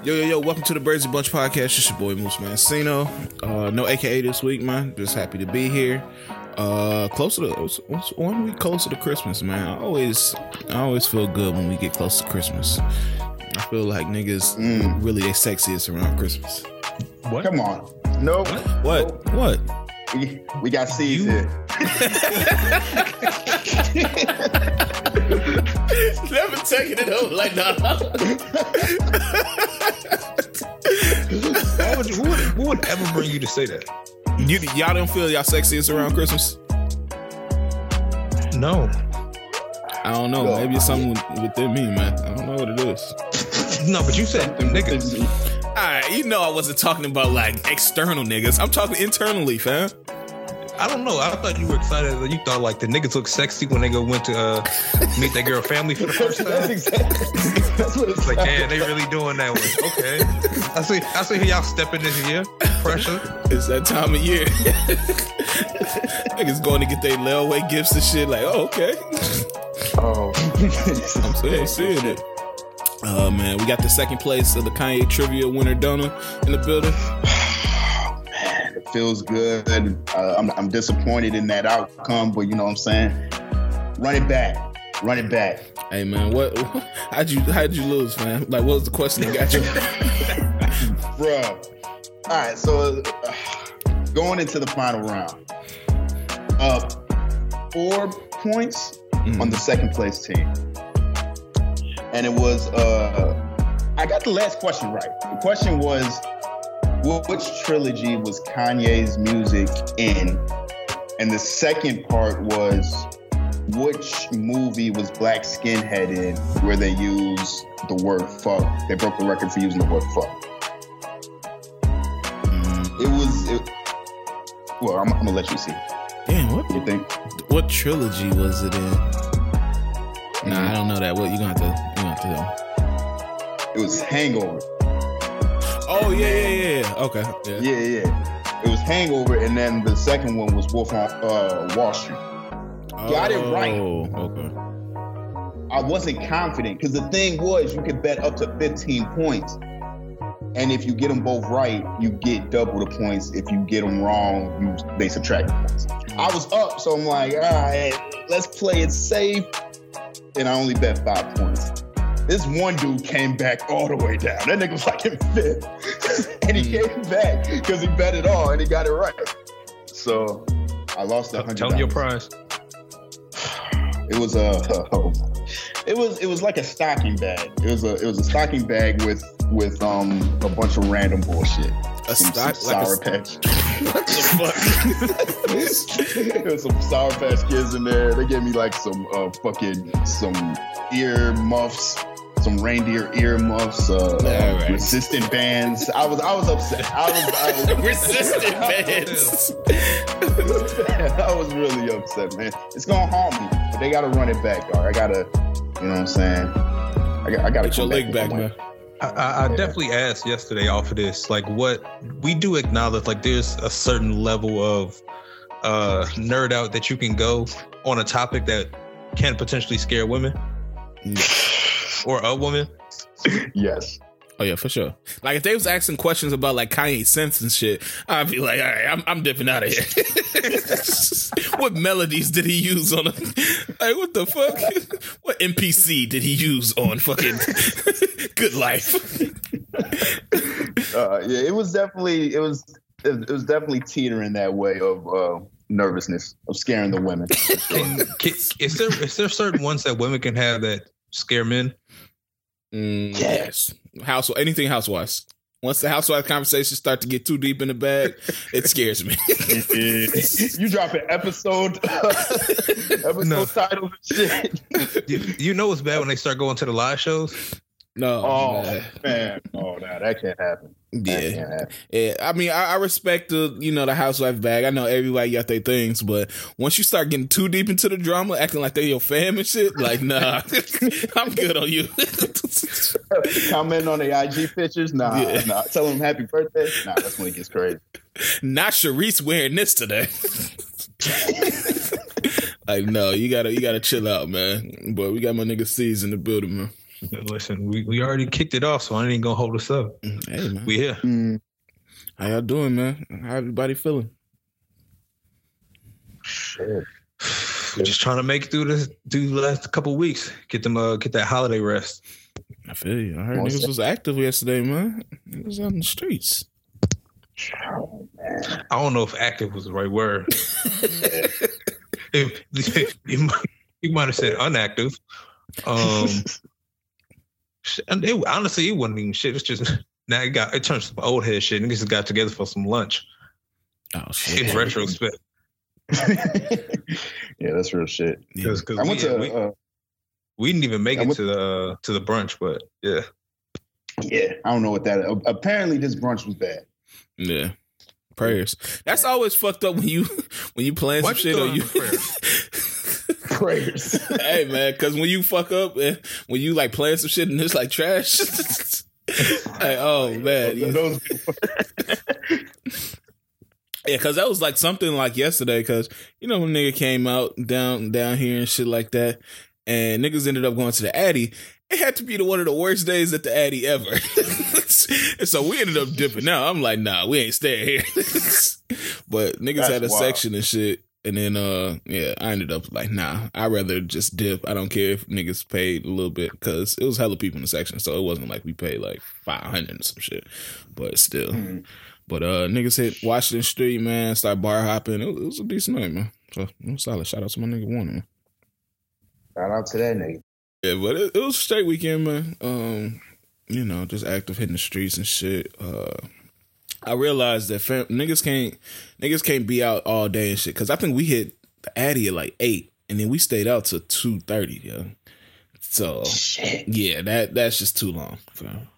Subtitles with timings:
[0.00, 1.78] Yo, yo, yo, welcome to the Birds Bunch podcast.
[1.78, 3.06] It's your boy Moose Mancino.
[3.42, 4.92] Uh, no AKA this week, man.
[4.96, 6.02] Just happy to be here.
[6.56, 9.68] Uh, closer to it's, it's one week closer to Christmas, man.
[9.68, 10.34] I always,
[10.70, 12.80] I always feel good when we get close to Christmas.
[12.80, 15.04] I feel like niggas Mm.
[15.04, 16.64] really they sexiest around Christmas.
[17.30, 17.44] What?
[17.44, 17.88] Come on.
[18.20, 18.48] Nope.
[18.84, 19.24] What?
[19.32, 19.60] What?
[20.16, 21.48] We, we got seeds You- here.
[26.30, 27.80] Never taking it over like that.
[31.78, 33.84] Why would who, would, who would ever bring you to say that?
[34.38, 36.58] you, y'all don't feel y'all sexiest around Christmas?
[38.56, 38.90] No.
[40.04, 40.44] I don't know.
[40.44, 40.56] No.
[40.56, 41.10] Maybe it's something
[41.42, 42.18] within me, man.
[42.20, 43.88] I don't know what it is.
[43.88, 45.20] No, but you said them niggas.
[45.64, 48.60] All right, you know I wasn't talking about like external niggas.
[48.60, 49.90] I'm talking internally, fam.
[50.82, 51.18] I don't know.
[51.20, 52.18] I thought you were excited.
[52.18, 54.64] that You thought like the niggas look sexy when they go went to uh,
[55.20, 56.48] meet their girl family for the first time.
[56.50, 56.70] That's time.
[56.72, 57.62] exactly.
[57.76, 58.48] That's what it's It's like, like.
[58.48, 59.92] yeah, they really doing that one.
[59.92, 60.20] Okay.
[60.74, 61.00] I see.
[61.14, 62.44] I see y'all stepping this year.
[62.82, 63.20] Pressure.
[63.50, 64.44] It's that time of year.
[66.36, 68.28] niggas going to get their layaway gifts and shit.
[68.28, 68.94] Like, oh, okay.
[69.98, 70.32] Oh.
[71.24, 72.20] I'm seeing, seeing it.
[73.04, 76.04] Uh man, we got the second place of the Kanye Trivia winner Donna
[76.46, 76.92] in the building.
[78.92, 79.98] Feels good.
[80.14, 83.30] Uh, I'm, I'm disappointed in that outcome, but you know what I'm saying?
[83.98, 84.56] Run it back.
[85.02, 85.62] Run it back.
[85.90, 86.56] Hey man, what
[87.10, 88.46] how'd you how'd you lose, man?
[88.48, 89.60] Like what was the question that got you?
[91.16, 91.60] bro?
[92.28, 93.34] All right, so uh,
[94.14, 95.34] going into the final round,
[96.60, 96.88] uh,
[97.72, 98.98] four points
[99.40, 100.52] on the second place team.
[102.12, 103.38] And it was, uh,
[103.96, 105.08] I got the last question right.
[105.22, 106.18] The question was,
[107.04, 110.38] which trilogy was Kanye's music in?
[111.18, 113.06] And the second part was,
[113.68, 118.66] which movie was Black Skinhead in where they use the word fuck?
[118.88, 120.42] They broke the record for using the word fuck.
[122.44, 123.70] Mm, It was, it,
[124.80, 125.72] well, I'm, I'm gonna let you see.
[126.26, 127.10] damn, what You think?
[127.50, 128.90] what trilogy was it in?
[130.50, 131.14] Nah, I don't know that.
[131.14, 132.28] What you gonna have to you gonna have to
[133.64, 133.72] tell.
[133.76, 134.58] It was Hangover.
[135.94, 136.94] Oh yeah, yeah, yeah, yeah.
[136.94, 137.22] Okay.
[137.44, 137.58] Yeah.
[137.60, 138.62] Yeah, yeah.
[138.64, 142.16] It was Hangover, and then the second one was Wolf on uh, Wall Street.
[142.88, 143.74] Got it right.
[143.74, 144.50] Oh, okay.
[145.70, 149.58] I wasn't confident because the thing was, you could bet up to 15 points,
[150.54, 153.30] and if you get them both right, you get double the points.
[153.32, 155.86] If you get them wrong, you they subtract the points.
[156.12, 157.92] I was up, so I'm like, all right,
[158.30, 159.44] let's play it safe,
[160.38, 161.84] and I only bet five points.
[162.26, 164.38] This one dude came back all the way down.
[164.46, 168.50] That nigga was like in fifth, and he came back because he bet it all
[168.50, 169.14] and he got it right.
[169.86, 170.44] So
[170.96, 171.56] I lost a hundred.
[171.56, 172.28] Tell me your dollars.
[172.28, 172.42] prize.
[174.10, 174.50] It was a,
[175.86, 177.50] it was it was like a stocking bag.
[177.62, 181.20] It was a it was a stocking bag with with um a bunch of random
[181.22, 181.72] bullshit.
[182.08, 183.34] A Some, stock some like sour a, patch.
[183.94, 184.12] what the
[186.26, 186.42] fuck?
[186.42, 188.12] there was some sour patch kids in there.
[188.14, 190.34] They gave me like some uh fucking some
[190.92, 191.96] ear muffs,
[192.42, 194.70] some reindeer ear muffs, uh, All right.
[194.70, 195.88] resistant bands.
[195.90, 196.92] I was I was upset.
[196.92, 199.52] I was, I was Resistant bands.
[201.20, 202.52] I was really upset, man.
[202.74, 204.84] It's gonna haunt me, but they gotta run it back, dog.
[204.86, 205.26] I gotta,
[205.80, 206.48] you know what I'm saying?
[206.48, 208.52] I, got, I gotta Get your leg back, man.
[209.00, 211.84] I, I, I definitely asked yesterday off of this, like what
[212.22, 215.00] we do acknowledge, like there's a certain level of
[215.62, 217.46] uh nerd out that you can go
[217.84, 218.66] on a topic that
[219.14, 220.32] can potentially scare women
[222.04, 222.68] or a woman.
[223.54, 223.98] Yes.
[224.38, 224.96] Oh yeah, for sure.
[225.22, 228.60] Like if they was asking questions about like Kanye sense and shit, I'd be like,
[228.60, 229.84] all right, I'm, I'm dipping out of here.
[231.58, 233.06] what melodies did he use on?
[233.06, 234.58] A, like what the fuck?
[235.22, 237.38] What MPC did he use on fucking
[238.34, 238.94] Good Life?
[240.94, 242.64] Uh, yeah, it was definitely it was
[243.04, 247.28] it, it was definitely teetering that way of uh, nervousness of scaring the women.
[247.28, 251.74] Can, can, is there is there certain ones that women can have that scare men?
[252.74, 253.72] Mm, yes.
[254.02, 255.26] House anything housewives.
[255.62, 258.14] Once the housewife conversations start to get too deep in the bag,
[258.52, 259.14] it scares me.
[260.58, 263.44] you drop an episode episode No.
[263.44, 265.08] titles and shit.
[265.08, 267.54] You, you know it's bad when they start going to the live shows.
[267.94, 268.84] no, Oh man.
[269.04, 270.74] man, oh no, that can't happen.
[270.94, 271.64] Yeah.
[271.90, 274.64] Yeah, I mean, I, I respect the you know the housewife bag.
[274.64, 277.96] I know everybody got their things, but once you start getting too deep into the
[277.96, 280.42] drama, acting like they your fam and shit, like nah,
[281.16, 281.88] I'm good on you.
[283.48, 285.42] Comment on the IG pictures, nah, Yeah.
[285.46, 285.62] nah.
[285.62, 286.94] Tell them happy birthday, nah.
[286.96, 287.78] That's when it gets crazy.
[288.42, 290.08] Not Sharice wearing this today.
[292.68, 294.92] like no, you gotta you gotta chill out, man.
[294.94, 296.70] But we got my nigga C's in the building, man.
[297.10, 299.96] Listen, we, we already kicked it off, so I ain't gonna hold us up.
[300.02, 300.98] Hey man, We here.
[301.02, 301.40] Mm,
[302.16, 303.04] how y'all doing, man?
[303.22, 304.10] How everybody feeling?
[306.22, 306.84] shit.
[307.76, 310.32] We're just trying to make it through this through the last couple weeks.
[310.48, 312.04] Get them uh get that holiday rest.
[312.68, 313.18] I feel you.
[313.18, 315.04] I heard Most niggas was active yesterday, man.
[315.28, 316.44] Niggas out in the streets.
[317.66, 318.64] Oh, man.
[318.70, 320.26] I don't know if active was the right word.
[322.12, 322.44] if,
[323.06, 323.44] you, might,
[323.80, 324.98] you might have said unactive.
[325.66, 326.08] Um
[327.88, 329.34] and it, honestly it wasn't even shit.
[329.34, 329.70] It's just
[330.08, 331.62] now it got it turned some old head shit.
[331.62, 333.06] Niggas just got together for some lunch.
[333.94, 334.40] Oh shit!
[334.40, 334.56] In shit.
[334.56, 335.18] retrospect.
[337.38, 338.22] yeah, that's real shit.
[338.34, 338.52] Yeah.
[338.52, 339.50] Because I went we, to we, uh,
[340.38, 343.02] we didn't even make I it went- to the to the brunch, but yeah.
[344.02, 345.04] yeah, I don't know what that.
[345.26, 346.64] Apparently, this brunch was bad.
[347.18, 347.50] Yeah.
[348.16, 348.56] Prayers.
[348.84, 350.04] That's always fucked up when you
[350.54, 351.62] when you plan some Why'd you shit throw or in you.
[353.32, 353.92] Prayers.
[354.20, 357.40] hey man, because when you fuck up and when you like plan some shit and
[357.40, 358.18] it's like trash.
[359.06, 360.68] hey, oh man, yeah,
[363.86, 365.60] because that was like something like yesterday.
[365.60, 365.88] Because
[366.20, 369.20] you know when nigga came out down down here and shit like that,
[369.66, 371.32] and niggas ended up going to the Addy.
[371.70, 373.90] It had to be the one of the worst days at the Addy ever.
[373.90, 376.50] and so we ended up dipping out.
[376.50, 377.82] I'm like, nah, we ain't staying here.
[379.08, 379.98] but niggas That's had a wild.
[379.98, 380.80] section and shit.
[381.04, 384.48] And then uh yeah, I ended up like, nah, I'd rather just dip.
[384.48, 387.42] I don't care if niggas paid a little bit because it was hella people in
[387.42, 387.80] the section.
[387.80, 390.26] So it wasn't like we paid like five hundred or some shit.
[390.74, 391.32] But still.
[391.32, 391.64] Mhm.
[392.06, 395.00] But uh niggas hit Washington Street, man, start bar hopping.
[395.02, 396.12] It was, it was a decent night, man.
[396.32, 397.06] So it was solid.
[397.06, 398.06] Shout out to my nigga Warner.
[399.36, 400.20] Shout out to that nigga.
[400.62, 402.36] Yeah, but it, it was a straight weekend, man.
[402.40, 403.00] Um,
[403.48, 405.52] you know, just active hitting the streets and shit.
[405.60, 406.06] Uh,
[406.84, 408.56] I realized that fam- niggas can't
[409.00, 410.54] niggas can't be out all day and shit.
[410.56, 413.64] Cause I think we hit the Addy at like eight, and then we stayed out
[413.66, 414.60] till two thirty.
[414.64, 414.82] Yeah.
[415.60, 416.68] So Shit.
[416.68, 418.18] yeah, that that's just too long.
[418.32, 418.68] fam.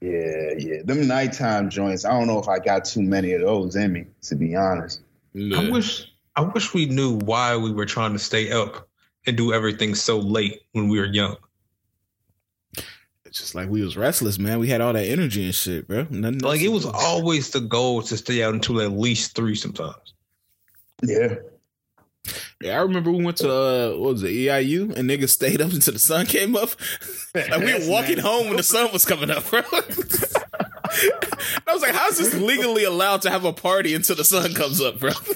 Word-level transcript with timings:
Yeah, 0.00 0.52
yeah. 0.58 0.82
Them 0.84 1.06
nighttime 1.06 1.70
joints. 1.70 2.04
I 2.04 2.10
don't 2.10 2.26
know 2.26 2.38
if 2.38 2.48
I 2.48 2.58
got 2.58 2.84
too 2.84 3.02
many 3.02 3.32
of 3.32 3.40
those 3.40 3.76
in 3.76 3.92
me, 3.92 4.04
to 4.22 4.36
be 4.36 4.54
honest. 4.54 5.00
Yeah. 5.32 5.58
I 5.60 5.70
wish 5.70 6.10
I 6.36 6.42
wish 6.42 6.74
we 6.74 6.86
knew 6.86 7.14
why 7.18 7.56
we 7.56 7.72
were 7.72 7.86
trying 7.86 8.12
to 8.12 8.18
stay 8.18 8.52
up 8.52 8.88
and 9.26 9.36
do 9.36 9.52
everything 9.52 9.94
so 9.94 10.18
late 10.18 10.60
when 10.72 10.88
we 10.88 10.98
were 10.98 11.06
young. 11.06 11.36
It's 13.36 13.42
just 13.42 13.54
like 13.54 13.68
we 13.68 13.82
was 13.82 13.98
restless, 13.98 14.38
man. 14.38 14.58
We 14.60 14.68
had 14.68 14.80
all 14.80 14.94
that 14.94 15.04
energy 15.04 15.44
and 15.44 15.54
shit, 15.54 15.86
bro. 15.86 16.06
Nothing 16.08 16.38
Like 16.38 16.62
it 16.62 16.68
was 16.68 16.84
do. 16.86 16.90
always 16.94 17.50
the 17.50 17.60
goal 17.60 18.00
to 18.00 18.16
stay 18.16 18.42
out 18.42 18.54
until 18.54 18.80
at 18.80 18.92
least 18.92 19.36
three 19.36 19.54
sometimes. 19.54 20.14
Yeah. 21.02 21.34
Yeah, 22.62 22.78
I 22.78 22.82
remember 22.82 23.12
we 23.12 23.22
went 23.22 23.36
to 23.36 23.52
uh, 23.52 23.90
what 23.98 24.12
was 24.14 24.22
it, 24.22 24.28
EIU, 24.30 24.96
and 24.96 25.10
niggas 25.10 25.28
stayed 25.28 25.60
up 25.60 25.70
until 25.70 25.92
the 25.92 25.98
sun 25.98 26.24
came 26.24 26.56
up. 26.56 26.70
like 27.34 27.58
we 27.60 27.74
were 27.74 27.90
walking 27.90 28.16
nasty. 28.16 28.20
home 28.22 28.46
when 28.46 28.56
the 28.56 28.62
sun 28.62 28.88
was 28.90 29.04
coming 29.04 29.30
up, 29.30 29.50
bro. 29.50 29.60
I 31.66 31.72
was 31.72 31.82
like, 31.82 31.94
how's 31.94 32.18
this 32.18 32.34
legally 32.34 32.84
allowed 32.84 33.22
to 33.22 33.30
have 33.30 33.44
a 33.44 33.52
party 33.52 33.94
until 33.94 34.16
the 34.16 34.24
sun 34.24 34.54
comes 34.54 34.80
up, 34.80 34.98
bro? 34.98 35.10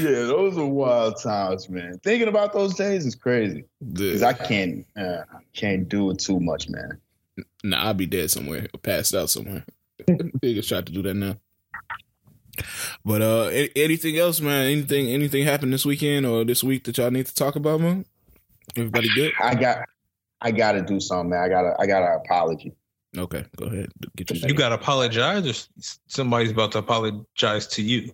yeah, 0.00 0.26
those 0.26 0.56
are 0.58 0.66
wild 0.66 1.20
times, 1.22 1.68
man. 1.68 1.98
Thinking 2.02 2.28
about 2.28 2.52
those 2.52 2.74
days 2.74 3.06
is 3.06 3.14
crazy. 3.14 3.64
Cause 3.96 4.22
I 4.22 4.32
can't, 4.32 4.86
uh, 4.96 5.22
I 5.32 5.40
can't 5.54 5.88
do 5.88 6.10
it 6.10 6.18
too 6.18 6.40
much, 6.40 6.68
man. 6.68 6.98
Nah, 7.62 7.84
I'll 7.84 7.94
be 7.94 8.06
dead 8.06 8.30
somewhere, 8.30 8.66
passed 8.82 9.14
out 9.14 9.30
somewhere. 9.30 9.64
Niggas 10.08 10.68
tried 10.68 10.86
to 10.86 10.92
do 10.92 11.02
that 11.02 11.14
now. 11.14 11.36
But 13.04 13.22
uh, 13.22 13.46
anything 13.76 14.18
else, 14.18 14.40
man? 14.40 14.66
Anything, 14.66 15.08
anything 15.08 15.44
happened 15.44 15.72
this 15.72 15.86
weekend 15.86 16.26
or 16.26 16.44
this 16.44 16.62
week 16.62 16.84
that 16.84 16.98
y'all 16.98 17.10
need 17.10 17.26
to 17.26 17.34
talk 17.34 17.56
about, 17.56 17.80
man? 17.80 18.04
Everybody 18.76 19.08
good? 19.14 19.32
I 19.40 19.54
got, 19.54 19.88
I 20.42 20.50
got 20.50 20.72
to 20.72 20.82
do 20.82 21.00
something, 21.00 21.30
man. 21.30 21.40
I 21.42 21.48
got 21.48 21.62
to, 21.62 21.74
I 21.78 21.86
gotta 21.86 22.16
apology. 22.16 22.72
Okay, 23.16 23.44
go 23.56 23.66
ahead. 23.66 23.90
Get 24.16 24.30
your 24.30 24.48
You 24.48 24.54
got 24.54 24.68
to 24.70 24.76
apologize, 24.76 25.46
or 25.46 25.52
somebody's 26.06 26.52
about 26.52 26.72
to 26.72 26.78
apologize 26.78 27.66
to 27.68 27.82
you. 27.82 28.12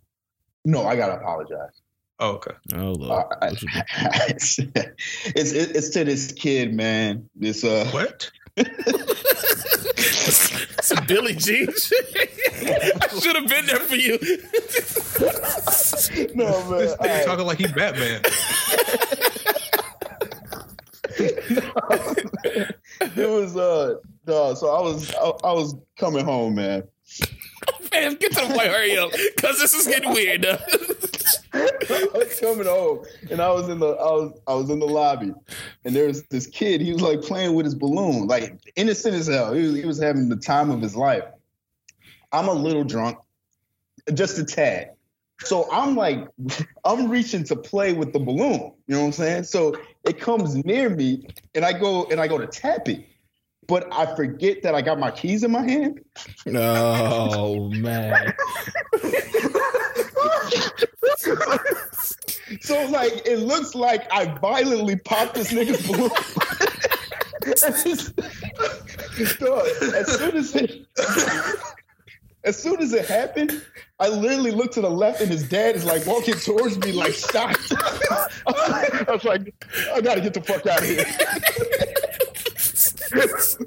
No, 0.64 0.87
I 0.87 0.96
got 0.96 1.08
to 1.08 1.14
apologize. 1.20 1.82
Oh, 2.19 2.31
okay. 2.37 2.52
Oh, 2.75 2.78
Uh, 2.78 2.94
Lord. 2.94 3.25
I- 3.43 3.46
What 3.50 3.62
you 3.62 3.69
it's, 4.28 4.58
it's 4.58 5.52
it's 5.52 5.88
to 5.90 6.05
this 6.05 6.32
kid, 6.32 6.73
man. 6.73 7.28
This 7.37 7.62
uh, 7.62 7.87
What? 7.93 8.31
Some 10.82 11.05
Billy 11.06 11.34
Jean. 11.34 11.69
I 11.69 13.08
should 13.20 13.37
have 13.37 13.49
been 13.49 13.67
there 13.67 13.81
for 13.81 13.96
you. 13.96 14.19
no 16.34 16.70
man. 16.70 16.78
This 16.78 16.94
nigga 16.96 17.00
right. 17.00 17.25
talking 17.26 17.44
like 17.46 17.58
he 17.58 17.67
Batman. 17.67 18.23
it 21.18 22.76
was 23.16 23.56
uh 23.56 23.94
no, 24.26 24.54
so 24.54 24.68
I 24.68 24.80
was 24.80 25.14
I, 25.14 25.32
I 25.44 25.52
was 25.52 25.75
coming 25.99 26.25
home, 26.25 26.56
man. 26.56 26.85
Man, 27.92 28.14
get 28.16 28.32
to 28.32 28.46
the 28.46 28.52
point, 28.52 28.68
hurry 28.68 28.99
up, 28.99 29.12
because 29.37 29.58
this 29.58 29.73
is 29.73 29.87
getting 29.87 30.12
weird. 30.12 30.44
I 31.54 32.08
was 32.14 32.38
coming 32.38 32.66
home 32.66 33.04
and 33.30 33.40
I 33.40 33.50
was 33.50 33.68
in 33.68 33.78
the 33.78 33.87
I 33.87 34.11
was 34.11 34.40
I 34.46 34.54
was 34.54 34.70
in 34.70 34.80
the 34.80 34.87
lobby 34.87 35.32
and 35.85 35.96
there 35.96 36.06
was 36.06 36.23
this 36.25 36.46
kid, 36.46 36.80
he 36.80 36.92
was 36.92 37.00
like 37.00 37.23
playing 37.23 37.54
with 37.54 37.64
his 37.64 37.75
balloon, 37.75 38.26
like 38.26 38.58
innocent 38.75 39.14
as 39.14 39.28
hell. 39.28 39.54
He 39.54 39.62
was, 39.62 39.76
he 39.76 39.85
was 39.85 40.02
having 40.02 40.28
the 40.28 40.37
time 40.37 40.70
of 40.70 40.82
his 40.82 40.96
life. 40.96 41.25
I'm 42.32 42.49
a 42.49 42.52
little 42.52 42.85
drunk, 42.85 43.18
just 44.12 44.38
a 44.38 44.44
tad. 44.44 44.95
So 45.40 45.71
I'm 45.71 45.97
like, 45.97 46.26
I'm 46.85 47.09
reaching 47.11 47.45
to 47.45 47.57
play 47.57 47.93
with 47.93 48.12
the 48.12 48.19
balloon. 48.19 48.73
You 48.87 48.95
know 48.95 49.00
what 49.00 49.07
I'm 49.07 49.12
saying? 49.12 49.45
So 49.45 49.76
it 50.05 50.21
comes 50.21 50.55
near 50.64 50.88
me 50.88 51.26
and 51.55 51.64
I 51.64 51.73
go 51.73 52.05
and 52.11 52.21
I 52.21 52.28
go 52.28 52.38
to 52.38 52.47
tap 52.47 52.88
it. 52.88 53.05
But 53.69 53.93
I 53.93 54.14
forget 54.14 54.62
that 54.62 54.76
I 54.76 54.83
got 54.83 54.99
my 55.00 55.11
keys 55.11 55.43
in 55.43 55.50
my 55.50 55.69
hand. 55.69 56.00
Oh 56.55 57.69
man. 57.71 58.33
So 62.61 62.87
like 62.87 63.26
it 63.26 63.40
looks 63.40 63.75
like 63.75 64.07
I 64.12 64.26
violently 64.38 64.97
popped 64.97 65.35
this 65.35 65.52
nigga's 65.52 65.85
balloon. 65.87 66.11
As 69.95 70.19
soon 70.19 70.37
as 70.37 70.55
it 70.55 70.87
as 72.46 72.56
soon 72.56 72.80
as 72.80 72.92
it 72.92 73.04
happened, 73.06 73.60
I 73.98 74.08
literally 74.08 74.52
looked 74.52 74.74
to 74.74 74.80
the 74.80 74.88
left 74.90 75.20
and 75.20 75.28
his 75.28 75.42
dad 75.48 75.74
is 75.74 75.84
like 75.84 76.06
walking 76.06 76.34
towards 76.34 76.78
me 76.78 76.92
like 76.92 77.12
shocked. 77.12 77.72
I 78.46 79.04
was 79.08 79.24
like, 79.24 79.52
I 79.92 80.00
gotta 80.00 80.20
get 80.20 80.32
the 80.32 80.40
fuck 80.40 80.64
out 80.66 80.78
of 80.78 80.86
here. 80.86 81.04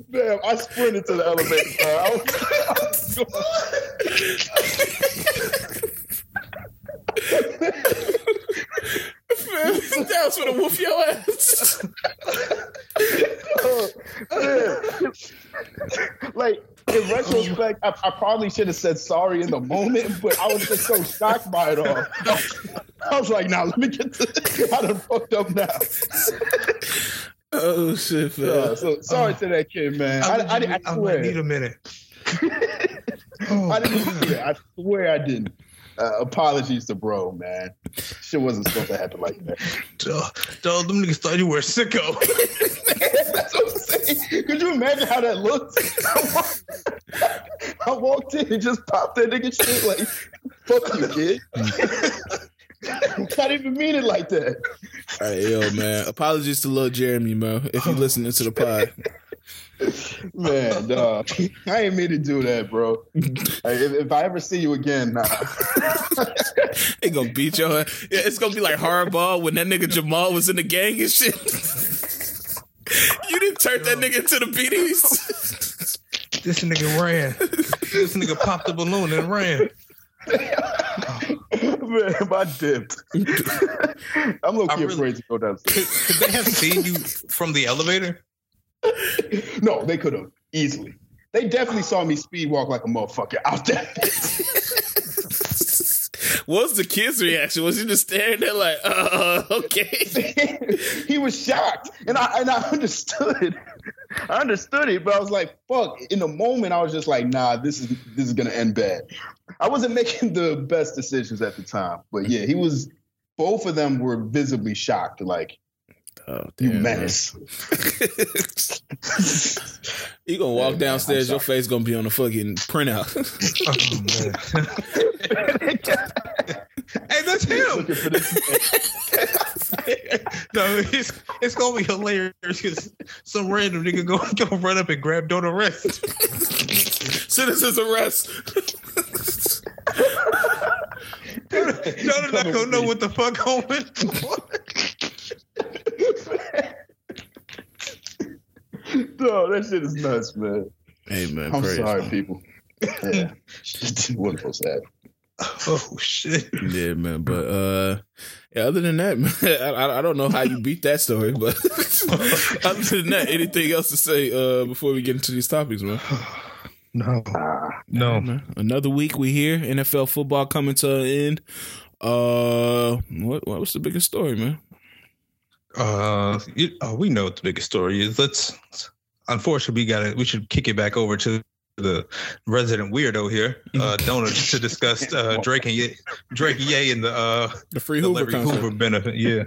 Damn, 0.11 0.39
I 0.45 0.55
sprinted 0.55 1.05
to 1.07 1.15
the 1.15 1.25
elevator. 1.25 1.83
I 1.83 2.09
was, 2.15 3.19
Man, 7.31 7.59
that 7.59 8.28
was 8.79 10.37
for 10.37 10.45
the 10.45 10.53
whoop 10.53 10.79
your 10.79 11.05
ass. 11.09 11.85
Oh, 13.61 13.89
like 16.33 16.63
in 16.87 17.09
retrospect, 17.09 17.79
I, 17.83 17.93
I 18.03 18.09
probably 18.11 18.49
should 18.49 18.67
have 18.67 18.75
said 18.75 18.97
sorry 18.97 19.41
in 19.41 19.49
the 19.51 19.59
moment, 19.59 20.21
but 20.21 20.39
I 20.39 20.47
was 20.47 20.67
just 20.67 20.85
so 20.87 21.01
shocked 21.03 21.51
by 21.51 21.71
it 21.71 21.79
all. 21.79 22.05
I 23.11 23.19
was 23.19 23.29
like, 23.29 23.49
"Now 23.49 23.65
let 23.65 23.77
me 23.77 23.89
get 23.89 24.13
to. 24.13 24.69
I 24.73 24.81
done 24.81 24.97
fucked 24.97 25.33
up 25.33 25.49
now." 25.51 25.67
Oh 27.51 27.95
shit, 27.95 28.37
man. 28.37 28.49
Uh, 28.49 28.75
so 28.75 29.01
sorry 29.01 29.33
to 29.35 29.47
that 29.47 29.69
kid, 29.71 29.97
man. 29.97 30.23
I, 30.23 30.35
I, 30.37 30.57
I, 30.57 30.79
I 30.85 30.93
swear. 30.93 31.15
might 31.17 31.25
need 31.25 31.37
a 31.37 31.43
minute. 31.43 31.77
I 33.49 33.79
didn't. 33.79 34.33
I 34.39 34.55
swear 34.75 35.11
I 35.11 35.17
didn't. 35.17 35.53
Uh, 35.99 36.19
apologies 36.19 36.85
to 36.85 36.95
bro, 36.95 37.33
man. 37.33 37.71
Shit 38.21 38.39
wasn't 38.39 38.67
supposed 38.67 38.87
to 38.87 38.97
happen 38.97 39.19
like 39.19 39.45
that. 39.45 39.57
Dog, 39.97 40.37
dog, 40.61 40.87
them 40.87 41.03
niggas 41.03 41.17
thought 41.17 41.37
you 41.37 41.45
were 41.45 41.57
a 41.57 41.61
sicko. 41.61 42.17
That's 43.33 43.53
what 43.53 43.73
I'm 43.73 43.77
saying. 44.05 44.43
Could 44.45 44.61
you 44.61 44.73
imagine 44.73 45.07
how 45.07 45.19
that 45.19 45.39
looked? 45.39 45.77
I 46.05 46.33
walked, 46.33 46.63
I 47.87 47.91
walked 47.91 48.33
in 48.35 48.53
and 48.53 48.61
just 48.61 48.85
popped 48.87 49.15
that 49.17 49.29
nigga 49.29 49.53
shit 49.53 49.83
like, 49.85 50.07
fuck 50.65 50.97
you, 50.97 51.07
kid. 51.09 51.41
I 52.85 53.27
didn't 53.27 53.51
even 53.51 53.73
mean 53.73 53.95
it 53.95 54.05
like 54.05 54.29
that. 54.29 54.55
All 55.19 55.27
right, 55.27 55.41
yo, 55.41 55.69
man. 55.71 56.07
Apologies 56.07 56.61
to 56.61 56.69
little 56.69 56.89
Jeremy, 56.89 57.33
man, 57.33 57.69
if 57.73 57.85
you're 57.85 57.95
listening 57.95 58.31
to 58.31 58.43
the 58.43 58.51
pod. 58.53 58.93
Man, 60.33 60.87
dog. 60.87 61.29
I 61.67 61.81
ain't 61.83 61.95
mean 61.95 62.09
to 62.09 62.17
do 62.17 62.43
that, 62.43 62.69
bro. 62.69 63.03
Hey, 63.13 63.21
if, 63.63 63.93
if 63.93 64.11
I 64.11 64.23
ever 64.23 64.39
see 64.39 64.59
you 64.59 64.73
again, 64.73 65.13
nah. 65.13 65.23
They 67.01 67.09
gonna 67.09 67.31
beat 67.31 67.57
your 67.57 67.79
ass. 67.81 68.07
Yeah, 68.11 68.19
it's 68.25 68.37
gonna 68.37 68.53
be 68.53 68.61
like 68.61 68.75
hardball 68.75 69.41
when 69.41 69.55
that 69.55 69.67
nigga 69.67 69.89
Jamal 69.89 70.33
was 70.33 70.49
in 70.49 70.55
the 70.57 70.63
gang 70.63 70.99
and 71.01 71.09
shit. 71.09 71.33
you 73.29 73.39
didn't 73.39 73.59
turn 73.59 73.81
that 73.83 73.97
nigga 73.97 74.19
into 74.19 74.39
the 74.39 74.45
BDs. 74.45 76.41
this 76.43 76.59
nigga 76.59 77.01
ran. 77.01 77.35
This 77.91 78.15
nigga 78.15 78.37
popped 78.39 78.67
the 78.67 78.73
balloon 78.73 79.11
and 79.13 79.29
ran. 79.31 79.69
Man, 81.89 82.13
my 82.29 82.43
dipped. 82.59 82.97
I'm 84.43 84.55
low 84.55 84.67
I 84.69 84.75
key 84.75 84.81
really- 84.85 84.93
afraid 84.93 85.15
to 85.15 85.23
go 85.29 85.37
downstairs. 85.37 86.05
Could, 86.07 86.17
could 86.17 86.27
they 86.27 86.31
have 86.33 86.45
seen 86.47 86.83
you 86.83 86.95
from 87.29 87.53
the 87.53 87.65
elevator? 87.65 88.21
No, 89.61 89.83
they 89.83 89.97
could 89.97 90.13
have 90.13 90.31
easily. 90.53 90.95
They 91.31 91.47
definitely 91.47 91.83
saw 91.83 92.03
me 92.03 92.15
speed 92.15 92.49
walk 92.49 92.69
like 92.69 92.83
a 92.85 92.87
motherfucker 92.87 93.37
out 93.45 93.65
there. 93.65 93.85
what 96.45 96.63
was 96.63 96.77
the 96.77 96.83
kid's 96.83 97.21
reaction? 97.21 97.63
Was 97.63 97.79
he 97.79 97.85
just 97.85 98.07
staring 98.07 98.39
there 98.39 98.53
like, 98.53 98.77
uh, 98.83 99.43
okay? 99.51 100.57
he 101.07 101.19
was 101.19 101.39
shocked, 101.39 101.91
and 102.07 102.17
I 102.17 102.39
and 102.39 102.49
I 102.49 102.61
understood. 102.69 103.59
I 104.27 104.39
understood 104.39 104.89
it, 104.89 105.05
but 105.05 105.13
I 105.13 105.19
was 105.19 105.29
like, 105.29 105.55
"Fuck!" 105.67 106.01
In 106.09 106.19
the 106.19 106.27
moment, 106.27 106.73
I 106.73 106.81
was 106.81 106.91
just 106.91 107.07
like, 107.07 107.27
"Nah, 107.27 107.57
this 107.57 107.79
is 107.79 107.89
this 108.15 108.25
is 108.25 108.33
gonna 108.33 108.49
end 108.49 108.73
bad." 108.73 109.03
I 109.59 109.67
wasn't 109.67 109.93
making 109.93 110.33
the 110.33 110.55
best 110.55 110.95
decisions 110.95 111.43
at 111.43 111.55
the 111.55 111.63
time, 111.63 111.99
but 112.11 112.29
yeah, 112.29 112.45
he 112.45 112.55
was. 112.55 112.89
Both 113.37 113.65
of 113.65 113.75
them 113.75 113.99
were 113.99 114.17
visibly 114.17 114.73
shocked, 114.73 115.21
like 115.21 115.59
Oh, 116.27 116.49
you 116.59 116.71
mess. 116.71 117.35
You 120.29 120.37
gonna 120.37 120.53
walk 120.53 120.73
man, 120.73 120.79
downstairs, 120.79 121.29
I'm 121.29 121.33
your 121.33 121.39
face 121.39 121.65
gonna 121.65 121.83
be 121.83 121.95
on 121.95 122.03
the 122.03 122.11
fucking 122.11 122.57
printout. 122.57 123.09
Oh, 123.67 123.73
man. 124.05 124.35
hey, 127.09 127.21
that's 127.25 127.45
him. 127.45 127.77
Looking 127.77 127.95
for 127.95 128.09
this 128.11 128.33
man. 129.71 130.19
no, 130.53 130.83
it's 130.93 131.11
it's 131.41 131.55
gonna 131.55 131.77
be 131.77 131.83
hilarious 131.83 132.33
because 132.43 132.93
some 133.23 133.51
random 133.51 133.83
nigga 133.83 134.05
go 134.05 134.19
go 134.45 134.55
run 134.57 134.77
up 134.77 134.89
and 134.89 135.01
grab 135.01 135.27
Don't 135.29 135.45
Arrest. 135.45 136.05
Citizens 137.31 137.79
arrest. 137.79 138.29
Don't 141.49 142.33
not 142.33 142.53
gonna 142.53 142.67
know 142.67 142.83
what 142.83 142.99
the 142.99 143.09
fuck 143.09 143.47
I'm 143.47 143.61
going. 143.61 143.85
No, 149.19 149.51
that 149.51 149.65
shit 149.69 149.83
is 149.83 149.93
nuts, 149.95 150.35
man. 150.35 150.69
hey 151.07 151.27
man, 151.31 151.53
I'm 151.53 151.61
praise. 151.61 151.75
sorry, 151.77 152.03
people. 152.09 152.41
Yeah, 152.81 153.31
shit 153.63 154.15
wasn't 154.15 154.39
supposed 154.39 154.61
to 154.63 154.69
happen. 154.69 154.83
Oh 155.67 155.97
shit! 155.99 156.49
Yeah, 156.69 156.93
man. 156.95 157.21
But 157.23 157.45
uh, 157.47 157.99
yeah, 158.55 158.63
other 158.63 158.81
than 158.81 158.97
that, 158.97 159.17
man, 159.19 159.31
I, 159.43 159.69
I- 159.69 159.99
I 159.99 160.01
don't 160.01 160.17
know 160.17 160.29
how 160.29 160.41
you 160.41 160.59
beat 160.59 160.81
that 160.83 161.01
story, 161.01 161.33
but 161.33 161.55
other 162.65 162.81
than 162.83 163.09
that, 163.11 163.27
anything 163.29 163.71
else 163.71 163.89
to 163.89 163.97
say 163.97 164.31
uh 164.31 164.65
before 164.65 164.93
we 164.93 165.01
get 165.01 165.15
into 165.15 165.31
these 165.31 165.47
topics, 165.47 165.81
man? 165.81 165.99
No, 166.91 167.21
no. 167.87 168.19
Man, 168.19 168.41
Another 168.57 168.89
week 168.89 169.15
we 169.15 169.31
here. 169.31 169.59
NFL 169.59 170.09
football 170.09 170.47
coming 170.47 170.73
to 170.75 170.95
an 171.01 171.05
end. 171.05 171.41
Uh, 172.01 172.97
what 173.11 173.47
what 173.47 173.59
was 173.59 173.73
the 173.73 173.79
biggest 173.79 174.07
story, 174.07 174.35
man? 174.35 174.57
Uh, 175.75 176.39
you, 176.55 176.71
oh, 176.81 176.95
we 176.95 177.09
know 177.09 177.25
what 177.25 177.35
the 177.35 177.43
biggest 177.43 177.67
story 177.67 178.01
is. 178.01 178.17
Let's. 178.19 178.57
Unfortunately, 179.27 179.83
we 179.83 179.85
got 179.85 179.99
to 180.03 180.15
We 180.15 180.25
should 180.25 180.49
kick 180.49 180.67
it 180.67 180.75
back 180.75 180.97
over 180.97 181.15
to 181.17 181.43
the 181.75 182.07
resident 182.47 182.93
weirdo 182.93 183.31
here, 183.31 183.61
uh, 183.75 183.97
Donut, 183.99 184.51
to 184.51 184.59
discuss 184.59 185.13
uh, 185.13 185.37
Drake 185.41 185.65
and 185.65 185.73
Ye, 185.73 185.95
Drake 186.33 186.57
Ye 186.59 186.91
and 186.91 187.03
the 187.03 187.13
uh, 187.15 187.51
The 187.71 187.79
Free 187.79 188.01
the 188.01 188.07
Hoover 188.07 188.31
Larry. 188.31 188.43
Hoover 188.43 188.71
benefit. 188.71 189.15
Yeah. 189.15 189.43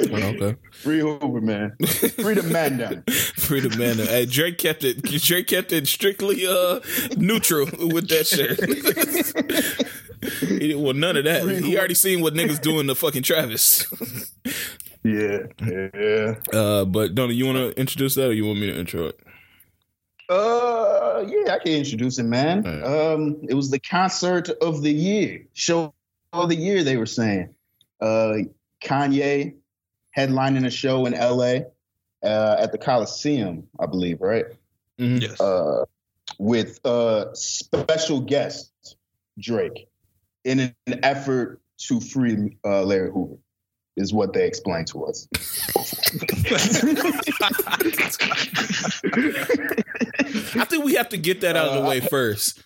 Oh, 0.00 0.14
okay. 0.14 0.56
free 0.70 1.00
Hoover, 1.00 1.40
man. 1.40 1.74
Free 1.84 2.34
the 2.34 2.44
man 2.44 2.76
down. 2.76 3.02
Free 3.36 3.58
the 3.58 3.76
man. 3.76 3.96
Hey, 3.96 4.26
Drake 4.26 4.58
kept 4.58 4.84
it. 4.84 5.02
Drake 5.02 5.48
kept 5.48 5.72
it 5.72 5.88
strictly 5.88 6.46
uh 6.46 6.80
neutral 7.16 7.66
with 7.66 8.08
that 8.08 8.26
shit. 8.26 8.60
he 10.48 10.58
didn't 10.58 10.82
want 10.82 10.98
none 10.98 11.16
of 11.16 11.24
that. 11.24 11.48
He 11.48 11.76
already 11.76 11.94
seen 11.94 12.20
what 12.20 12.34
niggas 12.34 12.60
doing 12.60 12.86
to 12.86 12.94
fucking 12.94 13.22
Travis. 13.24 13.86
Yeah, 15.04 15.38
yeah. 15.66 16.34
Uh, 16.52 16.84
but 16.84 17.14
Donnie, 17.14 17.34
you 17.34 17.46
want 17.46 17.58
to 17.58 17.80
introduce 17.80 18.14
that, 18.16 18.28
or 18.28 18.32
you 18.32 18.44
want 18.46 18.58
me 18.60 18.66
to 18.66 18.78
intro 18.78 19.06
it? 19.06 19.20
Uh, 20.28 21.24
yeah, 21.26 21.54
I 21.54 21.58
can 21.58 21.72
introduce 21.72 22.18
it, 22.18 22.24
man. 22.24 22.66
Alright. 22.66 22.84
Um, 22.84 23.38
it 23.48 23.54
was 23.54 23.70
the 23.70 23.78
concert 23.78 24.50
of 24.60 24.82
the 24.82 24.92
year, 24.92 25.46
show 25.54 25.94
of 26.32 26.48
the 26.50 26.56
year. 26.56 26.84
They 26.84 26.96
were 26.96 27.06
saying, 27.06 27.54
uh, 28.00 28.34
Kanye 28.82 29.54
headlining 30.16 30.66
a 30.66 30.70
show 30.70 31.06
in 31.06 31.14
L.A. 31.14 31.64
Uh, 32.22 32.56
at 32.58 32.72
the 32.72 32.78
Coliseum, 32.78 33.66
I 33.78 33.86
believe, 33.86 34.20
right? 34.20 34.46
Mhm. 34.98 35.22
Yes. 35.22 35.40
Uh, 35.40 35.84
with 36.38 36.84
uh 36.84 37.32
special 37.34 38.20
guest 38.20 38.70
Drake 39.38 39.88
in 40.44 40.60
an 40.60 40.74
effort 41.02 41.60
to 41.86 42.00
free 42.00 42.56
uh, 42.64 42.82
Larry 42.82 43.10
Hoover. 43.10 43.36
Is 43.98 44.12
what 44.12 44.32
they 44.32 44.46
explained 44.46 44.86
to 44.88 45.06
us. 45.06 45.26
I 50.54 50.64
think 50.64 50.84
we 50.84 50.94
have 50.94 51.08
to 51.08 51.16
get 51.16 51.40
that 51.40 51.56
out 51.56 51.68
of 51.70 51.82
the 51.82 51.88
way 51.88 52.00
uh, 52.00 52.06
first. 52.06 52.62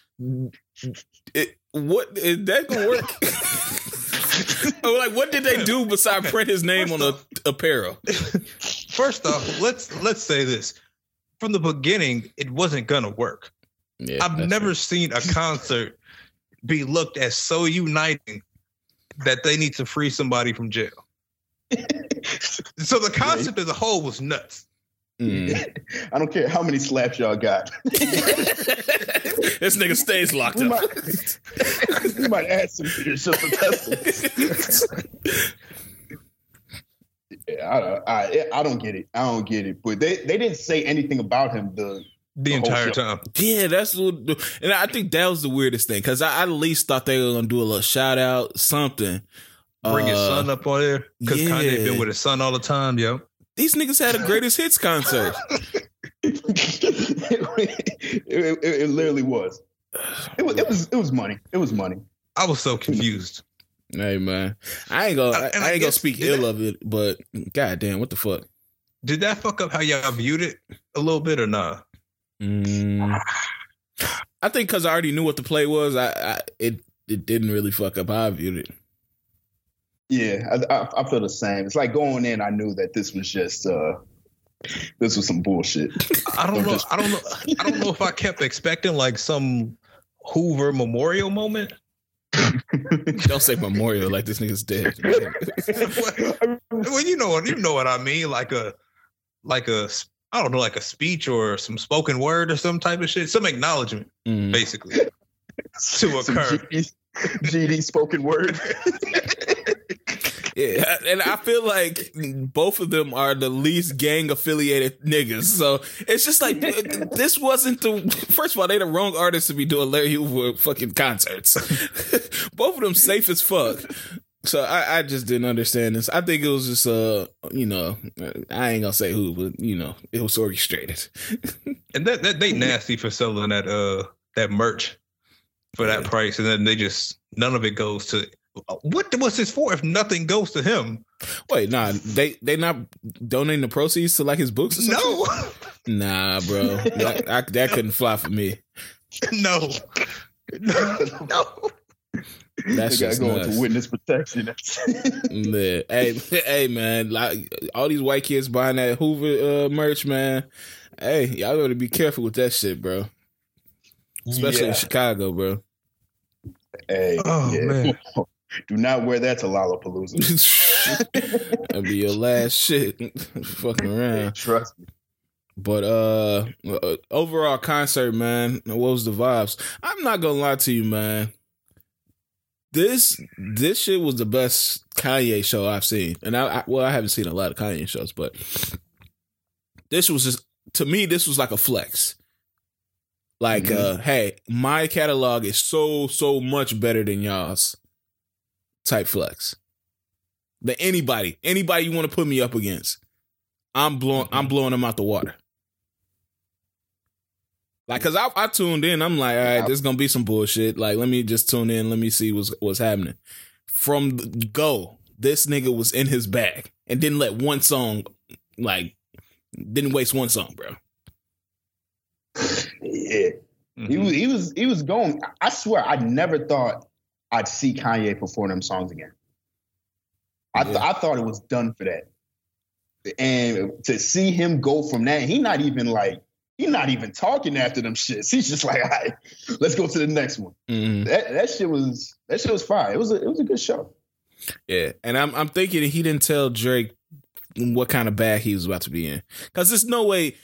It, 1.32 1.56
what 1.70 2.18
is 2.18 2.44
that 2.44 2.68
gonna 2.68 2.88
work? 2.88 3.10
Like, 4.82 5.12
what 5.12 5.30
did 5.32 5.44
they 5.44 5.62
do 5.64 5.84
besides 5.86 6.30
print 6.30 6.48
his 6.48 6.62
name 6.62 6.92
on 6.92 7.02
a 7.02 7.14
apparel? 7.44 7.98
First 8.90 9.26
off, 9.26 9.60
let's 9.60 9.94
let's 10.02 10.22
say 10.22 10.44
this. 10.44 10.74
From 11.40 11.52
the 11.52 11.60
beginning, 11.60 12.30
it 12.36 12.50
wasn't 12.50 12.86
gonna 12.86 13.10
work. 13.10 13.52
Yeah, 13.98 14.24
I've 14.24 14.38
never 14.38 14.66
true. 14.66 14.74
seen 14.74 15.12
a 15.12 15.20
concert 15.20 15.98
be 16.64 16.84
looked 16.84 17.16
at 17.16 17.32
so 17.32 17.64
uniting 17.64 18.42
that 19.24 19.42
they 19.42 19.56
need 19.56 19.74
to 19.76 19.86
free 19.86 20.10
somebody 20.10 20.52
from 20.52 20.70
jail. 20.70 21.06
So 22.78 22.98
the 22.98 23.10
concept 23.10 23.58
as 23.58 23.68
a 23.68 23.72
whole 23.72 24.02
was 24.02 24.20
nuts. 24.20 24.66
Mm. 25.20 25.76
I 26.12 26.18
don't 26.18 26.32
care 26.32 26.48
how 26.48 26.62
many 26.62 26.78
slaps 26.78 27.18
y'all 27.18 27.36
got. 27.36 27.70
this 27.84 29.76
nigga 29.76 29.96
stays 29.96 30.32
locked 30.34 30.56
We 30.56 30.64
up. 30.64 30.70
might, 30.70 31.38
we 32.18 32.28
might 32.28 32.46
add 32.46 32.70
some 32.70 32.86
beers 33.04 33.24
just 33.24 33.40
to. 33.40 34.98
Yeah, 37.48 37.70
I, 37.76 37.80
don't- 37.80 38.02
I, 38.08 38.44
I 38.52 38.62
don't 38.62 38.78
get 38.78 38.94
it. 38.94 39.08
I 39.14 39.22
don't 39.24 39.46
get 39.48 39.66
it. 39.66 39.82
But 39.82 40.00
they, 40.00 40.16
they 40.16 40.38
didn't 40.38 40.56
say 40.58 40.84
anything 40.84 41.18
about 41.18 41.52
him. 41.52 41.74
The 41.74 42.02
The 42.36 42.50
The 42.50 42.54
entire 42.54 42.90
time. 42.90 43.20
Yeah, 43.36 43.66
that's 43.68 43.94
what, 43.96 44.14
and 44.60 44.72
I 44.72 44.86
think 44.86 45.10
that 45.12 45.26
was 45.28 45.42
the 45.42 45.48
weirdest 45.48 45.88
thing 45.88 45.98
because 45.98 46.22
I, 46.22 46.38
I 46.40 46.42
at 46.42 46.48
least 46.50 46.88
thought 46.88 47.06
they 47.06 47.20
were 47.20 47.32
gonna 47.34 47.46
do 47.46 47.60
a 47.60 47.64
little 47.64 47.80
shout 47.80 48.18
out, 48.18 48.58
something. 48.58 49.22
Bring 49.82 50.06
his 50.06 50.18
Uh, 50.18 50.28
son 50.42 50.50
up 50.50 50.66
on 50.66 50.80
there. 50.80 51.06
Because 51.20 51.40
Kanye 51.40 51.84
been 51.84 51.98
with 51.98 52.08
his 52.08 52.20
son 52.20 52.40
all 52.40 52.52
the 52.52 52.58
time, 52.60 52.98
yo. 52.98 53.20
These 53.56 53.74
niggas 53.74 53.98
had 53.98 54.14
a 54.14 54.24
greatest 54.24 54.56
hits 54.56 54.78
concert. 54.78 55.34
it, 56.22 58.22
it, 58.26 58.58
it 58.62 58.90
literally 58.90 59.22
was. 59.22 59.60
It 60.38 60.42
was. 60.42 60.56
It 60.58 60.68
was. 60.68 60.88
It 60.88 60.96
was 60.96 61.12
money. 61.12 61.38
It 61.52 61.58
was 61.58 61.72
money. 61.72 61.96
I 62.36 62.46
was 62.46 62.60
so 62.60 62.78
confused. 62.78 63.42
hey 63.90 64.16
man, 64.16 64.56
I 64.88 65.08
ain't 65.08 65.16
gonna, 65.16 65.36
I, 65.36 65.46
And 65.48 65.64
I 65.64 65.68
I 65.68 65.70
ain't 65.72 65.80
gonna 65.82 65.92
speak 65.92 66.18
ill 66.20 66.42
that- 66.42 66.48
of 66.48 66.62
it, 66.62 66.76
but 66.82 67.18
goddamn, 67.52 68.00
what 68.00 68.08
the 68.10 68.16
fuck? 68.16 68.44
Did 69.04 69.20
that 69.20 69.38
fuck 69.38 69.60
up 69.60 69.72
how 69.72 69.80
y'all 69.80 70.12
viewed 70.12 70.40
it 70.42 70.58
a 70.94 71.00
little 71.00 71.20
bit 71.20 71.40
or 71.40 71.46
not? 71.48 71.84
Mm, 72.40 73.20
I 74.40 74.48
think 74.48 74.68
because 74.68 74.86
I 74.86 74.92
already 74.92 75.12
knew 75.12 75.24
what 75.24 75.36
the 75.36 75.42
play 75.42 75.66
was, 75.66 75.94
I, 75.96 76.12
I 76.12 76.40
it 76.58 76.80
it 77.08 77.26
didn't 77.26 77.50
really 77.50 77.72
fuck 77.72 77.98
up 77.98 78.08
how 78.08 78.28
I 78.28 78.30
viewed 78.30 78.56
it. 78.58 78.70
Yeah, 80.12 80.46
I, 80.68 80.74
I, 80.74 80.88
I 81.00 81.08
feel 81.08 81.20
the 81.20 81.30
same. 81.30 81.64
It's 81.64 81.74
like 81.74 81.94
going 81.94 82.26
in. 82.26 82.42
I 82.42 82.50
knew 82.50 82.74
that 82.74 82.92
this 82.92 83.14
was 83.14 83.30
just 83.30 83.64
uh, 83.64 83.94
this 84.98 85.16
was 85.16 85.26
some 85.26 85.40
bullshit. 85.40 85.90
I 86.36 86.46
don't 86.46 86.66
know. 86.66 86.78
I 86.90 86.96
don't 86.98 87.10
know. 87.10 87.20
I 87.60 87.70
don't 87.70 87.80
know 87.80 87.88
if 87.88 88.02
I 88.02 88.10
kept 88.10 88.42
expecting 88.42 88.92
like 88.92 89.16
some 89.18 89.78
Hoover 90.26 90.70
memorial 90.70 91.30
moment. 91.30 91.72
Don't 92.32 93.40
say 93.40 93.54
memorial 93.54 94.10
like 94.10 94.26
this 94.26 94.38
nigga's 94.38 94.62
dead. 94.62 94.92
well, 96.70 97.00
you 97.02 97.16
know 97.16 97.30
what 97.30 97.46
you 97.46 97.56
know 97.56 97.72
what 97.72 97.86
I 97.86 97.96
mean. 97.96 98.30
Like 98.30 98.52
a 98.52 98.74
like 99.44 99.66
a 99.68 99.88
I 100.32 100.42
don't 100.42 100.52
know, 100.52 100.58
like 100.58 100.76
a 100.76 100.82
speech 100.82 101.26
or 101.26 101.56
some 101.56 101.78
spoken 101.78 102.18
word 102.18 102.50
or 102.50 102.56
some 102.56 102.78
type 102.78 103.00
of 103.00 103.08
shit, 103.08 103.30
some 103.30 103.46
acknowledgement, 103.46 104.10
Mm. 104.26 104.52
basically, 104.52 104.94
to 104.96 105.10
Some 105.78 106.10
occur. 106.14 106.58
GD, 106.58 106.92
GD 107.44 107.82
spoken 107.82 108.22
word. 108.22 108.58
Yeah, 110.56 110.96
and 111.06 111.22
I 111.22 111.36
feel 111.36 111.64
like 111.66 112.12
both 112.14 112.80
of 112.80 112.90
them 112.90 113.14
are 113.14 113.34
the 113.34 113.48
least 113.48 113.96
gang 113.96 114.30
affiliated 114.30 115.00
niggas. 115.02 115.44
So 115.44 115.80
it's 116.06 116.24
just 116.24 116.42
like 116.42 116.60
this 117.12 117.38
wasn't 117.38 117.80
the 117.80 118.02
first 118.30 118.54
of 118.54 118.60
all, 118.60 118.68
they 118.68 118.78
the 118.78 118.86
wrong 118.86 119.16
artists 119.16 119.48
to 119.48 119.54
be 119.54 119.64
doing 119.64 119.90
Larry 119.90 120.12
Hoover 120.12 120.56
fucking 120.58 120.92
concerts. 120.92 121.54
both 122.54 122.76
of 122.76 122.82
them 122.82 122.94
safe 122.94 123.28
as 123.28 123.40
fuck. 123.40 123.78
So 124.44 124.64
I, 124.64 124.98
I 124.98 125.02
just 125.02 125.26
didn't 125.28 125.48
understand 125.48 125.94
this. 125.94 126.08
I 126.08 126.20
think 126.20 126.42
it 126.42 126.48
was 126.48 126.66
just 126.66 126.86
uh 126.86 127.26
you 127.52 127.64
know 127.66 127.96
I 128.50 128.70
ain't 128.72 128.82
gonna 128.82 128.92
say 128.92 129.12
who, 129.12 129.32
but 129.34 129.58
you 129.60 129.76
know 129.76 129.94
it 130.12 130.20
was 130.20 130.36
orchestrated. 130.38 131.08
And 131.94 132.06
that, 132.06 132.22
that 132.22 132.40
they 132.40 132.54
nasty 132.54 132.96
for 132.96 133.10
selling 133.10 133.50
that 133.50 133.68
uh 133.68 134.04
that 134.34 134.50
merch 134.50 134.98
for 135.76 135.86
that 135.86 136.02
Yeah. 136.02 136.08
price, 136.08 136.38
and 136.38 136.48
then 136.48 136.64
they 136.64 136.74
just 136.74 137.18
none 137.36 137.54
of 137.54 137.64
it 137.66 137.72
goes 137.72 138.06
to. 138.08 138.26
What 138.82 139.14
was 139.18 139.36
this 139.36 139.50
for? 139.50 139.72
If 139.72 139.82
nothing 139.82 140.26
goes 140.26 140.50
to 140.52 140.62
him, 140.62 141.04
Wait, 141.50 141.70
nah, 141.70 141.92
they 142.04 142.36
they 142.42 142.56
not 142.56 142.76
donating 143.26 143.62
the 143.62 143.68
proceeds 143.68 144.16
to 144.16 144.24
like 144.24 144.38
his 144.38 144.50
books 144.50 144.78
or 144.78 144.82
something? 144.82 145.24
no, 145.98 146.04
Nah, 146.06 146.40
bro, 146.40 146.76
that, 146.76 147.24
I, 147.28 147.40
that 147.52 147.70
couldn't 147.70 147.92
fly 147.92 148.16
for 148.16 148.28
me. 148.30 148.58
no, 149.32 149.70
no, 150.60 150.98
no. 151.30 151.70
That's 152.14 152.66
they 152.66 152.74
gotta 152.76 152.96
just 152.96 153.20
go 153.20 153.34
nuts. 153.36 153.48
into 153.48 153.60
witness 153.60 153.86
protection. 153.86 154.54
Yeah. 155.30 155.80
Hey, 155.88 156.12
hey, 156.44 156.68
man! 156.68 157.10
Like 157.10 157.52
all 157.74 157.88
these 157.88 158.02
white 158.02 158.24
kids 158.24 158.48
buying 158.48 158.76
that 158.76 158.98
Hoover 158.98 159.64
uh, 159.64 159.68
merch, 159.70 160.04
man. 160.04 160.44
Hey, 161.00 161.24
y'all 161.26 161.56
gotta 161.56 161.74
be 161.74 161.88
careful 161.88 162.22
with 162.24 162.34
that 162.34 162.52
shit, 162.52 162.80
bro. 162.82 163.06
Especially 164.28 164.68
in 164.68 164.74
Chicago, 164.74 165.32
bro. 165.32 165.62
Hey, 166.88 167.18
Oh, 167.24 167.52
yeah. 167.52 167.60
man. 167.64 167.98
Do 168.68 168.76
not 168.76 169.04
wear 169.04 169.18
that 169.18 169.38
to 169.38 169.46
Lollapalooza. 169.46 171.10
That'll 171.68 171.82
be 171.82 171.96
your 171.96 172.12
last 172.12 172.54
shit. 172.54 172.98
Fucking 173.44 173.98
around. 173.98 174.34
Trust 174.34 174.78
me. 174.78 174.86
But 175.56 175.84
uh, 175.84 176.46
uh, 176.66 176.96
overall 177.10 177.58
concert, 177.58 178.12
man. 178.12 178.62
What 178.64 178.76
was 178.76 179.04
the 179.04 179.12
vibes? 179.12 179.60
I'm 179.82 180.02
not 180.02 180.20
gonna 180.20 180.40
lie 180.40 180.56
to 180.56 180.72
you, 180.72 180.84
man. 180.84 181.32
This 182.72 183.20
this 183.36 183.82
shit 183.82 184.00
was 184.00 184.16
the 184.16 184.24
best 184.24 184.88
Kanye 184.94 185.44
show 185.44 185.68
I've 185.68 185.84
seen, 185.84 186.16
and 186.22 186.34
I, 186.36 186.60
I 186.60 186.64
well, 186.66 186.84
I 186.84 186.90
haven't 186.90 187.10
seen 187.10 187.26
a 187.26 187.34
lot 187.34 187.50
of 187.50 187.58
Kanye 187.58 187.86
shows, 187.86 188.12
but 188.12 188.34
this 189.90 190.08
was 190.08 190.24
just 190.24 190.46
to 190.74 190.86
me. 190.86 191.04
This 191.04 191.26
was 191.26 191.38
like 191.38 191.50
a 191.50 191.58
flex. 191.58 192.14
Like, 193.42 193.72
uh, 193.72 193.96
hey, 193.96 194.36
my 194.48 194.86
catalog 194.86 195.44
is 195.44 195.58
so 195.58 196.06
so 196.06 196.40
much 196.40 196.78
better 196.78 197.04
than 197.04 197.22
y'all's. 197.22 197.76
Type 198.84 199.06
flex. 199.06 199.56
Than 200.60 200.76
anybody, 200.78 201.38
anybody 201.42 201.84
you 201.84 201.92
want 201.92 202.08
to 202.08 202.14
put 202.14 202.26
me 202.26 202.40
up 202.40 202.54
against, 202.54 202.98
I'm 203.74 203.98
blowing, 203.98 204.28
I'm 204.32 204.46
blowing 204.46 204.70
them 204.70 204.84
out 204.84 204.96
the 204.96 205.02
water. 205.02 205.34
Like, 207.88 208.02
cause 208.02 208.14
I, 208.16 208.28
I 208.36 208.46
tuned 208.46 208.84
in, 208.84 209.02
I'm 209.02 209.18
like, 209.18 209.36
all 209.36 209.44
right, 209.44 209.66
there's 209.66 209.80
gonna 209.80 209.96
be 209.96 210.08
some 210.08 210.24
bullshit. 210.24 210.78
Like, 210.78 210.96
let 210.96 211.08
me 211.08 211.22
just 211.22 211.48
tune 211.48 211.68
in, 211.68 211.90
let 211.90 211.98
me 211.98 212.10
see 212.10 212.32
what's 212.32 212.54
what's 212.60 212.78
happening. 212.78 213.14
From 213.66 214.16
the 214.16 214.46
go, 214.46 214.98
this 215.18 215.46
nigga 215.46 215.76
was 215.76 215.92
in 215.92 216.06
his 216.06 216.26
bag 216.26 216.70
and 216.86 217.00
didn't 217.00 217.18
let 217.18 217.34
one 217.34 217.60
song, 217.60 218.04
like, 218.56 218.94
didn't 219.72 219.92
waste 219.92 220.14
one 220.14 220.28
song, 220.28 220.54
bro. 220.56 220.76
Yeah. 222.80 223.30
Mm-hmm. 223.78 223.86
He 223.86 223.98
was 223.98 224.12
he 224.12 224.26
was 224.26 224.52
he 224.56 224.66
was 224.66 224.82
going. 224.82 225.20
I 225.40 225.48
swear, 225.48 225.84
I 225.84 225.96
never 225.96 226.46
thought 226.46 226.86
I'd 227.32 227.48
see 227.48 227.74
Kanye 227.74 228.18
perform 228.18 228.50
them 228.50 228.62
songs 228.62 228.92
again. 228.92 229.12
I 230.54 230.64
th- 230.64 230.74
Yeah. 230.76 230.84
I 230.84 230.92
thought 230.92 231.18
it 231.18 231.24
was 231.24 231.40
done 231.40 231.72
for 231.74 231.84
that, 231.84 232.08
and 233.18 233.72
to 233.84 233.98
see 233.98 234.30
him 234.30 234.60
go 234.60 234.82
from 234.88 235.04
that, 235.06 235.22
he 235.22 235.38
not 235.38 235.60
even 235.60 235.86
like 235.86 236.22
he 236.58 236.66
not 236.66 236.90
even 236.90 237.10
talking 237.12 237.56
after 237.56 237.80
them 237.80 237.94
shits. 237.94 238.30
He's 238.34 238.48
just 238.48 238.62
like, 238.64 238.82
all 238.84 238.90
right, 238.90 239.14
let's 239.60 239.74
go 239.74 239.86
to 239.88 239.98
the 239.98 240.06
next 240.06 240.38
one. 240.38 240.54
Mhm. 240.68 241.06
That 241.06 241.32
that 241.32 241.50
shit 241.50 241.68
was 241.68 242.14
that 242.28 242.40
shit 242.40 242.52
was 242.52 242.62
fire. 242.62 242.92
It 242.92 242.98
was 242.98 243.10
a 243.10 243.16
it 243.16 243.26
was 243.26 243.40
a 243.40 243.44
good 243.44 243.58
show. 243.60 243.94
Yeah, 244.68 244.92
and 245.02 245.16
I'm 245.16 245.34
I'm 245.34 245.48
thinking 245.48 245.82
he 245.90 246.02
didn't 246.02 246.22
tell 246.22 246.50
Drake 246.50 246.92
what 247.56 247.88
kind 247.88 248.08
of 248.08 248.16
bag 248.16 248.42
he 248.42 248.54
was 248.54 248.66
about 248.66 248.82
to 248.82 248.90
be 248.90 249.06
in, 249.08 249.22
because 249.46 249.70
there's 249.70 249.84
no 249.86 250.04
way 250.04 250.36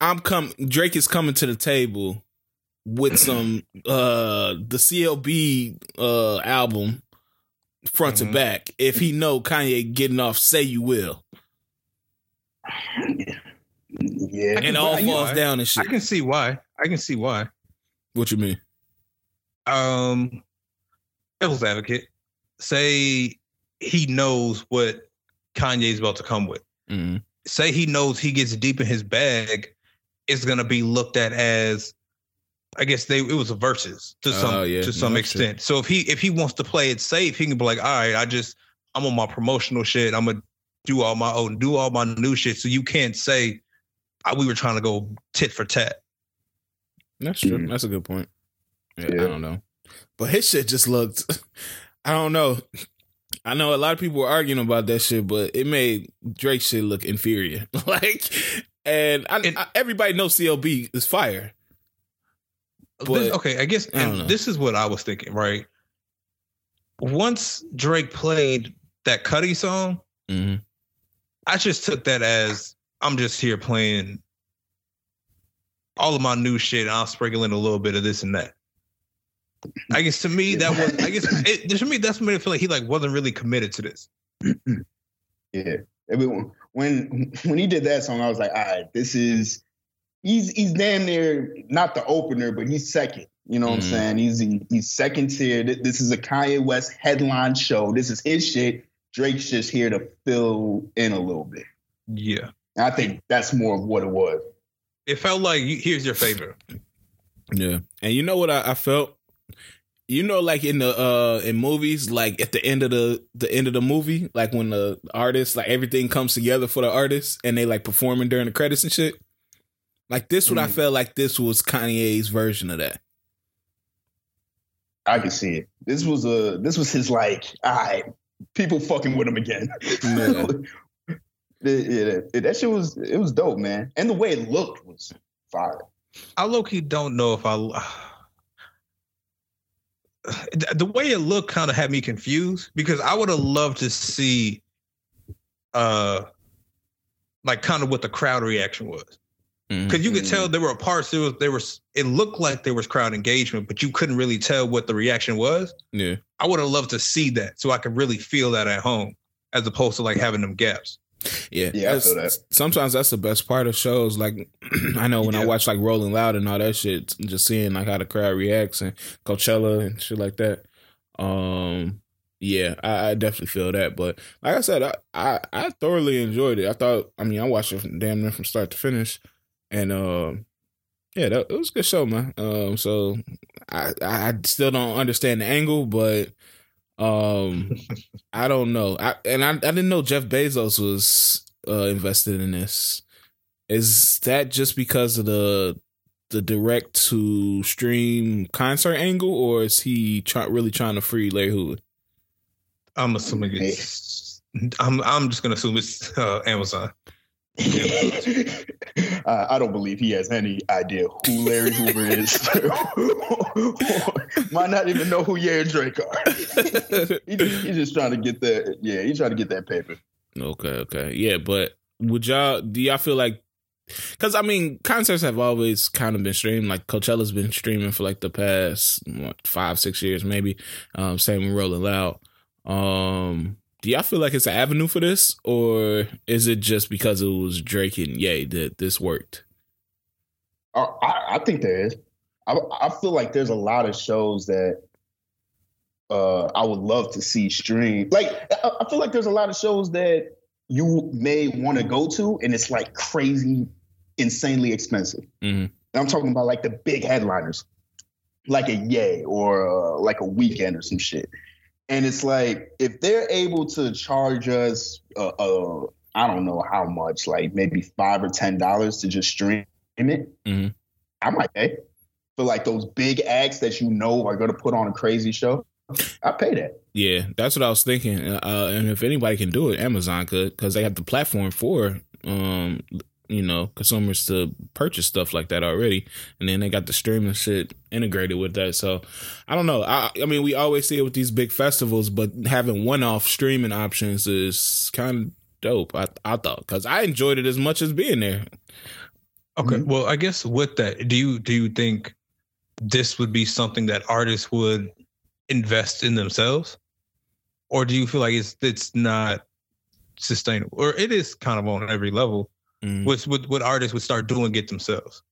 I'm 0.00 0.18
come 0.18 0.52
Drake 0.68 0.96
is 0.96 1.06
coming 1.06 1.34
to 1.34 1.46
the 1.46 1.54
table 1.56 2.24
with 2.84 3.18
some 3.18 3.62
uh 3.86 4.54
the 4.54 4.76
CLB 4.78 5.76
uh 5.98 6.38
album 6.40 7.02
front 7.86 8.16
Mhm. 8.16 8.18
to 8.18 8.32
back 8.32 8.70
if 8.78 8.98
he 8.98 9.12
know 9.12 9.40
Kanye 9.40 9.92
getting 9.94 10.18
off 10.20 10.36
"Say 10.38 10.62
You 10.62 10.82
Will" 10.82 11.24
Yeah, 14.00 14.60
and 14.62 14.76
all 14.76 14.96
falls 14.98 15.30
I- 15.30 15.34
down 15.34 15.58
and 15.60 15.68
shit. 15.68 15.86
I 15.86 15.90
can 15.90 16.00
see 16.00 16.20
why. 16.20 16.58
I 16.78 16.88
can 16.88 16.98
see 16.98 17.14
why. 17.16 17.48
What 18.14 18.30
you 18.30 18.36
mean? 18.36 18.60
Um, 19.66 20.42
devil's 21.40 21.62
advocate. 21.62 22.08
Say 22.58 23.38
he 23.80 24.06
knows 24.06 24.64
what 24.68 25.08
Kanye's 25.54 25.98
about 25.98 26.16
to 26.16 26.22
come 26.22 26.46
with. 26.46 26.62
hmm 26.88 27.18
Say 27.46 27.72
he 27.72 27.86
knows 27.86 28.18
he 28.18 28.30
gets 28.32 28.54
deep 28.56 28.80
in 28.80 28.86
his 28.86 29.02
bag, 29.02 29.74
it's 30.28 30.44
gonna 30.44 30.64
be 30.64 30.82
looked 30.82 31.16
at 31.16 31.32
as, 31.32 31.92
I 32.78 32.84
guess 32.84 33.04
they 33.04 33.18
it 33.18 33.34
was 33.34 33.50
a 33.50 33.54
versus 33.54 34.16
to 34.22 34.32
some 34.32 34.54
Oh, 34.54 34.62
yeah. 34.62 34.82
to 34.82 34.92
some 34.92 35.12
No, 35.12 35.18
that's 35.20 35.32
true. 35.32 35.42
extent. 35.42 35.60
So 35.60 35.78
if 35.78 35.86
he 35.86 36.00
if 36.10 36.20
he 36.20 36.30
wants 36.30 36.54
to 36.54 36.64
play 36.64 36.90
it 36.90 37.00
safe, 37.00 37.36
he 37.36 37.46
can 37.46 37.58
be 37.58 37.64
like, 37.64 37.78
all 37.78 37.84
right, 37.84 38.14
I 38.14 38.24
just 38.24 38.56
I'm 38.94 39.04
on 39.06 39.14
my 39.14 39.26
promotional 39.26 39.82
shit. 39.84 40.14
I'm 40.14 40.24
gonna 40.24 40.42
do 40.86 41.02
all 41.02 41.14
my 41.14 41.32
own, 41.32 41.58
do 41.58 41.76
all 41.76 41.90
my 41.90 42.04
new 42.04 42.34
shit. 42.34 42.56
So 42.56 42.68
you 42.68 42.82
can't 42.82 43.14
say 43.16 43.60
"Ah, 44.24 44.34
we 44.36 44.46
were 44.46 44.54
trying 44.54 44.74
to 44.76 44.80
go 44.80 45.08
tit 45.34 45.52
for 45.52 45.64
tat. 45.64 45.96
That's 47.20 47.40
true. 47.40 47.58
Mhm. 47.58 47.68
That's 47.68 47.84
a 47.84 47.88
good 47.88 48.04
point. 48.04 48.28
Yeah, 48.96 49.06
Yeah. 49.14 49.24
I 49.24 49.26
don't 49.28 49.40
know, 49.42 49.62
but 50.18 50.30
his 50.30 50.48
shit 50.48 50.68
just 50.68 50.88
looked. 50.88 51.24
I 52.04 52.12
don't 52.12 52.32
know. 52.32 52.58
I 53.44 53.54
know 53.54 53.74
a 53.74 53.76
lot 53.76 53.92
of 53.92 53.98
people 54.00 54.18
were 54.20 54.28
arguing 54.28 54.60
about 54.64 54.86
that 54.86 55.00
shit, 55.00 55.26
but 55.26 55.50
it 55.54 55.66
made 55.66 56.10
Drake 56.36 56.62
shit 56.62 56.84
look 56.84 57.04
inferior. 57.04 57.66
like, 57.86 58.30
and 58.84 59.26
I, 59.30 59.38
It- 59.40 59.56
I- 59.56 59.66
everybody 59.74 60.12
knows 60.14 60.36
CLB 60.36 60.90
is 60.94 61.06
fire. 61.06 61.52
This- 63.04 63.32
okay, 63.32 63.58
I 63.58 63.64
guess 63.64 63.88
I 63.94 64.00
and 64.00 64.28
this 64.28 64.48
is 64.48 64.58
what 64.58 64.74
I 64.74 64.86
was 64.86 65.02
thinking, 65.02 65.32
right? 65.32 65.66
Once 67.00 67.64
Drake 67.74 68.12
played 68.12 68.74
that 69.04 69.24
Cuddy 69.24 69.54
song, 69.54 70.00
Mm-hmm. 70.30 70.56
I 71.46 71.56
just 71.56 71.84
took 71.84 72.04
that 72.04 72.22
as 72.22 72.76
I'm 73.00 73.16
just 73.16 73.40
here 73.40 73.58
playing 73.58 74.22
all 75.96 76.14
of 76.14 76.22
my 76.22 76.34
new 76.34 76.56
shit. 76.58 76.82
And 76.82 76.90
I'll 76.90 77.06
sprinkle 77.06 77.44
in 77.44 77.52
a 77.52 77.58
little 77.58 77.80
bit 77.80 77.96
of 77.96 78.02
this 78.04 78.22
and 78.22 78.34
that. 78.34 78.54
I 79.92 80.02
guess 80.02 80.22
to 80.22 80.28
me 80.28 80.54
that 80.56 80.70
was 80.70 81.04
I 81.04 81.10
guess 81.10 81.26
it, 81.46 81.68
to 81.78 81.84
me 81.84 81.98
that's 81.98 82.20
made 82.20 82.34
it 82.34 82.42
feel 82.42 82.52
like 82.52 82.60
he 82.60 82.68
like 82.68 82.88
wasn't 82.88 83.12
really 83.12 83.32
committed 83.32 83.72
to 83.72 83.82
this. 83.82 84.08
Yeah. 85.52 85.76
I 86.10 86.16
mean, 86.16 86.50
when 86.72 87.32
when 87.44 87.58
he 87.58 87.66
did 87.66 87.84
that 87.84 88.04
song, 88.04 88.22
I 88.22 88.28
was 88.30 88.38
like, 88.38 88.52
all 88.52 88.64
right, 88.64 88.90
this 88.94 89.14
is 89.14 89.62
he's 90.22 90.50
he's 90.50 90.72
damn 90.72 91.04
near 91.06 91.54
not 91.68 91.94
the 91.94 92.04
opener, 92.06 92.52
but 92.52 92.68
he's 92.68 92.92
second. 92.92 93.26
You 93.46 93.58
know 93.58 93.68
what. 93.68 93.76
I'm 93.76 93.80
saying? 93.82 94.18
He's 94.18 94.38
he's 94.70 94.90
second 94.90 95.28
tier. 95.28 95.62
This 95.64 96.00
is 96.00 96.10
a 96.12 96.16
Kanye 96.16 96.64
West 96.64 96.92
headline 96.98 97.54
show. 97.54 97.92
This 97.92 98.10
is 98.10 98.20
his 98.20 98.46
shit. 98.48 98.84
Drake's 99.12 99.50
just 99.50 99.70
here 99.70 99.90
to 99.90 100.08
fill 100.24 100.84
in 100.96 101.12
a 101.12 101.18
little 101.20 101.44
bit. 101.44 101.64
Yeah, 102.08 102.50
And 102.76 102.86
I 102.86 102.90
think 102.90 103.20
that's 103.28 103.52
more 103.52 103.74
of 103.76 103.82
what 103.82 104.02
it 104.02 104.08
was. 104.08 104.40
it 105.06 105.16
felt 105.18 105.40
like 105.42 105.62
here's 105.62 106.04
your 106.06 106.14
favor. 106.14 106.56
Yeah, 107.52 107.78
and 108.00 108.12
you 108.12 108.22
know 108.22 108.36
what 108.36 108.50
I, 108.50 108.70
I 108.70 108.74
felt? 108.74 109.16
You 110.08 110.22
know, 110.22 110.40
like 110.40 110.64
in 110.64 110.78
the 110.78 110.98
uh 110.98 111.40
in 111.44 111.56
movies, 111.56 112.10
like 112.10 112.40
at 112.40 112.52
the 112.52 112.64
end 112.64 112.82
of 112.82 112.90
the 112.90 113.22
the 113.34 113.52
end 113.52 113.66
of 113.66 113.72
the 113.72 113.80
movie, 113.80 114.30
like 114.34 114.52
when 114.52 114.70
the 114.70 115.00
artist, 115.14 115.56
like 115.56 115.68
everything 115.68 116.08
comes 116.08 116.34
together 116.34 116.66
for 116.66 116.82
the 116.82 116.90
artist, 116.90 117.38
and 117.44 117.56
they 117.56 117.66
like 117.66 117.84
performing 117.84 118.28
during 118.28 118.46
the 118.46 118.52
credits 118.52 118.82
and 118.82 118.92
shit. 118.92 119.14
Like 120.12 120.28
this, 120.28 120.50
what 120.50 120.58
I 120.58 120.66
Mhm. 120.66 120.70
felt 120.72 120.92
like 120.92 121.14
this 121.14 121.40
was 121.40 121.62
Kanye's 121.62 122.28
version 122.28 122.68
of 122.68 122.76
that. 122.78 123.00
I 125.06 125.18
can 125.18 125.30
see 125.30 125.56
it. 125.56 125.68
This 125.86 126.04
was 126.04 126.26
a 126.26 126.58
this 126.58 126.76
was 126.76 126.92
his 126.92 127.10
like, 127.10 127.46
all 127.64 127.74
right, 127.74 128.04
people 128.54 128.78
fucking 128.78 129.16
with 129.16 129.26
him 129.26 129.36
again. 129.36 129.68
Yeah. 130.04 130.46
Yeah, 131.64 132.22
that, 132.32 132.40
that 132.42 132.56
shit 132.56 132.68
was 132.68 132.96
it 132.98 133.18
was 133.18 133.30
dope, 133.30 133.56
man, 133.56 133.92
and 133.96 134.10
the 134.10 134.14
way 134.14 134.32
it 134.32 134.50
looked 134.50 134.84
was 134.84 135.12
fire. 135.52 135.78
I 136.36 136.44
low 136.44 136.64
key 136.64 136.80
don't 136.80 137.14
know 137.16 137.34
if 137.34 137.46
I. 137.46 137.54
The 140.74 140.86
way 140.86 141.10
it 141.12 141.18
looked 141.18 141.52
kind 141.52 141.70
of 141.70 141.76
had 141.76 141.92
me 141.92 142.00
confused 142.00 142.70
because 142.74 142.98
I 143.00 143.14
would 143.14 143.28
have 143.28 143.38
loved 143.38 143.78
to 143.78 143.90
see, 143.90 144.60
uh, 145.74 146.22
like 147.44 147.62
kind 147.62 147.84
of 147.84 147.90
what 147.90 148.02
the 148.02 148.08
crowd 148.08 148.42
reaction 148.42 148.88
was. 148.88 149.18
Because 149.84 150.04
you 150.04 150.10
could 150.10 150.26
tell 150.26 150.48
there 150.48 150.60
were 150.60 150.74
parts 150.76 151.10
there 151.10 151.20
was 151.20 151.34
there 151.40 151.50
was 151.52 151.80
it 151.94 152.04
looked 152.06 152.38
like 152.40 152.62
there 152.64 152.74
was 152.74 152.86
crowd 152.86 153.14
engagement, 153.14 153.68
but 153.68 153.82
you 153.82 153.90
couldn't 153.90 154.16
really 154.16 154.38
tell 154.38 154.68
what 154.68 154.86
the 154.86 154.94
reaction 154.94 155.36
was. 155.36 155.72
Yeah. 155.92 156.16
I 156.38 156.46
would 156.46 156.58
have 156.60 156.68
loved 156.68 156.90
to 156.90 156.98
see 156.98 157.30
that 157.30 157.60
so 157.60 157.70
I 157.70 157.78
could 157.78 157.96
really 157.96 158.18
feel 158.18 158.50
that 158.52 158.66
at 158.66 158.80
home, 158.80 159.14
as 159.52 159.66
opposed 159.66 159.96
to 159.96 160.02
like 160.02 160.16
having 160.16 160.40
them 160.40 160.54
gaps. 160.54 160.98
Yeah, 161.52 161.70
Yeah, 161.72 161.90
I 161.90 161.94
that's- 161.94 162.04
feel 162.06 162.14
that. 162.16 162.36
Sometimes 162.50 162.94
that's 162.94 163.10
the 163.10 163.16
best 163.16 163.46
part 163.46 163.66
of 163.68 163.76
shows. 163.76 164.18
Like 164.18 164.48
I 164.98 165.06
know 165.08 165.22
when 165.22 165.36
I 165.36 165.44
watch 165.46 165.66
like 165.68 165.78
Rolling 165.78 166.12
Loud 166.12 166.34
and 166.34 166.48
all 166.48 166.58
that 166.58 166.74
shit, 166.74 167.14
just 167.20 167.46
seeing 167.46 167.72
like 167.74 167.86
how 167.86 167.98
the 167.98 168.04
crowd 168.04 168.36
reacts 168.36 168.80
and 168.80 168.94
Coachella 169.24 169.86
and 169.86 170.02
shit 170.02 170.18
like 170.18 170.36
that. 170.38 170.64
Um, 171.18 172.00
yeah, 172.40 172.74
I, 172.82 173.10
I 173.10 173.14
definitely 173.14 173.46
feel 173.48 173.70
that. 173.72 173.94
But 173.94 174.18
like 174.42 174.56
I 174.56 174.60
said, 174.62 174.82
I, 174.82 174.94
I 175.14 175.40
I 175.52 175.70
thoroughly 175.70 176.22
enjoyed 176.22 176.58
it. 176.58 176.68
I 176.68 176.72
thought, 176.72 177.12
I 177.18 177.24
mean, 177.24 177.40
I 177.40 177.44
watched 177.44 177.72
it 177.72 177.80
from 177.82 177.98
damn 178.00 178.20
near 178.22 178.32
from 178.32 178.44
start 178.44 178.70
to 178.72 178.76
finish, 178.76 179.20
and 179.72 179.90
um, 179.90 180.46
yeah, 181.16 181.30
that, 181.30 181.46
it 181.50 181.58
was 181.58 181.70
a 181.70 181.72
good 181.72 181.86
show, 181.86 182.06
man. 182.06 182.32
Um, 182.36 182.76
so 182.76 183.16
I 183.70 183.92
I 184.00 184.34
still 184.44 184.70
don't 184.70 184.98
understand 184.98 185.40
the 185.40 185.46
angle, 185.46 185.86
but 185.86 186.28
um, 186.98 187.72
I 188.32 188.46
don't 188.48 188.72
know. 188.72 188.96
I 189.00 189.16
and 189.24 189.42
I, 189.42 189.50
I 189.50 189.54
didn't 189.54 189.88
know 189.88 190.02
Jeff 190.02 190.24
Bezos 190.24 190.78
was 190.78 191.44
uh, 191.66 191.86
invested 191.86 192.40
in 192.40 192.52
this. 192.52 193.02
Is 193.68 194.20
that 194.20 194.50
just 194.50 194.76
because 194.76 195.18
of 195.18 195.24
the 195.24 195.80
the 196.30 196.42
direct 196.42 196.94
to 197.08 197.62
stream 197.62 198.46
concert 198.52 198.94
angle, 198.94 199.34
or 199.34 199.62
is 199.62 199.80
he 199.80 200.20
try, 200.22 200.46
really 200.46 200.70
trying 200.70 200.94
to 200.94 201.00
free 201.00 201.30
Larry 201.30 201.50
Hoover? 201.50 201.80
I'm 202.96 203.16
assuming 203.16 203.50
it's. 203.54 204.42
I'm 204.78 205.00
I'm 205.02 205.30
just 205.30 205.42
gonna 205.42 205.54
assume 205.54 205.78
it's 205.78 206.16
uh, 206.18 206.42
Amazon. 206.46 206.92
Uh, 207.58 209.46
I 209.50 209.58
don't 209.58 209.72
believe 209.72 210.00
he 210.00 210.10
has 210.12 210.30
any 210.30 210.60
idea 210.70 211.06
who 211.26 211.44
Larry 211.44 211.72
Hoover 211.72 212.06
is. 212.06 212.48
Might 214.52 214.70
not 214.70 214.88
even 214.88 215.10
know 215.10 215.22
who 215.22 215.36
Ye 215.36 215.60
and 215.60 215.70
Drake 215.70 215.98
are. 216.00 216.32
he 217.26 217.36
just, 217.36 217.64
he's 217.64 217.76
just 217.76 217.94
trying 217.94 218.12
to 218.12 218.16
get 218.16 218.40
that. 218.40 218.78
Yeah, 218.80 219.02
he's 219.02 219.18
trying 219.18 219.30
to 219.30 219.36
get 219.36 219.50
that 219.50 219.68
paper. 219.68 219.96
Okay, 220.38 220.68
okay, 220.68 221.12
yeah, 221.14 221.36
but 221.36 221.74
would 222.00 222.26
y'all 222.26 222.62
do 222.62 222.80
y'all 222.80 222.98
feel 222.98 223.16
like? 223.16 223.42
Because 224.12 224.34
I 224.34 224.40
mean, 224.40 224.78
concerts 224.82 225.22
have 225.22 225.38
always 225.38 225.90
kind 225.90 226.16
of 226.16 226.22
been 226.22 226.32
streamed. 226.32 226.68
Like 226.68 226.86
Coachella's 226.86 227.32
been 227.32 227.52
streaming 227.52 227.92
for 227.92 228.04
like 228.04 228.20
the 228.20 228.30
past 228.30 229.02
what, 229.06 229.46
five, 229.46 229.78
six 229.78 230.00
years, 230.00 230.24
maybe. 230.24 230.56
Um, 230.94 231.18
same 231.18 231.44
with 231.44 231.54
Rolling 231.54 231.82
Loud. 231.82 232.18
Um, 232.64 233.58
do 233.82 233.90
y'all 233.90 234.02
feel 234.02 234.20
like 234.20 234.32
it's 234.32 234.46
an 234.46 234.54
avenue 234.54 234.86
for 234.86 235.00
this, 235.00 235.36
or 235.44 236.06
is 236.26 236.46
it 236.46 236.60
just 236.60 236.88
because 236.88 237.20
it 237.20 237.26
was 237.26 237.60
Drake 237.60 237.98
and 237.98 238.16
Ye 238.16 238.44
that 238.46 238.78
this 238.78 239.00
worked? 239.00 239.44
I, 240.74 240.86
I, 241.30 241.38
think 241.44 241.60
there 241.60 241.86
is. 241.86 241.96
I, 242.46 242.56
I 242.80 242.88
feel 242.88 243.10
like 243.10 243.32
there's 243.32 243.50
a 243.50 243.54
lot 243.54 243.86
of 243.86 243.94
shows 243.94 244.46
that 244.46 244.82
uh, 246.08 246.44
I 246.54 246.64
would 246.64 246.78
love 246.78 247.12
to 247.12 247.20
see 247.20 247.50
stream. 247.50 248.08
Like 248.10 248.28
I, 248.64 248.70
I 248.80 248.88
feel 248.88 249.00
like 249.00 249.12
there's 249.12 249.26
a 249.26 249.30
lot 249.30 249.50
of 249.50 249.56
shows 249.56 249.90
that 249.90 250.36
you 250.68 251.10
may 251.12 251.48
want 251.48 251.78
to 251.78 251.84
go 251.84 252.06
to, 252.08 252.38
and 252.40 252.54
it's 252.54 252.70
like 252.70 252.94
crazy, 252.94 253.66
insanely 254.16 254.72
expensive. 254.72 255.24
Mhm. 255.42 255.70
And 255.94 256.00
I'm 256.00 256.06
talking 256.06 256.30
about 256.30 256.46
like 256.46 256.62
the 256.62 256.70
big 256.70 257.04
headliners, 257.04 257.64
like 258.46 258.68
a 258.68 258.76
Ye 258.76 259.24
or 259.24 259.68
uh, 259.68 259.98
like 260.00 260.20
a 260.20 260.24
Weeknd 260.24 260.78
or 260.78 260.82
some 260.82 260.98
shit. 260.98 261.28
And 261.88 262.06
it's 262.06 262.24
like 262.24 262.72
if 262.78 263.00
they're 263.00 263.28
able 263.30 263.66
to 263.66 263.92
charge 263.92 264.48
us, 264.48 265.00
uh, 265.16 265.28
uh, 265.28 265.86
I 266.14 266.26
don't 266.26 266.44
know 266.44 266.64
how 266.70 266.84
much, 266.84 267.26
like 267.26 267.54
maybe 267.54 267.82
five 267.96 268.22
or 268.22 268.28
ten 268.28 268.58
dollars 268.58 268.98
to 268.98 269.08
just 269.08 269.30
stream 269.30 269.66
it, 269.96 270.28
Mhm. 270.46 270.74
I 271.20 271.30
might 271.30 271.52
pay 271.54 271.76
for 272.36 272.44
like 272.44 272.64
those 272.64 272.86
big 272.86 273.20
acts 273.20 273.58
that 273.60 273.80
you 273.80 273.90
know 273.90 274.26
are 274.26 274.36
going 274.36 274.50
to 274.50 274.56
put 274.56 274.74
on 274.74 274.88
a 274.88 274.92
crazy 274.92 275.32
show. 275.32 275.66
I 276.22 276.32
pay 276.32 276.54
that. 276.54 276.80
Yeah, 276.94 277.26
that's 277.36 277.56
what 277.56 277.62
I 277.62 277.68
was 277.68 277.82
thinking. 277.82 278.18
Uh, 278.26 278.70
and 278.72 278.88
if 278.88 279.02
anybody 279.02 279.36
can 279.36 279.50
do 279.50 279.70
it, 279.70 279.80
Amazon 279.80 280.26
could 280.26 280.50
because 280.56 280.74
they 280.74 280.82
have 280.82 280.94
the 280.94 281.02
platform 281.04 281.50
for 281.50 282.00
um, 282.24 282.80
you 283.28 283.42
know, 283.42 283.68
consumers 283.74 284.26
to 284.26 284.54
purchase 284.74 285.06
stuff 285.06 285.32
like 285.32 285.48
that 285.48 285.62
already, 285.64 286.06
and 286.40 286.48
then 286.48 286.60
they 286.60 286.68
got 286.68 286.86
the 286.86 286.92
streaming 286.92 287.32
shit 287.32 287.74
integrated 287.90 288.38
with 288.38 288.54
that. 288.54 288.74
So 288.74 289.02
I 289.48 289.54
don't 289.54 289.66
know. 289.66 289.82
I, 289.84 290.10
I 290.20 290.26
mean, 290.26 290.42
we 290.42 290.54
always 290.54 290.88
see 290.88 290.98
it 290.98 291.02
with 291.02 291.14
these 291.14 291.30
big 291.30 291.52
festivals, 291.52 292.10
but 292.10 292.30
having 292.46 292.84
one-off 292.84 293.26
streaming 293.26 293.72
options 293.72 294.26
is 294.26 294.90
kind 294.92 295.26
of 295.26 295.32
dope. 295.60 295.94
I 295.94 296.08
I 296.24 296.36
thought 296.36 296.60
because 296.60 296.86
I 296.86 297.02
enjoyed 297.02 297.38
it 297.38 297.46
as 297.46 297.58
much 297.58 297.82
as 297.82 297.92
being 297.92 298.20
there. 298.20 298.44
Okay. 299.58 299.76
Mhm. 299.76 299.86
Well, 299.86 300.06
I 300.06 300.16
guess 300.16 300.44
with 300.44 300.76
that, 300.76 301.08
do 301.08 301.16
you 301.16 301.38
do 301.38 301.52
you 301.52 301.68
think 301.68 302.14
this 302.82 303.18
would 303.18 303.32
be 303.32 303.46
something 303.46 303.86
that 303.86 304.04
artists 304.10 304.52
would 304.52 304.90
invest 305.48 306.04
in 306.04 306.16
themselves, 306.16 306.78
or 307.70 307.86
do 307.86 307.96
you 307.96 308.06
feel 308.08 308.22
like 308.22 308.34
it's 308.34 308.56
it's 308.62 308.94
not 308.96 309.46
sustainable, 310.18 310.78
or 310.78 310.94
it 310.96 311.12
is 311.12 311.34
kind 311.36 311.60
of 311.60 311.68
on 311.68 311.90
every 311.90 312.12
level? 312.12 312.51
Mm. 312.82 313.04
Which 313.04 313.26
what 313.26 313.48
what 313.48 313.62
artists 313.62 313.94
would 313.94 314.02
start 314.02 314.26
doing 314.26 314.54
it 314.54 314.68
themselves? 314.68 315.22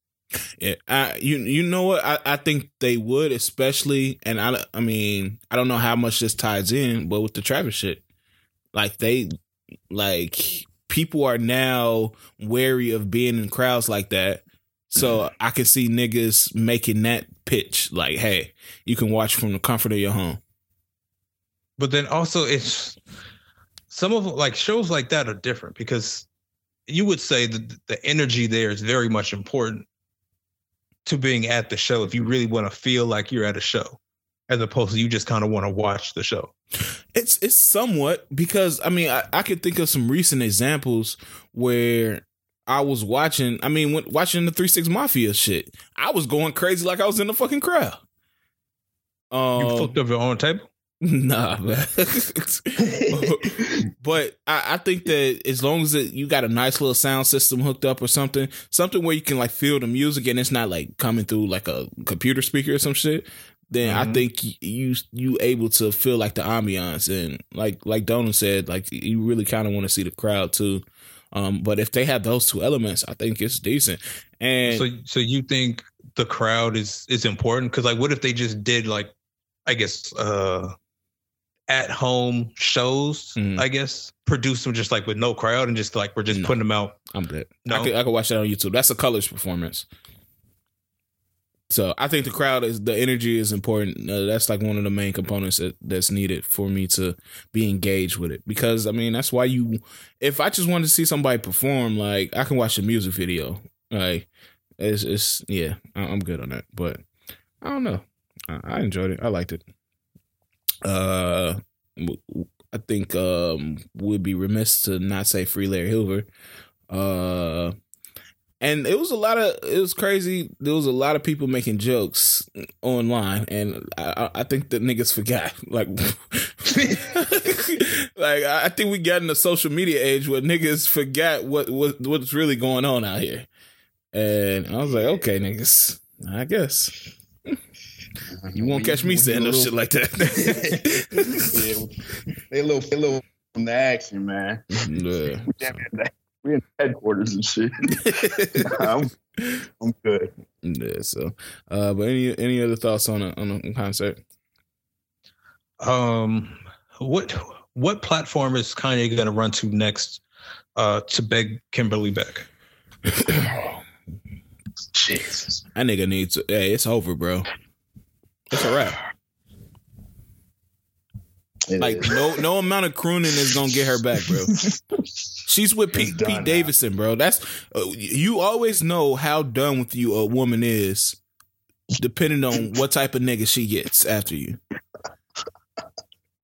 Yeah, 0.58 0.76
I, 0.86 1.16
you 1.16 1.38
you 1.38 1.64
know 1.64 1.82
what? 1.82 2.04
I, 2.04 2.18
I 2.24 2.36
think 2.36 2.70
they 2.78 2.96
would, 2.96 3.32
especially, 3.32 4.20
and 4.22 4.40
I 4.40 4.64
I 4.72 4.80
mean 4.80 5.40
I 5.50 5.56
don't 5.56 5.68
know 5.68 5.76
how 5.76 5.96
much 5.96 6.20
this 6.20 6.34
ties 6.34 6.70
in, 6.70 7.08
but 7.08 7.20
with 7.20 7.34
the 7.34 7.42
Travis 7.42 7.74
shit, 7.74 8.02
like 8.72 8.98
they 8.98 9.28
like 9.90 10.64
people 10.88 11.24
are 11.24 11.38
now 11.38 12.12
wary 12.38 12.92
of 12.92 13.10
being 13.10 13.38
in 13.38 13.48
crowds 13.48 13.88
like 13.88 14.10
that. 14.10 14.44
So 14.92 15.30
I 15.38 15.50
can 15.50 15.66
see 15.66 15.88
niggas 15.88 16.52
making 16.52 17.02
that 17.02 17.24
pitch, 17.44 17.92
like, 17.92 18.18
"Hey, 18.18 18.54
you 18.84 18.96
can 18.96 19.10
watch 19.10 19.36
from 19.36 19.52
the 19.52 19.60
comfort 19.60 19.92
of 19.92 19.98
your 19.98 20.10
home." 20.10 20.42
But 21.78 21.92
then 21.92 22.06
also 22.08 22.44
it's 22.44 22.98
some 23.86 24.12
of 24.12 24.26
like 24.26 24.54
shows 24.54 24.90
like 24.90 25.08
that 25.10 25.28
are 25.28 25.34
different 25.34 25.76
because 25.76 26.26
you 26.92 27.04
would 27.04 27.20
say 27.20 27.46
that 27.46 27.86
the 27.86 28.04
energy 28.04 28.46
there 28.46 28.70
is 28.70 28.80
very 28.80 29.08
much 29.08 29.32
important 29.32 29.86
to 31.06 31.16
being 31.18 31.46
at 31.46 31.70
the 31.70 31.76
show 31.76 32.04
if 32.04 32.14
you 32.14 32.24
really 32.24 32.46
want 32.46 32.70
to 32.70 32.76
feel 32.76 33.06
like 33.06 33.32
you're 33.32 33.44
at 33.44 33.56
a 33.56 33.60
show 33.60 34.00
as 34.48 34.60
opposed 34.60 34.92
to 34.92 34.98
you 34.98 35.08
just 35.08 35.26
kind 35.26 35.44
of 35.44 35.50
want 35.50 35.64
to 35.64 35.70
watch 35.70 36.14
the 36.14 36.22
show. 36.22 36.52
It's 37.14 37.38
it's 37.38 37.60
somewhat 37.60 38.26
because 38.34 38.80
I 38.84 38.90
mean 38.90 39.08
I, 39.08 39.24
I 39.32 39.42
could 39.42 39.62
think 39.62 39.78
of 39.78 39.88
some 39.88 40.10
recent 40.10 40.42
examples 40.42 41.16
where 41.52 42.26
I 42.66 42.80
was 42.82 43.04
watching. 43.04 43.58
I 43.62 43.68
mean, 43.68 43.92
when, 43.92 44.04
watching 44.10 44.44
the 44.44 44.52
Three 44.52 44.68
Six 44.68 44.88
Mafia 44.88 45.34
shit, 45.34 45.74
I 45.96 46.12
was 46.12 46.26
going 46.26 46.52
crazy 46.52 46.86
like 46.86 47.00
I 47.00 47.06
was 47.06 47.18
in 47.18 47.26
the 47.26 47.34
fucking 47.34 47.60
crowd. 47.60 47.96
You 49.32 49.38
Um, 49.38 49.76
flipped 49.78 49.98
up 49.98 50.08
your 50.08 50.20
own 50.20 50.38
table? 50.38 50.70
nah, 51.10 51.56
man. 51.58 51.86
but 54.02 54.38
I, 54.46 54.74
I 54.74 54.76
think 54.78 55.04
that 55.06 55.40
as 55.46 55.62
long 55.62 55.80
as 55.82 55.94
it, 55.94 56.12
you 56.12 56.26
got 56.26 56.44
a 56.44 56.48
nice 56.48 56.80
little 56.80 56.94
sound 56.94 57.26
system 57.26 57.60
hooked 57.60 57.84
up 57.84 58.02
or 58.02 58.08
something, 58.08 58.48
something 58.70 59.02
where 59.02 59.14
you 59.14 59.22
can 59.22 59.38
like 59.38 59.50
feel 59.50 59.80
the 59.80 59.86
music 59.86 60.26
and 60.26 60.38
it's 60.38 60.50
not 60.50 60.68
like 60.68 60.96
coming 60.98 61.24
through 61.24 61.46
like 61.46 61.68
a 61.68 61.88
computer 62.04 62.42
speaker 62.42 62.74
or 62.74 62.78
some 62.78 62.94
shit, 62.94 63.26
then 63.70 63.96
I 63.96 64.04
Mhm. 64.04 64.14
think 64.14 64.62
you 64.62 64.94
you 65.12 65.38
able 65.40 65.70
to 65.70 65.90
feel 65.92 66.18
like 66.18 66.34
the 66.34 66.42
ambiance 66.42 67.08
and 67.08 67.42
like 67.54 67.84
like 67.86 68.04
Donald 68.04 68.34
said, 68.34 68.68
like 68.68 68.90
you 68.92 69.22
really 69.22 69.44
kind 69.46 69.66
of 69.66 69.72
want 69.72 69.84
to 69.84 69.88
see 69.88 70.02
the 70.02 70.10
crowd 70.10 70.52
too. 70.52 70.82
Um, 71.32 71.62
but 71.62 71.78
if 71.78 71.92
they 71.92 72.04
have 72.04 72.24
those 72.24 72.46
two 72.46 72.62
elements, 72.62 73.04
I 73.08 73.14
think 73.14 73.40
it's 73.40 73.58
decent. 73.60 74.00
And 74.40 74.76
So 74.78 74.86
so 75.04 75.20
you 75.20 75.42
think 75.42 75.82
the 76.16 76.26
crowd 76.26 76.76
is 76.76 77.06
is 77.08 77.24
important 77.24 77.72
cuz 77.72 77.84
like 77.84 77.98
what 77.98 78.12
if 78.12 78.20
they 78.20 78.32
just 78.34 78.62
did 78.64 78.86
like 78.86 79.10
I 79.66 79.74
guess 79.74 80.12
uh 80.14 80.74
at 81.70 81.90
home 81.90 82.50
shows, 82.56 83.32
Mhm. 83.34 83.58
I 83.60 83.68
guess, 83.68 84.10
produce 84.26 84.64
them 84.64 84.74
just 84.74 84.90
like 84.92 85.06
with 85.06 85.16
no 85.16 85.32
crowd 85.34 85.68
and 85.68 85.76
just 85.76 85.94
like 85.96 86.14
we're 86.16 86.22
just 86.24 86.40
No. 86.40 86.46
putting 86.46 86.58
them 86.58 86.72
out. 86.72 86.98
I'm 87.14 87.24
good. 87.24 87.46
No. 87.64 87.80
I 87.80 87.84
could 87.84 87.94
I 87.94 88.02
could 88.02 88.10
watch 88.12 88.28
that 88.28 88.38
on 88.38 88.46
YouTube. 88.46 88.72
That's 88.72 88.90
a 88.90 88.94
colors 88.94 89.26
performance. 89.28 89.86
So 91.70 91.94
I 91.98 92.08
think 92.08 92.24
the 92.24 92.32
crowd 92.32 92.64
is 92.64 92.80
the 92.80 92.96
energy 92.98 93.38
is 93.38 93.52
important. 93.52 94.10
Uh, 94.10 94.26
that's 94.26 94.48
like 94.48 94.60
one 94.60 94.76
of 94.76 94.82
the 94.82 94.90
main 94.90 95.12
components 95.12 95.58
that, 95.58 95.76
that's 95.80 96.10
needed 96.10 96.44
for 96.44 96.68
me 96.68 96.88
to 96.88 97.14
be 97.52 97.70
engaged 97.70 98.16
with 98.18 98.32
it. 98.32 98.42
Because 98.44 98.88
I 98.88 98.90
mean, 98.90 99.12
that's 99.12 99.32
why 99.32 99.44
you. 99.44 99.78
If 100.20 100.40
I 100.40 100.50
just 100.50 100.68
wanted 100.68 100.86
to 100.86 100.90
see 100.90 101.04
somebody 101.04 101.38
perform, 101.38 101.96
like 101.96 102.34
I 102.36 102.42
can 102.42 102.56
watch 102.56 102.76
a 102.78 102.82
music 102.82 103.12
video. 103.12 103.62
Like 103.92 104.26
it's 104.78 105.04
it's 105.04 105.44
yeah, 105.48 105.74
I'm 105.94 106.18
good 106.18 106.40
on 106.40 106.48
that. 106.48 106.64
But 106.74 107.00
I 107.62 107.68
don't 107.70 107.84
know. 107.84 108.00
I, 108.48 108.58
I 108.64 108.80
enjoyed 108.80 109.12
it. 109.12 109.20
I 109.22 109.28
liked 109.28 109.52
it. 109.52 109.62
Uh, 110.84 111.54
I 112.72 112.78
think 112.86 113.14
um 113.14 113.78
would 113.94 114.22
be 114.22 114.34
remiss 114.34 114.82
to 114.82 114.98
not 114.98 115.26
say 115.26 115.44
free 115.44 115.66
Larry 115.66 115.90
Hoover. 115.90 116.26
Uh 116.88 117.72
and 118.60 118.86
it 118.86 118.98
was 118.98 119.10
a 119.10 119.16
lot 119.16 119.38
of 119.38 119.56
it 119.62 119.80
was 119.80 119.94
crazy. 119.94 120.50
There 120.60 120.74
was 120.74 120.86
a 120.86 120.92
lot 120.92 121.16
of 121.16 121.22
people 121.22 121.46
making 121.46 121.78
jokes 121.78 122.48
online, 122.82 123.46
and 123.48 123.88
I, 123.96 124.30
I 124.34 124.42
think 124.42 124.68
the 124.68 124.80
niggas 124.80 125.12
forgot. 125.12 125.54
Like, 125.70 125.88
like 128.16 128.44
I 128.44 128.68
think 128.68 128.90
we 128.90 128.98
got 128.98 129.22
in 129.22 129.28
the 129.28 129.34
social 129.34 129.72
media 129.72 130.02
age 130.02 130.28
where 130.28 130.42
niggas 130.42 130.88
forgot 130.88 131.44
what 131.44 131.70
what 131.70 132.00
what's 132.00 132.34
really 132.34 132.56
going 132.56 132.84
on 132.84 133.04
out 133.04 133.20
here. 133.20 133.46
And 134.12 134.66
I 134.66 134.78
was 134.78 134.92
like, 134.92 135.04
okay, 135.04 135.38
niggas, 135.38 136.00
I 136.28 136.44
guess. 136.44 136.90
You 138.54 138.64
won't 138.64 138.84
catch 138.84 139.04
me 139.04 139.16
saying 139.16 139.44
no 139.44 139.52
shit 139.52 139.72
like 139.72 139.90
that. 139.90 140.10
yeah, 141.10 142.36
they 142.50 142.60
a 142.60 142.62
little, 142.64 142.80
they 142.80 142.96
a 142.96 143.00
little 143.00 143.20
from 143.52 143.64
the 143.64 143.72
action, 143.72 144.26
man. 144.26 144.62
Yeah. 144.88 145.40
We 146.42 146.54
in 146.54 146.62
headquarters 146.78 147.34
and 147.34 147.44
shit. 147.44 147.70
I'm, 148.80 149.10
I'm 149.82 149.94
good. 150.02 150.32
Yeah. 150.62 151.02
So, 151.02 151.32
uh, 151.70 151.92
but 151.92 152.04
any 152.04 152.38
any 152.38 152.62
other 152.62 152.76
thoughts 152.76 153.10
on 153.10 153.20
a, 153.20 153.34
on 153.36 153.60
a 153.62 153.74
concert? 153.74 154.20
Um, 155.80 156.56
what 156.98 157.32
what 157.74 158.00
platform 158.00 158.56
is 158.56 158.74
Kanye 158.74 159.14
going 159.14 159.26
to 159.26 159.32
run 159.32 159.50
to 159.52 159.66
next? 159.66 160.22
Uh, 160.76 161.00
to 161.02 161.22
beg 161.22 161.60
Kimberly 161.72 162.10
back. 162.10 162.46
Jesus, 164.92 165.64
that 165.74 165.86
nigga 165.86 166.08
needs. 166.08 166.34
To, 166.34 166.44
hey, 166.48 166.72
it's 166.72 166.86
over, 166.86 167.14
bro. 167.14 167.42
It's 168.52 168.64
a 168.64 168.74
wrap. 168.74 169.16
It 171.68 171.80
like 171.80 171.98
is. 171.98 172.10
no 172.10 172.34
no 172.36 172.58
amount 172.58 172.86
of 172.86 172.94
crooning 172.94 173.30
is 173.30 173.54
gonna 173.54 173.70
get 173.70 173.86
her 173.86 174.02
back, 174.02 174.26
bro. 174.26 174.44
She's 175.04 175.74
with 175.74 175.92
Pete, 175.92 176.16
Pete 176.18 176.44
Davidson, 176.44 176.96
bro. 176.96 177.14
That's 177.14 177.44
uh, 177.74 177.84
you 177.96 178.40
always 178.40 178.82
know 178.82 179.14
how 179.14 179.42
done 179.42 179.78
with 179.78 179.94
you 179.94 180.14
a 180.14 180.24
woman 180.24 180.62
is, 180.62 181.16
depending 181.88 182.44
on 182.44 182.72
what 182.74 182.92
type 182.92 183.14
of 183.14 183.22
nigga 183.22 183.46
she 183.46 183.66
gets 183.66 184.04
after 184.04 184.34
you. 184.34 184.58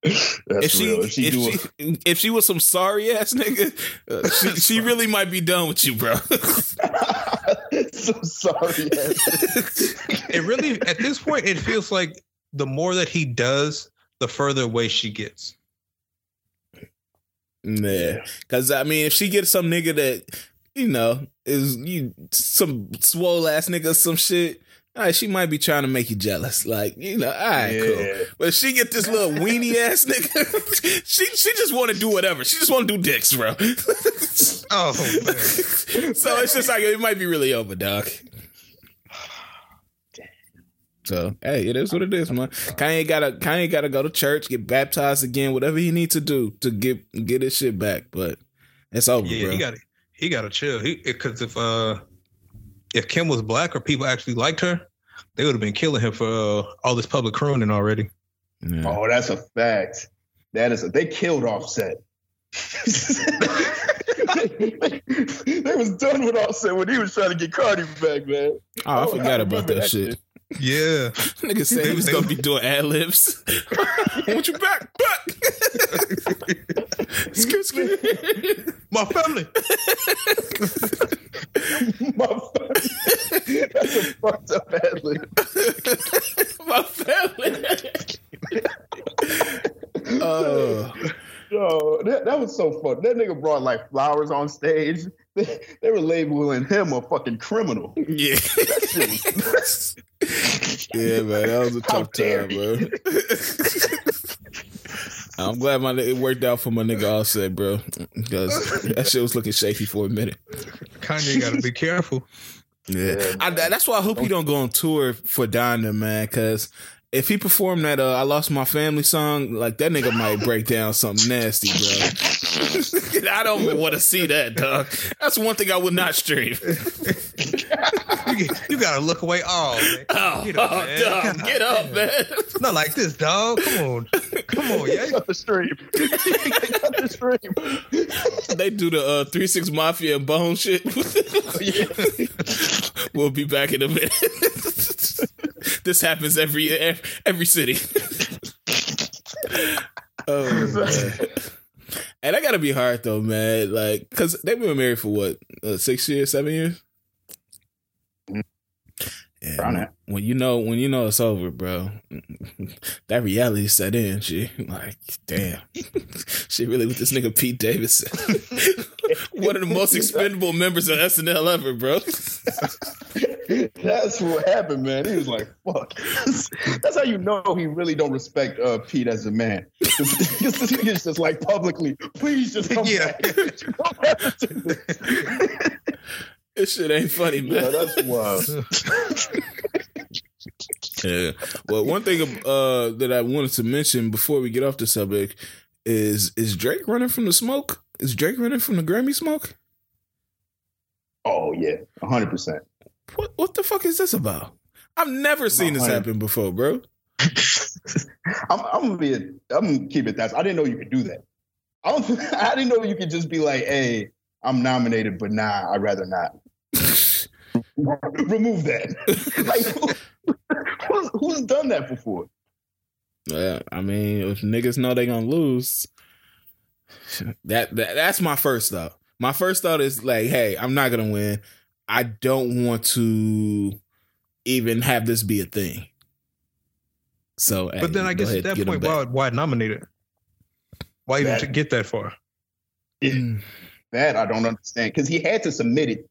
if 0.03 0.71
she, 0.71 0.85
if 0.95 1.13
she, 1.13 1.27
if 1.27 1.35
she, 1.35 1.99
if 2.07 2.19
she 2.19 2.31
was 2.31 2.47
some 2.47 2.61
sorry 2.61 3.11
ass 3.13 3.33
nigga, 3.35 3.73
uh, 4.11 4.29
she 4.29 4.49
she 4.61 4.81
really 4.85 5.07
might 5.07 5.31
be 5.31 5.41
done 5.41 5.69
with 5.69 5.85
you, 5.85 5.95
bro. 5.95 6.15
so 7.93 8.13
sorry. 8.23 8.89
it 10.31 10.45
really 10.45 10.81
at 10.83 10.99
this 10.99 11.19
point 11.19 11.45
it 11.45 11.59
feels 11.59 11.93
like 11.93 12.23
the 12.53 12.67
more 12.67 12.95
that 12.95 13.09
he 13.09 13.25
does, 13.25 13.91
the 14.21 14.29
further 14.29 14.63
away 14.63 14.89
she 14.89 15.11
gets. 15.11 15.57
Yeah, 17.63 18.25
because 18.41 18.71
I 18.71 18.85
mean, 18.85 19.07
if 19.07 19.13
she 19.13 19.29
gets 19.29 19.51
some 19.51 19.67
nigga 19.67 19.95
that 19.97 20.47
you 20.75 20.89
know 20.89 21.27
is 21.45 21.77
you 21.77 22.15
some 22.31 22.91
swole 23.01 23.49
ass 23.49 23.69
nigga, 23.69 23.95
some 23.95 24.17
shit. 24.17 24.63
All 24.95 25.03
right, 25.03 25.15
she 25.15 25.27
might 25.27 25.51
be 25.51 25.59
trying 25.59 25.83
to 25.83 25.89
make 25.89 26.09
you 26.09 26.17
jealous, 26.17 26.65
like 26.65 26.97
you 26.97 27.19
know. 27.19 27.31
All 27.31 27.51
right, 27.51 27.71
yeah. 27.73 27.83
cool. 27.83 28.25
But 28.39 28.55
she 28.55 28.73
get 28.73 28.93
this 28.93 29.09
little 29.09 29.33
weenie 29.33 29.75
ass 29.75 30.05
nigga. 30.05 31.05
she 31.05 31.27
she 31.27 31.53
just 31.57 31.75
want 31.75 31.91
to 31.91 31.99
do 31.99 32.09
whatever. 32.09 32.45
She 32.45 32.57
just 32.57 32.71
want 32.71 32.89
to 32.89 32.97
do 32.97 33.03
dicks, 33.03 33.35
bro. 33.35 33.55
oh 34.71 34.93
man. 35.25 36.15
so 36.15 36.39
it's 36.39 36.55
just 36.55 36.69
like 36.69 36.83
it 36.83 37.01
might 37.01 37.19
be 37.19 37.27
really 37.27 37.53
over, 37.53 37.75
dog. 37.75 38.09
So 41.05 41.37
hey, 41.41 41.69
it 41.69 41.77
is 41.77 41.93
what 41.93 42.03
it 42.03 42.13
is, 42.13 42.33
man. 42.33 42.49
Kanye 42.49 43.07
gotta 43.07 43.33
Kanye 43.33 43.71
gotta 43.71 43.89
go 43.89 44.03
to 44.03 44.11
church, 44.11 44.49
get 44.49 44.67
baptized 44.67 45.23
again, 45.23 45.53
whatever 45.53 45.79
he 45.79 45.93
needs 45.93 46.15
to 46.15 46.21
do 46.21 46.51
to 46.61 46.71
get 46.71 47.13
get 47.13 47.43
his 47.43 47.57
shit 47.57 47.79
back. 47.79 48.07
But 48.11 48.39
it's 48.91 49.09
over, 49.09 49.27
yeah, 49.27 49.45
bro. 49.45 49.53
He 49.53 49.59
got 49.59 49.75
it. 49.75 49.81
he 50.13 50.29
got 50.29 50.43
to 50.43 50.51
chill. 50.51 50.81
He 50.81 50.97
because 51.05 51.43
if 51.43 51.57
uh 51.57 52.01
if 52.93 53.07
Kim 53.07 53.29
was 53.29 53.43
black 53.43 53.77
or 53.77 53.81
people 53.81 54.07
actually 54.07 54.35
liked 54.35 54.61
her, 54.61 54.81
they 55.37 55.45
would 55.45 55.55
have 55.55 55.61
been 55.61 55.75
killing 55.75 56.03
him 56.03 56.13
for 56.13 56.27
uh, 56.27 56.63
all 56.83 56.95
this 56.95 57.07
public 57.07 57.35
crooning 57.35 57.71
already. 57.71 58.11
Yeah. 58.63 58.85
Oh, 58.87 59.07
that's 59.09 59.31
a 59.31 59.37
fact. 59.37 60.09
That 60.55 60.73
is 60.73 60.83
a, 60.83 60.89
they 60.89 61.07
killed 61.07 61.45
Offset. 61.45 61.99
they, 65.47 65.77
was 65.77 65.97
done 65.97 66.25
with 66.25 66.37
Offset 66.37 66.77
when 66.77 66.89
he 66.89 66.99
was 66.99 67.15
trying 67.15 67.31
to 67.31 67.35
get 67.37 67.53
Cardi 67.53 67.85
back, 68.01 68.27
man. 68.27 68.59
Oh, 68.85 68.91
I, 68.91 69.05
oh, 69.05 69.09
forgot 69.09 69.41
I 69.41 69.43
about 69.43 69.67
that, 69.67 69.75
that 69.75 69.91
shit. 69.91 70.11
shit. 70.11 70.21
Yeah. 70.61 71.11
Nigga 71.43 71.67
said 71.67 71.87
he 71.87 71.95
was 71.97 72.09
gonna 72.09 72.27
be 72.27 72.37
doing 72.37 72.63
ad 72.63 72.85
libs. 72.85 73.43
I 73.49 74.23
want 74.29 74.47
you 74.47 74.57
back, 74.59 74.89
back. 74.97 75.27
excuse 77.27 77.75
me, 77.75 77.89
My 78.93 79.05
family. 79.07 79.47
My 82.15 82.27
family. 82.27 83.67
That's 83.73 83.97
a 83.97 84.15
fucked 84.15 84.51
up 84.53 84.73
ad 84.73 85.03
lib. 85.03 85.29
My 86.67 86.83
family. 86.85 87.65
Oh. 90.23 90.93
Yo, 91.57 92.03
that, 92.05 92.27
that 92.27 92.39
was 92.39 92.55
so 92.55 92.71
fun. 92.81 93.01
That 93.01 93.17
nigga 93.17 93.41
brought 93.41 93.63
like 93.63 93.89
flowers 93.91 94.31
on 94.31 94.49
stage. 94.49 95.01
They, 95.37 95.61
they 95.83 95.91
were 95.91 96.01
labeling 96.01 96.65
him 96.65 96.95
a 96.95 97.03
fucking 97.03 97.37
criminal. 97.37 97.93
Yeah. 97.95 98.37
yeah, 100.95 101.21
man, 101.21 101.47
that 101.47 101.61
was 101.63 101.77
a 101.77 101.83
tough 101.83 102.11
time, 102.13 102.49
bro. 102.49 102.79
I'm 105.51 105.59
glad 105.59 105.83
my 105.83 105.93
it 106.03 106.17
worked 106.17 106.43
out 106.43 106.61
for 106.61 106.71
my 106.71 106.85
nigga 106.85 107.21
Offset, 107.21 107.55
bro, 107.55 107.81
because 108.15 108.81
that 108.95 109.09
shit 109.09 109.21
was 109.21 109.35
looking 109.35 109.53
shaky 109.53 109.85
for 109.85 110.07
a 110.07 110.09
minute. 110.09 110.39
Kanye 111.01 111.39
got 111.39 111.53
to 111.53 111.61
be 111.61 111.71
careful. 111.71 112.27
Yeah, 112.87 113.17
yeah 113.19 113.35
I, 113.39 113.51
that's 113.51 113.87
why 113.87 113.99
I 113.99 114.01
hope 114.01 114.19
he 114.19 114.29
don't 114.29 114.47
go 114.47 114.55
on 114.57 114.71
tour 114.71 115.13
for 115.13 115.47
Donda, 115.47 115.95
man, 115.95 116.25
because 116.25 116.71
if 117.17 117.29
he 117.29 117.39
performed 117.39 117.85
that 117.87 117.99
uh, 117.99 118.15
I 118.15 118.23
Lost 118.23 118.51
My 118.51 118.67
Family 118.67 119.03
song, 119.03 119.53
like 119.53 119.79
that 119.79 119.91
nigga 119.91 120.13
might 120.13 120.41
break 120.41 120.67
down 120.67 120.93
something 120.93 121.29
nasty, 121.29 121.69
bro. 121.69 123.31
I 123.31 123.43
don't 123.43 123.79
want 123.79 123.95
to 123.95 124.01
see 124.01 124.27
that, 124.27 124.55
dog. 124.55 124.87
That's 125.19 125.39
one 125.39 125.57
thing 125.57 125.73
I 125.73 125.79
would 125.79 125.95
not 125.95 126.15
stream. 126.15 126.57
you, 126.63 128.49
you, 128.71 128.79
gotta 128.79 129.01
look 129.01 129.23
away. 129.23 129.41
Oh, 129.47 129.77
man. 129.77 130.05
oh, 130.11 130.45
get 130.45 130.59
up, 130.59 130.73
oh, 130.73 130.77
man. 130.77 131.01
Dog, 131.01 131.45
get 131.47 131.63
up, 131.63 131.91
man. 131.93 132.11
Not 132.61 132.75
like 132.75 132.95
this, 132.95 133.17
dog. 133.17 133.61
Come 133.63 133.87
on, 133.87 134.09
come 134.47 134.71
on, 134.73 134.89
yeah. 134.89 135.09
Cut 135.11 135.27
the 135.27 135.35
stream. 135.35 135.75
cut 135.77 136.97
the 136.97 137.09
stream. 137.09 138.57
They 138.57 138.71
do 138.71 138.91
the 138.91 139.05
uh, 139.07 139.25
three 139.25 139.47
six 139.47 139.71
mafia 139.71 140.17
and 140.17 140.27
bone 140.27 140.57
shit. 140.57 140.85
we'll 143.15 143.31
be 143.31 143.45
back 143.45 143.73
in 143.73 143.83
a 143.83 143.89
minute 143.89 144.13
this 145.85 146.01
happens 146.01 146.39
every 146.39 146.71
every 147.25 147.47
city. 147.47 147.77
oh. 150.29 151.13
And 152.23 152.35
I 152.35 152.41
gotta 152.41 152.59
be 152.59 152.73
hard 152.73 153.03
though, 153.03 153.21
man. 153.21 153.73
Like, 153.73 154.11
cause 154.11 154.41
they've 154.43 154.59
been 154.59 154.77
married 154.77 154.99
for 154.99 155.09
what, 155.09 155.39
uh, 155.63 155.77
six 155.77 156.09
years, 156.09 156.33
seven 156.33 156.53
years. 156.53 156.83
Yeah, 159.43 159.89
when 160.07 160.25
you 160.25 160.35
know 160.35 160.59
when 160.59 160.79
you 160.79 160.89
know 160.89 161.07
it's 161.07 161.21
over, 161.21 161.51
bro, 161.51 161.91
that 163.09 163.23
reality 163.23 163.69
set 163.69 163.95
in. 163.95 164.21
She 164.21 164.51
like, 164.59 164.97
damn, 165.27 165.61
she 166.49 166.67
really 166.67 166.87
with 166.87 166.99
this 166.99 167.13
nigga 167.13 167.37
Pete 167.37 167.59
Davidson, 167.59 168.09
one 169.33 169.55
of 169.55 169.61
the 169.61 169.73
most 169.73 169.95
expendable 169.95 170.53
members 170.53 170.89
of 170.89 170.99
SNL 170.99 171.53
ever, 171.53 171.75
bro. 171.75 171.99
That's 173.83 174.21
what 174.21 174.49
happened, 174.49 174.83
man. 174.83 175.05
He 175.05 175.17
was 175.17 175.29
like, 175.29 175.49
"Fuck." 175.65 175.95
That's 176.83 176.97
how 176.97 177.03
you 177.03 177.19
know 177.19 177.43
he 177.57 177.67
really 177.67 177.95
don't 177.95 178.13
respect 178.13 178.59
uh, 178.59 178.79
Pete 178.79 179.07
as 179.07 179.27
a 179.27 179.31
man. 179.31 179.67
Because 179.79 180.13
this 180.41 180.73
nigga's 180.73 181.05
just 181.05 181.19
like 181.19 181.41
publicly, 181.41 181.97
please 182.15 182.53
just 182.53 182.71
come 182.71 182.87
yeah. 182.87 183.13
back. 183.13 183.23
this 186.57 186.75
shit 186.75 186.91
ain't 186.91 187.11
funny, 187.11 187.43
man. 187.43 187.65
Yeah, 187.65 187.71
that's 187.71 188.03
wild. 188.03 188.45
yeah. 191.05 191.33
Well, 191.69 191.85
one 191.85 192.03
thing 192.03 192.23
uh, 192.45 192.91
that 192.91 193.13
I 193.13 193.21
wanted 193.23 193.53
to 193.53 193.63
mention 193.63 194.11
before 194.11 194.41
we 194.41 194.51
get 194.51 194.63
off 194.63 194.77
the 194.77 194.87
subject 194.87 195.37
is 195.85 196.33
is 196.37 196.57
Drake 196.57 196.89
running 196.89 197.09
from 197.09 197.27
the 197.27 197.33
smoke? 197.33 197.85
Is 198.01 198.15
Drake 198.15 198.39
running 198.39 198.61
from 198.61 198.77
the 198.77 198.83
Grammy 198.83 199.15
smoke? 199.15 199.55
Oh 201.25 201.53
yeah, 201.53 201.77
hundred 202.03 202.31
percent. 202.31 202.63
What 203.15 203.33
what 203.37 203.55
the 203.55 203.63
fuck 203.63 203.85
is 203.85 203.99
this 203.99 204.13
about? 204.13 204.53
I've 204.97 205.09
never 205.09 205.49
seen 205.51 205.75
this 205.75 205.87
happen 205.87 206.19
before, 206.19 206.53
bro. 206.53 206.81
I'm, 207.21 208.61
I'm, 208.73 208.83
gonna 208.83 208.97
be. 208.97 209.15
A, 209.15 209.19
I'm 209.55 209.77
gonna 209.77 209.87
keep 209.89 210.07
it 210.07 210.17
that. 210.17 210.37
I 210.37 210.43
didn't 210.43 210.57
know 210.57 210.65
you 210.65 210.77
could 210.77 210.91
do 210.91 211.03
that. 211.05 211.25
I 211.85 211.93
don't. 211.93 212.21
I 212.35 212.55
didn't 212.55 212.69
know 212.69 212.83
you 212.83 212.97
could 212.97 213.11
just 213.11 213.29
be 213.29 213.39
like, 213.39 213.65
"Hey, 213.65 214.11
I'm 214.43 214.63
nominated, 214.63 215.19
but 215.19 215.31
nah, 215.31 215.71
I'd 215.73 215.83
rather 215.83 216.07
not." 216.07 216.37
Remove 217.77 218.65
that. 218.65 218.95
like, 219.47 220.37
who's, 220.89 221.11
who's 221.15 221.41
done 221.43 221.69
that 221.69 221.89
before? 221.89 222.29
Yeah, 223.27 223.61
I 223.73 223.81
mean, 223.81 224.23
if 224.29 224.41
niggas 224.41 224.79
know 224.79 224.95
they 224.95 225.07
gonna 225.07 225.27
lose, 225.27 225.87
That, 227.45 227.75
that 227.75 227.95
that's 227.95 228.21
my 228.21 228.37
first 228.37 228.71
thought. 228.71 228.99
My 229.19 229.33
first 229.33 229.63
thought 229.63 229.81
is 229.81 230.05
like, 230.05 230.27
hey, 230.27 230.57
I'm 230.57 230.75
not 230.75 230.91
gonna 230.91 231.11
win. 231.11 231.41
I 231.89 232.03
don't 232.03 232.65
want 232.65 232.85
to 232.85 233.79
even 234.45 234.83
have 234.83 235.07
this 235.07 235.23
be 235.23 235.41
a 235.41 235.45
thing. 235.45 235.87
So, 237.39 237.71
but 237.71 237.93
then 237.93 238.07
I 238.07 238.15
guess 238.15 238.33
at 238.33 238.45
that 238.45 238.67
point, 238.67 238.83
why 238.83 239.05
why 239.05 239.31
nominate 239.31 239.71
it? 239.71 239.85
Why 241.05 241.21
even 241.21 241.39
that, 241.39 241.53
get 241.53 241.71
that 241.71 241.87
far? 241.87 242.13
It, 243.01 243.13
hmm. 243.13 243.37
that 243.93 244.17
I 244.17 244.27
don't 244.27 244.47
understand 244.47 244.93
because 244.93 245.09
he 245.09 245.21
had 245.21 245.43
to 245.43 245.53
submit 245.53 245.91
it 245.91 246.11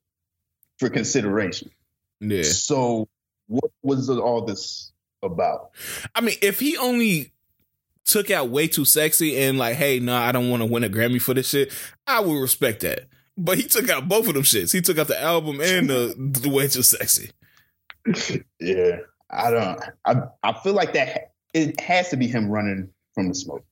for 0.78 0.90
consideration. 0.90 1.72
Yeah. 2.20 2.44
So 2.44 3.08
what 3.48 3.72
was 3.82 4.10
all 4.10 4.42
this 4.42 4.92
about? 5.24 5.72
I 6.14 6.22
mean, 6.22 6.36
if 6.42 6.60
he 6.60 6.78
only 6.78 7.34
took 8.06 8.30
out 8.30 8.50
way 8.50 8.68
too 8.68 8.86
sexy 8.86 9.38
and 9.38 9.58
like, 9.58 9.76
hey, 9.76 10.00
no, 10.00 10.14
nah, 10.14 10.26
I 10.26 10.32
don't 10.32 10.50
want 10.50 10.62
to 10.62 10.68
win 10.68 10.84
a 10.84 10.90
Grammy 10.90 11.22
for 11.22 11.34
this 11.34 11.50
shit, 11.50 11.74
I 12.06 12.20
would 12.20 12.40
respect 12.40 12.82
that. 12.82 13.08
But 13.38 13.58
he 13.58 13.64
took 13.64 13.90
out 13.90 14.08
both 14.08 14.28
of 14.28 14.34
them 14.34 14.44
shits. 14.44 14.72
He 14.72 14.82
took 14.82 14.98
out 14.98 15.08
the 15.08 15.22
album 15.22 15.60
and 15.60 15.90
the, 15.90 16.16
the 16.18 16.50
way 16.50 16.68
too 16.68 16.84
sexy. 16.84 17.32
Yeah, 18.60 18.98
I 19.32 19.50
don't. 19.50 19.82
I 20.06 20.16
I 20.44 20.54
feel 20.54 20.74
like 20.74 20.94
that 20.94 21.34
it 21.54 21.80
has 21.82 22.10
to 22.10 22.18
be 22.18 22.28
him 22.28 22.50
running 22.50 22.90
from 23.16 23.30
the 23.30 23.34
smoke. 23.34 23.66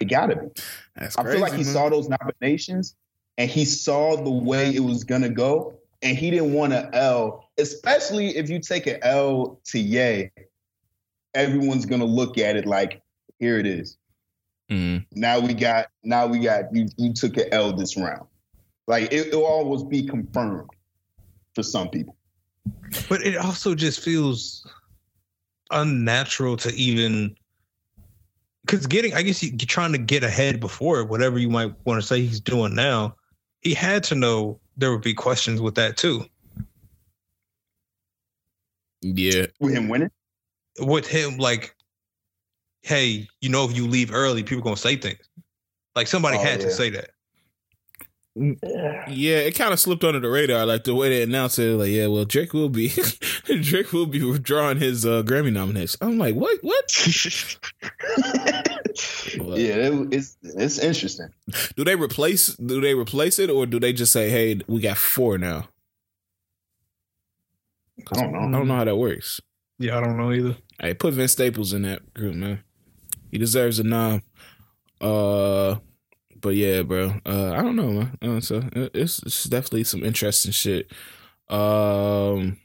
It 0.00 0.06
gotta 0.06 0.36
be. 0.36 0.48
That's 0.96 1.16
I 1.16 1.24
feel 1.24 1.40
like 1.40 1.52
he 1.52 1.62
man. 1.62 1.72
saw 1.72 1.88
those 1.88 2.08
nominations 2.08 2.96
and 3.38 3.48
he 3.48 3.64
saw 3.64 4.16
the 4.16 4.30
way 4.30 4.74
it 4.74 4.80
was 4.80 5.04
gonna 5.04 5.28
go, 5.28 5.74
and 6.02 6.16
he 6.16 6.30
didn't 6.30 6.52
want 6.52 6.72
to 6.72 6.90
L, 6.94 7.48
especially 7.58 8.36
if 8.36 8.50
you 8.50 8.60
take 8.60 8.86
an 8.86 8.98
L 9.02 9.60
to 9.66 9.78
Ye. 9.78 10.30
Everyone's 11.34 11.86
gonna 11.86 12.04
look 12.04 12.38
at 12.38 12.56
it 12.56 12.66
like, 12.66 13.00
here 13.38 13.58
it 13.58 13.66
is. 13.66 13.96
Mm. 14.70 15.06
Now 15.12 15.38
we 15.38 15.54
got, 15.54 15.86
now 16.02 16.26
we 16.26 16.40
got 16.40 16.74
you. 16.74 16.88
You 16.96 17.12
took 17.12 17.36
an 17.36 17.46
L 17.52 17.72
this 17.72 17.96
round. 17.96 18.26
Like 18.90 19.12
it, 19.12 19.32
will 19.32 19.46
always 19.46 19.84
be 19.84 20.02
confirmed 20.02 20.68
for 21.54 21.62
some 21.62 21.88
people. 21.90 22.16
But 23.08 23.24
it 23.24 23.36
also 23.36 23.76
just 23.76 24.00
feels 24.00 24.66
unnatural 25.70 26.56
to 26.56 26.74
even 26.74 27.36
because 28.66 28.88
getting, 28.88 29.14
I 29.14 29.22
guess, 29.22 29.44
you're 29.44 29.56
trying 29.58 29.92
to 29.92 29.98
get 29.98 30.24
ahead 30.24 30.58
before 30.58 31.04
whatever 31.04 31.38
you 31.38 31.48
might 31.48 31.72
want 31.86 32.00
to 32.00 32.06
say 32.06 32.20
he's 32.20 32.40
doing 32.40 32.74
now. 32.74 33.14
He 33.60 33.74
had 33.74 34.02
to 34.04 34.16
know 34.16 34.58
there 34.76 34.90
would 34.90 35.02
be 35.02 35.14
questions 35.14 35.60
with 35.60 35.76
that 35.76 35.96
too. 35.96 36.24
Yeah, 39.02 39.46
with 39.60 39.72
him 39.72 39.88
winning, 39.88 40.10
with 40.80 41.06
him 41.06 41.38
like, 41.38 41.76
hey, 42.82 43.28
you 43.40 43.50
know, 43.50 43.64
if 43.66 43.76
you 43.76 43.86
leave 43.86 44.12
early, 44.12 44.42
people 44.42 44.64
gonna 44.64 44.76
say 44.76 44.96
things. 44.96 45.28
Like 45.94 46.08
somebody 46.08 46.38
oh, 46.38 46.42
had 46.42 46.58
yeah. 46.58 46.66
to 46.66 46.72
say 46.72 46.90
that. 46.90 47.10
Yeah, 48.36 49.38
it 49.40 49.56
kind 49.56 49.72
of 49.72 49.80
slipped 49.80 50.04
under 50.04 50.20
the 50.20 50.30
radar, 50.30 50.64
like 50.64 50.84
the 50.84 50.94
way 50.94 51.08
they 51.08 51.22
announced 51.22 51.58
it. 51.58 51.76
Like, 51.76 51.90
yeah, 51.90 52.06
well, 52.06 52.24
Drake 52.24 52.52
will 52.54 52.68
be 52.68 52.92
Drake 53.44 53.92
will 53.92 54.06
be 54.06 54.22
withdrawing 54.22 54.78
his 54.78 55.04
uh, 55.04 55.22
Grammy 55.22 55.52
nomination. 55.52 55.98
I'm 56.00 56.16
like, 56.16 56.36
what? 56.36 56.58
What? 56.62 57.06
yeah, 59.36 59.74
it, 59.74 60.14
it's 60.14 60.36
it's 60.42 60.78
interesting. 60.78 61.30
Do 61.74 61.84
they 61.84 61.96
replace? 61.96 62.54
Do 62.54 62.80
they 62.80 62.94
replace 62.94 63.40
it, 63.40 63.50
or 63.50 63.66
do 63.66 63.80
they 63.80 63.92
just 63.92 64.12
say, 64.12 64.30
"Hey, 64.30 64.60
we 64.68 64.80
got 64.80 64.96
four 64.96 65.36
now"? 65.36 65.68
I 68.12 68.20
don't 68.20 68.32
know. 68.32 68.38
I 68.38 68.50
don't 68.52 68.68
know 68.68 68.76
how 68.76 68.84
that 68.84 68.96
works. 68.96 69.40
Yeah, 69.78 69.98
I 69.98 70.00
don't 70.00 70.16
know 70.16 70.32
either. 70.32 70.56
Hey, 70.80 70.94
put 70.94 71.14
Vince 71.14 71.32
Staples 71.32 71.72
in 71.72 71.82
that 71.82 72.14
group, 72.14 72.36
man. 72.36 72.62
He 73.30 73.38
deserves 73.38 73.78
a 73.78 73.84
nom. 73.84 74.22
Uh, 75.00 75.76
but 76.40 76.56
yeah, 76.56 76.82
bro. 76.82 77.14
Uh, 77.24 77.52
I 77.52 77.62
don't 77.62 77.76
know, 77.76 77.90
man. 77.90 78.18
Uh, 78.22 78.40
so 78.40 78.62
it's, 78.74 79.22
it's 79.22 79.44
definitely 79.44 79.84
some 79.84 80.04
interesting 80.04 80.52
shit. 80.52 80.90
Um, 81.48 82.58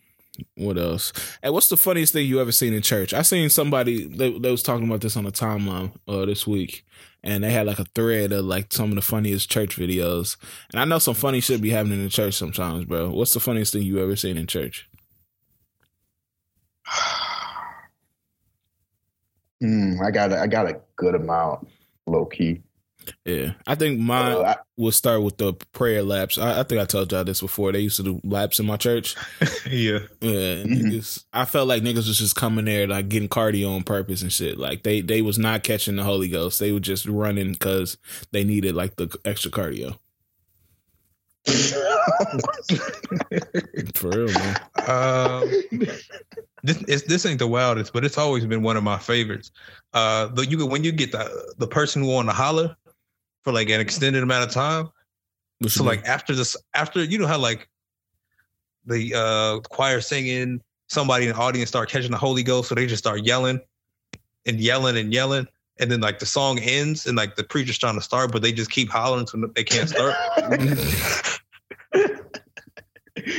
what 0.56 0.78
else? 0.78 1.14
Hey, 1.42 1.50
what's 1.50 1.70
the 1.70 1.78
funniest 1.78 2.14
thing 2.14 2.28
you 2.28 2.40
ever 2.40 2.52
seen 2.52 2.74
in 2.74 2.82
church? 2.82 3.14
I 3.14 3.22
seen 3.22 3.50
somebody 3.50 4.06
they, 4.06 4.38
they 4.38 4.52
was 4.52 4.64
talking 4.64 4.86
about 4.86 5.02
this 5.02 5.18
on 5.18 5.24
the 5.24 5.32
timeline 5.32 5.94
uh 6.08 6.26
this 6.26 6.46
week, 6.46 6.86
and 7.24 7.44
they 7.44 7.52
had 7.52 7.68
like 7.68 7.80
a 7.80 7.86
thread 7.86 8.32
of 8.32 8.46
like 8.46 8.72
some 8.72 8.90
of 8.90 8.96
the 8.96 9.02
funniest 9.02 9.50
church 9.50 9.78
videos. 9.78 10.38
And 10.72 10.80
I 10.80 10.86
know 10.86 11.00
some 11.00 11.16
funny 11.16 11.40
shit 11.40 11.62
be 11.62 11.70
happening 11.72 12.02
in 12.02 12.10
church 12.10 12.36
sometimes, 12.36 12.86
bro. 12.86 13.10
What's 13.10 13.34
the 13.34 13.40
funniest 13.40 13.74
thing 13.74 13.84
you 13.84 14.00
ever 14.02 14.16
seen 14.16 14.38
in 14.38 14.48
church? 14.48 14.90
mm, 19.64 20.06
I 20.06 20.12
got 20.12 20.32
a, 20.32 20.40
I 20.40 20.48
got 20.48 20.70
a 20.70 20.80
good 20.96 21.16
amount, 21.16 21.68
low 22.06 22.26
key. 22.26 22.62
Yeah, 23.26 23.54
I 23.66 23.76
think 23.76 24.00
mine 24.00 24.34
uh, 24.34 24.40
I, 24.40 24.56
will 24.78 24.92
start 24.92 25.22
with 25.22 25.38
the 25.38 25.54
prayer 25.74 26.04
laps. 26.04 26.38
I, 26.38 26.60
I, 26.60 26.64
think 26.64 26.82
I 26.82 26.86
told 26.86 27.12
y'all 27.12 27.24
this 27.24 27.42
before. 27.42 27.72
They 27.72 27.80
used 27.80 27.98
to 27.98 28.04
do 28.04 28.22
laps 28.24 28.60
in 28.60 28.66
my 28.66 28.78
church. 28.78 29.16
yeah, 29.70 30.00
yeah. 30.22 30.64
Mm-hmm. 30.64 31.00
I 31.34 31.46
felt 31.46 31.68
like 31.68 31.84
niggas 31.84 32.08
was 32.08 32.18
just 32.18 32.36
coming 32.36 32.66
there 32.66 32.88
like 32.88 33.10
getting 33.10 33.30
cardio 33.30 33.76
on 33.76 33.84
purpose 33.84 34.22
and 34.22 34.32
shit. 34.32 34.58
Like 34.58 34.84
they 34.84 35.02
they 35.02 35.22
was 35.22 35.38
not 35.38 35.64
catching 35.64 35.96
the 35.96 36.04
Holy 36.04 36.28
Ghost. 36.28 36.60
They 36.60 36.72
were 36.72 36.80
just 36.80 37.06
running 37.06 37.54
because 37.54 37.98
they 38.32 38.44
needed 38.44 38.76
like 38.76 38.96
the 38.96 39.16
extra 39.26 39.52
cardio. 39.52 39.98
For 43.96 44.10
real, 44.10 44.34
man. 44.34 44.58
Um, 44.88 45.52
this 46.64 47.04
this 47.04 47.26
ain't 47.26 47.40
the 47.40 47.48
wildest, 47.48 47.94
but 47.94 48.04
it's 48.04 48.18
always 48.18 48.46
been 48.46 48.64
one 48.64 48.78
of 48.78 48.84
my 48.84 48.98
favorites. 48.98 49.52
Uh, 49.94 50.28
the, 50.28 50.46
you 50.46 50.66
when 50.66 50.84
you 50.84 50.92
get 50.92 51.12
the 51.12 51.54
the 51.58 51.68
person 51.68 52.02
who 52.02 52.10
want 52.10 52.28
to 52.28 52.34
holler, 52.34 52.76
for 53.46 53.54
like 53.54 53.70
an 53.70 53.80
extended 53.80 54.22
amount 54.24 54.44
of 54.44 54.52
time. 54.54 54.90
What 55.60 55.72
so 55.72 55.86
like 55.86 56.04
after 56.04 56.36
this, 56.36 56.58
after 56.74 57.02
you 57.02 57.18
know 57.18 57.28
how 57.28 57.38
like 57.38 57.70
the 58.86 59.14
uh 59.16 59.60
choir 59.70 60.02
singing, 60.02 60.62
somebody 60.90 61.28
in 61.28 61.32
the 61.32 61.38
audience 61.38 61.70
start 61.70 61.90
catching 61.90 62.12
the 62.12 62.18
Holy 62.18 62.44
Ghost, 62.44 62.68
so 62.68 62.76
they 62.76 62.88
just 62.88 63.02
start 63.02 63.24
yelling 63.24 63.62
and 64.46 64.60
yelling 64.60 64.98
and 64.98 65.14
yelling, 65.14 65.48
and 65.80 65.90
then 65.90 66.02
like 66.02 66.20
the 66.20 66.26
song 66.26 66.60
ends 66.60 67.06
and 67.06 67.16
like 67.16 67.38
the 67.38 67.44
preacher's 67.44 67.78
trying 67.78 67.96
to 67.96 68.02
start, 68.02 68.34
but 68.34 68.42
they 68.42 68.52
just 68.52 68.72
keep 68.72 68.90
hollering 68.90 69.28
so 69.28 69.50
they 69.56 69.64
can't 69.64 69.90
start. 69.90 70.16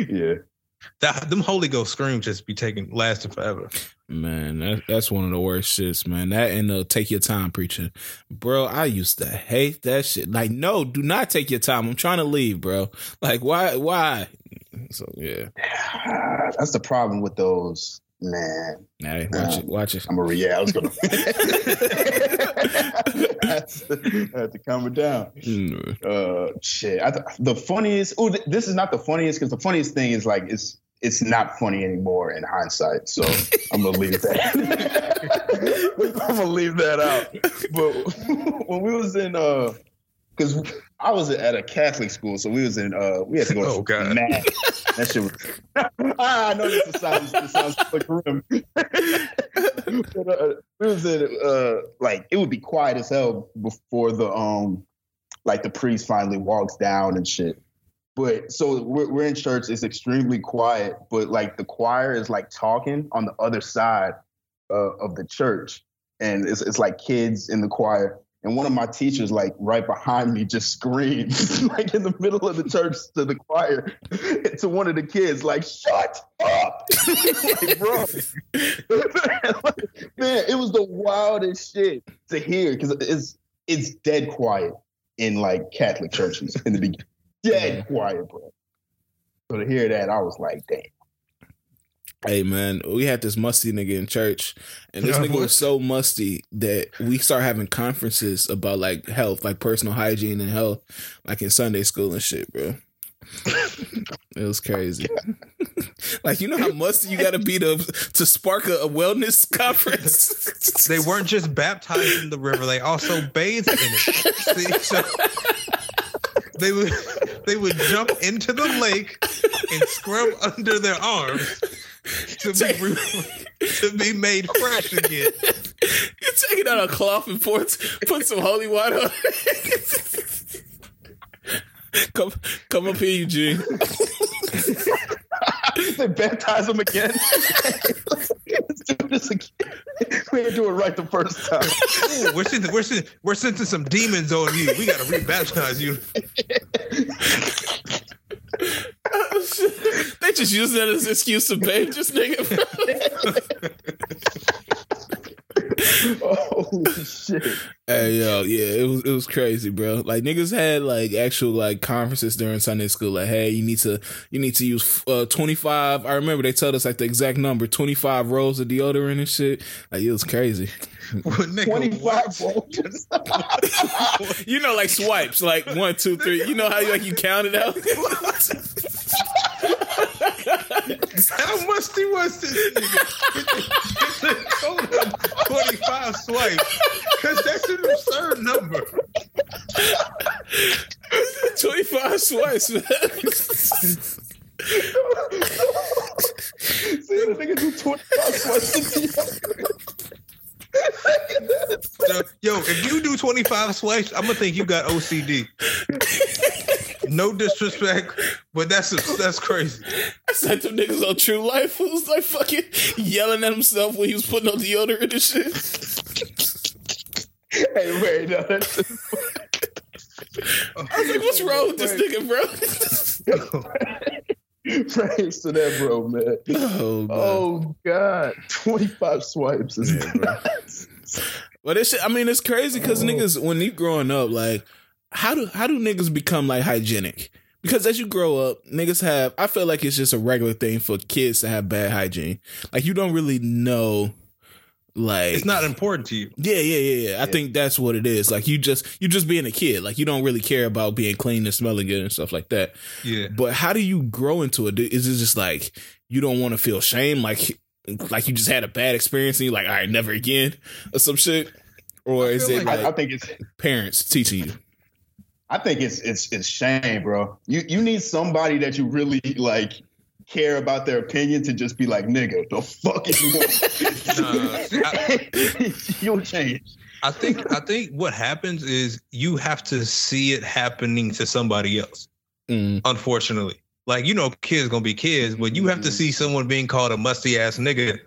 yeah. 0.09 0.35
That 1.01 1.29
them 1.29 1.41
Holy 1.41 1.69
Ghost 1.69 1.93
screams 1.93 2.25
just 2.25 2.47
be 2.47 2.55
taking 2.55 2.91
lasting 2.91 3.31
forever. 3.31 3.69
Man, 4.09 4.61
that, 4.61 4.83
that's 4.89 5.11
one 5.11 5.25
of 5.25 5.31
the 5.31 5.41
worst 5.41 5.79
shits, 5.79 6.07
man. 6.07 6.31
That 6.31 6.53
and 6.53 6.71
uh, 6.71 6.85
take 6.89 7.11
your 7.11 7.21
time 7.21 7.51
preaching, 7.51 7.91
bro. 8.31 8.65
I 8.65 8.87
used 8.87 9.19
to 9.19 9.27
hate 9.27 9.83
that 9.83 10.07
shit. 10.07 10.31
Like, 10.31 10.51
no, 10.51 10.85
do 10.85 11.03
not 11.03 11.29
take 11.29 11.51
your 11.51 11.61
time. 11.61 11.89
I'm 11.89 11.97
trying 11.97 12.19
to 12.19 12.25
leave, 12.25 12.61
bro. 12.61 12.91
Like, 13.21 13.43
why? 13.43 13.77
Why? 13.77 14.29
So 14.91 15.13
yeah, 15.17 15.49
that's 16.57 16.73
the 16.73 16.81
problem 16.81 17.21
with 17.21 17.37
those. 17.37 18.01
Man, 18.23 18.87
hey, 18.99 19.29
watch 19.31 19.55
um, 19.55 19.59
it, 19.59 19.65
watch 19.67 19.95
it. 19.95 20.07
I'm 20.09 20.19
a 20.19 20.33
yeah. 20.33 20.57
I 20.57 20.61
was 20.63 20.73
gonna. 20.73 20.91
I 23.43 24.39
had 24.41 24.53
to 24.53 24.61
calm 24.67 24.87
it 24.87 24.95
down. 24.95 25.27
Mm. 25.43 26.03
Uh, 26.03 26.53
shit. 26.63 27.03
I 27.03 27.11
th- 27.11 27.25
the 27.39 27.55
funniest. 27.55 28.15
Oh, 28.17 28.31
th- 28.31 28.45
this 28.47 28.69
is 28.69 28.75
not 28.75 28.91
the 28.91 28.99
funniest 28.99 29.39
because 29.39 29.51
the 29.51 29.59
funniest 29.59 29.93
thing 29.93 30.13
is 30.13 30.25
like 30.25 30.45
it's 30.49 30.79
it's 31.03 31.23
not 31.23 31.59
funny 31.59 31.85
anymore 31.85 32.33
in 32.33 32.43
hindsight. 32.43 33.09
So 33.09 33.23
I'm 33.73 33.83
gonna 33.83 33.99
leave 33.99 34.23
that. 34.23 35.93
I'm 36.29 36.37
gonna 36.37 36.51
leave 36.51 36.77
that 36.77 37.01
out. 37.01 37.33
But 37.73 38.69
when 38.69 38.83
we 38.83 38.95
was 38.95 39.17
in 39.17 39.37
uh 39.37 39.73
because 40.37 40.63
I 41.01 41.13
was 41.13 41.31
at 41.31 41.55
a 41.55 41.63
Catholic 41.63 42.11
school, 42.11 42.37
so 42.37 42.51
we 42.51 42.63
was 42.63 42.79
in 42.79 42.95
uh 42.95 43.21
we 43.27 43.39
had 43.39 43.49
to 43.49 43.55
go 43.55 43.65
oh, 43.65 43.83
God. 43.83 44.15
math. 44.15 44.45
That 44.97 45.11
shit 45.11 45.23
was 45.23 45.33
I 46.19 46.55
know 46.55 46.69
this 46.69 47.01
sounds 47.01 47.33
this 47.33 47.53
sounds 47.53 47.77
like 47.93 48.07
grim. 48.07 48.43
but, 48.75 50.29
uh, 50.29 50.55
we 50.81 50.87
was 50.87 51.05
in 51.05 51.39
uh 51.45 51.77
like 52.01 52.27
it 52.31 52.37
would 52.37 52.51
be 52.51 52.59
quiet 52.59 52.97
as 52.97 53.09
hell 53.09 53.49
before 53.61 54.13
the 54.13 54.31
um 54.33 54.85
like 55.45 55.63
the 55.63 55.71
priest 55.71 56.07
finally 56.07 56.39
walks 56.39 56.77
down 56.77 57.17
and 57.17 57.27
shit. 57.27 57.63
But 58.17 58.51
so 58.51 58.83
we're, 58.83 59.09
we're 59.11 59.27
in 59.27 59.35
church. 59.35 59.69
It's 59.69 59.85
extremely 59.85 60.39
quiet, 60.39 60.97
but 61.11 61.29
like 61.29 61.59
the 61.59 61.65
choir 61.65 62.15
is 62.15 62.31
like 62.31 62.49
talking 62.49 63.09
on 63.13 63.27
the 63.27 63.35
other 63.39 63.61
side 63.61 64.15
uh, 64.71 64.97
of 64.97 65.15
the 65.15 65.25
church, 65.25 65.85
and 66.19 66.49
it's 66.49 66.63
it's 66.63 66.79
like 66.79 66.97
kids 66.97 67.51
in 67.51 67.61
the 67.61 67.69
choir. 67.69 68.19
And 68.43 68.57
one 68.57 68.65
of 68.65 68.73
my 68.73 68.87
teachers, 68.87 69.31
like 69.31 69.55
right 69.59 69.87
behind 69.87 70.33
me, 70.33 70.45
just 70.45 70.71
screams 70.71 71.63
like 71.65 71.93
in 71.95 72.05
the 72.05 72.15
middle 72.19 72.49
of 72.49 72.57
the 72.57 72.65
church 72.65 72.97
to 73.17 73.25
the 73.27 73.35
choir, 73.35 73.93
to 74.59 74.69
one 74.69 74.87
of 74.87 74.95
the 74.95 75.03
kids, 75.03 75.43
like, 75.43 75.65
shut 75.65 76.21
up. 76.45 76.87
like, 77.09 77.79
bro. 77.79 78.05
Man, 80.17 80.45
it 80.49 80.57
was 80.57 80.71
the 80.73 80.87
wildest 80.89 81.75
shit 81.75 82.05
to 82.29 82.39
hear 82.39 82.73
because 82.73 82.93
it's 82.93 83.37
it's 83.67 83.95
dead 83.97 84.31
quiet 84.31 84.73
in 85.19 85.41
like 85.41 85.71
Catholic 85.73 86.13
churches 86.13 86.57
in 86.65 86.73
the 86.73 86.79
beginning 86.79 87.05
dead 87.51 87.87
quiet, 87.87 88.29
bro. 88.29 88.53
So 89.51 89.59
to 89.59 89.67
hear 89.67 89.89
that, 89.89 90.09
I 90.09 90.21
was 90.21 90.39
like, 90.39 90.63
damn. 90.69 90.83
Hey 92.27 92.43
man, 92.43 92.81
we 92.89 93.05
had 93.05 93.21
this 93.21 93.37
musty 93.37 93.73
nigga 93.73 93.97
in 93.97 94.07
church, 94.07 94.55
and 94.93 95.05
this 95.05 95.19
nigga 95.19 95.39
was 95.39 95.55
so 95.57 95.79
musty 95.79 96.43
that 96.51 96.89
we 96.99 97.19
start 97.19 97.43
having 97.43 97.67
conferences 97.67 98.49
about 98.49 98.79
like 98.79 99.07
health, 99.07 99.45
like 99.45 99.61
personal 99.61 99.95
hygiene 99.95 100.41
and 100.41 100.51
health, 100.51 100.81
like 101.27 101.43
in 101.43 101.51
Sunday 101.51 101.83
school 101.83 102.13
and 102.13 102.23
shit, 102.23 102.51
bro. 102.53 102.75
it 104.37 104.43
was 104.43 104.61
crazy. 104.61 105.07
like 106.25 106.41
you 106.41 106.49
know 106.49 106.57
how 106.57 106.69
musty 106.69 107.09
you 107.09 107.19
got 107.19 107.33
to 107.33 107.39
be 107.39 107.59
to 107.59 107.77
to 108.15 108.27
spark 108.27 108.67
a, 108.67 108.77
a 108.79 108.89
wellness 108.89 109.49
conference. 109.51 110.87
They 110.87 110.99
weren't 110.99 111.27
just 111.27 111.55
baptized 111.55 112.25
in 112.25 112.31
the 112.31 112.39
river; 112.39 112.67
they 112.67 112.81
also 112.81 113.21
bathed 113.21 113.69
in 113.69 113.79
it. 113.79 114.35
See, 114.35 114.73
so 114.79 115.03
they 116.59 116.73
would 116.73 116.93
they 117.47 117.57
would 117.57 117.77
jump 117.77 118.11
into 118.23 118.53
the 118.53 118.67
lake 118.81 119.19
and 119.73 119.83
scrub 119.89 120.31
under 120.43 120.79
their 120.79 121.01
arms 121.03 121.61
to 122.39 122.53
be 122.53 122.73
re- 122.81 122.97
to 123.67 123.97
be 123.97 124.13
made 124.13 124.49
fresh 124.59 124.93
again. 124.93 125.33
you 125.43 126.33
take 126.49 126.59
it 126.59 126.69
out 126.69 126.85
a 126.85 126.89
cloth 126.89 127.27
and 127.27 127.41
pour, 127.41 127.65
put 128.07 128.27
some 128.27 128.39
holy 128.41 128.67
water. 128.67 128.97
on 128.97 129.11
it. 129.25 130.63
come, 132.15 132.33
come 132.69 132.87
up 132.89 132.97
here, 132.97 133.21
Eugene. 133.21 133.63
they 135.97 136.07
baptize 136.07 136.69
him 136.69 136.81
again. 136.81 137.13
Let's 138.69 138.83
do 138.83 139.09
this 139.09 139.31
again. 139.31 139.49
We 140.33 140.43
didn't 140.43 140.57
do 140.57 140.69
it 140.69 140.73
right 140.73 140.97
the 140.97 141.07
first 141.07 141.47
time. 141.49 141.65
Ooh, 141.65 142.37
we're 142.37 142.45
sending 142.45 142.73
we're 142.73 142.83
sending 142.83 143.09
we're 143.23 143.35
sending 143.35 143.65
some 143.65 143.85
demons 143.85 144.33
on 144.33 144.57
you. 144.57 144.73
We 144.79 144.87
got 144.87 144.99
to 145.01 145.05
rebaptize 145.05 145.81
you. 145.81 145.99
they 150.21 150.33
just 150.33 150.53
use 150.53 150.73
that 150.73 150.89
as 150.89 151.07
an 151.07 151.13
excuse 151.13 151.47
to 151.49 151.59
pay 151.59 151.85
this 151.87 152.11
nigga. 152.11 152.47
Holy 156.23 157.05
shit. 157.05 157.43
hey 157.87 158.19
yo, 158.19 158.43
yeah, 158.43 158.83
it 158.83 158.89
was 158.89 159.05
it 159.05 159.11
was 159.11 159.27
crazy, 159.27 159.71
bro. 159.71 160.03
Like 160.05 160.23
niggas 160.23 160.55
had 160.55 160.83
like 160.83 161.13
actual 161.13 161.53
like 161.53 161.81
conferences 161.81 162.37
during 162.37 162.61
Sunday 162.61 162.89
school. 162.89 163.13
Like, 163.13 163.29
hey, 163.29 163.51
you 163.51 163.65
need 163.65 163.79
to 163.79 164.01
you 164.31 164.41
need 164.41 164.57
to 164.57 164.67
use 164.67 165.03
uh, 165.07 165.27
twenty 165.27 165.55
five. 165.55 166.07
I 166.07 166.15
remember 166.15 166.43
they 166.43 166.53
told 166.53 166.75
us 166.75 166.85
like 166.85 166.99
the 166.99 167.05
exact 167.05 167.39
number, 167.39 167.67
twenty 167.67 167.95
five 167.95 168.31
rolls 168.31 168.61
of 168.61 168.69
deodorant 168.69 169.19
and 169.19 169.29
shit. 169.29 169.63
Like 169.91 170.03
it 170.03 170.13
was 170.13 170.25
crazy. 170.25 170.71
Nigga, 171.13 171.67
25 171.67 172.03
what? 172.03 172.35
volts. 172.37 173.07
You 174.47 174.61
know, 174.61 174.75
like 174.75 174.89
swipes, 174.89 175.41
like 175.41 175.67
one, 175.67 175.97
two, 175.97 176.17
three. 176.17 176.45
You 176.47 176.55
know 176.55 176.69
how 176.69 176.89
like 176.91 177.05
you 177.05 177.15
count 177.15 177.47
it 177.47 177.55
out. 177.55 177.77
How 181.31 181.57
much 181.57 181.67
musty 181.67 182.05
was 182.07 182.41
this 182.41 182.53
nigga? 182.75 183.03
They 184.23 184.35
told 184.61 184.81
him 184.81 185.13
25 185.47 186.17
swipes. 186.17 186.79
Because 187.17 187.43
that's 187.45 187.69
an 187.69 187.79
absurd 187.85 188.39
number. 188.43 188.83
Twenty 191.61 191.85
five 191.85 192.21
swipes, 192.21 192.71
man. 192.71 192.83
See 192.83 192.89
the 197.27 197.37
nigga 197.39 197.57
do 197.59 197.73
25 197.73 198.35
swipes. 198.35 199.41
So, 201.81 202.23
yo, 202.43 202.59
if 202.59 202.91
you 202.91 203.03
do 203.03 203.17
25 203.17 203.75
swipes, 203.75 204.13
I'm 204.13 204.23
going 204.23 204.35
to 204.35 204.41
think 204.41 204.57
you 204.57 204.65
got 204.65 204.87
OCD. 204.87 205.49
No 207.09 207.33
disrespect, 207.33 208.19
but 208.53 208.69
that's 208.69 208.91
that's 209.17 209.39
crazy. 209.39 209.85
I 210.29 210.33
said 210.33 210.63
them 210.63 210.77
niggas 210.77 211.09
on 211.09 211.17
True 211.17 211.47
Life 211.47 211.77
who 211.77 211.89
was 211.91 212.09
like 212.09 212.25
fucking 212.25 212.65
yelling 212.97 213.45
at 213.45 213.53
himself 213.53 213.97
when 213.97 214.09
he 214.09 214.15
was 214.15 214.27
putting 214.27 214.49
on 214.49 214.59
deodorant 214.59 215.13
and 215.13 215.23
shit. 215.23 215.55
hey, 217.75 218.03
wait, 218.03 218.29
no, 218.29 218.43
that's 218.49 218.79
I 220.77 220.83
was 220.99 221.09
like, 221.09 221.21
what's 221.21 221.41
oh, 221.41 221.49
wrong 221.49 221.69
with 221.69 221.79
this 221.79 221.93
nigga, 221.95 222.27
bro? 222.29 222.43
praise 224.89 225.41
to 225.41 225.53
that, 225.53 225.77
bro, 225.79 226.09
man. 226.09 226.39
oh, 226.57 227.03
man. 227.03 227.09
Oh, 227.11 227.77
God. 227.85 228.35
25 228.49 229.25
swipes 229.25 229.79
is 229.79 229.95
Yeah, 229.95 230.41
nuts. 231.67 231.93
But 231.93 231.99
it's 231.99 232.05
I 232.05 232.09
mean 232.09 232.29
it's 232.29 232.41
crazy 232.41 232.81
because 232.81 233.03
niggas 233.03 233.41
when 233.41 233.61
you 233.61 233.73
growing 233.73 234.11
up 234.11 234.31
like 234.31 234.65
how 235.13 235.35
do 235.35 235.47
how 235.47 235.67
do 235.67 235.79
niggas 235.79 236.13
become 236.13 236.49
like 236.49 236.63
hygienic? 236.63 237.31
Because 237.63 237.87
as 237.87 237.99
you 237.99 238.07
grow 238.07 238.39
up, 238.39 238.65
niggas 238.67 239.03
have 239.03 239.35
I 239.39 239.47
feel 239.47 239.67
like 239.67 239.85
it's 239.85 239.97
just 239.97 240.13
a 240.13 240.19
regular 240.19 240.53
thing 240.53 240.79
for 240.79 240.99
kids 240.99 241.41
to 241.41 241.49
have 241.49 241.69
bad 241.69 241.91
hygiene. 241.91 242.41
Like 242.73 242.85
you 242.85 242.95
don't 242.95 243.13
really 243.13 243.39
know 243.39 244.13
like 244.97 245.35
It's 245.35 245.45
not 245.45 245.65
important 245.65 246.07
to 246.09 246.17
you. 246.17 246.31
Yeah, 246.37 246.57
yeah, 246.57 246.79
yeah, 246.79 247.09
yeah. 247.11 247.23
I 247.23 247.27
think 247.27 247.53
that's 247.53 247.79
what 247.79 247.97
it 247.97 248.07
is. 248.07 248.31
Like 248.31 248.47
you 248.49 248.57
just 248.57 248.87
you 249.01 249.09
just 249.09 249.29
being 249.29 249.45
a 249.45 249.51
kid. 249.51 249.83
Like 249.83 249.99
you 249.99 250.05
don't 250.05 250.25
really 250.25 250.41
care 250.41 250.65
about 250.65 250.95
being 250.95 251.17
clean 251.17 251.45
and 251.45 251.55
smelling 251.55 251.87
good 251.87 252.01
and 252.01 252.13
stuff 252.13 252.33
like 252.33 252.49
that. 252.49 252.75
Yeah. 253.05 253.29
But 253.29 253.53
how 253.53 253.73
do 253.73 253.81
you 253.81 254.05
grow 254.05 254.43
into 254.43 254.69
it? 254.69 254.79
Is 254.79 255.07
it 255.07 255.17
just 255.17 255.37
like 255.37 255.77
you 256.09 256.21
don't 256.21 256.41
want 256.41 256.53
to 256.53 256.59
feel 256.59 256.81
shame, 256.81 257.21
like 257.21 257.59
like 258.11 258.29
you 258.29 258.35
just 258.35 258.49
had 258.49 258.65
a 258.65 258.69
bad 258.69 258.95
experience 258.95 259.39
and 259.41 259.45
you're 259.47 259.55
like, 259.55 259.67
all 259.67 259.73
right, 259.73 259.89
never 259.89 260.13
again, 260.13 260.55
or 260.93 260.99
some 260.99 261.17
shit? 261.17 261.53
Or 262.05 262.27
I 262.27 262.29
is 262.29 262.49
it 262.49 262.59
like- 262.65 262.67
like 262.67 262.81
I, 262.81 262.89
I 262.89 262.93
think 262.93 263.13
it's 263.13 263.29
parents 263.59 264.05
teaching 264.05 264.45
you? 264.47 264.53
I 265.49 265.59
think 265.59 265.81
it's 265.81 266.01
it's 266.01 266.33
it's 266.33 266.49
shame, 266.49 267.03
bro. 267.03 267.39
You 267.47 267.63
you 267.69 267.81
need 267.81 268.03
somebody 268.03 268.59
that 268.59 268.77
you 268.79 268.87
really 268.87 269.21
like 269.37 269.75
care 270.27 270.57
about 270.57 270.87
their 270.87 270.99
opinion 270.99 271.45
to 271.45 271.53
just 271.53 271.79
be 271.79 271.87
like, 271.87 272.07
nigga, 272.07 272.49
the 272.51 272.61
fuck 272.61 273.09
is 273.09 273.21
you 273.23 273.33
want? 273.39 273.53
You'll 276.03 276.21
change. 276.21 276.63
I 277.03 277.13
think 277.13 277.49
I 277.53 277.61
think 277.61 277.93
what 277.93 278.13
happens 278.13 278.63
is 278.65 279.01
you 279.13 279.37
have 279.37 279.63
to 279.65 279.85
see 279.87 280.33
it 280.33 280.43
happening 280.43 281.13
to 281.13 281.27
somebody 281.27 281.79
else. 281.79 282.09
Mm. 282.49 282.81
Unfortunately, 282.85 283.61
like 283.87 284.05
you 284.05 284.15
know, 284.15 284.31
kids 284.43 284.69
gonna 284.69 284.83
be 284.83 284.95
kids, 284.95 285.35
but 285.37 285.55
you 285.55 285.67
have 285.69 285.81
to 285.83 285.89
Mhm. 285.89 285.93
see 285.93 286.13
someone 286.13 286.49
being 286.49 286.67
called 286.67 286.93
a 286.93 286.97
musty 286.97 287.39
ass 287.39 287.59
nigga 287.59 287.99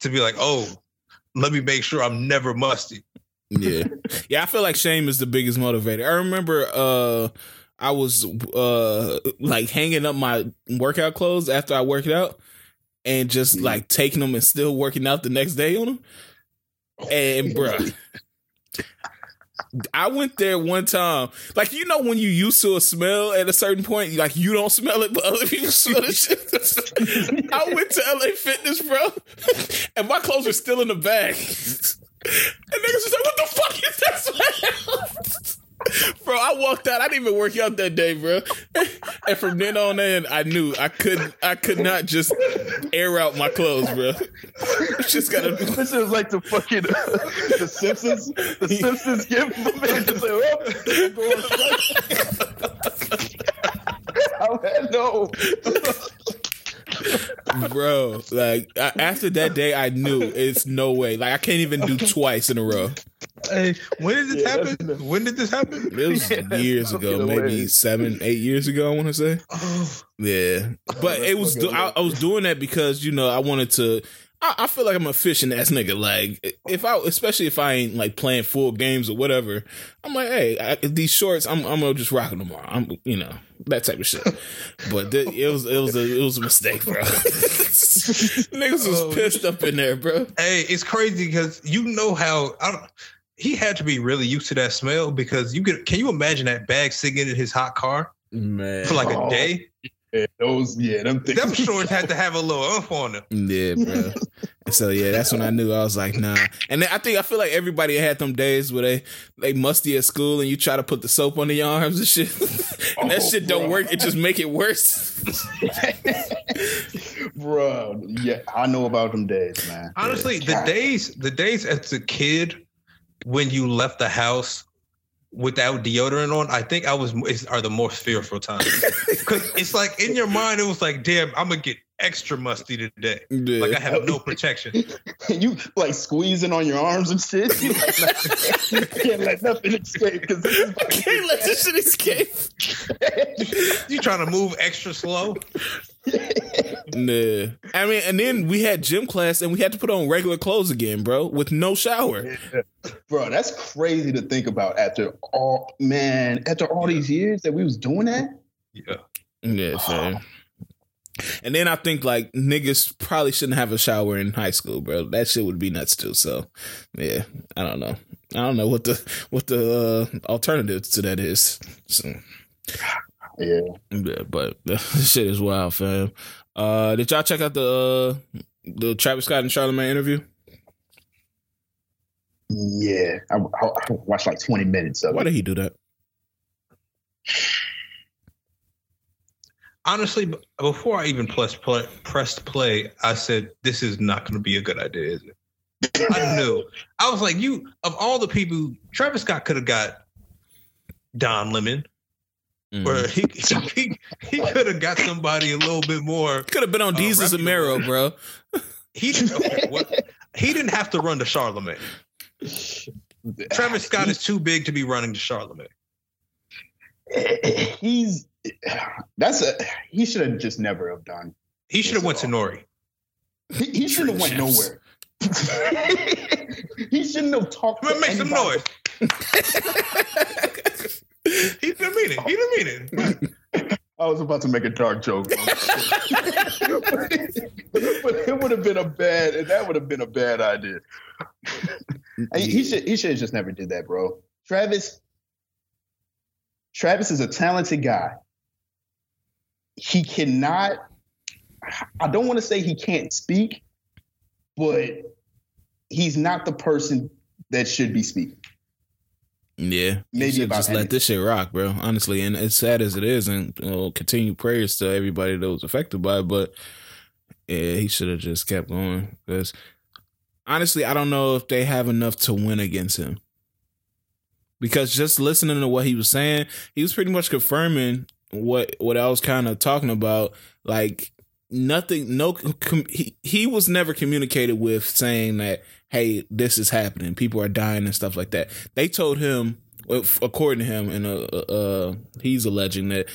to 0.00 0.08
be 0.08 0.20
like, 0.20 0.34
oh, 0.38 0.66
let 1.34 1.52
me 1.52 1.60
make 1.60 1.84
sure 1.84 2.02
I'm 2.02 2.26
never 2.26 2.54
musty. 2.54 3.04
Yeah, 3.50 3.84
yeah. 4.28 4.42
I 4.42 4.46
feel 4.46 4.62
like 4.62 4.76
shame 4.76 5.08
is 5.08 5.18
the 5.18 5.26
biggest 5.26 5.58
motivator. 5.58 6.04
I 6.04 6.14
remember 6.14 6.66
uh 6.72 7.28
I 7.78 7.92
was 7.92 8.24
uh 8.24 9.18
like 9.40 9.70
hanging 9.70 10.04
up 10.06 10.14
my 10.16 10.50
workout 10.68 11.14
clothes 11.14 11.48
after 11.48 11.74
I 11.74 11.80
worked 11.82 12.08
out, 12.08 12.38
and 13.04 13.30
just 13.30 13.56
Mhm. 13.56 13.62
like 13.62 13.88
taking 13.88 14.20
them 14.20 14.34
and 14.34 14.44
still 14.44 14.76
working 14.76 15.06
out 15.06 15.22
the 15.22 15.30
next 15.30 15.54
day 15.54 15.76
on 15.76 15.86
them. 15.86 16.00
And 17.10 17.54
bruh, 17.56 17.92
I 19.94 20.08
went 20.08 20.36
there 20.36 20.58
one 20.58 20.84
time. 20.84 21.28
Like 21.54 21.72
you 21.72 21.84
know 21.84 22.00
when 22.00 22.18
you 22.18 22.28
used 22.28 22.60
to 22.62 22.76
a 22.76 22.80
smell 22.80 23.32
at 23.32 23.48
a 23.48 23.52
certain 23.52 23.84
point, 23.84 24.14
like 24.14 24.36
you 24.36 24.52
don't 24.52 24.70
smell 24.70 25.02
it, 25.02 25.12
but 25.12 25.24
other 25.24 25.46
people 25.46 25.68
smell 25.70 26.02
shit. 26.10 26.40
I 27.52 27.72
went 27.72 27.90
to 27.90 28.02
LA 28.14 28.34
Fitness, 28.34 28.82
bro, 28.82 29.12
and 29.96 30.08
my 30.08 30.18
clothes 30.20 30.46
were 30.46 30.52
still 30.52 30.80
in 30.80 30.88
the 30.88 30.94
bag. 30.96 31.36
And 32.22 32.82
niggas 32.84 33.04
was 33.04 33.14
like, 33.14 33.24
"What 33.24 33.36
the 33.38 33.46
fuck 33.46 33.74
is 33.82 33.96
that 33.96 34.18
smell?" 34.20 35.56
Bro, 36.24 36.36
I 36.36 36.54
walked 36.58 36.86
out. 36.88 37.00
I 37.00 37.08
didn't 37.08 37.26
even 37.26 37.38
work 37.38 37.56
out 37.58 37.76
that 37.78 37.94
day, 37.94 38.14
bro. 38.14 38.40
And 39.26 39.38
from 39.38 39.58
then 39.58 39.76
on 39.76 39.98
in, 39.98 40.26
I 40.30 40.42
knew 40.42 40.74
I 40.78 40.88
couldn't. 40.88 41.34
I 41.42 41.54
could 41.54 41.78
not 41.78 42.06
just 42.06 42.34
air 42.92 43.18
out 43.18 43.36
my 43.36 43.48
clothes, 43.48 43.88
bro. 43.90 44.12
It's 44.98 45.12
just 45.12 45.32
gotta. 45.32 45.56
be 45.56 45.64
This 45.64 45.92
is 45.92 46.10
like 46.10 46.30
the 46.30 46.40
fucking 46.40 46.84
uh, 46.86 47.58
the 47.58 47.68
Simpsons. 47.68 48.26
The 48.32 48.68
Simpsons 48.68 49.24
give 49.26 49.48
the 49.64 49.72
man 49.80 50.04
just 50.04 50.22
like, 50.22 50.32
oh, 54.40 54.58
I 54.62 54.88
no. 54.90 55.30
Bro. 57.70 58.22
Like 58.30 58.70
I, 58.76 58.92
after 58.98 59.30
that 59.30 59.54
day, 59.54 59.74
I 59.74 59.90
knew 59.90 60.22
it's 60.22 60.66
no 60.66 60.92
way. 60.92 61.16
Like 61.16 61.32
I 61.32 61.38
can't 61.38 61.58
even 61.60 61.80
do 61.80 61.96
twice 62.06 62.50
in 62.50 62.58
a 62.58 62.62
row. 62.62 62.90
Hey, 63.48 63.74
when 63.98 64.16
did 64.16 64.28
this 64.28 64.42
Yeah, 64.42 64.48
happen? 64.50 64.76
enough. 64.80 65.00
When 65.00 65.24
did 65.24 65.36
this 65.36 65.50
happen? 65.50 65.86
It 65.98 66.08
was 66.08 66.30
Yeah, 66.30 66.56
years 66.56 66.92
ago, 66.92 67.18
maybe 67.18 67.34
hilarious. 67.34 67.74
seven, 67.74 68.18
eight 68.20 68.38
years 68.38 68.68
ago. 68.68 68.92
I 68.92 68.94
want 68.96 69.08
to 69.08 69.14
say, 69.14 69.40
Oh, 69.50 70.02
yeah. 70.18 70.70
But 70.86 71.00
that's 71.02 71.20
it 71.22 71.38
was. 71.38 71.64
I, 71.64 71.92
I 71.96 72.00
was 72.00 72.18
doing 72.18 72.44
that 72.44 72.58
because 72.58 73.04
you 73.04 73.12
know 73.12 73.28
I 73.28 73.38
wanted 73.38 73.70
to. 73.72 74.02
I, 74.42 74.54
I 74.60 74.66
feel 74.66 74.84
like 74.86 74.96
I'm 74.96 75.06
a 75.06 75.12
fishing 75.12 75.52
ass 75.52 75.70
nigga. 75.70 75.98
Like 75.98 76.56
if 76.68 76.84
I, 76.84 76.96
especially 76.98 77.46
if 77.46 77.58
I 77.58 77.72
ain't 77.74 77.94
like 77.94 78.16
playing 78.16 78.44
full 78.44 78.72
games 78.72 79.10
or 79.10 79.16
whatever, 79.16 79.64
I'm 80.04 80.14
like, 80.14 80.28
hey, 80.28 80.58
I, 80.58 80.74
these 80.76 81.10
shorts, 81.10 81.46
I'm, 81.46 81.58
I'm 81.66 81.80
gonna 81.80 81.94
just 81.94 82.12
rock 82.12 82.30
them 82.30 82.38
tomorrow. 82.40 82.66
I'm, 82.68 82.90
you 83.04 83.16
know, 83.18 83.32
that 83.66 83.84
type 83.84 83.98
of 83.98 84.06
shit. 84.06 84.22
But 84.90 85.10
th- 85.10 85.28
it 85.34 85.48
was, 85.48 85.66
it 85.66 85.76
was, 85.78 85.94
a, 85.94 86.18
it 86.20 86.22
was 86.24 86.38
a 86.38 86.42
mistake, 86.42 86.84
bro. 86.84 87.02
Niggas 87.02 88.88
was 88.88 89.00
Oh, 89.00 89.12
pissed 89.12 89.44
up 89.44 89.62
in 89.62 89.76
there, 89.76 89.96
bro. 89.96 90.26
hey, 90.38 90.62
it's 90.68 90.82
crazy 90.84 91.26
because 91.26 91.60
you 91.64 91.82
know 91.84 92.14
how 92.14 92.54
I 92.60 92.72
don't, 92.72 92.84
he 93.36 93.54
had 93.56 93.76
to 93.78 93.84
be 93.84 93.98
really 93.98 94.26
used 94.26 94.48
to 94.48 94.54
that 94.56 94.72
smell 94.72 95.10
because 95.10 95.54
you 95.54 95.62
could. 95.62 95.86
Can 95.86 95.98
you 95.98 96.08
imagine 96.08 96.46
that 96.46 96.66
bag 96.66 96.92
sitting 96.92 97.18
in 97.28 97.34
his 97.34 97.52
hot 97.52 97.74
car 97.74 98.12
Man, 98.32 98.84
for 98.86 98.94
like 98.94 99.08
a 99.08 99.18
Oh. 99.18 99.30
day? 99.30 99.69
Yeah, 100.12 100.26
those, 100.40 100.76
yeah, 100.76 101.04
them 101.04 101.20
things. 101.20 101.40
Them 101.40 101.54
shorts 101.54 101.88
had 101.88 102.08
to 102.08 102.14
have 102.16 102.34
a 102.34 102.40
little 102.40 102.64
umph 102.64 102.90
on 102.90 103.12
them. 103.12 103.22
Yeah, 103.30 103.74
bro. 103.76 104.12
so 104.72 104.88
yeah, 104.88 105.12
that's 105.12 105.30
when 105.30 105.40
I 105.40 105.50
knew 105.50 105.72
I 105.72 105.84
was 105.84 105.96
like, 105.96 106.16
nah. 106.16 106.36
And 106.68 106.82
then 106.82 106.88
I 106.90 106.98
think 106.98 107.16
I 107.16 107.22
feel 107.22 107.38
like 107.38 107.52
everybody 107.52 107.96
had 107.96 108.18
them 108.18 108.32
days 108.32 108.72
where 108.72 108.82
they 108.82 109.02
they 109.38 109.52
musty 109.52 109.96
at 109.96 110.04
school 110.04 110.40
and 110.40 110.50
you 110.50 110.56
try 110.56 110.74
to 110.76 110.82
put 110.82 111.02
the 111.02 111.08
soap 111.08 111.38
on 111.38 111.48
your 111.50 111.68
arms 111.68 111.98
and 111.98 112.08
shit. 112.08 112.28
and 113.00 113.08
that 113.10 113.20
Oh, 113.22 113.28
shit 113.30 113.46
don't 113.46 113.70
work. 113.70 113.92
It 113.92 114.00
just 114.00 114.16
make 114.16 114.40
it 114.40 114.50
worse. 114.50 115.22
Bro, 117.36 118.02
yeah, 118.22 118.40
I 118.54 118.66
know 118.66 118.86
about 118.86 119.12
them 119.12 119.26
days, 119.26 119.66
man. 119.68 119.92
Honestly, 119.96 120.38
the 120.38 120.52
God. 120.52 120.66
days 120.66 121.14
the 121.16 121.30
days 121.30 121.64
as 121.64 121.92
a 121.92 122.00
kid 122.00 122.66
when 123.24 123.50
you 123.50 123.68
left 123.68 123.98
the 123.98 124.08
house 124.08 124.64
without 125.32 125.84
deodorant 125.84 126.36
on, 126.36 126.50
I 126.50 126.62
think 126.62 126.86
I 126.86 126.94
was 126.94 127.12
are 127.46 127.60
the 127.60 127.70
most 127.70 128.02
fearful 128.02 128.40
times 128.40 128.64
because 129.30 129.50
it's 129.54 129.74
like 129.74 130.00
in 130.00 130.16
your 130.16 130.26
mind 130.26 130.60
it 130.60 130.66
was 130.66 130.82
like, 130.82 131.04
damn, 131.04 131.28
I'm 131.36 131.48
gonna 131.48 131.60
get 131.60 131.76
extra 132.00 132.36
musty 132.36 132.76
today. 132.76 133.20
Yeah. 133.30 133.60
Like 133.60 133.76
I 133.76 133.80
have 133.80 134.04
no 134.04 134.18
protection. 134.18 134.84
you 135.28 135.56
like 135.76 135.94
squeezing 135.94 136.52
on 136.52 136.66
your 136.66 136.78
arms 136.78 137.10
and 137.10 137.20
shit. 137.20 137.50
You 137.60 137.72
like, 137.72 138.90
can't 138.90 139.20
let 139.20 139.42
nothing 139.42 139.74
escape 139.74 140.22
because 140.22 140.42
this 140.42 140.56
is 140.56 140.70
about 140.70 140.90
Can't 140.90 141.26
let 141.28 141.44
this 141.44 141.64
shit 141.64 141.76
escape. 141.76 142.28
You 143.88 144.00
trying 144.00 144.24
to 144.24 144.30
move 144.30 144.54
extra 144.58 144.94
slow? 144.94 145.36
Nah. 146.94 147.52
I 147.74 147.86
mean, 147.86 148.02
and 148.06 148.18
then 148.18 148.48
we 148.48 148.62
had 148.62 148.82
gym 148.82 149.06
class 149.06 149.42
and 149.42 149.52
we 149.52 149.60
had 149.60 149.72
to 149.72 149.78
put 149.78 149.90
on 149.90 150.08
regular 150.08 150.38
clothes 150.38 150.70
again, 150.70 151.02
bro, 151.04 151.26
with 151.26 151.52
no 151.52 151.74
shower. 151.74 152.36
Bro, 153.08 153.30
that's 153.30 153.72
crazy 153.72 154.10
to 154.12 154.22
think 154.22 154.46
about 154.46 154.78
after 154.78 155.14
all 155.32 155.74
man, 155.78 156.42
after 156.46 156.66
all 156.66 156.86
these 156.86 157.10
years 157.10 157.42
that 157.42 157.52
we 157.52 157.62
was 157.62 157.76
doing 157.76 158.06
that. 158.06 158.40
Yeah. 158.72 158.96
Yeah, 159.42 159.76
fair. 159.78 160.20
And 161.42 161.54
then 161.54 161.68
I 161.68 161.76
think 161.76 162.02
like 162.02 162.32
niggas 162.32 162.96
probably 162.96 163.32
shouldn't 163.32 163.58
have 163.58 163.72
a 163.72 163.78
shower 163.78 164.16
in 164.16 164.32
high 164.32 164.52
school, 164.52 164.80
bro. 164.80 165.04
That 165.10 165.28
shit 165.28 165.44
would 165.44 165.58
be 165.58 165.68
nuts 165.68 165.94
too. 165.94 166.14
So, 166.14 166.46
yeah, 166.96 167.24
I 167.54 167.62
don't 167.62 167.78
know. 167.78 167.94
I 168.34 168.38
don't 168.38 168.56
know 168.56 168.68
what 168.68 168.84
the 168.84 169.26
what 169.28 169.46
the 169.46 170.08
uh, 170.26 170.30
alternative 170.32 170.82
to 170.92 171.02
that 171.02 171.20
is. 171.20 171.60
So, 171.88 172.14
Yeah. 173.38 173.60
yeah, 173.90 174.22
but 174.30 174.56
this 174.64 175.12
shit 175.12 175.26
is 175.26 175.42
wild, 175.42 175.74
fam. 175.74 176.12
Uh, 176.56 176.96
did 176.96 177.10
y'all 177.10 177.22
check 177.22 177.42
out 177.42 177.52
the 177.52 178.16
uh, 178.34 178.38
the 178.64 178.94
Travis 178.94 179.26
Scott 179.26 179.40
and 179.42 179.50
Charlamagne 179.50 179.90
interview? 179.90 180.20
Yeah. 182.48 183.18
I, 183.30 183.36
I, 183.36 183.66
I 183.66 183.92
watched 184.06 184.26
like 184.26 184.40
20 184.40 184.64
minutes 184.64 185.04
of 185.04 185.14
Why 185.14 185.20
it. 185.20 185.24
did 185.24 185.34
he 185.34 185.42
do 185.42 185.54
that? 185.56 185.74
Honestly, 189.86 190.32
before 190.58 190.98
I 191.00 191.06
even 191.06 191.26
press 191.26 191.54
play, 191.54 191.86
pressed 192.04 192.44
play, 192.44 192.90
I 193.02 193.14
said 193.14 193.50
this 193.62 193.82
is 193.82 193.98
not 193.98 194.24
going 194.24 194.34
to 194.34 194.40
be 194.40 194.56
a 194.58 194.60
good 194.60 194.78
idea, 194.78 195.12
is 195.14 195.22
it? 195.22 196.06
I 196.10 196.36
knew. 196.38 196.62
I 196.98 197.10
was 197.10 197.22
like, 197.22 197.36
you 197.36 197.66
of 197.82 197.94
all 197.98 198.18
the 198.18 198.28
people, 198.28 198.74
Travis 198.92 199.22
Scott 199.22 199.44
could 199.46 199.56
have 199.56 199.64
got 199.64 199.98
Don 201.16 201.50
Lemon, 201.52 201.84
Mm. 202.72 202.86
or 202.86 203.08
he 203.08 203.24
he, 203.74 203.98
he 204.30 204.46
could 204.52 204.68
have 204.68 204.78
got 204.78 204.96
somebody 204.96 205.50
a 205.50 205.56
little 205.56 205.80
bit 205.80 206.04
more. 206.04 206.44
Could 206.44 206.62
have 206.62 206.70
been 206.70 206.80
on 206.82 206.94
Uh, 206.94 206.98
Desus 206.98 207.32
reputable. 207.32 207.80
Zamero, 207.80 207.84
bro. 207.84 208.12
He 208.94 209.10
didn't. 209.10 209.32
Okay, 209.32 209.66
what, 209.70 209.92
he 210.36 210.52
didn't 210.52 210.70
have 210.70 210.88
to 210.90 211.00
run 211.00 211.18
to 211.18 211.24
Charlamagne. 211.24 211.78
Travis 213.50 213.86
Scott 213.86 214.06
is 214.06 214.22
too 214.22 214.38
big 214.38 214.66
to 214.66 214.72
be 214.72 214.84
running 214.84 215.12
to 215.12 215.18
Charlamagne. 215.18 215.66
he's 217.80 218.26
that's 219.18 219.42
a 219.42 219.54
he 219.90 220.06
should 220.06 220.22
have 220.28 220.38
just 220.38 220.58
never 220.58 220.90
have 220.90 221.04
done. 221.04 221.34
He 221.68 221.82
should 221.82 221.94
have 221.94 222.04
went 222.04 222.18
to 222.18 222.26
Nori. 222.26 222.64
He, 223.52 223.66
he 223.66 223.88
shouldn't 223.88 224.20
have 224.20 224.20
went 224.20 224.36
nowhere. 224.36 224.80
he 226.90 227.04
shouldn't 227.04 227.34
have 227.34 227.50
talked. 227.50 227.82
Come 227.82 227.94
to 227.94 228.00
make 228.00 228.12
some 228.12 228.30
noise. 228.30 228.62
He 231.24 231.72
didn't 231.72 231.94
mean 231.94 232.12
it. 232.12 232.20
He 232.20 232.36
didn't 232.36 232.92
mean 232.92 233.18
it. 233.52 233.78
I 233.98 234.06
was 234.06 234.20
about 234.20 234.40
to 234.42 234.48
make 234.48 234.64
a 234.64 234.70
dark 234.70 235.02
joke, 235.02 235.28
but 235.28 235.36
it 237.12 238.40
would 238.40 238.50
have 238.50 238.62
been 238.62 238.78
a 238.78 238.84
bad. 238.84 239.34
That 239.48 239.66
would 239.66 239.76
have 239.76 239.88
been 239.88 240.00
a 240.00 240.06
bad 240.06 240.40
idea. 240.40 240.78
He- 242.34 242.50
he 242.50 242.64
should. 242.64 242.88
He 242.88 242.96
should 242.96 243.10
have 243.10 243.18
just 243.20 243.34
never 243.34 243.52
did 243.52 243.68
that, 243.68 243.86
bro. 243.86 244.18
Travis. 244.46 245.00
Travis 246.74 247.10
is 247.10 247.20
a 247.20 247.26
talented 247.28 247.82
guy. 247.82 248.14
He 249.80 250.02
cannot. 250.02 250.86
I 252.00 252.08
don't 252.08 252.26
want 252.26 252.38
to 252.38 252.42
say 252.42 252.60
he 252.60 252.74
can't 252.74 253.12
speak, 253.12 253.62
but 254.56 254.90
he's 255.88 256.16
not 256.16 256.44
the 256.44 256.52
person 256.52 257.10
that 257.50 257.68
should 257.68 257.92
be 257.92 258.02
speaking. 258.02 258.36
Yeah, 259.56 260.00
Maybe 260.12 260.46
just 260.46 260.70
let 260.70 260.88
this 260.88 261.04
shit 261.04 261.20
rock, 261.20 261.52
bro. 261.52 261.74
Honestly, 261.80 262.22
and 262.22 262.34
as 262.34 262.56
sad 262.56 262.80
as 262.80 262.96
it 262.96 263.04
is, 263.04 263.28
and 263.28 263.52
you 263.62 263.70
know, 263.70 263.90
continue 263.90 264.34
prayers 264.34 264.78
to 264.78 264.88
everybody 264.88 265.36
that 265.36 265.50
was 265.50 265.62
affected 265.62 266.00
by 266.00 266.20
it. 266.20 266.28
But 266.28 266.54
yeah, 267.46 267.74
he 267.74 267.88
should 267.88 268.08
have 268.08 268.20
just 268.20 268.46
kept 268.46 268.70
going 268.70 269.18
because 269.26 269.52
honestly, 270.46 270.84
I 270.84 270.94
don't 270.94 271.10
know 271.10 271.36
if 271.36 271.46
they 271.48 271.64
have 271.64 271.88
enough 271.88 272.16
to 272.16 272.32
win 272.32 272.58
against 272.58 272.96
him. 272.96 273.18
Because 274.60 274.94
just 274.94 275.20
listening 275.20 275.60
to 275.60 275.68
what 275.68 275.86
he 275.86 275.94
was 275.94 276.10
saying, 276.10 276.46
he 276.74 276.82
was 276.82 276.92
pretty 276.92 277.10
much 277.10 277.30
confirming 277.30 278.06
what 278.30 278.76
what 278.78 278.96
I 278.96 279.08
was 279.08 279.20
kind 279.20 279.48
of 279.48 279.58
talking 279.58 279.90
about. 279.90 280.32
Like 280.64 281.12
nothing, 281.50 282.16
no, 282.16 282.32
com- 282.32 282.86
he 282.88 283.16
he 283.22 283.46
was 283.46 283.68
never 283.68 283.94
communicated 283.94 284.58
with 284.58 284.84
saying 284.84 285.38
that 285.38 285.62
hey, 285.90 286.24
this 286.30 286.56
is 286.56 286.70
happening. 286.70 287.14
People 287.14 287.42
are 287.42 287.48
dying 287.48 287.84
and 287.84 287.94
stuff 287.94 288.16
like 288.16 288.30
that. 288.30 288.48
They 288.74 288.88
told 288.88 289.18
him, 289.18 289.58
according 290.22 290.64
to 290.64 290.72
him, 290.72 290.88
and 290.88 291.06
uh, 291.06 291.36
uh, 291.36 291.94
he's 292.20 292.44
alleging 292.44 292.88
that 292.88 293.06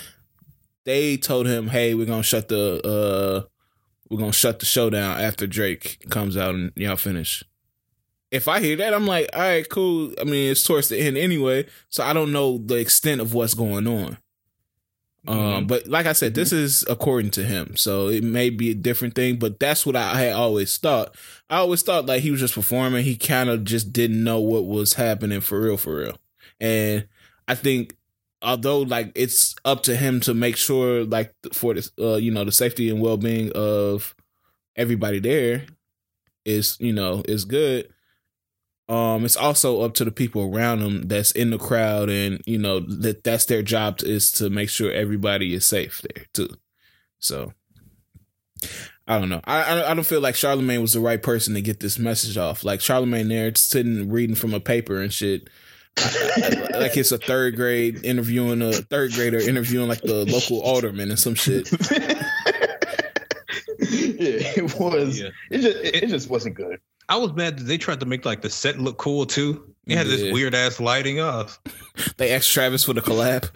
they 0.84 1.18
told 1.18 1.48
him, 1.48 1.70
"Hey, 1.70 1.94
we're 1.94 2.06
gonna 2.06 2.24
shut 2.24 2.48
the 2.50 2.82
uh, 2.86 3.48
we're 4.10 4.20
gonna 4.20 4.34
shut 4.34 4.60
the 4.60 4.66
show 4.66 4.90
down 4.90 5.20
after 5.20 5.48
Drake 5.48 6.06
comes 6.10 6.38
out 6.38 6.56
and 6.56 6.72
y'all 6.76 6.96
finish." 6.96 7.44
If 8.32 8.48
I 8.48 8.60
hear 8.60 8.76
that, 8.78 8.94
I'm 8.94 9.08
like, 9.08 9.30
"All 9.34 9.42
right, 9.42 9.68
cool." 9.70 10.14
I 10.20 10.26
mean, 10.26 10.52
it's 10.52 10.64
towards 10.64 10.90
the 10.90 11.00
end 11.00 11.18
anyway, 11.18 11.66
so 11.90 12.04
I 12.04 12.14
don't 12.14 12.32
know 12.32 12.58
the 12.58 12.76
extent 12.76 13.22
of 13.22 13.34
what's 13.34 13.54
going 13.54 13.88
on. 13.88 14.18
Um, 15.28 15.66
but 15.68 15.88
like 15.88 16.06
I 16.06 16.14
said, 16.14 16.36
this 16.36 16.52
is 16.52 16.84
according 16.90 17.32
to 17.32 17.44
him, 17.44 17.76
so 17.76 18.08
it 18.08 18.24
may 18.24 18.50
be 18.50 18.72
a 18.72 18.76
different 18.76 19.16
thing. 19.16 19.38
But 19.38 19.60
that's 19.60 19.86
what 19.86 19.96
I 19.96 20.20
had 20.20 20.34
always 20.34 20.78
thought. 20.78 21.16
I 21.50 21.58
always 21.58 21.82
thought 21.82 22.06
like 22.06 22.22
he 22.22 22.32
was 22.32 22.40
just 22.40 22.54
performing. 22.54 23.04
He 23.04 23.16
kind 23.16 23.50
of 23.50 23.64
just 23.64 23.92
didn't 23.92 24.24
know 24.24 24.40
what 24.40 24.66
was 24.66 24.94
happening 24.94 25.42
for 25.42 25.60
real, 25.60 25.78
for 25.78 25.96
real. 25.96 26.18
And 26.60 27.08
I 27.48 27.56
think 27.56 27.96
although 28.42 28.80
like 28.80 29.12
it's 29.16 29.56
up 29.66 29.84
to 29.84 29.96
him 29.96 30.20
to 30.22 30.34
make 30.34 30.56
sure 30.56 31.04
like 31.04 31.34
for 31.54 31.74
the 31.74 31.90
uh, 32.00 32.16
you 32.18 32.32
know 32.32 32.44
the 32.44 32.52
safety 32.52 32.90
and 32.90 33.02
well 33.02 33.18
being 33.18 33.52
of 33.54 34.16
everybody 34.76 35.20
there 35.20 35.66
is 36.46 36.78
you 36.80 36.94
know 36.94 37.24
is 37.28 37.46
good. 37.46 37.90
Um, 38.88 39.26
it's 39.26 39.36
also 39.38 39.82
up 39.82 39.96
to 39.96 40.06
the 40.06 40.12
people 40.12 40.44
around 40.56 40.80
them 40.82 41.08
that's 41.08 41.32
in 41.32 41.50
the 41.50 41.58
crowd, 41.58 42.10
and 42.10 42.40
you 42.46 42.60
know 42.60 42.80
that 42.82 43.24
that's 43.24 43.46
their 43.46 43.64
job 43.64 43.98
to, 44.00 44.08
is 44.08 44.32
to 44.34 44.50
make 44.50 44.70
sure 44.70 44.92
everybody 44.92 45.54
is 45.56 45.66
safe 45.66 46.04
there 46.04 46.26
too. 46.34 46.50
So 47.20 47.54
I 49.08 49.18
don't 49.20 49.30
know. 49.30 49.42
I 49.46 49.64
I, 49.64 49.92
I 49.92 49.94
don't 49.96 50.06
feel 50.06 50.22
like 50.22 50.36
Charlamagne 50.36 50.82
was 50.82 50.94
the 50.94 51.00
right 51.00 51.22
person 51.22 51.56
to 51.56 51.62
get 51.62 51.80
this 51.80 51.98
message 51.98 52.38
off. 52.38 52.64
Like 52.64 52.80
Charlamagne 52.80 53.28
there 53.28 53.52
sitting 53.56 54.12
reading 54.12 54.36
from 54.36 54.54
a 54.54 54.60
paper 54.60 55.02
and 55.02 55.12
shit. 55.12 55.50
I- 55.98 56.68
I- 56.74 56.78
like 56.78 56.98
it's 56.98 57.12
a 57.12 57.18
third 57.18 57.56
grade 57.56 58.04
interviewing 58.06 58.62
a 58.62 58.72
third 58.74 59.14
grader 59.14 59.40
interviewing 59.40 59.88
like 59.88 60.02
the 60.02 60.26
local 60.26 60.62
alderman 60.62 61.10
and 61.10 61.18
some 61.20 61.34
shit. 61.36 61.72
yeah, 63.80 64.54
it 64.58 64.80
was. 64.80 65.20
Yeah. 65.20 65.30
It 65.50 65.60
just. 65.62 65.78
It, 65.78 66.04
it 66.04 66.08
just 66.10 66.30
wasn't 66.30 66.56
good. 66.56 66.80
I 67.10 67.18
was 67.18 67.34
mad 67.34 67.58
that 67.60 67.64
they 67.64 67.78
tried 67.78 68.00
to 68.00 68.06
make 68.06 68.26
like 68.26 68.42
the 68.42 68.50
set 68.50 68.80
look 68.80 68.98
cool 68.98 69.26
too. 69.26 69.74
They 69.86 69.96
had 69.96 70.08
Yeah. 70.08 70.16
this 70.16 70.34
weird 70.34 70.56
ass 70.56 70.80
lighting 70.80 71.20
off. 71.20 71.60
Uh, 71.66 71.70
they 72.18 72.34
asked 72.34 72.52
Travis 72.52 72.84
for 72.84 72.94
the 72.94 73.02
collab. 73.02 73.50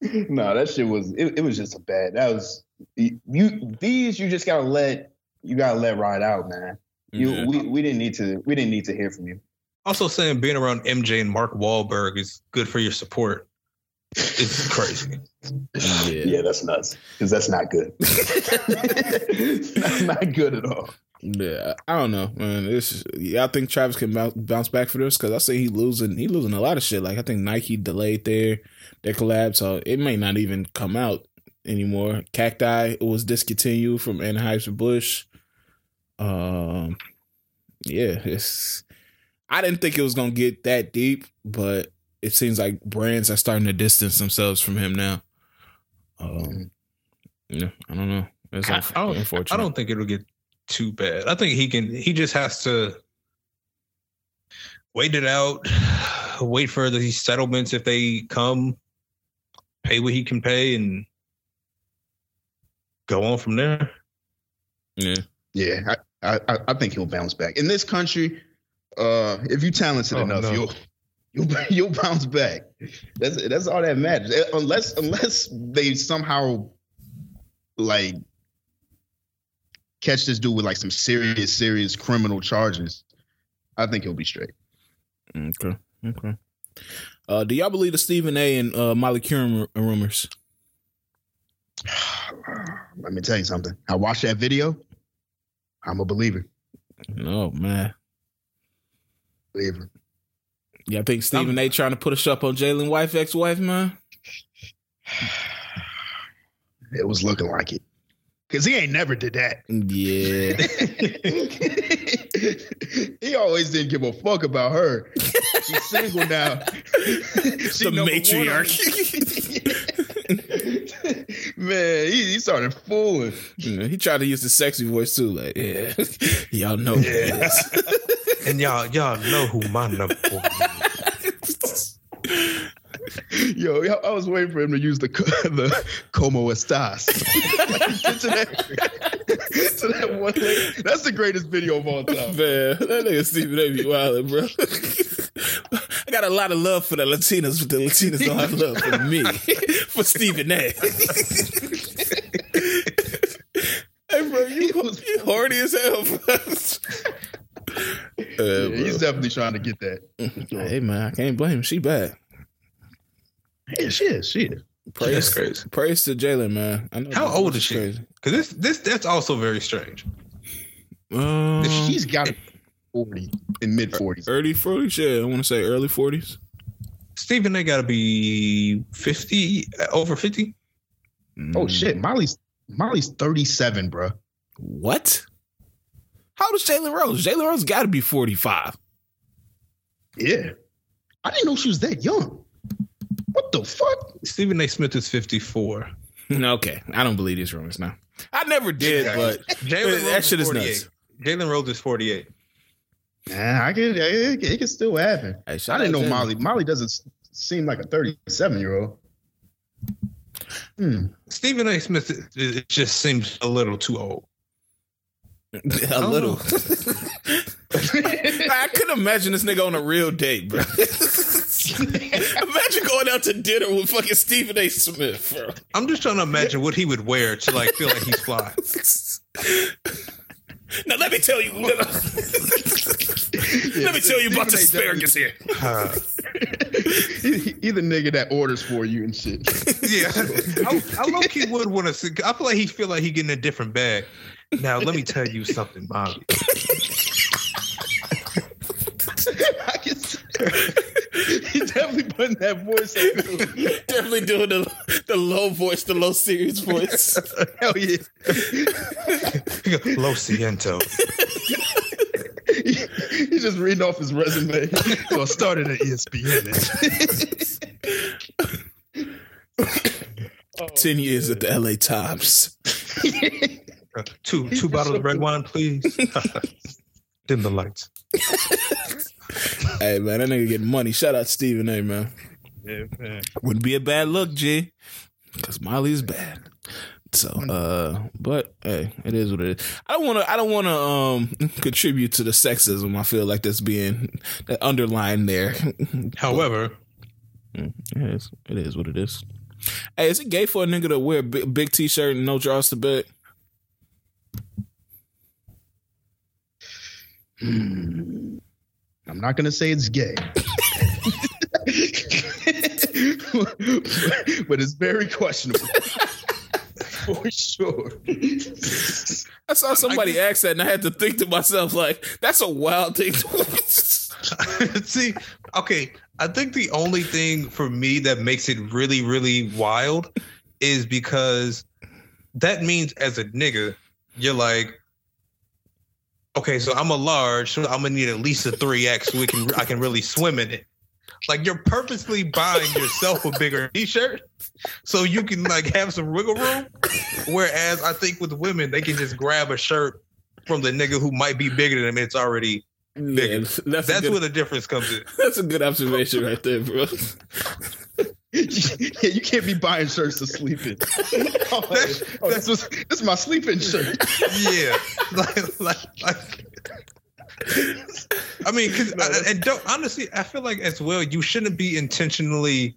no, 0.30 0.54
that 0.54 0.68
shit 0.68 0.86
was. 0.88 1.12
It, 1.12 1.38
it 1.38 1.42
was 1.42 1.56
just 1.56 1.74
a 1.74 1.78
bad. 1.80 2.14
That 2.14 2.32
was 2.32 2.64
you. 2.96 3.76
These 3.80 4.18
you 4.18 4.28
just 4.28 4.46
gotta 4.46 4.62
let. 4.62 5.12
You 5.42 5.56
gotta 5.56 5.78
let 5.78 5.98
ride 5.98 6.22
out, 6.22 6.48
man. 6.48 6.78
You. 7.12 7.30
Yeah. 7.30 7.46
We, 7.46 7.58
we 7.68 7.82
didn't 7.82 7.98
need 7.98 8.14
to. 8.14 8.42
We 8.46 8.54
didn't 8.54 8.70
need 8.70 8.84
to 8.86 8.94
hear 8.94 9.10
from 9.10 9.26
you. 9.28 9.40
Also 9.84 10.06
saying 10.08 10.40
being 10.40 10.56
around 10.56 10.84
MJ 10.84 11.20
and 11.20 11.28
Mark 11.28 11.52
Wahlberg 11.54 12.16
is 12.16 12.40
good 12.52 12.68
for 12.68 12.78
your 12.78 12.92
support. 12.92 13.48
It's 14.14 14.68
crazy. 14.68 15.18
Yeah. 16.06 16.42
that's 16.42 16.64
nuts. 16.64 16.96
Because 17.14 17.30
that's 17.30 17.48
not 17.48 17.70
good. 17.70 17.92
that's 17.98 20.02
not 20.02 20.32
good 20.32 20.54
at 20.54 20.66
all. 20.66 20.90
Yeah, 21.22 21.74
I 21.86 21.98
don't 21.98 22.10
know, 22.10 22.30
man. 22.34 22.66
This, 22.66 23.04
yeah, 23.16 23.44
I 23.44 23.46
think 23.46 23.70
Travis 23.70 23.96
can 23.96 24.12
bounce, 24.12 24.34
bounce 24.34 24.68
back 24.68 24.88
for 24.88 24.98
this 24.98 25.16
because 25.16 25.30
I 25.30 25.38
say 25.38 25.56
he 25.56 25.68
losing, 25.68 26.16
he 26.16 26.26
losing 26.26 26.52
a 26.52 26.60
lot 26.60 26.76
of 26.76 26.82
shit. 26.82 27.02
Like 27.02 27.16
I 27.16 27.22
think 27.22 27.40
Nike 27.40 27.76
delayed 27.76 28.24
their 28.24 28.58
their 29.02 29.14
collab, 29.14 29.54
so 29.54 29.80
it 29.86 30.00
may 30.00 30.16
not 30.16 30.36
even 30.36 30.66
come 30.74 30.96
out 30.96 31.26
anymore. 31.64 32.22
Cacti 32.32 32.96
was 33.00 33.24
discontinued 33.24 34.02
from 34.02 34.18
Anheuser 34.18 34.76
Busch. 34.76 35.26
Um, 36.18 36.96
yeah, 37.86 38.20
it's. 38.24 38.82
I 39.48 39.60
didn't 39.60 39.80
think 39.80 39.96
it 39.96 40.02
was 40.02 40.14
gonna 40.14 40.32
get 40.32 40.64
that 40.64 40.92
deep, 40.92 41.24
but 41.44 41.91
it 42.22 42.32
seems 42.32 42.58
like 42.58 42.80
brands 42.82 43.30
are 43.30 43.36
starting 43.36 43.66
to 43.66 43.72
distance 43.72 44.18
themselves 44.18 44.60
from 44.60 44.76
him 44.76 44.94
now. 44.94 45.22
Um, 46.20 46.70
yeah, 47.48 47.68
I 47.90 47.94
don't 47.94 48.08
know. 48.08 48.26
It's 48.52 48.70
I, 48.70 48.78
unf- 48.78 48.92
I 48.96 49.04
don't, 49.06 49.16
unfortunate. 49.16 49.58
I 49.58 49.60
don't 49.62 49.74
think 49.74 49.90
it'll 49.90 50.04
get 50.04 50.24
too 50.68 50.92
bad. 50.92 51.26
I 51.26 51.34
think 51.34 51.54
he 51.54 51.68
can. 51.68 51.92
He 51.94 52.12
just 52.12 52.32
has 52.34 52.62
to 52.64 52.94
wait 54.94 55.14
it 55.14 55.26
out, 55.26 55.66
wait 56.40 56.66
for 56.66 56.88
these 56.90 57.20
settlements 57.20 57.72
if 57.72 57.82
they 57.84 58.22
come, 58.28 58.76
pay 59.82 60.00
what 60.00 60.12
he 60.12 60.22
can 60.22 60.40
pay, 60.40 60.74
and 60.76 61.04
go 63.08 63.24
on 63.24 63.38
from 63.38 63.56
there. 63.56 63.90
Yeah. 64.96 65.16
Yeah, 65.54 65.94
I, 66.22 66.40
I 66.48 66.58
I 66.68 66.74
think 66.74 66.94
he'll 66.94 67.04
bounce 67.04 67.34
back. 67.34 67.58
In 67.58 67.68
this 67.68 67.84
country, 67.84 68.40
uh, 68.96 69.38
if 69.50 69.62
you're 69.62 69.72
talented 69.72 70.16
Oh, 70.16 70.22
enough, 70.22 70.44
no. 70.44 70.50
you'll 70.52 70.72
you'll 71.32 71.48
you'll 71.70 71.90
bounce 71.90 72.26
back. 72.26 72.62
That's 73.16 73.46
that's 73.48 73.66
all 73.66 73.82
that 73.82 73.96
matters. 73.98 74.32
Eh, 74.34 74.44
Unless 74.52 74.96
unless 74.96 75.48
they 75.52 75.94
somehow 75.94 76.70
like 77.76 78.14
catch 80.00 80.26
this 80.26 80.38
dude 80.38 80.54
with 80.56 80.64
like 80.64 80.76
some 80.76 80.90
serious 80.90 81.52
serious 81.52 81.96
criminal 81.96 82.40
charges, 82.40 83.04
I 83.76 83.86
think 83.86 84.04
he'll 84.04 84.14
be 84.14 84.24
straight. 84.24 84.50
Okay. 85.36 85.76
Okay. 86.04 86.34
Uh, 87.28 87.44
do 87.44 87.54
y'all 87.54 87.70
believe 87.70 87.92
the 87.92 87.98
Stephen 87.98 88.36
A. 88.36 88.56
and 88.58 88.74
uh, 88.74 88.94
Molly 88.94 89.20
Qerim 89.20 89.68
ru- 89.74 89.82
rumors? 89.82 90.28
Let 92.98 93.12
me 93.12 93.20
tell 93.22 93.38
you 93.38 93.44
something. 93.44 93.76
I 93.88 93.96
watched 93.96 94.22
that 94.22 94.36
video. 94.36 94.76
I'm 95.84 96.00
a 96.00 96.04
believer. 96.04 96.46
No, 97.08 97.50
man. 97.52 97.94
Believer. 99.52 99.90
Yeah, 100.86 101.00
I 101.00 101.02
think 101.02 101.22
Stephen 101.22 101.58
A. 101.58 101.68
trying 101.68 101.90
to 101.90 101.96
put 101.96 102.12
a 102.12 102.16
shop 102.16 102.44
on 102.44 102.56
Jalen 102.56 102.88
wife, 102.88 103.14
ex 103.14 103.34
wife, 103.34 103.58
man. 103.58 103.96
It 106.92 107.06
was 107.06 107.22
looking 107.24 107.50
like 107.50 107.72
it. 107.72 107.82
Cause 108.48 108.64
he 108.66 108.74
ain't 108.74 108.92
never 108.92 109.14
did 109.14 109.32
that. 109.32 109.62
Yeah. 109.68 110.52
he 113.22 113.34
always 113.34 113.70
didn't 113.70 113.88
give 113.88 114.02
a 114.02 114.12
fuck 114.12 114.42
about 114.42 114.72
her. 114.72 115.10
She's 115.64 115.82
single 115.84 116.26
now. 116.26 116.60
She 117.72 117.84
the 117.84 117.90
number 117.90 118.12
one 118.12 118.12
on- 118.12 118.18
matriarch. 118.20 118.72
Man, 121.56 122.06
he, 122.06 122.32
he 122.32 122.38
started 122.38 122.74
fooling. 122.74 123.32
You 123.56 123.76
know, 123.78 123.86
he 123.86 123.96
tried 123.96 124.18
to 124.18 124.26
use 124.26 124.42
the 124.42 124.48
sexy 124.48 124.86
voice 124.86 125.16
too. 125.16 125.30
Like, 125.30 125.56
yeah, 125.56 125.94
y'all 126.50 126.76
know 126.76 126.94
who 126.94 127.02
it 127.04 127.42
is. 127.42 128.46
And 128.46 128.60
y'all, 128.60 128.86
y'all 128.86 129.18
know 129.18 129.46
who 129.46 129.60
my 129.68 129.88
number 129.88 130.16
one 130.30 130.44
is. 131.24 131.98
Yo, 133.56 133.82
I 134.04 134.10
was 134.10 134.28
waiting 134.28 134.50
for 134.50 134.60
him 134.60 134.72
to 134.72 134.78
use 134.78 134.98
the 134.98 135.08
the 135.08 135.84
como 136.12 136.48
estás. 136.50 137.06
to, 138.20 138.26
that, 138.28 138.48
to 139.78 139.88
that 139.88 140.14
one. 140.20 140.32
That's 140.84 141.02
the 141.02 141.12
greatest 141.12 141.46
video 141.48 141.78
of 141.78 141.86
all 141.86 142.04
time. 142.04 142.16
Man, 142.16 142.36
that 142.36 143.04
nigga 143.06 143.24
Stephen 143.24 143.58
A. 143.58 143.70
be 143.70 143.84
wildin', 143.84 144.28
bro. 144.28 144.46
I 146.06 146.10
got 146.10 146.24
a 146.24 146.30
lot 146.30 146.52
of 146.52 146.58
love 146.58 146.84
for 146.86 146.96
the 146.96 147.04
Latinas, 147.04 147.60
but 147.60 147.70
the 147.70 147.76
Latinas 147.86 148.24
don't 148.24 148.38
have 148.38 148.52
love 148.54 148.78
for 148.78 148.98
me, 149.04 149.24
for 149.88 150.04
Stephen 150.04 150.50
A. 150.52 150.72
hey, 154.10 154.28
bro, 154.30 154.46
you, 154.46 154.72
you 155.06 155.18
horny 155.24 155.58
as 155.58 155.72
hell, 155.72 156.04
bro. 156.04 156.36
Uh, 158.38 158.42
Yeah, 158.44 158.68
he's 158.76 158.98
definitely 158.98 159.30
trying 159.30 159.54
to 159.54 159.58
get 159.58 159.78
that. 159.80 160.00
Hey, 160.50 160.80
man, 160.80 161.02
I 161.02 161.10
can't 161.10 161.36
blame 161.36 161.52
him. 161.58 161.62
She 161.62 161.78
bad. 161.78 162.16
Yeah, 163.78 163.88
she 163.88 164.04
is. 164.04 164.28
She 164.28 164.42
is. 164.46 164.62
Praise, 164.94 165.14
That's 165.14 165.34
crazy. 165.34 165.68
praise 165.70 166.04
to 166.04 166.14
Jalen, 166.16 166.52
man. 166.52 166.88
I 166.92 167.00
know 167.00 167.10
How 167.14 167.26
old 167.28 167.54
is 167.54 167.62
she? 167.62 167.94
Because 168.16 168.32
this, 168.32 168.48
this, 168.48 168.78
that's 168.78 169.06
also 169.06 169.36
very 169.36 169.60
strange. 169.60 170.04
Um, 171.12 171.62
She's 171.86 172.04
got 172.04 172.26
to 172.26 172.36
40 172.92 173.30
in 173.60 173.76
mid 173.76 173.92
40s. 173.92 174.24
early 174.28 174.54
40s. 174.54 174.96
Yeah, 174.98 175.22
I 175.22 175.24
want 175.24 175.38
to 175.38 175.44
say 175.44 175.62
early 175.62 175.88
40s. 175.88 176.38
Stephen, 177.16 177.52
they 177.52 177.62
got 177.62 177.76
to 177.76 177.82
be 177.84 178.82
fifty, 178.92 179.64
over 179.92 180.16
fifty. 180.16 180.54
Oh 181.54 181.68
shit, 181.68 181.98
Molly's 181.98 182.38
Molly's 182.68 183.08
37, 183.10 183.88
bro. 183.90 184.10
What? 184.58 185.24
How 186.34 186.46
old 186.46 186.54
is 186.56 186.64
Jalen 186.64 186.92
Rose? 186.92 187.24
Jalen 187.24 187.48
Rose 187.48 187.64
got 187.64 187.82
to 187.82 187.88
be 187.88 188.00
45. 188.00 188.76
Yeah. 190.16 190.50
I 191.24 191.30
didn't 191.30 191.46
know 191.46 191.56
she 191.56 191.68
was 191.68 191.78
that 191.80 192.02
young. 192.02 192.41
What 193.52 193.64
the 193.64 193.68
fuck? 193.68 194.12
Stephen 194.24 194.60
A. 194.60 194.66
Smith 194.66 194.96
is 194.96 195.08
fifty-four. 195.08 195.90
okay, 196.32 196.82
I 196.94 197.04
don't 197.04 197.16
believe 197.16 197.36
these 197.36 197.52
rumors 197.52 197.78
now. 197.78 197.94
I 198.32 198.44
never 198.44 198.72
did, 198.72 199.06
but 199.14 199.46
Jalen 199.58 200.00
that 200.04 200.14
Rose 200.14 200.26
shit 200.28 200.40
is 200.40 200.48
48. 200.48 200.64
nuts. 200.64 200.88
Jalen 201.22 201.50
Rose 201.50 201.68
is 201.68 201.78
forty-eight. 201.78 202.28
Nah, 203.28 203.66
I 203.66 203.72
can 203.74 203.94
it, 203.94 204.42
it 204.42 204.58
can 204.58 204.66
still 204.66 204.96
happen. 204.96 205.36
Hey, 205.46 205.52
I 205.52 205.56
didn't 205.56 205.70
out 205.70 205.92
know 205.92 206.00
Jalen. 206.00 206.08
Molly. 206.08 206.34
Molly 206.36 206.64
doesn't 206.64 207.02
seem 207.32 207.66
like 207.66 207.78
a 207.78 207.84
37 207.84 208.58
year 208.58 208.80
old. 208.80 208.98
Hmm. 210.78 211.06
Stephen 211.28 211.68
A. 211.68 211.78
Smith 211.78 212.10
it, 212.10 212.56
it 212.56 212.68
just 212.68 213.00
seems 213.00 213.38
a 213.42 213.48
little 213.48 213.76
too 213.76 213.98
old. 213.98 214.24
a 215.92 216.08
little. 216.08 216.38
I 217.74 218.68
couldn't 218.72 218.98
imagine 218.98 219.32
this 219.32 219.44
nigga 219.44 219.66
on 219.66 219.74
a 219.74 219.82
real 219.82 220.10
date, 220.10 220.48
bro. 220.48 220.60
imagine 222.92 223.04
going 223.04 223.08
out 223.14 223.22
to 223.24 223.32
dinner 223.34 223.74
with 223.74 223.90
fucking 223.90 224.14
Stephen 224.14 224.58
A. 224.58 224.68
Smith, 224.68 225.34
bro. 225.36 225.48
I'm 225.74 225.86
just 225.88 226.02
trying 226.02 226.16
to 226.16 226.22
imagine 226.22 226.60
what 226.60 226.74
he 226.74 226.84
would 226.84 227.06
wear 227.06 227.36
to 227.36 227.50
like 227.52 227.70
feel 227.74 227.88
like 227.88 228.02
he's 228.02 228.20
fly. 228.20 228.52
Now 230.86 230.96
let 230.96 231.12
me 231.12 231.18
tell 231.18 231.38
you. 231.42 231.52
let 231.52 231.68
me 233.94 234.00
tell 234.00 234.18
you 234.22 234.30
about 234.32 234.48
the 234.48 234.54
asparagus 234.54 235.12
here. 235.12 235.32
Uh, 235.60 235.94
He- 237.20 237.54
he 237.60 237.70
the 237.70 237.82
nigga 237.82 238.10
that 238.12 238.28
orders 238.32 238.62
for 238.62 238.86
you 238.86 239.04
and 239.04 239.14
shit. 239.14 239.40
yeah, 239.82 240.10
I, 240.66 240.82
I 240.98 241.10
low 241.10 241.20
key 241.22 241.44
would 241.46 241.66
want 241.70 241.88
to. 241.88 241.92
see 241.94 242.08
I 242.24 242.32
feel 242.32 242.46
like 242.46 242.56
he 242.56 242.66
feel 242.66 242.88
like 242.88 243.02
he 243.02 243.10
getting 243.10 243.30
a 243.30 243.36
different 243.36 243.74
bag. 243.74 244.06
Now 244.62 244.78
let 244.78 244.94
me 244.96 245.02
tell 245.02 245.28
you 245.28 245.44
something, 245.44 245.84
Bobby. 245.84 246.22
I 249.68 249.76
can 249.76 249.94
see- 249.96 250.18
He's 250.38 250.91
definitely 251.74 252.04
putting 252.04 252.36
that 252.36 252.62
voice 252.64 252.96
on. 252.96 253.12
Definitely 253.86 254.20
doing 254.26 254.48
the 254.48 255.02
the 255.06 255.16
low 255.16 255.50
voice, 255.50 255.84
the 255.84 255.94
low 255.94 256.12
serious 256.12 256.60
voice. 256.60 257.16
Hell 257.60 257.76
yeah. 257.76 257.96
Lo 259.98 260.14
siento. 260.14 260.80
He- 262.64 263.26
He's 263.26 263.42
just 263.42 263.58
reading 263.58 263.82
off 263.82 263.98
his 263.98 264.12
resume. 264.12 264.66
So 265.08 265.22
I 265.22 265.24
started 265.24 265.68
at 265.70 265.78
ESPN. 265.80 266.52
Ten 270.76 270.98
years 270.98 271.30
at 271.30 271.40
the 271.40 271.58
LA 271.58 271.74
Times. 271.76 272.56
Uh, 273.96 274.02
two 274.22 274.48
two 274.50 274.68
bottles 274.68 274.96
of 274.96 275.04
red 275.04 275.18
wine, 275.18 275.42
please. 275.42 275.82
Dim 277.26 277.42
the 277.42 277.50
lights. 277.50 277.90
Hey 279.80 279.98
man, 279.98 280.20
that 280.20 280.28
nigga 280.28 280.48
getting 280.48 280.66
money. 280.66 280.92
Shout 280.92 281.14
out 281.14 281.26
Stephen 281.28 281.68
A. 281.68 281.82
Man. 281.82 282.08
Yeah, 282.64 282.84
man. 282.98 283.22
Wouldn't 283.42 283.64
be 283.64 283.74
a 283.74 283.80
bad 283.80 284.08
look, 284.08 284.32
G. 284.34 284.72
Because 285.34 285.60
Molly's 285.60 286.02
bad. 286.02 286.40
So, 287.12 287.28
uh, 287.28 288.02
but 288.18 288.54
hey, 288.62 288.92
it 289.04 289.14
is 289.14 289.30
what 289.30 289.40
it 289.40 289.60
is. 289.60 289.66
I 289.86 289.94
don't 289.94 290.06
want 290.06 290.18
to. 290.18 290.30
I 290.30 290.36
don't 290.36 290.50
want 290.50 290.66
to 290.66 290.72
um 290.74 291.50
contribute 291.60 292.12
to 292.12 292.22
the 292.22 292.30
sexism. 292.30 292.96
I 292.96 293.02
feel 293.02 293.26
like 293.26 293.42
that's 293.42 293.60
being 293.60 294.18
that 294.46 294.62
underlined 294.62 295.28
there. 295.28 295.54
However, 296.16 296.76
it 297.54 297.72
is. 297.96 298.30
It 298.48 298.58
is 298.58 298.76
what 298.76 298.88
it 298.88 298.96
is. 298.96 299.24
Hey, 299.96 300.08
is 300.08 300.20
it 300.20 300.28
gay 300.28 300.46
for 300.46 300.64
a 300.64 300.66
nigga 300.66 300.88
to 300.88 300.98
wear 300.98 301.18
a 301.18 301.22
big, 301.22 301.52
big 301.54 301.70
t-shirt 301.70 302.16
and 302.16 302.26
no 302.26 302.38
drawers 302.38 302.70
to 302.70 302.76
bed? 302.76 303.04
Hmm. 307.42 308.38
I'm 309.08 309.20
not 309.20 309.36
gonna 309.36 309.50
say 309.50 309.72
it's 309.72 309.88
gay. 309.88 310.14
but 314.48 314.60
it's 314.60 314.72
very 314.74 315.08
questionable. 315.08 315.66
for 317.04 317.30
sure. 317.30 317.92
I 319.48 319.54
saw 319.54 319.74
somebody 319.74 320.18
ask 320.18 320.42
that, 320.42 320.52
and 320.52 320.62
I 320.62 320.66
had 320.66 320.82
to 320.82 320.90
think 320.90 321.18
to 321.18 321.26
myself, 321.26 321.74
like, 321.74 322.18
that's 322.20 322.40
a 322.40 322.48
wild 322.48 322.96
thing. 322.96 323.12
To 323.12 324.82
See, 324.84 325.14
okay, 325.56 325.92
I 326.18 326.28
think 326.28 326.52
the 326.54 326.70
only 326.70 327.02
thing 327.02 327.48
for 327.48 327.68
me 327.68 327.98
that 328.00 328.18
makes 328.20 328.48
it 328.48 328.58
really, 328.72 329.02
really 329.02 329.50
wild 329.56 330.16
is 330.60 330.86
because 330.86 331.64
that 332.34 332.62
means 332.62 332.92
as 332.94 333.18
a 333.18 333.24
nigga, 333.26 333.74
you're 334.16 334.34
like, 334.34 334.80
okay, 336.36 336.58
so 336.58 336.72
I'm 336.72 336.90
a 336.90 336.96
large, 336.96 337.52
so 337.52 337.62
I'm 337.62 337.82
gonna 337.82 337.90
need 337.90 338.08
at 338.08 338.20
least 338.20 338.46
a 338.46 338.52
three 338.52 338.86
X 338.86 339.08
so 339.08 339.18
we 339.18 339.26
can 339.26 339.52
I 339.54 339.64
can 339.64 339.80
really 339.80 340.02
swim 340.02 340.38
in 340.38 340.50
it. 340.50 340.66
Like 341.28 341.46
you're 341.46 341.62
purposely 341.66 342.24
buying 342.24 342.72
yourself 342.72 343.24
a 343.24 343.30
bigger 343.38 343.68
t-shirt 343.68 344.22
so 344.84 345.04
you 345.04 345.22
can 345.22 345.44
like 345.44 345.66
have 345.74 345.94
some 345.94 346.10
wiggle 346.10 346.34
room. 346.34 346.66
Whereas 347.28 347.82
I 347.82 347.92
think 347.92 348.20
with 348.20 348.32
women, 348.32 348.70
they 348.70 348.80
can 348.80 348.96
just 348.96 349.16
grab 349.16 349.50
a 349.50 349.56
shirt 349.56 350.02
from 350.46 350.62
the 350.62 350.70
nigga 350.70 351.00
who 351.00 351.12
might 351.12 351.38
be 351.38 351.48
bigger 351.48 351.76
than 351.76 351.94
them. 351.94 351.98
It's 351.98 352.16
already 352.16 352.64
Yeah, 352.96 353.38
that's 353.38 353.56
that's 353.58 354.00
good, 354.00 354.10
where 354.10 354.20
the 354.20 354.28
difference 354.28 354.66
comes 354.66 354.92
in. 354.92 355.04
that's 355.18 355.38
a 355.38 355.44
good 355.44 355.62
observation 355.62 356.24
right 356.24 356.42
there, 356.42 356.60
bro. 356.60 356.86
Yeah, 358.32 359.10
you 359.10 359.20
can't 359.20 359.44
be 359.44 359.54
buying 359.54 359.88
shirts 359.88 360.18
to 360.18 360.26
sleep 360.26 360.64
in. 360.66 360.76
oh, 361.52 361.62
oh, 362.22 362.30
this 362.30 362.48
was 362.48 362.68
this 362.68 363.00
is 363.00 363.02
my 363.02 363.14
sleeping 363.14 363.58
shirt. 363.58 363.96
Yeah, 364.40 364.76
like, 365.12 365.60
like, 365.60 365.76
like 366.02 366.46
I 368.46 368.52
mean, 368.52 368.72
'cause 368.72 368.94
I- 368.98 369.30
and 369.30 369.40
don't 369.40 369.62
honestly, 369.68 370.08
I 370.14 370.22
feel 370.22 370.42
like 370.42 370.58
as 370.60 370.80
well, 370.80 371.02
you 371.02 371.22
shouldn't 371.22 371.56
be 371.58 371.76
intentionally 371.76 372.76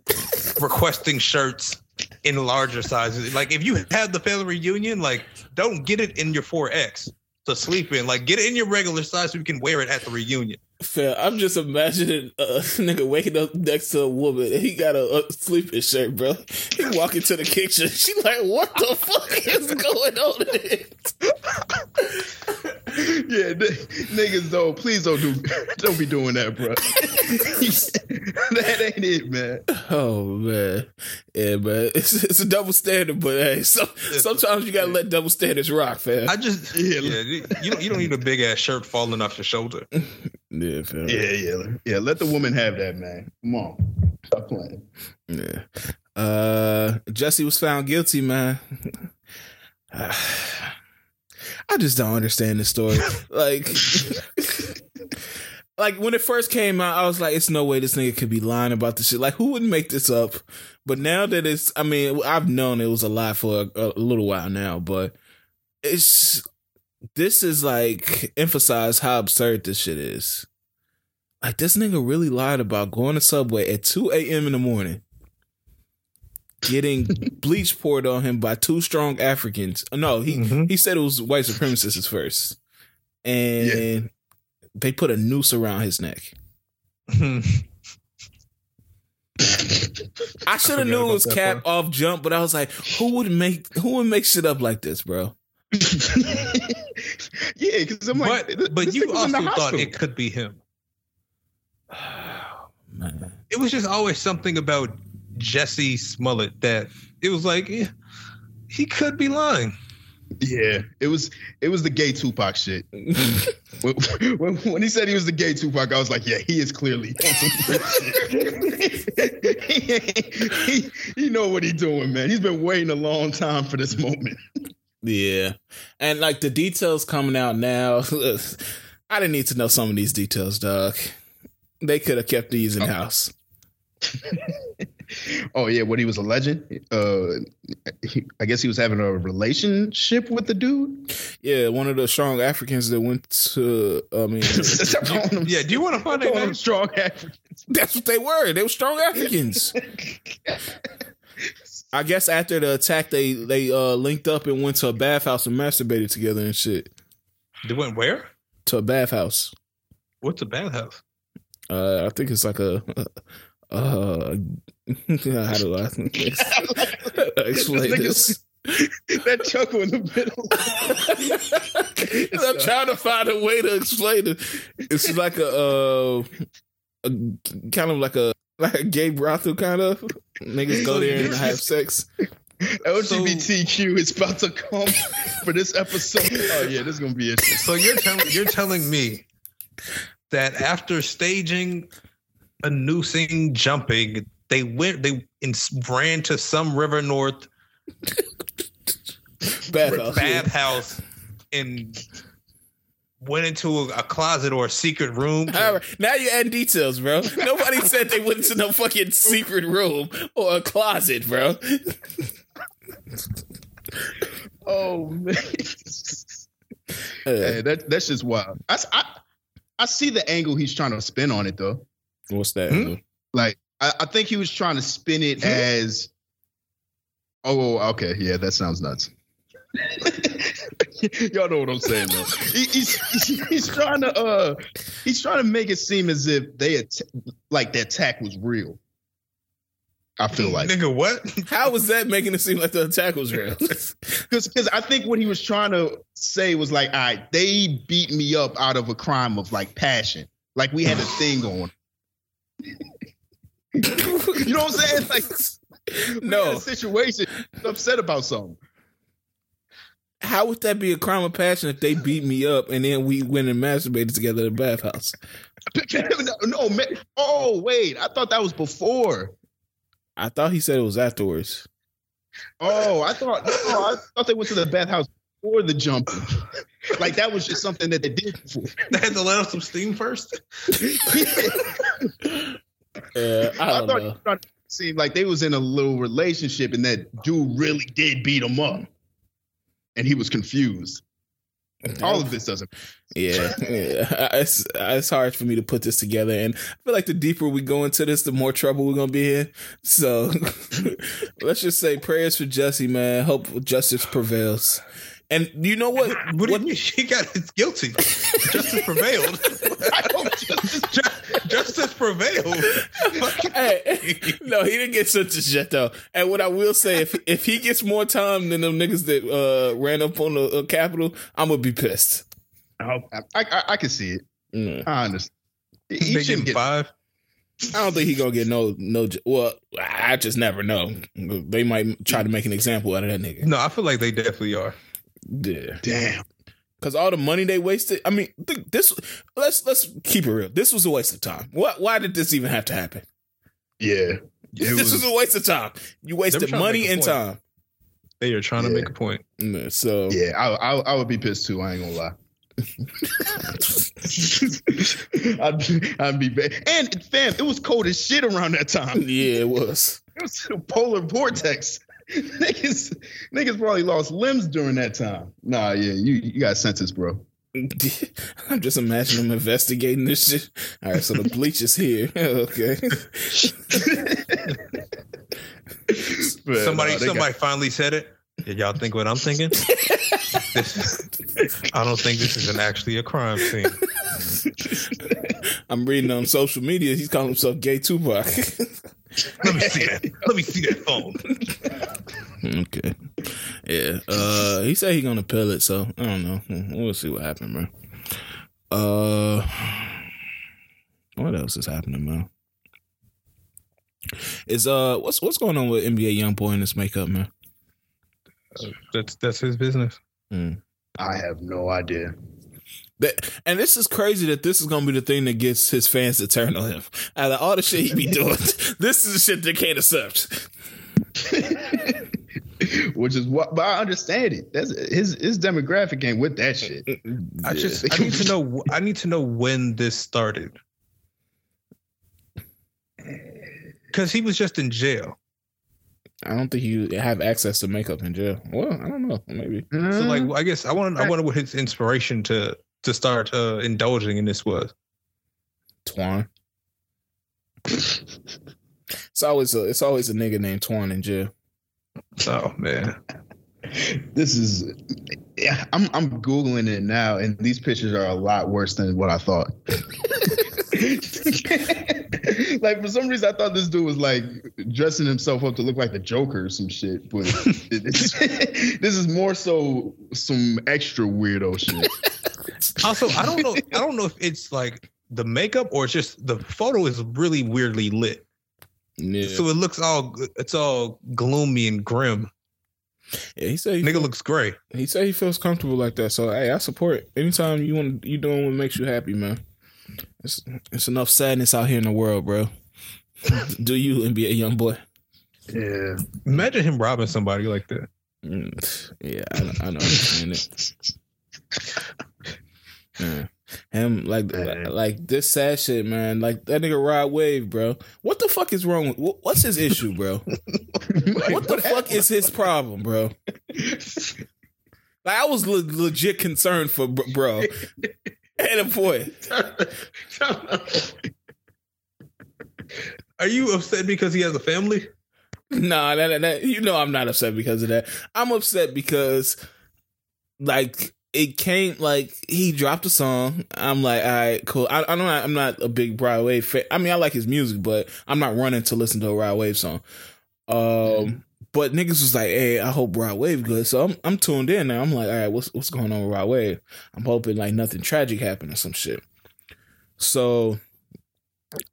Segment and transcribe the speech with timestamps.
[0.61, 1.81] requesting shirts
[2.23, 3.33] in larger sizes.
[3.33, 7.09] Like if you have the family reunion, like don't get it in your 4X
[7.45, 8.07] to sleep in.
[8.07, 10.59] Like get it in your regular size so you can wear it at the reunion.
[10.81, 11.15] Fair.
[11.17, 15.25] I'm just imagining a nigga waking up next to a woman and he got a,
[15.25, 16.33] a sleeping shirt, bro.
[16.75, 17.89] He walk into the kitchen.
[17.95, 20.45] She like, what the fuck is going on?
[22.97, 23.59] Yeah, n-
[24.15, 25.33] niggas though, please don't do
[25.77, 26.67] don't be doing that, bro.
[28.51, 29.61] that ain't it, man.
[29.89, 30.85] Oh man,
[31.33, 31.91] yeah, man.
[31.95, 35.99] It's, it's a double standard, but hey, so, sometimes you gotta let double standards rock,
[35.99, 36.29] fam.
[36.29, 36.99] I just Yeah.
[36.99, 37.41] yeah, you
[37.71, 39.85] don't you don't need a big ass shirt falling off your shoulder.
[39.91, 41.09] yeah, fam.
[41.09, 41.97] Yeah, yeah, yeah.
[41.99, 43.31] Let the woman have that, man.
[43.43, 44.81] Come on, stop playing.
[45.27, 45.63] Yeah.
[46.15, 48.59] Uh, Jussie was found guilty, man.
[51.69, 52.97] I just don't understand the story.
[53.29, 53.67] like,
[55.77, 58.29] like when it first came out, I was like, "It's no way this nigga could
[58.29, 60.35] be lying about this shit." Like, who would make this up?
[60.85, 63.99] But now that it's, I mean, I've known it was a lie for a, a
[63.99, 65.15] little while now, but
[65.83, 66.43] it's
[67.15, 70.45] this is like emphasize how absurd this shit is.
[71.43, 74.45] Like, this nigga really lied about going to Subway at two a.m.
[74.45, 75.01] in the morning
[76.61, 77.03] getting
[77.41, 79.83] bleach poured on him by two strong Africans.
[79.93, 80.69] No, he Mhm.
[80.69, 82.57] he said it was white supremacists first,
[83.23, 84.09] and
[84.73, 86.33] they put a noose around his neck.
[90.47, 92.71] I should have forgot knew it was that cap off jump, but I was like,
[92.71, 95.35] who would make who would make shit up like this, bro?
[95.73, 95.79] yeah,
[97.79, 100.29] because I'm like, but but you nigga was in the also thought it could be
[100.29, 100.61] him.
[102.91, 103.31] Man.
[103.49, 104.95] It was just always something about
[105.37, 106.87] Jussie Smollett that
[107.21, 107.87] it was like yeah,
[108.69, 109.75] he could be lying.
[110.39, 111.29] Yeah, it was
[111.61, 112.85] it was the gay Tupac shit.
[113.81, 113.95] When,
[114.37, 116.71] when, when he said he was the gay Tupac, I was like, yeah, he is
[116.71, 119.63] clearly on some weird shit.
[119.63, 122.29] he, he, he know what he's doing, man.
[122.29, 124.37] He's been waiting a long time for this moment.
[125.03, 125.53] Yeah.
[125.99, 127.97] And like the details coming out now,
[129.09, 130.95] I didn't need to know some of these details, dog.
[131.81, 132.87] They could have kept these in oh.
[132.87, 133.33] house.
[135.55, 136.63] Oh yeah, what he was alleging?
[136.91, 137.27] Uh,
[138.03, 141.13] he, I guess he was having a relationship with the dude.
[141.41, 145.63] Yeah, one of the strong Africans that went to I mean Stop calling him- Yeah,
[145.63, 146.53] do you want to find calling that him name?
[146.53, 147.39] strong Africans.
[147.67, 148.53] that's what they were.
[148.53, 149.73] They were strong Africans.
[151.93, 155.47] I guess after the attack they they uh linked up and went to a bathhouse
[155.47, 156.89] and masturbated together and shit.
[157.67, 158.25] They went where?
[158.67, 159.53] To a bathhouse.
[160.21, 161.01] What's a bathhouse?
[161.69, 162.83] Uh I think it's like a
[163.71, 164.35] uh
[165.07, 165.89] how do I
[167.47, 168.43] explain this?
[168.65, 170.47] that chuckle in the middle.
[172.49, 174.39] I'm trying to find a way to explain it.
[174.77, 176.23] It's like a, uh,
[177.03, 177.09] a
[177.71, 180.01] kind of like a like a gay brothel kind of.
[180.41, 182.05] Niggas go there and have sex.
[182.59, 184.87] LGBTQ is about to come
[185.43, 186.29] for this episode.
[186.31, 187.57] Oh yeah, this is gonna be interesting.
[187.57, 189.25] So you're telling you're telling me
[190.31, 191.89] that after staging
[192.63, 195.53] a noosing jumping, they went they in,
[195.89, 197.47] ran to some river north
[199.71, 200.17] Bathhouse.
[200.17, 200.41] yeah.
[200.41, 201.01] bathhouse
[201.51, 201.97] and
[203.21, 205.47] went into a, a closet or a secret room.
[205.47, 207.21] to- All right, now you're adding details, bro.
[207.37, 211.55] Nobody said they went to no fucking secret room or a closet, bro.
[214.67, 215.35] Oh man,
[216.89, 216.93] Uh,
[217.23, 218.59] hey, that that's just wild.
[219.77, 221.85] I see the angle he's trying to spin on it though.
[222.29, 222.71] What's that?
[222.71, 222.95] Hmm?
[223.33, 226.09] Like I, I think he was trying to spin it as.
[227.43, 229.11] Oh, okay, yeah, that sounds nuts.
[231.33, 232.23] Y'all know what I'm saying though.
[232.23, 234.55] He, he's, he's he's trying to uh
[235.03, 237.01] he's trying to make it seem as if they att-
[237.51, 238.79] like the attack was real.
[240.17, 241.21] I feel like nigga, what?
[241.49, 243.55] How was that making it seem like the attack was real?
[243.59, 247.83] because because I think what he was trying to say was like, all right, they
[247.87, 251.41] beat me up out of a crime of like passion, like we had a thing
[251.41, 251.71] going.
[252.59, 255.07] You know what I'm saying?
[255.09, 256.53] Like, no.
[256.53, 257.25] a situation,
[257.63, 258.57] upset about something.
[260.21, 263.05] How would that be a crime of passion if they beat me up and then
[263.05, 265.13] we went and masturbated together in the bathhouse?
[266.43, 266.87] no, man.
[267.17, 269.31] Oh wait, I thought that was before.
[270.17, 271.67] I thought he said it was afterwards.
[272.59, 275.07] Oh, I thought no, I thought they went to the bathhouse
[275.41, 276.21] before the jumping.
[276.99, 278.63] Like that was just something that they did before.
[278.91, 280.41] They had to let off some steam first.
[283.13, 284.09] Yeah, I I don't thought know.
[284.11, 287.83] it started to seem like they was in a little relationship and that dude really
[287.93, 288.81] did beat him up.
[289.97, 291.01] And he was confused.
[292.01, 292.73] All of this doesn't.
[293.15, 294.29] Yeah, yeah.
[294.33, 297.47] It's it's hard for me to put this together, and I feel like the deeper
[297.47, 299.51] we go into this, the more trouble we're gonna be in.
[299.83, 300.31] So
[301.41, 303.25] let's just say prayers for Jussie, man.
[303.25, 304.81] Hope justice prevails.
[305.29, 306.09] And you know what?
[306.35, 306.75] What, do you mean?
[306.75, 307.89] She got it's guilty.
[307.89, 309.39] Justice prevailed.
[309.93, 312.55] I don't just, Ju- Justice prevailed.
[313.53, 315.91] Hey, no, he didn't get sentenced yet though.
[316.13, 319.23] And what I will say, if if he gets more time than them niggas that
[319.23, 322.25] uh, ran up on the uh, Capitol, I'm gonna be pissed.
[322.79, 323.01] I,
[323.33, 324.21] I, I can see it.
[324.53, 324.83] Mm.
[324.85, 325.31] I understand.
[325.89, 326.91] He They shouldn't get five.
[327.73, 329.07] I don't think he gonna get no no.
[329.25, 330.93] Well, I just never know.
[331.15, 333.45] They might try to make an example out of that nigga.
[333.45, 334.75] No, I feel like they definitely are.
[335.29, 336.23] Yeah, damn.
[336.79, 338.01] because all the money they wasted.
[338.05, 338.93] I mean, th- this.
[339.35, 340.49] Let's let's keep it real.
[340.49, 341.49] This was a waste of time.
[341.51, 343.01] Why why did this even have to happen?
[343.79, 344.13] Yeah.
[344.57, 345.71] It this was, was a waste of time.
[346.01, 347.11] You wasted money and point.
[347.11, 347.39] time.
[348.21, 349.25] They are trying to make a point.
[349.73, 351.61] So yeah, I, I I would be pissed too.
[351.61, 352.11] I ain't gonna lie.
[355.41, 356.53] I'd be, I'd be bad.
[356.67, 359.01] And fam, it was cold as shit around that time.
[359.01, 360.01] yeah, it was.
[360.15, 361.81] It was a polar vortex.
[362.13, 362.95] niggas,
[363.33, 365.33] niggas probably lost limbs during that time.
[365.43, 367.19] Nah, yeah, you you got sentenced, bro.
[368.49, 370.49] I'm just imagining them investigating this shit.
[370.83, 372.11] All right, so the bleach is here.
[372.17, 372.77] okay.
[376.45, 378.07] Man, somebody, nah, they somebody finally said it.
[378.43, 379.51] Did y'all think what I'm thinking?
[380.55, 383.67] This- I don't think this is an actually a crime scene.
[385.69, 386.95] I'm reading on social media.
[386.95, 388.25] He's calling himself Gay Tupac.
[389.45, 390.11] Let me see that.
[390.27, 391.13] Let me see that phone.
[392.61, 392.93] okay.
[393.67, 393.99] Yeah.
[394.07, 396.41] Uh, he said he's gonna appeal it, so I don't know.
[396.75, 397.67] We'll see what happens, bro.
[398.71, 399.47] Uh,
[401.15, 402.29] what else is happening, man?
[404.47, 407.29] Is uh, what's what's going on with NBA YoungBoy and his makeup, man?
[408.93, 409.99] That's that's his business.
[410.33, 410.61] Mm.
[410.97, 412.15] I have no idea.
[412.99, 415.85] That, and this is crazy that this is gonna be the thing that gets his
[415.85, 416.83] fans to turn on him.
[417.17, 418.37] Out of all the shit he be doing,
[418.79, 420.49] this is the shit they can't accept.
[422.95, 424.53] Which is what, but I understand it.
[424.53, 426.87] That's his his demographic ain't with that shit.
[427.43, 430.57] I just I need to know I need to know when this started.
[433.91, 435.17] Cause he was just in jail.
[436.25, 438.41] I don't think you have access to makeup in jail.
[438.51, 439.23] Well, I don't know.
[439.27, 439.65] Maybe.
[439.71, 443.59] So like I guess I want I wonder what his inspiration to to start uh,
[443.59, 444.73] indulging in this was.
[445.85, 446.27] Twan.
[447.65, 451.29] It's always a it's always a nigga named Twan in jail.
[452.27, 452.95] Oh man.
[454.13, 454.73] this is
[455.37, 459.09] yeah, I'm I'm googling it now, and these pictures are a lot worse than what
[459.09, 459.51] I thought.
[462.61, 464.23] like for some reason, I thought this dude was like
[464.73, 467.23] dressing himself up to look like the Joker or some shit, but
[467.69, 471.89] this is more so some extra weirdo shit.
[472.83, 476.25] Also, I don't know I don't know if it's like the makeup or it's just
[476.25, 478.25] the photo is really weirdly lit.
[478.97, 479.27] Yeah.
[479.27, 482.31] So it looks all it's all gloomy and grim.
[483.35, 484.55] yeah he said he, Nigga looks great.
[484.69, 486.11] he said he feels comfortable like that.
[486.11, 489.39] So hey, I support anytime you want you doing what makes you happy, man.
[490.25, 492.49] It's it's enough sadness out here in the world, bro.
[493.63, 494.77] Do you NBA YoungBoy?
[495.53, 497.87] Yeah, Imagine him robbing somebody like that.
[498.25, 500.83] Mm, yeah, I, don't- I don't understand it.
[502.99, 503.27] Yeah.
[503.71, 504.63] Him like Man.
[504.71, 506.19] like this sad shit, man.
[506.19, 507.77] Like that nigga Rod Wave, bro.
[508.01, 508.87] What the fuck is wrong?
[508.97, 510.17] With, what's his issue, bro?
[510.25, 513.11] what the fuck is his problem, bro?
[515.05, 517.43] Like I was le- legit concerned for bro.
[518.37, 519.09] And a boy,
[523.19, 524.87] Are you upset because he has a family?
[525.51, 527.87] nah, that, that, you know I'm not upset because of that.
[528.13, 529.37] I'm upset because,
[530.39, 533.45] like, it came like he dropped a song.
[533.55, 534.67] I'm like, all right, cool.
[534.69, 535.01] I, I don't.
[535.01, 536.63] I'm not a big Rod Wave fan.
[536.71, 539.37] I mean, I like his music, but I'm not running to listen to a Rod
[539.37, 539.81] Wave song.
[540.47, 541.24] Um.
[541.55, 543.65] But niggas was like, hey, I hope Rod Wave good.
[543.65, 544.81] So I'm I'm tuned in now.
[544.81, 546.59] I'm like, all right, what's what's going on with Rod Wave?
[546.93, 549.01] I'm hoping like nothing tragic happened or some shit.
[549.95, 550.59] So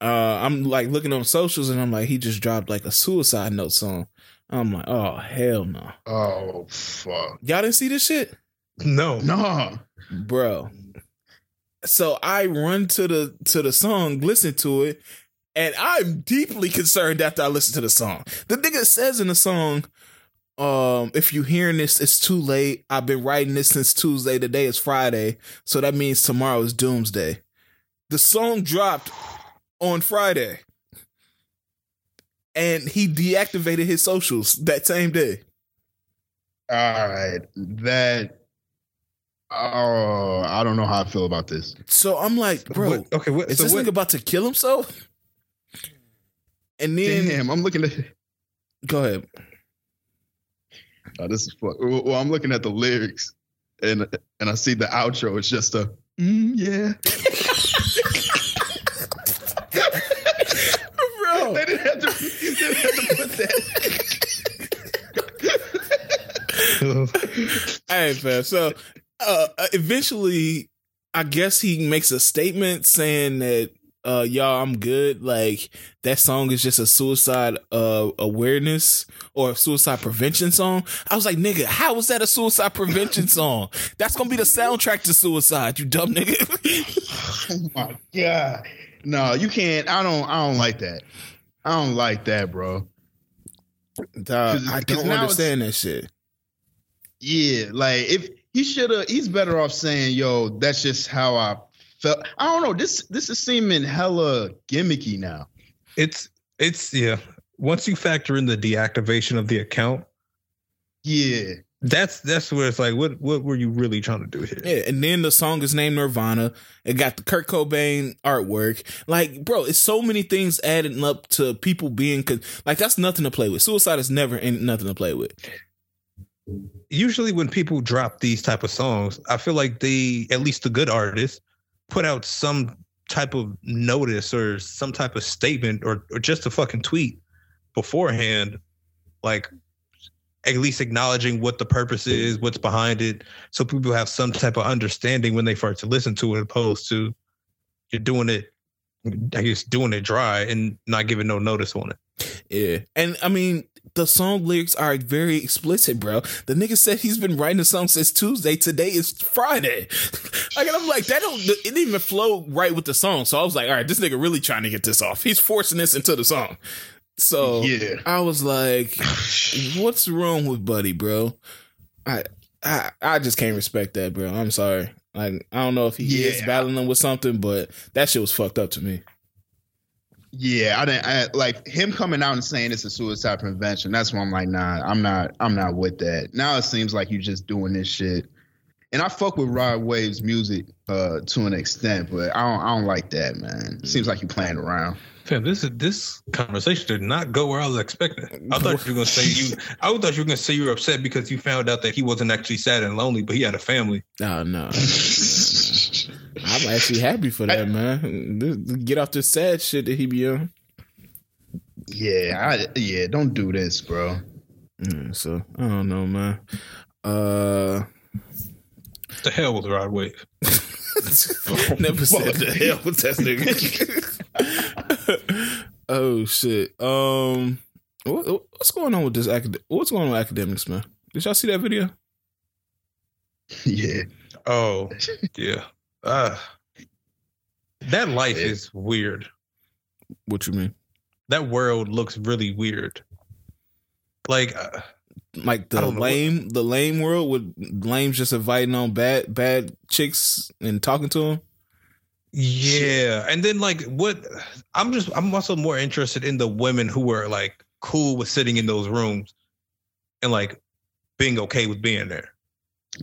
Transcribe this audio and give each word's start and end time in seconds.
uh 0.01 0.05
I'm 0.41 0.63
like 0.63 0.87
looking 0.87 1.13
on 1.13 1.25
socials 1.25 1.69
and 1.69 1.81
I'm 1.81 1.91
like, 1.91 2.07
he 2.07 2.17
just 2.17 2.41
dropped 2.41 2.71
like 2.71 2.85
a 2.85 2.93
suicide 2.93 3.53
note 3.53 3.73
song. 3.73 4.07
I'm 4.49 4.73
like, 4.73 4.85
oh 4.87 5.17
hell 5.17 5.65
no. 5.65 5.91
Oh 6.07 6.67
fuck. 6.71 7.41
Y'all 7.43 7.63
didn't 7.63 7.75
see 7.75 7.89
this 7.89 8.07
shit? 8.07 8.33
No. 8.79 9.19
No. 9.19 9.81
Bro. 10.13 10.71
So 11.85 12.21
I 12.23 12.47
run 12.47 12.87
to 12.89 13.09
the 13.09 13.35
to 13.47 13.63
the 13.63 13.73
song, 13.73 14.21
listen 14.21 14.55
to 14.55 14.85
it, 14.85 15.03
and 15.55 15.75
I'm 15.79 16.21
deeply 16.21 16.69
concerned 16.69 17.21
after 17.21 17.43
I 17.43 17.49
listen 17.49 17.75
to 17.75 17.81
the 17.81 17.91
song. 17.91 18.25
The 18.49 18.57
nigga 18.57 18.85
says 18.87 19.21
in 19.21 19.29
the 19.29 19.35
song, 19.35 19.85
um, 20.59 21.11
if 21.15 21.33
you 21.33 21.43
hearing 21.43 21.79
this, 21.79 22.01
it's 22.01 22.19
too 22.21 22.39
late. 22.39 22.85
I've 22.91 23.07
been 23.07 23.23
writing 23.23 23.55
this 23.55 23.69
since 23.69 23.95
Tuesday. 23.95 24.39
Today 24.39 24.67
is 24.67 24.79
Friday. 24.79 25.39
So 25.65 25.81
that 25.81 25.95
means 25.95 26.23
tomorrow 26.23 26.61
is 26.63 26.73
doomsday. 26.73 27.41
The 28.11 28.19
song 28.19 28.63
dropped 28.63 29.11
on 29.81 30.01
Friday. 30.01 30.61
And 32.55 32.87
he 32.87 33.09
deactivated 33.09 33.87
his 33.87 34.03
socials 34.03 34.57
that 34.57 34.87
same 34.87 35.11
day. 35.11 35.41
All 36.71 37.09
right. 37.09 37.41
That 37.57 38.43
Oh, 39.55 40.43
I 40.47 40.65
don't 40.65 40.77
know 40.77 40.87
how 40.87 41.03
I 41.03 41.05
feel 41.05 41.27
about 41.27 41.47
this. 41.47 41.75
So 41.87 42.17
I'm 42.17 42.39
like, 42.39 42.65
bro, 42.65 42.91
what, 42.91 43.13
okay, 43.13 43.31
what, 43.31 43.51
is 43.51 43.59
so 43.59 43.65
this 43.65 43.75
what, 43.75 43.85
nigga 43.85 43.89
about 43.89 44.09
to 44.11 44.19
kill 44.19 44.45
himself? 44.45 45.09
And 46.83 46.99
then, 46.99 47.29
damn, 47.29 47.49
I'm 47.49 47.63
looking 47.63 47.85
at. 47.85 47.93
Go 48.87 49.05
ahead. 49.05 49.27
Oh, 51.21 51.29
this 51.29 51.43
is 51.43 51.55
fun. 51.55 51.75
Well, 51.79 52.17
I'm 52.17 52.29
looking 52.29 52.51
at 52.51 52.65
the 52.65 52.71
lyrics, 52.71 53.35
and 53.83 54.09
and 54.41 54.51
I 54.51 54.55
see 54.55 54.75
the 54.75 54.87
outro. 54.87 55.39
It's 55.39 55.49
just 55.49 55.77
a 55.77 55.93
mm, 56.19 56.53
yeah. 56.57 56.95
bro, 61.23 61.55
they 61.55 61.65
didn't 61.67 61.87
have 61.87 62.01
to. 62.01 62.13
They 62.43 62.55
didn't 62.55 62.77
have 62.77 62.91
to 62.93 63.17
put 63.17 63.31
that. 63.39 63.83
hey, 67.89 68.19
man. 68.25 68.45
So 68.45 68.73
uh, 69.21 69.49
eventually, 69.73 70.69
I 71.15 71.23
guess 71.23 71.61
he 71.61 71.89
makes 71.89 72.11
a 72.11 72.19
statement 72.19 72.87
saying 72.87 73.39
that 73.41 73.71
uh 74.05 74.25
y'all 74.29 74.63
i'm 74.63 74.79
good. 74.79 75.23
Like 75.23 75.71
that 76.03 76.19
song 76.19 76.51
is 76.51 76.63
just 76.63 76.79
a 76.79 76.87
suicide 76.87 77.57
uh 77.71 78.11
awareness 78.19 79.07
or 79.35 79.55
suicide 79.55 80.01
prevention 80.01 80.51
song. 80.51 80.85
I 81.11 81.15
was 81.15 81.25
like 81.25 81.37
nigga 81.37 81.65
how 81.65 81.97
is 81.97 82.09
that 82.09 82.23
a 82.23 82.27
suicide 82.27 82.75
prevention 82.75 83.29
song? 83.29 83.69
That's 83.99 84.17
gonna 84.17 84.31
be 84.31 84.37
the 84.37 84.43
soundtrack 84.43 85.03
to 85.03 85.15
suicide 85.15 85.79
you 85.79 85.85
dumb 85.85 86.15
nigga. 86.15 86.37
Oh 87.51 87.69
my 87.75 87.97
god. 88.15 88.67
No 89.05 89.35
you 89.35 89.49
can't 89.49 89.89
i 89.89 90.03
don't 90.03 90.29
i 90.29 90.47
don't 90.47 90.59
like 90.59 90.79
that. 90.81 91.03
I 91.65 91.71
don't 91.73 91.95
like 91.95 92.25
that 92.25 92.51
bro. 92.51 92.87
I 93.99 94.83
don't 94.87 95.11
understand 95.11 95.63
that 95.63 95.73
shit. 95.73 96.11
Yeah 97.21 97.67
like 97.71 98.09
if 98.09 98.29
he 98.53 98.65
should 98.65 98.91
have. 98.91 99.09
He's 99.09 99.29
better 99.29 99.59
off 99.59 99.73
saying, 99.73 100.15
"Yo, 100.15 100.51
that's 100.51 100.83
just 100.83 101.09
how 101.09 101.37
I 101.37 101.57
felt." 102.03 102.27
I 102.39 102.47
don't 102.47 102.63
know. 102.63 102.75
This 102.75 103.07
this 103.09 103.31
is 103.31 103.39
seeming 103.39 103.83
hella 103.85 104.51
gimmicky 104.69 105.19
now. 105.19 105.49
It's 105.97 106.29
it's 106.59 106.93
yeah. 106.93 107.17
Once 107.59 107.87
you 107.87 107.97
factor 107.97 108.37
in 108.37 108.47
the 108.47 108.57
deactivation 108.57 109.39
of 109.39 109.49
the 109.49 109.59
account, 109.59 110.05
yeah, 111.05 111.55
that's 111.81 112.21
that's 112.21 112.53
where 112.53 112.69
it's 112.69 112.79
like, 112.79 112.95
what 112.95 113.21
what 113.21 113.45
were 113.45 113.55
you 113.55 113.71
really 113.71 114.01
trying 114.01 114.21
to 114.21 114.27
do 114.27 114.41
here? 114.43 114.61
Yeah, 114.65 114.83
and 114.89 115.03
then 115.03 115.23
the 115.23 115.31
song 115.31 115.63
is 115.63 115.75
named 115.75 115.97
Nirvana. 115.97 116.53
It 116.85 116.95
got 116.95 117.17
the 117.17 117.23
Kurt 117.23 117.47
Cobain 117.47 118.17
artwork. 118.25 118.83
Like, 119.07 119.45
bro, 119.45 119.65
it's 119.65 119.79
so 119.79 120.03
many 120.03 120.23
things 120.23 120.61
adding 120.65 121.03
up 121.05 121.29
to 121.29 121.55
people 121.55 121.91
being 121.91 122.25
like 122.67 122.79
that's 122.79 122.99
nothing 122.99 123.25
to 123.25 123.31
play 123.31 123.49
with. 123.49 123.63
Suicide 123.63 123.99
is 123.99 124.11
never 124.11 124.41
nothing 124.41 124.89
to 124.89 124.95
play 124.95 125.15
with 125.15 125.33
usually 126.93 127.33
when 127.33 127.49
people 127.49 127.81
drop 127.81 128.21
these 128.21 128.43
type 128.43 128.63
of 128.63 128.71
songs, 128.71 129.19
I 129.29 129.37
feel 129.39 129.55
like 129.55 129.81
they, 129.81 130.27
at 130.31 130.41
least 130.41 130.63
the 130.63 130.71
good 130.71 130.91
artists, 130.91 131.41
put 131.93 132.05
out 132.07 132.25
some 132.25 132.77
type 133.11 133.35
of 133.35 133.55
notice 133.63 134.33
or 134.33 134.59
some 134.59 134.93
type 134.93 135.15
of 135.15 135.23
statement 135.23 135.85
or 135.85 136.07
or 136.11 136.19
just 136.19 136.47
a 136.47 136.51
fucking 136.51 136.81
tweet 136.81 137.19
beforehand, 137.75 138.59
like 139.23 139.51
at 140.47 140.57
least 140.57 140.81
acknowledging 140.81 141.41
what 141.41 141.59
the 141.59 141.65
purpose 141.65 142.07
is, 142.07 142.39
what's 142.41 142.59
behind 142.59 143.01
it, 143.01 143.23
so 143.51 143.65
people 143.65 143.93
have 143.93 144.09
some 144.09 144.33
type 144.33 144.57
of 144.57 144.65
understanding 144.65 145.35
when 145.35 145.45
they 145.45 145.55
start 145.55 145.79
to 145.79 145.87
listen 145.87 146.15
to 146.17 146.35
it, 146.35 146.41
opposed 146.41 146.89
to 146.89 147.15
you're 147.91 148.01
doing 148.01 148.29
it, 148.29 148.53
I 149.37 149.43
guess, 149.43 149.63
doing 149.63 149.93
it 149.93 150.01
dry 150.01 150.41
and 150.41 150.79
not 150.87 151.07
giving 151.07 151.27
no 151.27 151.39
notice 151.39 151.77
on 151.77 151.91
it. 151.91 152.43
Yeah, 152.51 152.79
and 152.97 153.17
I 153.23 153.29
mean, 153.29 153.65
the 153.95 154.07
song 154.07 154.45
lyrics 154.45 154.75
are 154.75 154.97
very 154.97 155.37
explicit, 155.37 156.01
bro. 156.01 156.21
The 156.47 156.55
nigga 156.55 156.79
said 156.79 157.01
he's 157.01 157.19
been 157.19 157.37
writing 157.37 157.59
the 157.59 157.65
song 157.65 157.89
since 157.89 158.11
Tuesday. 158.11 158.57
Today 158.57 158.89
is 158.89 159.13
Friday. 159.21 159.89
like, 160.57 160.69
I'm 160.73 160.89
like, 160.89 161.07
that 161.07 161.21
don't, 161.21 161.41
it 161.41 161.63
didn't 161.63 161.79
even 161.79 162.01
flow 162.01 162.45
right 162.49 162.75
with 162.75 162.87
the 162.87 162.95
song. 162.95 163.25
So 163.25 163.39
I 163.39 163.43
was 163.43 163.55
like, 163.55 163.69
all 163.69 163.75
right, 163.75 163.87
this 163.87 164.01
nigga 164.01 164.21
really 164.21 164.41
trying 164.41 164.63
to 164.63 164.71
get 164.71 164.83
this 164.83 165.03
off. 165.03 165.23
He's 165.23 165.39
forcing 165.39 165.79
this 165.79 165.95
into 165.95 166.17
the 166.17 166.25
song. 166.25 166.57
So 167.19 167.63
yeah. 167.63 167.97
I 168.07 168.21
was 168.21 168.43
like, 168.43 168.97
what's 169.77 170.09
wrong 170.09 170.47
with 170.47 170.65
Buddy, 170.65 170.93
bro? 170.93 171.35
I, 172.07 172.25
I, 172.63 172.91
I 173.01 173.19
just 173.19 173.37
can't 173.37 173.57
respect 173.57 173.95
that, 173.95 174.15
bro. 174.15 174.29
I'm 174.29 174.51
sorry. 174.51 174.91
Like, 175.15 175.47
I 175.53 175.65
don't 175.65 175.75
know 175.75 175.89
if 175.89 175.99
he 175.99 176.05
yeah. 176.05 176.29
is 176.29 176.43
battling 176.43 176.87
with 176.87 176.99
something, 176.99 177.39
but 177.39 177.71
that 177.93 178.09
shit 178.09 178.23
was 178.23 178.33
fucked 178.33 178.59
up 178.59 178.71
to 178.73 178.83
me. 178.83 179.03
Yeah, 180.33 180.81
I 180.81 180.85
didn't 180.87 181.07
I, 181.07 181.27
like 181.35 181.67
him 181.67 181.93
coming 181.93 182.23
out 182.23 182.33
and 182.33 182.43
saying 182.43 182.73
it's 182.73 182.85
a 182.85 182.91
suicide 182.91 183.41
prevention. 183.41 183.93
That's 183.93 184.13
why 184.13 184.21
I'm 184.21 184.31
like, 184.31 184.49
nah, 184.49 184.81
I'm 184.83 185.03
not, 185.03 185.37
I'm 185.41 185.55
not 185.55 185.75
with 185.75 185.99
that. 185.99 186.31
Now 186.33 186.57
it 186.57 186.63
seems 186.63 186.95
like 186.95 187.11
you're 187.11 187.21
just 187.21 187.47
doing 187.47 187.75
this 187.75 187.89
shit. 187.89 188.27
And 188.93 189.03
I 189.03 189.09
fuck 189.09 189.37
with 189.37 189.49
Rod 189.49 189.83
Wave's 189.83 190.23
music 190.23 190.67
uh, 190.89 191.21
to 191.21 191.47
an 191.47 191.55
extent, 191.55 192.11
but 192.11 192.35
I 192.35 192.41
don't, 192.41 192.61
I 192.61 192.77
don't 192.77 192.85
like 192.85 193.11
that, 193.11 193.37
man. 193.37 193.81
It 193.83 193.89
seems 193.89 194.07
like 194.07 194.23
you're 194.23 194.29
playing 194.29 194.57
around. 194.57 194.97
Fam, 195.25 195.45
this 195.45 195.63
is 195.63 195.71
this 195.75 196.21
conversation 196.33 196.87
did 196.89 197.03
not 197.03 197.31
go 197.31 197.47
where 197.47 197.61
I 197.61 197.67
was 197.67 197.79
expecting. 197.79 198.49
I 198.53 198.59
thought 198.59 198.85
you 198.85 198.93
were 198.93 198.97
gonna 198.97 199.07
say 199.07 199.25
you. 199.25 199.57
I 199.81 199.97
thought 199.97 200.17
you 200.17 200.23
were 200.23 200.27
gonna 200.27 200.37
say 200.37 200.55
you 200.55 200.65
were 200.65 200.73
upset 200.73 201.03
because 201.03 201.31
you 201.31 201.39
found 201.39 201.69
out 201.69 201.83
that 201.83 201.95
he 201.95 202.03
wasn't 202.03 202.33
actually 202.33 202.57
sad 202.57 202.83
and 202.83 202.97
lonely, 202.97 203.23
but 203.23 203.37
he 203.37 203.43
had 203.43 203.55
a 203.55 203.59
family. 203.61 204.03
No, 204.19 204.43
no. 204.43 204.69
I'm 206.53 206.69
actually 206.75 207.01
happy 207.01 207.31
for 207.31 207.47
that, 207.47 207.69
man. 207.69 208.39
Get 208.85 208.99
off 208.99 209.11
the 209.13 209.23
sad 209.23 209.61
shit 209.63 209.87
that 209.87 209.97
he 209.97 210.07
be 210.07 210.27
on. 210.29 210.51
Yeah, 211.89 212.39
I, 212.51 212.67
yeah. 212.79 213.07
Don't 213.09 213.35
do 213.35 213.53
this, 213.53 213.81
bro. 213.81 214.19
Mm, 214.83 215.15
so 215.15 215.43
I 215.59 215.69
don't 215.69 215.89
know, 215.89 216.07
man. 216.07 216.41
Uh, 217.05 217.83
the 219.25 219.31
hell 219.31 219.55
with 219.55 219.67
Rod 219.67 219.91
Wave. 219.91 220.25
Never 220.43 222.07
said 222.07 222.35
the 222.35 222.55
hell 222.57 222.81
with 222.85 222.99
that 222.99 223.17
nigga. 223.19 224.13
oh 225.89 226.25
shit. 226.25 226.81
Um, 226.81 227.59
what, 228.05 228.27
what's 228.27 228.71
going 228.71 228.95
on 228.95 229.05
with 229.05 229.15
this 229.15 229.27
acad- 229.27 229.63
What's 229.69 229.91
going 229.91 230.05
on 230.05 230.11
with 230.13 230.29
Akademiks, 230.29 230.69
man? 230.69 230.85
Did 231.13 231.25
y'all 231.25 231.35
see 231.35 231.49
that 231.49 231.59
video? 231.61 231.89
Yeah. 233.67 234.05
Oh, 234.47 234.89
yeah. 235.37 235.65
Uh, 236.03 236.37
that 237.83 238.09
life 238.09 238.37
is 238.37 238.73
weird. 238.75 239.29
What 240.27 240.47
you 240.47 240.53
mean? 240.53 240.75
That 241.29 241.49
world 241.49 241.89
looks 241.89 242.19
really 242.19 242.53
weird. 242.53 243.03
Like, 244.29 244.55
uh, 244.57 244.81
like 245.37 245.69
the 245.69 245.87
lame, 245.87 246.45
what, 246.45 246.55
the 246.55 246.65
lame 246.65 247.01
world 247.01 247.31
with 247.31 247.55
lames 247.85 248.19
just 248.19 248.33
inviting 248.33 248.75
on 248.75 248.93
bad, 248.93 249.33
bad 249.33 249.77
chicks 249.89 250.51
and 250.61 250.83
talking 250.83 251.09
to 251.11 251.19
them. 251.21 251.41
Yeah, 252.33 253.27
and 253.29 253.43
then 253.43 253.59
like 253.59 253.83
what? 253.85 254.27
I'm 254.75 254.93
just, 254.93 255.11
I'm 255.15 255.35
also 255.35 255.55
more 255.57 255.79
interested 255.79 256.25
in 256.25 256.39
the 256.39 256.49
women 256.49 256.89
who 256.89 257.01
were 257.01 257.29
like 257.29 257.65
cool 257.81 258.17
with 258.17 258.29
sitting 258.29 258.57
in 258.57 258.67
those 258.67 258.89
rooms 258.89 259.35
and 260.23 260.33
like 260.33 260.61
being 261.19 261.39
okay 261.41 261.67
with 261.67 261.83
being 261.83 262.09
there. 262.09 262.32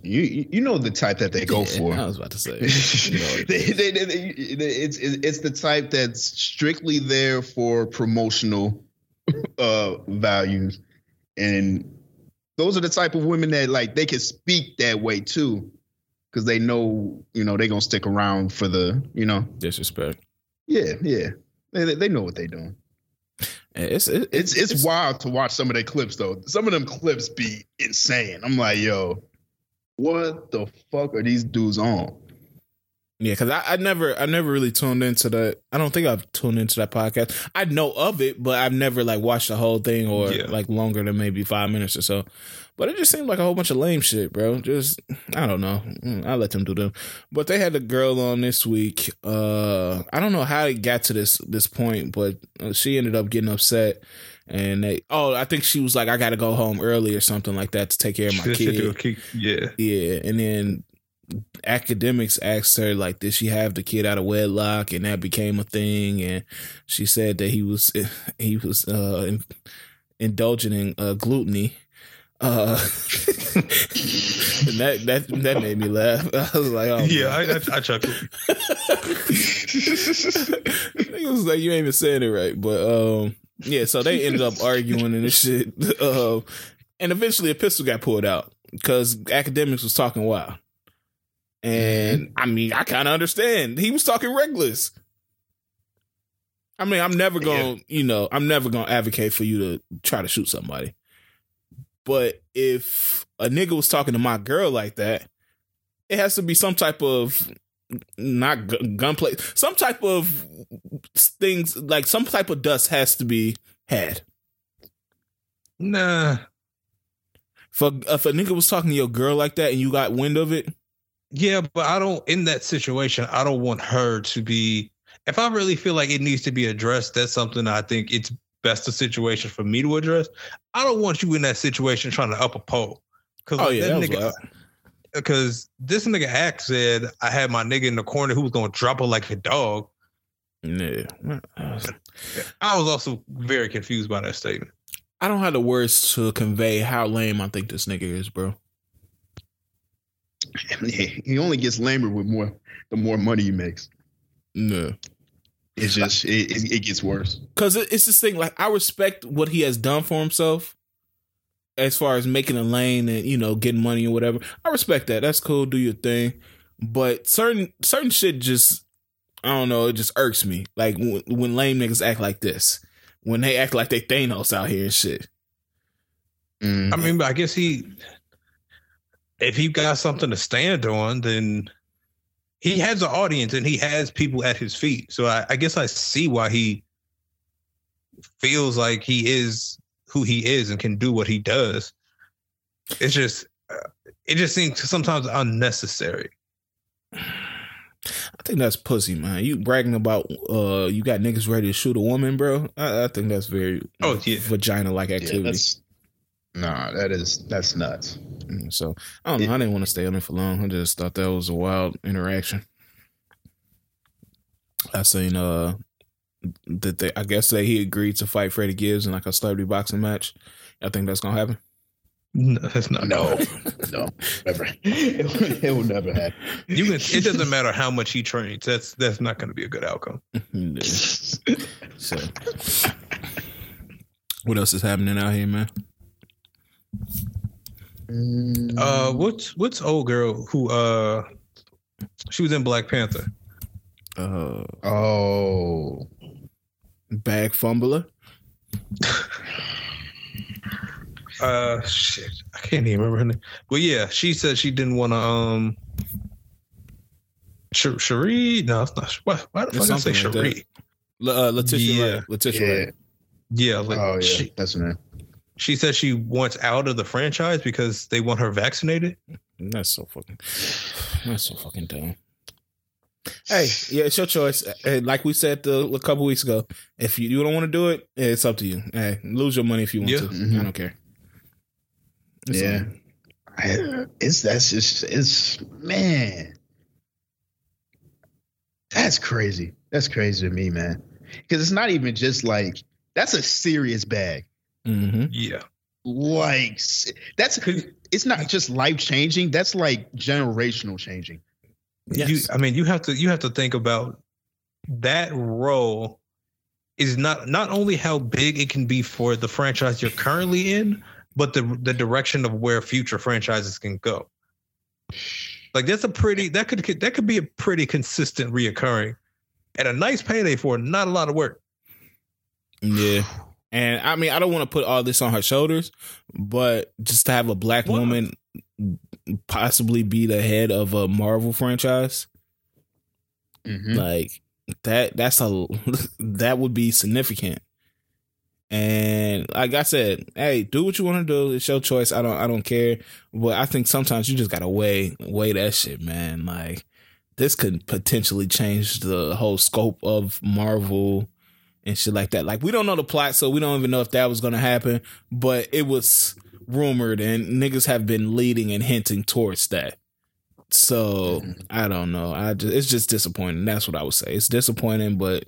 You 0.04 0.46
you 0.52 0.62
know 0.62 0.78
the 0.78 0.92
type 0.92 1.18
that 1.18 1.32
they 1.32 1.46
go 1.46 1.62
yeah, 1.62 1.78
for. 1.78 1.94
I 1.94 2.06
was 2.06 2.18
about 2.18 2.32
to 2.32 2.38
say. 2.40 2.60
they, 3.46 3.72
they, 3.72 3.92
they, 3.92 4.34
it's 4.36 4.98
it's 5.00 5.40
the 5.40 5.50
type 5.50 5.90
that's 5.90 6.22
strictly 6.24 7.00
there 7.00 7.42
for 7.42 7.88
promotional 7.88 8.84
uh, 9.58 9.96
values, 10.08 10.80
and 11.38 11.98
those 12.58 12.78
are 12.78 12.82
the 12.82 12.90
type 12.90 13.16
of 13.16 13.26
women 13.26 13.50
that 13.52 13.70
like 13.70 13.96
they 13.96 14.06
can 14.06 14.20
speak 14.20 14.78
that 14.78 15.02
way 15.02 15.22
too. 15.22 15.72
because 16.32 16.46
they 16.46 16.60
know 16.60 17.24
you 17.34 17.44
know 17.44 17.58
they're 17.58 17.68
gonna 17.68 17.82
stick 17.82 18.06
around 18.06 18.54
for 18.54 18.68
the 18.68 19.02
you 19.16 19.26
know 19.26 19.42
Disrespect. 19.58 20.24
yeah 20.68 20.94
yeah 21.02 21.30
they 21.74 21.96
they- 21.96 22.10
know 22.10 22.22
what 22.22 22.36
they're 22.36 22.48
doing. 22.48 22.76
It's 23.74 24.08
it, 24.08 24.30
It's 24.32 24.56
it's 24.56 24.84
wild 24.84 25.22
to 25.22 25.30
watch 25.30 25.52
some 25.52 25.70
of 25.70 25.74
their 25.74 25.84
clips 25.84 26.16
though. 26.18 26.42
Some 26.46 26.68
of 26.68 26.74
them 26.74 26.86
clips 26.86 27.30
be 27.30 27.66
insane. 27.80 28.42
I'm 28.44 28.58
like, 28.58 28.78
yo, 28.80 29.24
what 30.00 30.52
the 30.52 30.66
fuck 30.92 31.14
are 31.14 31.24
these 31.24 31.44
dudes 31.44 31.78
on? 31.78 32.16
Yeah, 33.22 33.34
because 33.34 33.50
I, 33.50 33.62
I 33.68 33.76
never 33.76 34.16
I 34.18 34.28
never 34.28 34.50
really 34.50 34.72
tuned 34.72 35.04
into 35.04 35.30
that. 35.32 35.58
I 35.74 35.78
don't 35.78 35.92
think 35.94 36.08
I've 36.08 36.32
tuned 36.32 36.58
into 36.58 36.76
that 36.78 36.90
podcast. 36.92 37.50
I 37.54 37.66
know 37.66 37.92
of 37.92 38.22
it, 38.22 38.42
but 38.42 38.58
I've 38.58 38.72
never 38.72 39.04
like 39.04 39.20
watched 39.22 39.50
the 39.50 39.58
whole 39.58 39.80
thing 39.80 40.08
or 40.08 40.32
Yeah. 40.32 40.46
like 40.48 40.70
longer 40.70 41.04
than 41.04 41.18
maybe 41.18 41.44
five 41.44 41.70
minutes 41.70 41.98
or 41.98 42.02
so. 42.02 42.24
But 42.78 42.88
it 42.88 42.96
just 42.96 43.12
seemed 43.12 43.28
like 43.28 43.40
a 43.40 43.44
whole 43.44 43.56
bunch 43.56 43.72
of 43.72 43.76
lame 43.76 44.00
shit, 44.00 44.32
bro. 44.32 44.62
Just 44.62 45.02
I 45.36 45.48
don't 45.48 45.60
know. 45.60 45.82
Mm, 46.02 46.26
I 46.26 46.36
let 46.36 46.52
them 46.52 46.64
do 46.64 46.74
them. 46.74 46.94
But 47.30 47.48
they 47.48 47.60
had 47.60 47.76
a 47.76 47.82
girl 47.82 48.22
on 48.22 48.40
this 48.40 48.66
week. 48.66 49.10
Uh 49.22 50.04
I 50.14 50.22
don't 50.22 50.32
know 50.32 50.46
how 50.46 50.68
it 50.68 50.82
got 50.82 51.04
to 51.04 51.14
this 51.14 51.40
this 51.40 51.68
point, 51.68 52.14
but 52.14 52.38
uh, 52.62 52.72
she 52.72 52.98
ended 52.98 53.18
up 53.18 53.30
getting 53.30 53.50
upset. 53.50 54.02
And 54.50 54.84
they, 54.84 55.02
oh, 55.10 55.34
I 55.34 55.46
think 55.46 55.64
she 55.64 55.80
was 55.80 55.96
like, 55.96 56.08
I 56.10 56.18
got 56.18 56.32
to 56.32 56.38
go 56.38 56.54
home 56.56 56.82
early 56.82 57.16
or 57.16 57.22
something 57.22 57.56
like 57.56 57.72
that 57.72 57.92
to 57.92 57.98
take 57.98 58.16
care 58.16 58.30
of 58.30 58.38
my 58.38 58.44
kid. 58.56 58.98
kick- 58.98 59.18
Yeah. 59.34 59.68
Yeah, 59.78 60.20
and 60.24 60.40
then 60.40 60.84
Akademiks 61.68 62.40
asked 62.42 62.76
her 62.78 62.96
like, 62.96 63.20
did 63.20 63.34
she 63.34 63.48
have 63.48 63.76
the 63.76 63.84
kid 63.84 64.06
out 64.06 64.18
of 64.18 64.24
wedlock, 64.26 64.92
and 64.92 65.06
that 65.06 65.20
became 65.20 65.60
a 65.60 65.64
thing, 65.64 66.22
and 66.24 66.44
she 66.88 67.06
said 67.06 67.38
that 67.38 67.50
he 67.52 67.62
was 67.62 67.92
he 68.40 68.58
was 68.58 68.86
uh, 68.88 69.26
in, 69.28 69.44
indulging 70.20 70.74
in 70.74 70.96
uh, 70.98 71.14
gluttony. 71.14 71.76
Uh, 72.42 72.80
and 73.56 74.80
that 74.80 75.02
that 75.06 75.26
that 75.44 75.62
made 75.62 75.78
me 75.78 75.90
laugh. 75.90 76.28
I 76.34 76.58
was 76.58 76.72
like, 76.72 76.90
oh 76.90 77.00
yeah, 77.04 77.28
I, 77.28 77.42
I, 77.44 77.78
I 77.78 77.80
chuckled. 77.82 78.14
He 81.18 81.26
was 81.26 81.46
like, 81.46 81.60
you 81.60 81.72
ain't 81.72 81.80
even 81.82 81.92
saying 81.92 82.24
it 82.24 82.28
right. 82.28 82.60
But 82.60 82.82
um, 83.24 83.36
yeah, 83.60 83.86
so 83.86 84.04
they 84.04 84.26
ended 84.26 84.42
up 84.42 84.62
arguing 84.62 85.14
and 85.14 85.24
this 85.24 85.40
shit. 85.40 85.74
Uh, 86.02 86.42
and 87.00 87.12
eventually 87.12 87.50
a 87.50 87.56
pistol 87.56 87.86
got 87.86 88.02
pulled 88.02 88.26
out 88.26 88.52
because 88.72 89.16
Akademiks 89.16 89.84
was 89.84 89.94
talking 89.94 90.24
wild. 90.24 90.54
And 91.64 92.34
I 92.36 92.46
mean, 92.46 92.74
I 92.74 92.84
kind 92.84 93.08
of 93.08 93.14
understand. 93.14 93.78
He 93.78 93.92
was 93.92 94.04
talking 94.04 94.34
reckless. 94.34 94.92
I 96.78 96.86
mean, 96.86 97.02
I'm 97.02 97.18
never 97.18 97.40
going, 97.40 97.80
to 97.80 97.86
you 97.88 98.04
know, 98.04 98.30
I'm 98.32 98.48
never 98.48 98.70
going 98.70 98.86
to 98.86 98.92
advocate 98.92 99.34
for 99.34 99.44
you 99.44 99.60
to 99.60 99.84
try 100.04 100.22
to 100.22 100.28
shoot 100.28 100.48
somebody. 100.48 100.96
But 102.06 102.42
if 102.54 103.26
a 103.38 103.50
nigga 103.50 103.72
was 103.72 103.90
talking 103.90 104.14
to 104.14 104.20
my 104.20 104.38
girl 104.38 104.72
like 104.72 104.96
that, 104.96 105.30
it 106.08 106.18
has 106.18 106.36
to 106.36 106.42
be 106.42 106.54
some 106.54 106.76
type 106.76 107.02
of 107.02 107.52
not 108.18 108.68
gu- 108.68 108.96
gunplay, 108.96 109.36
some 109.56 109.76
type 109.76 110.04
of 110.04 110.48
things 111.16 111.76
like 111.78 112.08
some 112.08 112.26
type 112.26 112.50
of 112.50 112.62
dust 112.62 112.88
has 112.88 113.16
to 113.16 113.26
be 113.26 113.56
had. 113.88 114.22
Nah. 115.80 116.38
If 117.72 117.82
a, 117.82 117.86
uh, 117.86 118.16
if 118.16 118.26
a 118.26 118.32
nigga 118.32 118.52
was 118.52 118.68
talking 118.68 118.90
to 118.90 118.96
your 118.96 119.08
girl 119.08 119.36
like 119.36 119.56
that 119.56 119.72
and 119.72 119.80
you 119.80 119.92
got 119.92 120.14
wind 120.14 120.38
of 120.38 120.52
it, 120.52 120.74
Yeah, 121.32 121.62
but 121.62 121.86
I 121.86 122.00
don't 122.00 122.28
in 122.28 122.46
that 122.46 122.64
situation, 122.64 123.26
I 123.32 123.44
don't 123.44 123.62
want 123.62 123.82
her 123.82 124.22
to 124.22 124.42
be 124.42 124.92
if 125.28 125.40
I 125.40 125.48
really 125.50 125.76
feel 125.76 125.94
like 125.94 126.10
it 126.10 126.22
needs 126.22 126.42
to 126.44 126.52
be 126.52 126.66
addressed, 126.66 127.14
that's 127.14 127.32
something 127.32 127.68
I 127.68 127.82
think 127.82 128.12
it's 128.12 128.32
best 128.62 128.88
a 128.88 128.92
situation 128.92 129.50
for 129.50 129.64
me 129.64 129.82
to 129.82 129.96
address. 129.96 130.28
I 130.74 130.84
don't 130.84 131.00
want 131.02 131.22
you 131.24 131.34
in 131.36 131.42
that 131.44 131.58
situation 131.58 132.12
trying 132.12 132.32
to 132.32 132.42
up 132.42 132.56
a 132.56 132.60
pole. 132.60 133.02
Cause 133.46 133.60
oh 133.60 133.66
like, 133.66 133.76
yeah, 133.76 133.88
that 133.88 134.00
was 134.00 134.10
wild. 134.10 134.34
Because 135.14 135.70
this 135.80 136.06
nigga 136.06 136.28
Act 136.28 136.62
said 136.62 137.04
I 137.22 137.30
had 137.30 137.52
my 137.52 137.64
nigga 137.64 137.86
in 137.86 137.96
the 137.96 138.04
corner 138.04 138.34
who 138.34 138.42
was 138.42 138.52
gonna 138.52 138.70
drop 138.70 139.00
her 139.00 139.06
like 139.06 139.30
a 139.30 139.36
dog. 139.36 139.88
Yeah. 140.62 141.06
I 142.62 142.78
was 142.78 142.88
also 142.88 143.24
very 143.30 143.70
confused 143.70 144.10
by 144.10 144.22
that 144.22 144.36
statement. 144.36 144.72
I 145.22 145.28
don't 145.28 145.40
have 145.40 145.54
the 145.54 145.62
words 145.62 146.14
to 146.16 146.32
convey 146.34 146.80
how 146.80 147.06
lame 147.06 147.42
I 147.42 147.48
think 147.48 147.70
this 147.70 147.86
nigga 147.86 148.04
is, 148.04 148.30
bro. 148.30 148.56
he 150.86 151.38
only 151.38 151.58
gets 151.58 151.80
lamer 151.80 152.10
with 152.10 152.26
more 152.26 152.54
the 152.90 152.98
more 152.98 153.18
money 153.18 153.44
he 153.44 153.52
makes. 153.52 153.90
No. 154.56 154.94
It's 155.76 155.96
just 155.96 156.26
it, 156.26 156.52
it, 156.52 156.72
it 156.72 156.80
gets 156.80 157.04
worse. 157.04 157.36
Because 157.36 157.76
it's 157.76 158.06
this 158.06 158.20
thing, 158.20 158.36
like, 158.36 158.60
I 158.60 158.70
respect 158.70 159.24
what 159.26 159.50
he 159.50 159.62
has 159.62 159.78
done 159.78 160.04
for 160.04 160.20
himself 160.20 160.76
as 161.80 161.98
far 161.98 162.18
as 162.18 162.28
making 162.28 162.58
a 162.58 162.64
lane 162.64 163.10
and, 163.10 163.26
you 163.26 163.38
know, 163.38 163.56
getting 163.56 163.82
money 163.82 164.06
or 164.06 164.14
whatever. 164.14 164.40
I 164.64 164.70
respect 164.70 165.08
that. 165.08 165.22
That's 165.22 165.40
cool. 165.40 165.66
Do 165.66 165.78
your 165.78 165.94
thing. 165.94 166.34
But 166.82 167.28
certain 167.28 167.74
certain 167.82 168.10
shit 168.10 168.40
just, 168.40 168.86
I 169.44 169.50
don't 169.50 169.70
know, 169.70 169.88
it 169.88 169.94
just 169.94 170.12
irks 170.16 170.46
me. 170.46 170.66
Like, 170.76 170.98
when, 170.98 171.24
when 171.28 171.56
lame 171.56 171.80
niggas 171.80 172.06
act 172.06 172.20
like 172.20 172.42
this, 172.42 172.86
when 173.24 173.42
they 173.42 173.58
act 173.58 173.74
like 173.74 173.90
they 173.90 174.02
Thanos 174.02 174.54
out 174.54 174.70
here 174.70 174.84
and 174.84 174.94
shit. 174.94 175.28
Mm. 176.62 176.94
I 176.94 176.98
mean, 176.98 177.18
but 177.18 177.28
I 177.28 177.34
guess 177.34 177.54
he 177.54 177.84
if 179.40 179.56
he 179.56 179.70
got 179.70 179.98
something 179.98 180.30
to 180.30 180.36
stand 180.36 180.86
on, 180.86 181.22
then 181.22 181.70
he 182.60 182.78
has 182.80 183.02
an 183.02 183.10
audience 183.10 183.54
and 183.54 183.66
he 183.66 183.78
has 183.78 184.12
people 184.12 184.44
at 184.44 184.58
his 184.58 184.76
feet. 184.76 185.12
So 185.12 185.26
I, 185.26 185.46
I 185.50 185.56
guess 185.56 185.78
I 185.78 185.86
see 185.86 186.28
why 186.28 186.50
he 186.50 186.84
feels 188.40 188.78
like 188.78 189.04
he 189.04 189.30
is 189.30 189.80
who 190.10 190.24
he 190.24 190.46
is 190.46 190.70
and 190.70 190.80
can 190.80 190.96
do 190.98 191.12
what 191.12 191.28
he 191.28 191.40
does. 191.40 191.94
It's 193.00 193.14
just, 193.14 193.46
uh, 193.70 193.76
it 194.26 194.36
just 194.36 194.56
seems 194.56 194.80
sometimes 194.90 195.28
unnecessary. 195.28 196.30
I 197.14 198.42
think 198.46 198.60
that's 198.60 198.76
pussy, 198.76 199.16
man. 199.16 199.44
You 199.44 199.58
bragging 199.58 199.94
about 199.94 200.26
uh 200.50 200.86
you 200.86 201.04
got 201.04 201.20
niggas 201.20 201.48
ready 201.50 201.68
to 201.68 201.74
shoot 201.74 201.98
a 201.98 202.00
woman, 202.00 202.38
bro. 202.38 202.68
I, 202.78 203.04
I 203.04 203.08
think 203.08 203.30
that's 203.30 203.48
very 203.48 203.82
Oh, 204.02 204.20
yeah. 204.24 204.38
vagina 204.42 204.92
like 204.94 205.12
activity. 205.12 205.44
that's 205.44 205.82
nah, 206.56 206.92
that 206.92 207.12
is 207.12 207.46
that's 207.48 207.76
nuts. 207.76 208.18
Mm, 208.46 208.72
so 208.74 208.96
I 209.26 209.32
don't 209.38 209.48
know. 209.48 209.54
I 209.54 209.58
didn't 209.58 209.74
want 209.74 209.84
to 209.84 209.92
stay 209.92 210.06
on 210.06 210.16
it 210.16 210.24
for 210.24 210.34
long. 210.34 210.64
I 210.64 210.68
just 210.68 210.98
thought 210.98 211.14
that 211.16 211.32
was 211.32 211.50
a 211.50 211.54
wild 211.54 211.98
interaction. 212.04 212.64
I 214.94 215.02
seen 215.04 215.36
uh 215.36 215.74
that 216.68 217.00
they 217.00 217.12
I 217.16 217.24
guess 217.24 217.50
that 217.50 217.64
he 217.64 217.82
agreed 217.82 218.16
to 218.18 218.28
fight 218.28 218.54
Freddie 218.54 218.74
Gibbs 218.74 219.06
in 219.06 219.12
like 219.12 219.26
a 219.26 219.34
celebrity 219.34 219.66
boxing 219.66 220.02
match. 220.02 220.34
I 220.82 220.90
think 220.90 221.08
that's 221.08 221.20
gonna 221.20 221.38
happen. 221.38 221.58
No, 222.36 222.60
that's 222.62 222.92
not. 222.92 223.08
No, 223.08 223.40
no, 223.92 224.08
never. 224.46 224.68
It, 224.84 225.26
will- 225.26 225.64
it 225.66 225.72
will 225.72 225.84
never 225.84 226.14
happen. 226.14 226.34
You 226.68 226.86
can, 226.86 226.94
it 226.96 227.24
doesn't 227.24 227.50
matter 227.50 227.72
how 227.72 227.90
much 227.90 228.12
he 228.12 228.22
trains. 228.22 228.66
That's 228.66 228.94
that's 228.96 229.20
not 229.20 229.40
going 229.40 229.48
to 229.50 229.54
be 229.56 229.64
a 229.66 229.68
good 229.68 229.84
outcome. 229.84 230.22
Yeah. 230.54 230.84
So 231.98 232.16
what 234.46 234.58
else 234.58 234.74
is 234.74 234.82
happening 234.82 235.18
out 235.18 235.34
here, 235.34 235.48
man? 235.48 235.70
Uh, 238.78 239.12
what's 239.14 239.56
what's 239.58 239.82
old 239.82 240.08
girl 240.08 240.46
who 240.46 240.70
uh 240.70 241.24
she 242.32 242.42
was 242.42 242.52
in 242.52 242.64
Black 242.64 242.88
Panther? 242.88 243.26
Uh 244.18 244.64
oh, 244.84 246.08
bag 247.12 247.54
fumbler. 247.54 248.06
Uh, 251.42 251.80
shit, 251.82 252.32
I 252.54 252.60
can't 252.60 252.86
even 252.86 253.00
remember 253.00 253.18
her 253.20 253.26
name. 253.26 253.42
But 253.70 253.78
yeah, 253.80 254.08
she 254.10 254.34
said 254.34 254.58
she 254.58 254.72
didn't 254.72 254.96
want 254.96 255.14
to 255.14 255.18
um. 255.18 255.78
Sh- 257.74 257.98
Shuri? 257.98 258.64
No, 258.64 258.82
it's 258.82 258.96
not. 258.96 259.12
Why, 259.24 259.40
why 259.52 259.66
the 259.66 259.78
It's 259.78 259.88
fuck 259.88 259.92
I 259.96 260.00
say 260.00 260.14
something 260.14 260.42
like 260.44 260.54
Shuri? 260.54 260.66
La- 261.20 261.48
uh, 261.48 261.52
Letitia 261.52 261.94
Yeah. 262.06 262.14
Wright. 262.16 262.24
Letitia 262.30 262.68
yeah. 262.68 262.74
Wright. 262.86 262.94
Yeah, 263.52 263.78
like 263.80 263.98
oh 263.98 264.14
yeah, 264.16 264.20
she, 264.20 264.54
that's 264.56 264.76
right. 264.76 264.96
she 265.58 265.76
said 265.76 265.96
she 265.96 266.14
wants 266.14 266.58
out 266.62 266.88
of 266.88 266.98
the 266.98 267.06
franchise 267.06 267.62
because 267.62 268.08
they 268.08 268.22
want 268.22 268.40
her 268.40 268.52
vaccinated. 268.52 269.18
That's 269.60 269.90
so 269.90 270.06
fucking. 270.06 270.38
That's 271.26 271.44
so 271.44 271.56
fucking 271.56 271.86
dumb. 271.88 272.16
Hey, 273.48 273.68
yeah, 273.90 274.06
it's 274.06 274.18
your 274.18 274.26
choice. 274.26 274.64
Hey, 274.84 275.02
like 275.02 275.26
we 275.26 275.34
said 275.34 275.64
the, 275.64 275.86
a 275.88 276.00
couple 276.00 276.26
weeks 276.26 276.44
ago, 276.44 276.66
if 276.98 277.20
you, 277.20 277.30
you 277.30 277.44
don't 277.44 277.54
want 277.54 277.66
to 277.66 277.72
do 277.72 277.90
it, 277.90 278.08
it's 278.16 278.46
up 278.46 278.58
to 278.58 278.66
you. 278.66 278.82
Hey, 278.94 279.20
lose 279.24 279.56
your 279.56 279.66
money 279.66 279.84
if 279.84 279.94
you 279.94 280.02
want 280.02 280.12
Yeah. 280.12 280.20
to. 280.20 280.28
Mhm. 280.28 280.60
I 280.60 280.64
don't 280.64 280.74
care. 280.74 280.96
It's 282.48 282.62
Yeah. 282.62 282.86
I, 283.58 284.06
it's 284.22 284.42
that's 284.42 284.70
just 284.70 285.04
it's 285.04 285.60
man. 285.80 286.54
That's 288.92 289.20
crazy. 289.20 289.74
That's 289.92 290.08
crazy 290.08 290.48
to 290.48 290.54
me, 290.54 290.70
man. 290.70 291.04
Because 291.42 291.62
it's 291.62 291.72
not 291.72 291.90
even 291.92 292.16
just 292.16 292.44
like 292.44 292.82
that's 293.16 293.34
a 293.34 293.42
serious 293.44 294.06
bag. 294.06 294.46
Mhm. 294.88 295.28
Yeah, 295.32 295.64
Like 296.06 296.80
that's 297.38 297.60
it's 298.12 298.26
not 298.26 298.48
just 298.48 298.70
life 298.70 298.98
changing. 298.98 299.52
That's 299.52 299.76
like 299.76 300.12
generational 300.14 300.98
changing. 300.98 301.42
You. 302.12 302.26
Yes. 302.26 302.50
I 302.50 302.58
mean, 302.58 302.74
you 302.74 302.86
have 302.86 303.02
to 303.04 303.14
you 303.14 303.30
have 303.30 303.40
to 303.40 303.50
think 303.50 303.74
about 303.74 304.22
that 304.88 305.32
role 305.34 306.20
is 306.98 307.18
not 307.18 307.48
not 307.48 307.70
only 307.70 307.96
how 307.96 308.20
big 308.20 308.60
it 308.60 308.70
can 308.70 308.86
be 308.86 309.02
for 309.02 309.36
the 309.36 309.48
franchise 309.48 310.02
you're 310.02 310.12
currently 310.12 310.74
in, 310.74 311.04
but 311.36 311.54
the 311.54 311.62
the 311.82 311.94
direction 311.94 312.46
of 312.46 312.54
where 312.54 312.82
future 312.82 313.18
franchises 313.18 313.78
can 313.78 313.98
go. 313.98 314.28
Like 315.74 315.86
that's 315.86 316.04
a 316.04 316.10
pretty 316.10 316.50
that 316.50 316.68
could 316.68 316.80
that 316.80 317.14
could 317.14 317.28
be 317.28 317.38
a 317.38 317.44
pretty 317.44 317.86
consistent 317.86 318.54
reoccurring, 318.54 319.16
and 319.78 319.88
a 319.88 319.94
nice 319.94 320.22
payday 320.22 320.56
for 320.56 320.78
not 320.78 321.08
a 321.08 321.12
lot 321.12 321.30
of 321.30 321.36
work. 321.36 321.62
Yeah. 322.82 323.24
And 323.72 324.02
I 324.02 324.16
mean, 324.16 324.32
I 324.32 324.40
don't 324.40 324.52
want 324.52 324.70
to 324.70 324.74
put 324.74 324.84
all 324.84 325.04
this 325.04 325.22
on 325.22 325.32
her 325.32 325.44
shoulders, 325.44 325.92
but 326.34 326.92
just 327.04 327.28
to 327.28 327.32
have 327.32 327.50
a 327.50 327.56
black 327.56 327.86
Why? 327.86 328.00
woman 328.00 328.34
possibly 329.48 330.04
be 330.04 330.26
the 330.26 330.42
head 330.42 330.72
of 330.72 330.94
a 330.94 331.08
Marvel 331.08 331.54
franchise, 331.54 332.28
Mhm. 333.66 333.96
like 333.96 334.42
that 334.84 335.16
that's 335.18 335.42
a 335.42 335.66
that 336.20 336.58
would 336.60 336.74
be 336.74 336.92
significant. 336.92 337.60
And 338.72 339.48
like 339.56 339.74
I 339.74 339.82
said, 339.84 340.30
hey, 340.36 340.64
do 340.64 340.84
what 340.84 341.00
you 341.00 341.06
want 341.06 341.26
to 341.28 341.34
do. 341.34 341.54
It's 341.54 341.68
your 341.68 341.80
choice. 341.80 342.12
I 342.12 342.22
don't 342.22 342.38
I 342.38 342.46
don't 342.48 342.62
care. 342.62 343.00
But 343.34 343.54
I 343.58 343.66
think 343.66 343.88
sometimes 343.88 344.30
you 344.30 344.38
just 344.38 344.52
gotta 344.52 344.68
weigh 344.68 345.16
weigh 345.20 345.54
that 345.54 345.74
shit, 345.74 346.02
man. 346.02 346.46
Like 346.46 346.86
this 347.38 347.56
could 347.56 347.86
potentially 347.88 348.46
change 348.48 349.00
the 349.00 349.36
whole 349.36 349.58
scope 349.58 349.98
of 350.04 350.40
Marvel 350.44 351.28
and 351.84 351.98
shit 351.98 352.14
like 352.14 352.30
that. 352.32 352.46
Like 352.46 352.62
we 352.62 352.72
don't 352.72 352.86
know 352.86 352.96
the 352.96 353.04
plot, 353.04 353.34
so 353.34 353.50
we 353.50 353.60
don't 353.60 353.80
even 353.80 353.90
know 353.92 354.02
if 354.02 354.12
that 354.12 354.30
was 354.30 354.40
gonna 354.40 354.58
happen. 354.60 355.02
But 355.32 355.68
it 355.72 355.88
was 355.88 356.36
rumored, 356.70 357.20
and 357.20 357.62
niggas 357.62 357.88
have 357.88 358.06
been 358.06 358.36
leading 358.36 358.72
and 358.72 358.84
hinting 358.84 359.24
towards 359.24 359.68
that. 359.68 359.98
So 360.72 361.42
mm-hmm. 361.42 361.62
I 361.70 361.88
don't 361.88 362.12
know. 362.12 362.34
I 362.34 362.54
just 362.54 362.74
it's 362.74 362.88
just 362.88 363.10
disappointing. 363.10 363.66
That's 363.66 363.88
what 363.88 364.00
I 364.00 364.04
would 364.04 364.14
say. 364.14 364.34
It's 364.34 364.48
disappointing, 364.48 365.18
but 365.18 365.46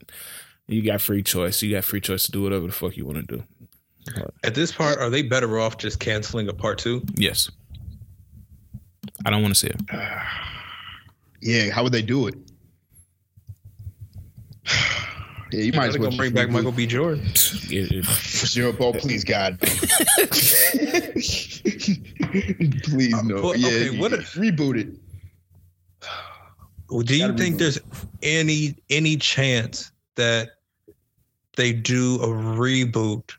you 0.67 0.81
got 0.83 1.01
free 1.01 1.23
choice. 1.23 1.61
You 1.61 1.71
got 1.73 1.83
free 1.83 2.01
choice 2.01 2.23
to 2.23 2.31
do 2.31 2.43
whatever 2.43 2.65
the 2.67 2.73
fuck 2.73 2.97
you 2.97 3.05
want 3.05 3.27
to 3.27 3.37
do. 3.37 3.43
At 4.43 4.55
this 4.55 4.71
part, 4.71 4.97
are 4.97 5.11
they 5.11 5.21
better 5.21 5.59
off 5.59 5.77
just 5.77 5.99
canceling 5.99 6.49
a 6.49 6.53
part 6.53 6.79
two? 6.79 7.03
Yes. 7.15 7.51
I 9.25 9.29
don't 9.29 9.43
want 9.43 9.53
to 9.53 9.59
see 9.59 9.67
it. 9.67 9.81
Yeah, 11.43 11.71
how 11.71 11.81
would 11.81 11.91
they 11.91 12.03
do 12.03 12.27
it? 12.27 12.35
Yeah, 15.53 15.63
you 15.63 15.73
might 15.73 15.87
as 15.87 15.93
They're 15.93 16.01
well 16.01 16.09
gonna 16.11 16.17
bring 16.17 16.33
back 16.33 16.47
reboot. 16.47 16.51
Michael 16.51 16.71
B. 16.71 16.85
Jordan. 16.87 17.25
It- 17.69 17.91
it- 17.91 18.05
Sure, 18.05 18.73
Paul, 18.73 18.93
please, 18.93 19.23
God. 19.23 19.57
please, 22.83 23.23
no. 23.23 23.41
well, 23.41 23.55
yeah, 23.55 23.67
okay, 23.69 23.99
what 23.99 24.13
if- 24.13 24.33
reboot 24.33 24.79
it? 24.79 24.97
Do 27.05 27.15
you 27.17 27.33
think 27.37 27.55
reboot. 27.55 27.59
there's 27.59 27.79
any 28.21 28.75
any 28.89 29.15
chance 29.15 29.91
that 30.15 30.57
they 31.55 31.71
do 31.71 32.15
a 32.21 32.27
reboot, 32.27 33.31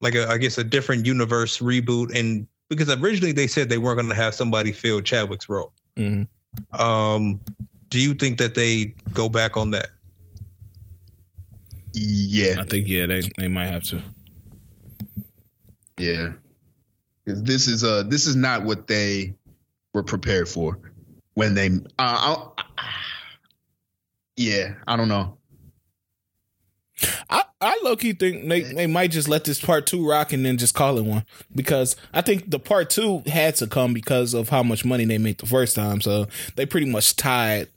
like 0.00 0.14
a, 0.14 0.28
I 0.28 0.38
guess 0.38 0.58
a 0.58 0.64
different 0.64 1.04
universe 1.04 1.58
reboot? 1.58 2.14
And 2.16 2.46
because 2.68 2.88
originally 2.90 3.32
they 3.32 3.46
said 3.48 3.68
they 3.68 3.78
weren't 3.78 3.96
going 3.98 4.08
to 4.08 4.14
have 4.14 4.34
somebody 4.34 4.70
fill 4.72 5.00
Chadwick's 5.00 5.48
role. 5.48 5.72
mhm. 5.96 6.28
Um, 6.78 7.40
do 7.88 7.98
you 8.00 8.14
think 8.14 8.38
that 8.38 8.54
they 8.54 8.94
go 9.12 9.28
back 9.28 9.56
on 9.56 9.70
that? 9.72 9.88
Yeah, 11.96 12.56
I 12.58 12.64
think 12.64 12.88
yeah, 12.88 13.06
they 13.06 13.22
they 13.38 13.48
might 13.48 13.66
have 13.66 13.84
to. 13.84 14.02
yeah. 15.98 16.32
Because 17.24 17.42
this 17.42 17.68
is 17.68 17.84
uh 17.84 18.02
this 18.02 18.26
is 18.26 18.36
not 18.36 18.64
what 18.64 18.86
they 18.86 19.34
were 19.92 20.02
prepared 20.02 20.48
for 20.48 20.78
when 21.34 21.54
they. 21.54 21.68
Uh, 21.98 22.50
I, 22.78 22.94
yeah, 24.36 24.74
I 24.86 24.96
don't 24.96 25.08
know. 25.08 25.38
I, 27.30 27.44
I 27.60 27.80
low 27.82 27.96
key 27.96 28.12
think 28.12 28.48
they, 28.48 28.62
they 28.62 28.86
might 28.86 29.10
just 29.10 29.28
let 29.28 29.44
this 29.44 29.60
part 29.60 29.86
two 29.86 30.06
rock 30.08 30.32
and 30.32 30.44
then 30.44 30.58
just 30.58 30.74
call 30.74 30.98
it 30.98 31.04
one 31.04 31.24
because 31.54 31.96
I 32.12 32.20
think 32.20 32.50
the 32.50 32.58
part 32.58 32.90
two 32.90 33.22
had 33.26 33.56
to 33.56 33.66
come 33.66 33.94
because 33.94 34.34
of 34.34 34.48
how 34.48 34.62
much 34.62 34.84
money 34.84 35.04
they 35.04 35.18
made 35.18 35.38
the 35.38 35.46
first 35.46 35.74
time. 35.76 36.00
So 36.00 36.26
they 36.56 36.66
pretty 36.66 36.90
much 36.90 37.16
tied. 37.16 37.68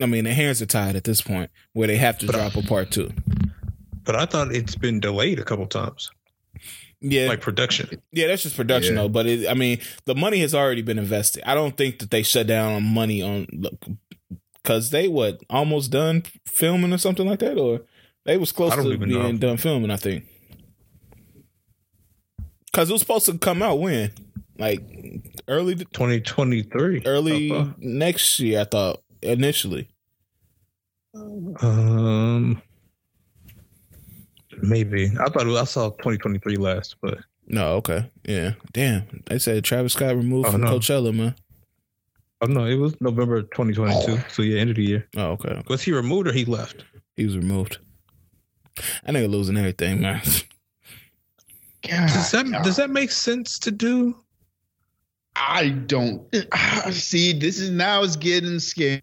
I 0.00 0.06
mean, 0.06 0.24
their 0.24 0.34
hands 0.34 0.60
are 0.62 0.66
tied 0.66 0.96
at 0.96 1.04
this 1.04 1.20
point 1.20 1.50
where 1.72 1.86
they 1.86 1.96
have 1.96 2.18
to 2.18 2.26
But, 2.26 2.34
uh, 2.34 2.50
drop 2.50 2.64
a 2.64 2.66
part 2.66 2.90
two. 2.90 3.12
But 4.06 4.16
I 4.16 4.24
thought 4.24 4.54
it's 4.54 4.74
been 4.76 5.00
delayed 5.00 5.38
a 5.40 5.44
couple 5.44 5.66
times, 5.66 6.10
Yeah, 7.00 7.26
like 7.28 7.40
production. 7.42 8.00
yeah, 8.12 8.28
that's 8.28 8.42
just 8.44 8.56
production 8.56 8.94
Yeah. 8.94 9.02
though. 9.02 9.08
But 9.08 9.26
it, 9.26 9.48
I 9.48 9.54
mean, 9.54 9.80
the 10.06 10.14
money 10.14 10.38
has 10.38 10.54
already 10.54 10.82
been 10.82 10.98
invested. 10.98 11.42
I 11.44 11.54
don't 11.54 11.76
think 11.76 11.98
that 11.98 12.10
they 12.10 12.22
shut 12.22 12.46
down 12.46 12.72
on 12.72 12.82
money 12.84 13.20
on 13.20 13.46
because 14.62 14.90
they 14.90 15.08
what 15.08 15.42
almost 15.50 15.90
done 15.90 16.22
filming 16.46 16.92
or 16.92 16.98
something 16.98 17.26
like 17.26 17.40
that, 17.40 17.58
or 17.58 17.82
they 18.24 18.36
was 18.36 18.52
close 18.52 18.74
to 18.74 18.96
being 18.96 19.10
know. 19.10 19.32
done 19.32 19.56
filming. 19.58 19.90
I 19.90 19.96
think 19.96 20.24
because 22.72 22.88
it 22.90 22.92
was 22.92 23.02
supposed 23.02 23.26
to 23.26 23.38
come 23.38 23.62
out 23.62 23.78
when 23.80 24.12
like 24.58 24.80
early 25.48 25.74
2023. 25.76 27.02
early 27.06 27.72
next 27.78 28.38
year. 28.40 28.60
I 28.60 28.64
thought 28.64 29.02
initially. 29.22 29.88
Um, 31.14 32.60
maybe 34.66 35.10
I 35.20 35.28
thought 35.28 35.46
was, 35.46 35.56
I 35.56 35.64
saw 35.64 35.90
2023 35.90 36.56
last, 36.56 36.96
but 37.00 37.18
No, 37.48 37.74
okay, 37.76 38.10
yeah, 38.24 38.52
damn. 38.72 39.22
They 39.26 39.38
said 39.38 39.64
Travis 39.64 39.92
Scott 39.94 40.16
removed 40.16 40.48
Oh, 40.48 40.52
from 40.52 40.62
no. 40.62 40.78
Coachella, 40.78 41.14
man. 41.14 41.34
oh 42.42 42.46
no, 42.46 42.64
it 42.66 42.74
was 42.76 43.00
November 43.00 43.42
2022. 43.42 44.18
So 44.30 44.42
yeah, 44.42 44.60
end 44.60 44.70
of 44.70 44.76
the 44.76 44.84
year. 44.84 45.08
Oh, 45.16 45.30
okay. 45.32 45.62
Was 45.68 45.82
he 45.82 45.92
removed 45.92 46.28
or 46.28 46.32
he 46.32 46.44
left? 46.44 46.84
He 47.16 47.24
was 47.24 47.36
removed. 47.36 47.78
I 49.06 49.10
nigga 49.12 49.30
losing 49.30 49.56
everything, 49.56 50.00
man. 50.02 50.20
God, 51.88 52.08
Does 52.08 52.30
that 52.32 52.50
God. 52.50 52.64
does 52.64 52.76
that 52.76 52.90
make 52.90 53.10
sense 53.10 53.58
to 53.60 53.70
do? 53.70 54.16
I 55.36 55.68
don't 55.70 56.26
see. 56.90 57.32
This 57.32 57.58
is 57.60 57.70
now 57.70 58.02
it's 58.02 58.16
getting 58.16 58.58
scary. 58.58 59.02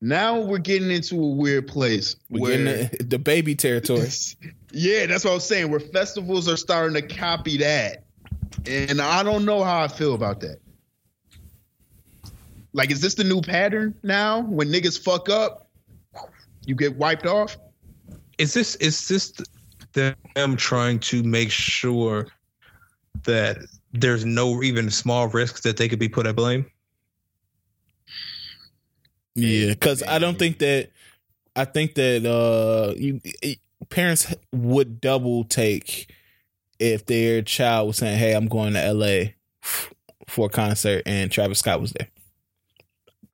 Now 0.00 0.38
we're 0.38 0.58
getting 0.58 0.90
into 0.90 1.20
a 1.20 1.28
weird 1.28 1.66
place 1.66 2.14
We 2.30 2.40
where 2.40 2.56
getting 2.56 2.88
the, 2.98 3.18
DaBaby 3.18 3.58
territory. 3.58 4.08
yeah, 4.72 5.06
that's 5.06 5.24
what 5.24 5.34
I'm 5.34 5.40
saying. 5.40 5.70
Where 5.70 5.80
festivals 5.80 6.48
are 6.48 6.56
starting 6.56 6.94
to 6.94 7.02
copy 7.02 7.56
that, 7.58 8.04
and 8.66 9.00
I 9.00 9.22
don't 9.22 9.44
know 9.44 9.64
how 9.64 9.82
I 9.82 9.88
feel 9.88 10.14
about 10.14 10.40
that. 10.40 10.58
Like, 12.72 12.92
is 12.92 13.00
this 13.00 13.14
the 13.14 13.24
new 13.24 13.40
pattern 13.40 13.94
now? 14.04 14.42
When 14.42 14.68
niggas 14.68 15.02
fuck 15.02 15.28
up, 15.28 15.68
you 16.64 16.76
get 16.76 16.96
wiped 16.96 17.26
off. 17.26 17.56
Is 18.38 18.54
this 18.54 18.76
is 18.76 19.08
this 19.08 19.32
them 19.94 20.56
trying 20.56 21.00
to 21.00 21.24
make 21.24 21.50
sure 21.50 22.28
that 23.24 23.58
there's 23.92 24.24
no 24.24 24.62
even 24.62 24.90
small 24.90 25.26
risks 25.28 25.62
that 25.62 25.76
they 25.76 25.88
could 25.88 25.98
be 25.98 26.08
put 26.08 26.26
at 26.26 26.36
blame? 26.36 26.66
Yeah, 29.38 29.68
because 29.70 30.02
I 30.02 30.18
don't 30.18 30.38
think 30.38 30.58
that. 30.58 30.90
I 31.56 31.64
think 31.64 31.94
that 31.96 32.24
uh, 32.24 32.94
you 32.96 33.20
parents 33.88 34.32
would 34.52 35.00
double 35.00 35.44
take 35.44 36.12
if 36.78 37.06
their 37.06 37.42
child 37.42 37.88
was 37.88 37.96
saying, 37.96 38.18
"Hey, 38.18 38.32
I'm 38.34 38.46
going 38.46 38.74
to 38.74 38.80
L.A. 38.82 39.34
for 40.28 40.46
a 40.46 40.48
concert," 40.48 41.02
and 41.06 41.32
Travis 41.32 41.58
Scott 41.58 41.80
was 41.80 41.92
there. 41.92 42.08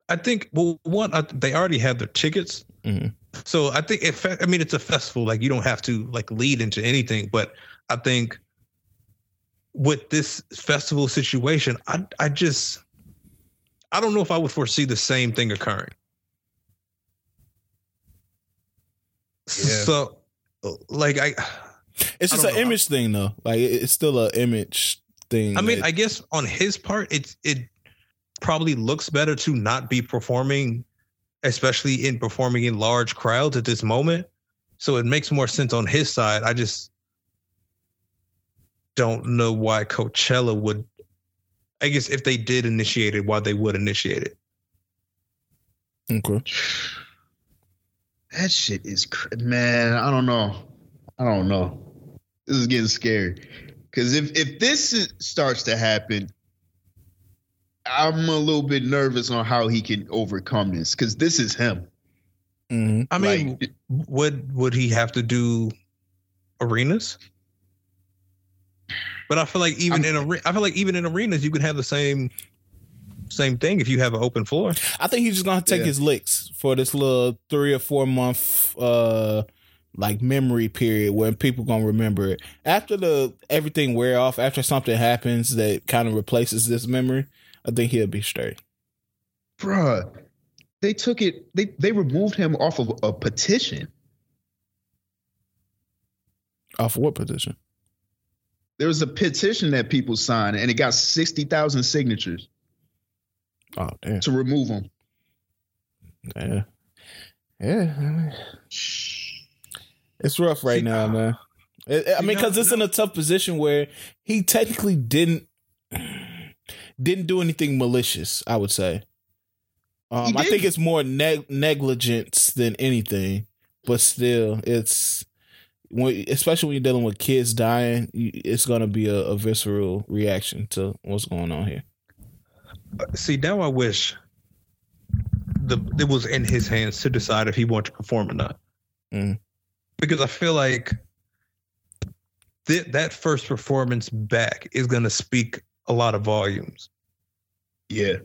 I 0.09 0.15
think 0.15 0.49
well, 0.53 0.79
one 0.83 1.13
I, 1.13 1.21
they 1.21 1.53
already 1.53 1.77
have 1.79 1.99
their 1.99 2.07
tickets, 2.07 2.65
Mhm. 2.83 3.13
so 3.43 3.69
I 3.71 3.81
think 3.81 4.01
if 4.03 4.25
I 4.25 4.45
mean 4.47 4.61
it's 4.61 4.73
a 4.73 4.79
festival, 4.79 5.25
like 5.25 5.41
you 5.41 5.49
don't 5.49 5.63
have 5.63 5.81
to 5.83 6.05
like 6.07 6.29
lead 6.31 6.61
into 6.61 6.83
anything, 6.83 7.29
but 7.31 7.53
I 7.89 7.95
think 7.97 8.39
with 9.73 10.09
this 10.09 10.41
festival 10.53 11.07
situation, 11.07 11.77
I 11.87 12.05
I 12.19 12.29
just 12.29 12.79
I 13.91 14.01
don't 14.01 14.13
know 14.13 14.21
if 14.21 14.31
I 14.31 14.37
would 14.37 14.51
foresee 14.51 14.85
the 14.85 14.95
same 14.95 15.31
thing 15.31 15.51
occurring. 15.51 15.89
Yeah. 19.47 19.83
So, 19.83 20.17
like 20.89 21.19
I, 21.19 21.33
It's 22.19 22.33
I 22.33 22.35
just 22.37 22.45
an 22.45 22.53
know. 22.55 22.59
image 22.61 22.87
thing, 22.87 23.11
though. 23.11 23.33
Like 23.43 23.59
it's 23.59 23.93
still 23.93 24.19
an 24.19 24.31
image 24.33 25.01
thing. 25.29 25.57
I 25.57 25.61
mean, 25.61 25.79
that- 25.79 25.85
I 25.85 25.91
guess 25.91 26.21
on 26.31 26.45
his 26.45 26.77
part, 26.77 27.11
it's 27.11 27.37
it 27.43 27.59
probably 28.41 28.75
looks 28.75 29.09
better 29.09 29.35
to 29.35 29.55
not 29.55 29.89
be 29.89 30.01
performing, 30.01 30.83
especially 31.43 32.07
in 32.07 32.19
performing 32.19 32.63
in 32.65 32.79
large 32.79 33.15
crowds 33.15 33.55
at 33.55 33.65
this 33.65 33.83
moment. 33.83 34.27
So 34.77 34.97
it 34.97 35.05
makes 35.05 35.31
more 35.31 35.47
sense 35.47 35.71
on 35.73 35.85
his 35.87 36.11
side. 36.11 36.43
I 36.43 36.53
just 36.53 36.91
don't 38.95 39.25
know 39.25 39.53
why 39.53 39.85
Coachella 39.85 40.55
would. 40.59 40.85
I 41.81 41.89
guess 41.89 42.09
if 42.09 42.23
they 42.23 42.37
did 42.37 42.65
initiate 42.65 43.15
it, 43.15 43.25
why 43.25 43.39
they 43.39 43.53
would 43.53 43.75
initiate 43.75 44.23
it. 44.23 44.37
okay. 46.11 46.41
That 48.31 48.51
shit 48.51 48.85
is 48.85 49.05
cr- 49.05 49.35
man. 49.37 49.93
I 49.93 50.11
don't 50.11 50.25
know. 50.25 50.55
I 51.17 51.23
don't 51.23 51.47
know. 51.47 51.79
This 52.45 52.57
is 52.57 52.67
getting 52.67 52.87
scary. 52.87 53.35
Because 53.89 54.13
if 54.13 54.31
if 54.37 54.59
this 54.59 54.91
is, 54.93 55.13
starts 55.19 55.63
to 55.63 55.77
happen, 55.77 56.29
I'm 57.85 58.27
a 58.27 58.37
little 58.37 58.63
bit 58.63 58.83
nervous 58.83 59.29
on 59.31 59.45
how 59.45 59.67
he 59.67 59.81
can 59.81 60.07
overcome 60.09 60.75
this. 60.75 60.95
Because 60.95 61.15
this 61.15 61.39
is 61.39 61.55
him. 61.55 61.87
hmm 62.69 63.03
I 63.11 63.17
mean, 63.17 63.57
Like, 63.59 63.71
would 63.89 64.53
would 64.53 64.73
he 64.73 64.89
have 64.89 65.11
to 65.13 65.23
do 65.23 65.71
arenas? 66.59 67.17
But 69.27 69.37
I 69.39 69.45
feel 69.45 69.59
like 69.61 69.77
even 69.77 70.05
in 70.05 70.15
are- 70.15 70.39
I 70.45 70.51
feel 70.51 70.61
like 70.61 70.75
even 70.75 70.95
in 70.95 71.05
arenas 71.05 71.43
you 71.43 71.51
could 71.51 71.61
have 71.61 71.75
the 71.75 71.83
same 71.83 72.29
same 73.29 73.57
thing 73.57 73.81
if 73.81 73.87
you 73.87 73.99
have 73.99 74.13
an 74.13 74.21
open 74.21 74.45
floor. 74.45 74.73
I 74.99 75.07
think 75.07 75.25
he's 75.25 75.33
just 75.35 75.45
gonna 75.45 75.61
take 75.61 75.79
Yeah. 75.79 75.85
his 75.87 75.99
licks 75.99 76.51
for 76.55 76.75
this 76.75 76.93
little 76.93 77.39
three 77.49 77.73
or 77.73 77.79
four 77.79 78.05
month 78.05 78.77
uh 78.77 79.43
like 79.97 80.21
memory 80.21 80.67
period 80.69 81.13
when 81.13 81.35
people 81.35 81.63
gonna 81.63 81.85
remember 81.85 82.27
it. 82.27 82.41
After 82.65 82.97
the 82.97 83.33
everything 83.49 83.95
wear 83.95 84.19
off, 84.19 84.37
after 84.37 84.61
something 84.61 84.95
happens 84.95 85.55
that 85.55 85.87
kind 85.87 86.07
of 86.07 86.13
replaces 86.13 86.67
this 86.67 86.85
memory, 86.85 87.25
I 87.65 87.71
think 87.71 87.91
he'll 87.91 88.05
be 88.05 88.21
straight. 88.21 88.59
Bruh, 89.59 90.11
they 90.81 90.93
took 90.93 91.21
it. 91.21 91.47
They 91.55 91.65
they 91.79 91.93
removed 91.93 92.35
him 92.35 92.55
off 92.57 92.77
of 92.79 92.91
a 93.03 93.11
petition. 93.11 93.87
Off 96.77 96.97
what 96.97 97.15
position? 97.15 97.55
There 98.77 98.87
was 98.87 99.01
a 99.01 99.07
petition 99.07 99.71
that 99.71 99.89
people 99.89 100.17
signed, 100.17 100.57
and 100.57 100.69
it 100.69 100.73
got 100.75 100.93
sixty 100.93 101.45
thousand 101.45 101.83
signatures 101.83 102.47
Oh 103.77 103.89
damn. 104.01 104.19
to 104.21 104.31
remove 104.31 104.67
him. 104.67 104.89
Yeah. 106.35 106.63
Yeah. 107.59 107.93
I 107.97 108.01
mean, 108.01 108.33
It's 110.19 110.39
rough 110.39 110.63
right 110.63 110.79
See, 110.79 110.83
now, 110.83 111.07
man. 111.07 111.37
It- 111.87 112.15
I 112.17 112.21
mean, 112.21 112.35
because 112.35 112.57
it's 112.57 112.71
in 112.71 112.81
a 112.81 112.87
tough 112.87 113.13
position 113.13 113.57
where 113.57 113.87
he 114.23 114.41
technically 114.43 114.95
didn't 114.95 115.47
didn't 117.01 117.27
do 117.27 117.41
anything 117.41 117.77
malicious. 117.77 118.43
I 118.47 118.57
would 118.57 118.71
say. 118.71 119.03
Um, 120.11 120.35
I 120.37 120.43
think 120.45 120.63
it's 120.63 120.77
more 120.77 121.03
neg- 121.03 121.49
negligence 121.49 122.51
than 122.51 122.75
anything, 122.75 123.47
but 123.85 123.99
still, 124.01 124.59
it's 124.65 125.14
when, 125.89 126.25
especially 126.27 126.67
when 126.67 126.73
you're 126.75 126.83
dealing 126.83 127.03
with 127.03 127.17
kids 127.17 127.53
dying, 127.53 128.09
it's 128.13 128.65
gonna 128.65 128.87
be 128.87 129.07
a, 129.07 129.15
a 129.15 129.37
visceral 129.37 130.05
reaction 130.07 130.67
to 130.71 130.95
what's 131.03 131.25
going 131.25 131.51
on 131.51 131.67
here. 131.67 131.83
See, 133.13 133.37
now 133.37 133.61
I 133.61 133.67
wish 133.67 134.15
the 135.65 135.77
it 135.99 136.07
was 136.07 136.25
in 136.25 136.43
his 136.43 136.67
hands 136.67 137.01
to 137.01 137.09
decide 137.09 137.47
if 137.47 137.55
he 137.55 137.65
wanted 137.65 137.91
to 137.91 137.97
perform 137.97 138.29
or 138.29 138.33
not. 138.33 138.59
Mm. 139.13 139.39
Because 139.97 140.21
I 140.21 140.27
feel 140.27 140.53
like 140.53 140.93
th- 142.67 142.85
that 142.87 143.13
first 143.13 143.47
performance 143.47 144.09
back 144.09 144.67
is 144.71 144.87
going 144.87 145.03
to 145.03 145.09
speak 145.09 145.61
a 145.87 145.93
lot 145.93 146.15
of 146.15 146.21
volumes. 146.21 146.89
Yeah. 147.89 148.17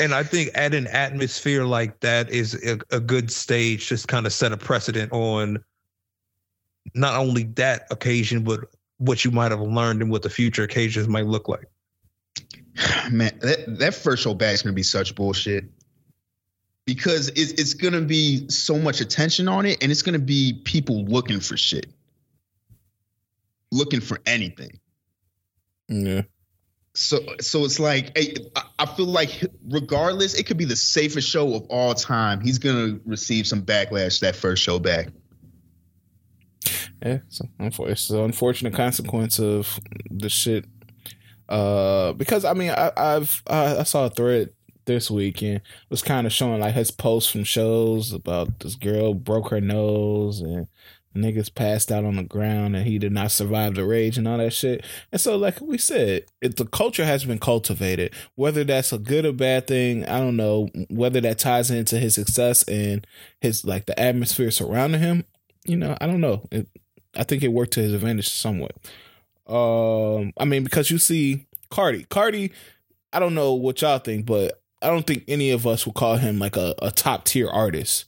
And 0.00 0.14
I 0.14 0.22
think 0.22 0.50
at 0.54 0.74
an 0.74 0.86
atmosphere 0.86 1.64
like 1.64 2.00
that 2.00 2.30
is 2.30 2.54
a, 2.64 2.78
a 2.90 3.00
good 3.00 3.30
stage, 3.30 3.86
just 3.86 4.08
kind 4.08 4.26
of 4.26 4.32
set 4.32 4.52
a 4.52 4.56
precedent 4.56 5.12
on 5.12 5.62
not 6.94 7.16
only 7.16 7.44
that 7.44 7.86
occasion, 7.90 8.44
but 8.44 8.60
what 8.98 9.24
you 9.24 9.30
might 9.30 9.50
have 9.50 9.60
learned 9.60 10.00
and 10.02 10.10
what 10.10 10.22
the 10.22 10.30
future 10.30 10.62
occasions 10.62 11.08
might 11.08 11.26
look 11.26 11.48
like. 11.48 11.66
Man, 13.10 13.38
that, 13.42 13.78
that 13.78 13.94
first 13.94 14.22
show 14.22 14.34
back 14.34 14.54
is 14.54 14.62
gonna 14.62 14.72
be 14.72 14.82
such 14.82 15.14
bullshit. 15.14 15.64
Because 16.84 17.28
it's 17.28 17.52
it's 17.52 17.74
gonna 17.74 18.00
be 18.00 18.48
so 18.48 18.78
much 18.78 19.00
attention 19.00 19.48
on 19.48 19.66
it, 19.66 19.82
and 19.82 19.92
it's 19.92 20.02
gonna 20.02 20.18
be 20.18 20.60
people 20.64 21.04
looking 21.04 21.40
for 21.40 21.56
shit. 21.56 21.86
Looking 23.70 24.00
for 24.00 24.18
anything. 24.26 24.80
Yeah. 25.88 26.22
So 26.94 27.20
so 27.40 27.64
it's 27.64 27.78
like 27.80 28.16
I- 28.78 28.86
feel 28.96 29.06
like 29.06 29.44
regardless, 29.68 30.34
it 30.34 30.44
could 30.44 30.58
be 30.58 30.66
the 30.66 30.76
safest 30.76 31.28
show 31.28 31.54
of 31.54 31.64
all 31.70 31.94
time. 31.94 32.40
He's 32.40 32.58
gonna 32.58 32.98
receive 33.06 33.46
some 33.46 33.62
backlash 33.62 34.20
that 34.20 34.36
first 34.36 34.62
show 34.62 34.78
back. 34.78 35.08
Yeah, 37.02 37.18
it's, 37.26 37.40
it's 37.58 38.10
an 38.10 38.20
unfortunate 38.20 38.74
consequence 38.74 39.40
of 39.40 39.80
the 40.10 40.28
shit. 40.28 40.66
Uh, 41.48 42.12
because 42.12 42.44
I 42.44 42.52
mean, 42.54 42.70
I, 42.70 42.92
I've 42.96 43.42
I, 43.46 43.78
I 43.78 43.82
saw 43.84 44.06
a 44.06 44.10
thread 44.10 44.50
this 44.84 45.10
weekend 45.10 45.62
was 45.90 46.02
kind 46.02 46.26
of 46.26 46.32
showing 46.32 46.60
like 46.60 46.74
his 46.74 46.90
posts 46.90 47.30
from 47.30 47.44
shows 47.44 48.12
about 48.12 48.60
this 48.60 48.74
girl 48.74 49.14
broke 49.14 49.50
her 49.50 49.60
nose 49.60 50.40
and 50.40 50.66
niggas 51.14 51.54
passed 51.54 51.90
out 51.92 52.04
on 52.04 52.16
the 52.16 52.22
ground 52.22 52.74
and 52.76 52.86
he 52.86 52.98
did 52.98 53.12
not 53.12 53.30
survive 53.30 53.74
the 53.74 53.84
rage 53.84 54.16
and 54.18 54.26
all 54.28 54.38
that 54.38 54.52
shit. 54.52 54.84
And 55.10 55.20
so, 55.20 55.36
like 55.36 55.60
we 55.60 55.78
said, 55.78 56.24
it, 56.40 56.56
the 56.56 56.64
culture 56.66 57.04
has 57.04 57.24
been 57.24 57.38
cultivated. 57.38 58.12
Whether 58.34 58.64
that's 58.64 58.92
a 58.92 58.98
good 58.98 59.24
or 59.26 59.32
bad 59.32 59.66
thing, 59.66 60.04
I 60.06 60.18
don't 60.18 60.36
know. 60.36 60.68
Whether 60.90 61.20
that 61.22 61.38
ties 61.38 61.70
into 61.70 61.98
his 61.98 62.14
success 62.14 62.62
and 62.64 63.06
his 63.40 63.64
like 63.64 63.86
the 63.86 63.98
atmosphere 63.98 64.50
surrounding 64.50 65.00
him, 65.00 65.24
you 65.64 65.76
know, 65.76 65.96
I 66.00 66.06
don't 66.06 66.20
know. 66.20 66.46
It, 66.50 66.68
I 67.16 67.24
think 67.24 67.42
it 67.42 67.48
worked 67.48 67.72
to 67.74 67.80
his 67.82 67.92
advantage 67.92 68.28
somewhat. 68.28 68.72
Um, 69.46 70.32
I 70.38 70.44
mean, 70.44 70.64
because 70.64 70.90
you 70.90 70.98
see 70.98 71.46
Carti, 71.70 72.06
Carti, 72.08 72.52
I 73.12 73.18
don't 73.18 73.34
know 73.34 73.54
what 73.54 73.82
y'all 73.82 73.98
think, 73.98 74.24
but 74.26 74.60
I 74.80 74.88
don't 74.88 75.06
think 75.06 75.24
any 75.28 75.50
of 75.50 75.66
us 75.66 75.84
would 75.86 75.94
call 75.94 76.16
him 76.16 76.38
like 76.38 76.56
a, 76.56 76.74
a 76.80 76.90
top 76.90 77.24
tier 77.24 77.48
artist. 77.48 78.06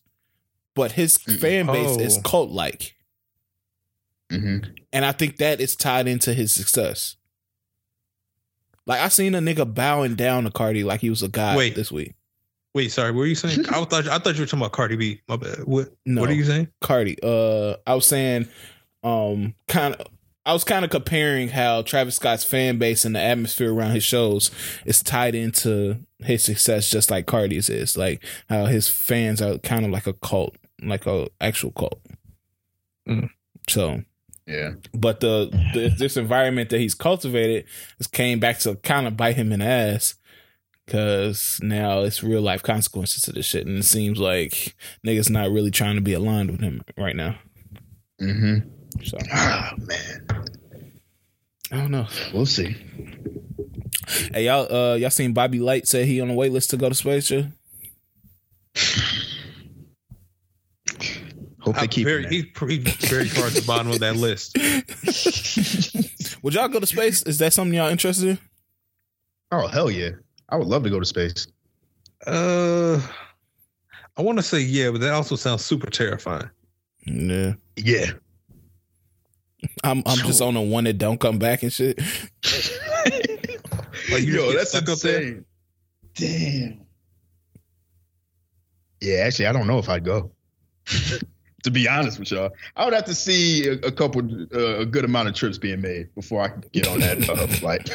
But 0.74 0.92
his 0.92 1.18
fan 1.18 1.66
base 1.66 1.96
is 1.98 2.18
Oh. 2.18 2.22
cult 2.22 2.50
like. 2.50 2.93
Mm-hmm. 4.32 4.70
And 4.92 5.04
I 5.04 5.12
think 5.12 5.36
that 5.36 5.60
is 5.60 5.76
tied 5.76 6.08
into 6.08 6.34
his 6.34 6.52
success. 6.52 7.16
Like 8.86 9.00
I 9.00 9.08
seen 9.08 9.34
a 9.34 9.40
nigga 9.40 9.72
bowing 9.72 10.14
down 10.14 10.44
to 10.44 10.50
Carti 10.50 10.84
like 10.84 11.00
he 11.00 11.10
was 11.10 11.22
a 11.22 11.28
god 11.28 11.56
Wait. 11.56 11.74
this 11.74 11.90
week. 11.90 12.14
Wait, 12.74 12.90
sorry, 12.90 13.12
what 13.12 13.18
were 13.20 13.26
you 13.26 13.34
saying? 13.36 13.66
I 13.68 13.84
thought 13.84 14.08
I 14.08 14.18
thought 14.18 14.34
you 14.34 14.40
were 14.40 14.46
talking 14.46 14.58
about 14.58 14.72
Cardi 14.72 14.96
B. 14.96 15.20
My 15.28 15.36
bad. 15.36 15.64
What 15.64 15.94
No. 16.04 16.20
what 16.20 16.30
are 16.30 16.34
you 16.34 16.44
saying? 16.44 16.68
Carti. 16.82 17.16
Uh, 17.22 17.76
I 17.86 17.94
was 17.94 18.06
saying, 18.06 18.48
um, 19.02 19.54
kind 19.68 19.94
of. 19.94 20.06
I 20.46 20.52
was 20.52 20.62
kind 20.62 20.84
of 20.84 20.90
comparing 20.90 21.48
how 21.48 21.80
Travis 21.80 22.16
Scott's 22.16 22.44
fan 22.44 22.76
base 22.76 23.06
and 23.06 23.16
the 23.16 23.20
atmosphere 23.20 23.72
around 23.72 23.92
his 23.92 24.04
shows 24.04 24.50
is 24.84 25.02
tied 25.02 25.34
into 25.34 26.00
his 26.18 26.44
success, 26.44 26.90
just 26.90 27.10
like 27.10 27.24
Carti's 27.24 27.70
is. 27.70 27.96
Like 27.96 28.22
how 28.50 28.66
his 28.66 28.86
fans 28.86 29.40
are 29.40 29.56
kind 29.56 29.86
of 29.86 29.90
like 29.90 30.06
a 30.06 30.12
cult, 30.12 30.54
like 30.82 31.06
a 31.06 31.28
actual 31.40 31.70
cult. 31.70 31.98
Mm. 33.08 33.30
So, 33.70 34.02
Yeah. 34.46 34.72
but 34.92 35.20
the, 35.20 35.48
the 35.72 35.88
this 35.98 36.16
environment 36.16 36.70
that 36.70 36.78
he's 36.78 36.94
cultivated 36.94 37.64
has 37.98 38.06
came 38.06 38.40
back 38.40 38.58
to 38.60 38.76
kind 38.76 39.06
of 39.06 39.16
bite 39.16 39.36
him 39.36 39.52
in 39.52 39.60
the 39.60 39.66
ass. 39.66 40.14
Cause 40.86 41.58
now 41.62 42.00
it's 42.00 42.22
real 42.22 42.42
life 42.42 42.62
consequences 42.62 43.22
to 43.22 43.32
this 43.32 43.46
shit, 43.46 43.66
and 43.66 43.78
it 43.78 43.84
seems 43.84 44.18
like 44.18 44.76
niggas 45.06 45.30
not 45.30 45.50
really 45.50 45.70
trying 45.70 45.94
to 45.94 46.02
be 46.02 46.12
aligned 46.12 46.50
with 46.50 46.60
him 46.60 46.82
right 46.98 47.16
now. 47.16 47.38
Mm-hmm. 48.20 48.68
So 49.02 49.16
oh 49.32 49.70
man. 49.78 50.26
I 51.72 51.76
don't 51.78 51.90
know. 51.90 52.06
We'll 52.34 52.44
see. 52.44 52.76
Hey 54.34 54.44
y'all, 54.44 54.70
uh, 54.70 54.94
y'all 54.96 55.08
seen 55.08 55.32
Bobby 55.32 55.58
Light 55.58 55.88
say 55.88 56.04
he 56.04 56.20
on 56.20 56.28
the 56.28 56.34
wait 56.34 56.52
list 56.52 56.68
to 56.70 56.76
go 56.76 56.90
to 56.90 56.94
space? 56.94 57.30
Yeah? 57.30 57.46
Hope 61.64 61.76
they 61.76 61.82
I'm 61.82 61.88
keep 61.88 62.06
very, 62.06 62.24
him 62.24 62.30
he's 62.30 62.44
pretty 62.46 62.78
very 62.78 63.26
far 63.26 63.46
at 63.46 63.54
the 63.54 63.62
bottom 63.66 63.90
of 63.90 63.98
that 64.00 64.16
list. 64.16 64.56
Would 66.42 66.52
y'all 66.54 66.68
go 66.68 66.78
to 66.78 66.86
space? 66.86 67.22
Is 67.22 67.38
that 67.38 67.54
something 67.54 67.72
y'all 67.74 67.88
interested 67.90 68.28
in? 68.28 68.38
Oh 69.50 69.66
hell 69.66 69.90
yeah. 69.90 70.10
I 70.50 70.56
would 70.56 70.66
love 70.68 70.82
to 70.84 70.90
go 70.90 71.00
to 71.00 71.06
space. 71.06 71.46
Uh, 72.26 73.00
I 74.16 74.22
want 74.22 74.38
to 74.38 74.42
say 74.42 74.60
yeah, 74.60 74.90
but 74.90 75.00
that 75.00 75.12
also 75.14 75.36
sounds 75.36 75.64
super 75.64 75.88
terrifying. 75.88 76.50
Yeah, 77.06 77.54
Yeah. 77.76 78.10
I'm. 79.82 80.02
I'm 80.04 80.18
just 80.18 80.42
on 80.42 80.52
the 80.54 80.60
one 80.60 80.84
that 80.84 80.98
don't 80.98 81.18
come 81.18 81.38
back 81.38 81.62
and 81.62 81.72
shit. 81.72 81.98
Like, 84.10 84.22
you 84.22 84.34
Yo, 84.34 84.52
that's 84.52 84.70
stuck 84.70 84.88
up 84.90 84.98
there? 84.98 85.22
insane. 85.22 85.44
Damn. 86.14 86.80
Yeah, 89.00 89.24
actually, 89.24 89.46
I 89.46 89.52
don't 89.52 89.66
know 89.66 89.78
if 89.78 89.88
I'd 89.88 90.04
go. 90.04 90.30
to 91.64 91.70
be 91.70 91.88
honest 91.88 92.18
with 92.18 92.30
y'all, 92.30 92.50
I 92.76 92.84
would 92.84 92.94
have 92.94 93.04
to 93.06 93.14
see 93.14 93.66
a, 93.66 93.72
a 93.72 93.92
couple, 93.92 94.22
uh, 94.54 94.78
a 94.78 94.86
good 94.86 95.04
amount 95.04 95.28
of 95.28 95.34
trips 95.34 95.58
being 95.58 95.80
made 95.80 96.14
before 96.14 96.42
I 96.42 96.48
can 96.48 96.62
get 96.72 96.86
on 96.86 97.00
that 97.00 97.28
uh, 97.28 97.46
flight. 97.58 97.90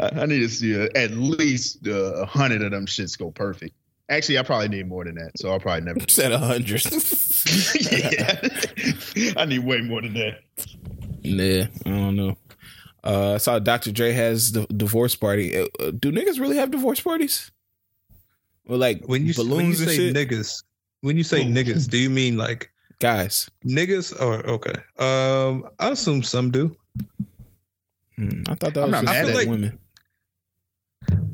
I, 0.00 0.22
I 0.22 0.26
need 0.26 0.40
to 0.40 0.48
see 0.48 0.80
uh 0.80 0.88
at 0.94 1.12
least 1.12 1.86
uh, 1.86 1.92
a 2.22 2.26
hundred 2.26 2.62
of 2.62 2.70
them 2.72 2.86
shits 2.86 3.18
go 3.18 3.30
perfect. 3.30 3.74
Actually, 4.08 4.38
I 4.38 4.42
probably 4.42 4.68
need 4.68 4.86
more 4.88 5.04
than 5.04 5.14
that, 5.14 5.30
so 5.36 5.50
I'll 5.50 5.60
probably 5.60 5.82
never. 5.82 6.00
Said 6.08 6.32
a 6.32 6.38
hundred. 6.38 6.84
yeah, 7.80 8.48
I 9.40 9.44
need 9.46 9.60
way 9.60 9.80
more 9.80 10.02
than 10.02 10.12
that. 10.14 10.40
Yeah, 11.22 11.66
I 11.86 11.88
don't 11.88 12.16
know. 12.16 12.36
Uh, 13.02 13.34
I 13.34 13.38
saw 13.38 13.58
Dr. 13.58 13.92
Dre 13.92 14.12
has 14.12 14.52
the 14.52 14.66
divorce 14.66 15.14
party. 15.14 15.56
Uh, 15.58 15.66
uh, 15.80 15.90
do 15.90 16.12
niggas 16.12 16.38
really 16.38 16.56
have 16.56 16.70
divorce 16.70 17.00
parties? 17.00 17.50
Or 18.66 18.76
like 18.78 19.04
When 19.06 19.26
you 19.26 19.34
balloons 19.34 19.56
when 19.56 19.64
you 19.66 19.70
and 19.72 19.78
say 19.78 19.96
shit? 19.96 20.16
niggas, 20.16 20.62
when 21.04 21.16
you 21.18 21.22
say 21.24 21.42
Oh. 21.42 21.46
niggas, 21.46 21.88
do 21.88 21.98
you 21.98 22.08
mean 22.10 22.36
like 22.36 22.70
Guys, 23.00 23.50
niggas 23.66 24.18
or 24.20 24.44
okay? 24.48 24.74
Um, 24.98 25.68
I 25.78 25.90
assume 25.90 26.22
some 26.22 26.50
do. 26.50 26.74
Hmm, 28.16 28.42
I 28.48 28.54
thought 28.54 28.72
that 28.74 28.84
I'm 28.84 28.90
was 28.90 29.02
not 29.02 29.04
just 29.04 29.12
mad 29.12 29.28
at 29.36 29.42
it. 29.42 29.48
women. 29.48 29.78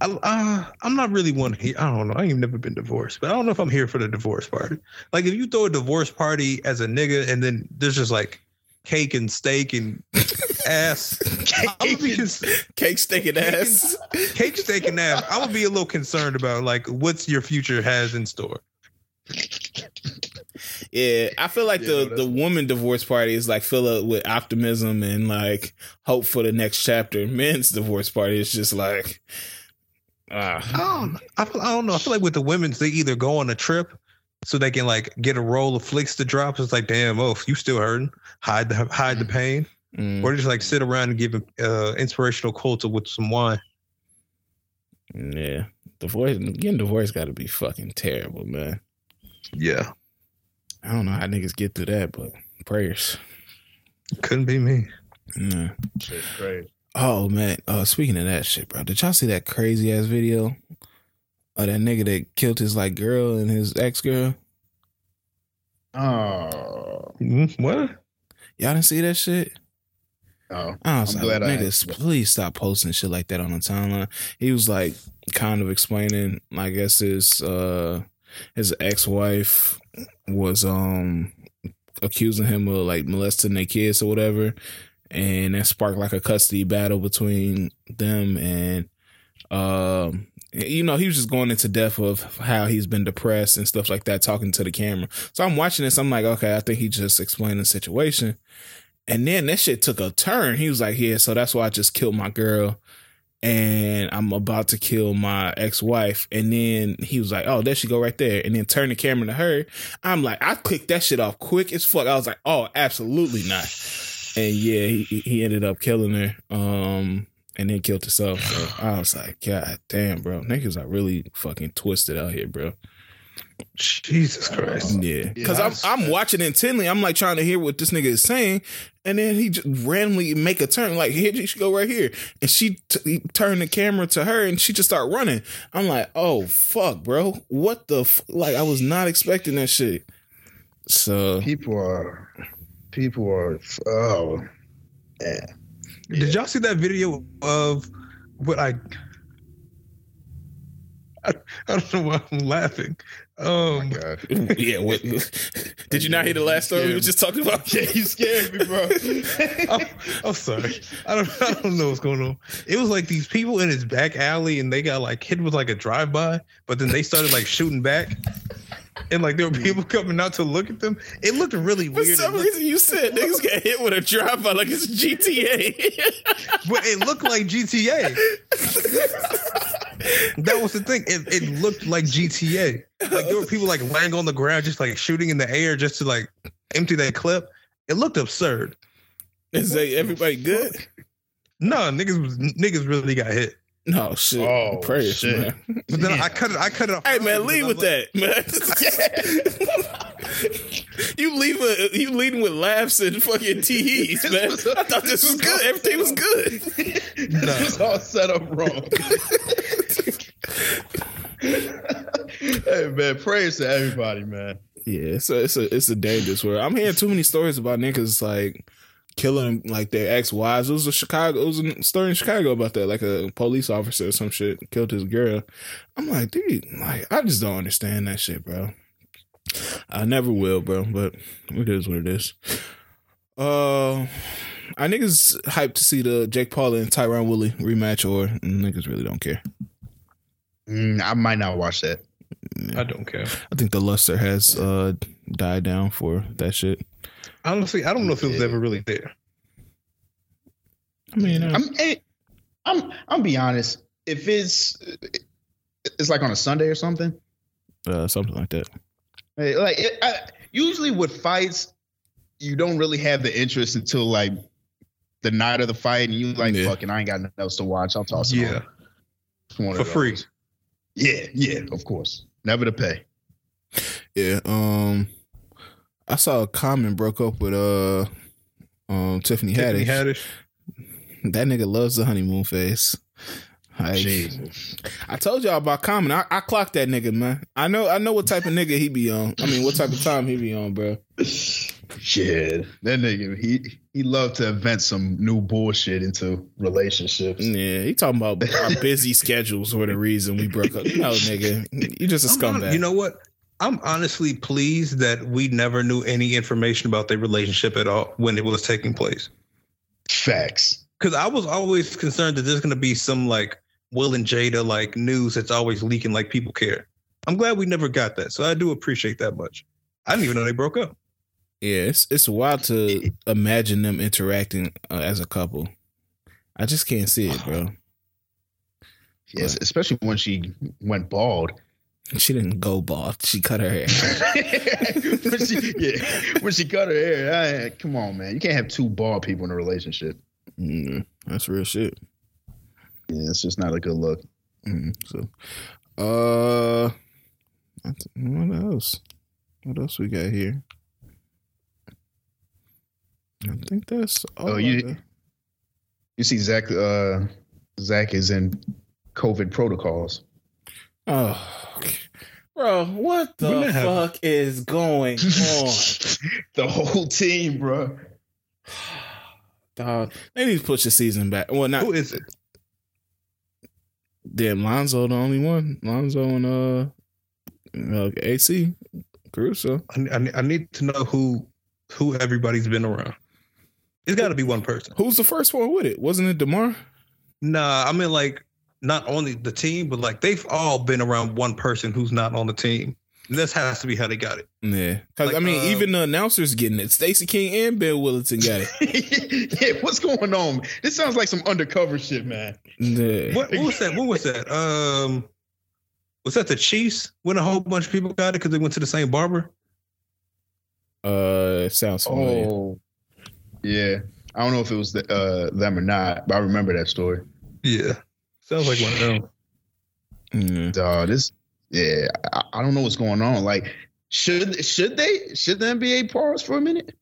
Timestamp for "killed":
62.37-62.59, 101.94-102.16, 117.81-118.03, 224.71-224.91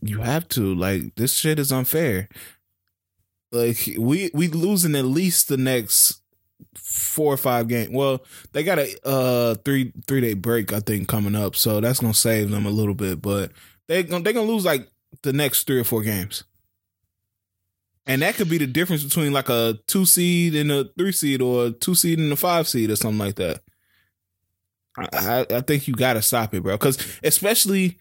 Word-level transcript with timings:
You 0.00 0.20
have 0.20 0.48
to 0.48 0.74
like 0.74 1.14
this 1.16 1.34
shit 1.34 1.58
is 1.58 1.72
unfair. 1.72 2.28
Like 3.52 3.94
we 3.98 4.30
we 4.32 4.48
losing 4.48 4.94
at 4.94 5.04
least 5.04 5.48
the 5.48 5.56
next 5.56 6.22
four 6.74 7.32
or 7.32 7.38
five 7.38 7.68
games. 7.68 7.90
Well, 7.90 8.24
they 8.52 8.62
got 8.62 8.78
a 8.78 8.94
uh 9.06 9.54
three 9.64 9.92
three 10.06 10.20
day 10.20 10.34
break 10.34 10.72
I 10.72 10.80
think 10.80 11.08
coming 11.08 11.34
up, 11.34 11.56
so 11.56 11.80
that's 11.80 12.00
gonna 12.00 12.14
save 12.14 12.50
them 12.50 12.66
a 12.66 12.70
little 12.70 12.94
bit. 12.94 13.20
But 13.20 13.52
they 13.86 14.02
gonna 14.02 14.24
they 14.24 14.32
gonna 14.32 14.50
lose 14.50 14.64
like 14.64 14.88
the 15.22 15.32
next 15.32 15.66
three 15.66 15.80
or 15.80 15.84
four 15.84 16.02
games, 16.02 16.44
and 18.06 18.22
that 18.22 18.36
could 18.36 18.48
be 18.48 18.58
the 18.58 18.66
difference 18.66 19.04
between 19.04 19.32
like 19.32 19.48
a 19.48 19.78
two 19.86 20.06
seed 20.06 20.54
and 20.54 20.70
a 20.72 20.84
three 20.96 21.12
seed, 21.12 21.42
or 21.42 21.66
a 21.66 21.70
two 21.70 21.94
seed 21.94 22.18
and 22.18 22.32
a 22.32 22.36
five 22.36 22.68
seed, 22.68 22.90
or 22.90 22.96
something 22.96 23.18
like 23.18 23.36
that. 23.36 23.60
I 25.12 25.46
I, 25.50 25.60
think 25.60 25.88
you 25.88 25.94
gotta 25.94 26.22
stop 26.22 26.54
it, 26.54 26.62
bro, 26.62 26.76
because 26.76 26.98
especially 27.22 27.98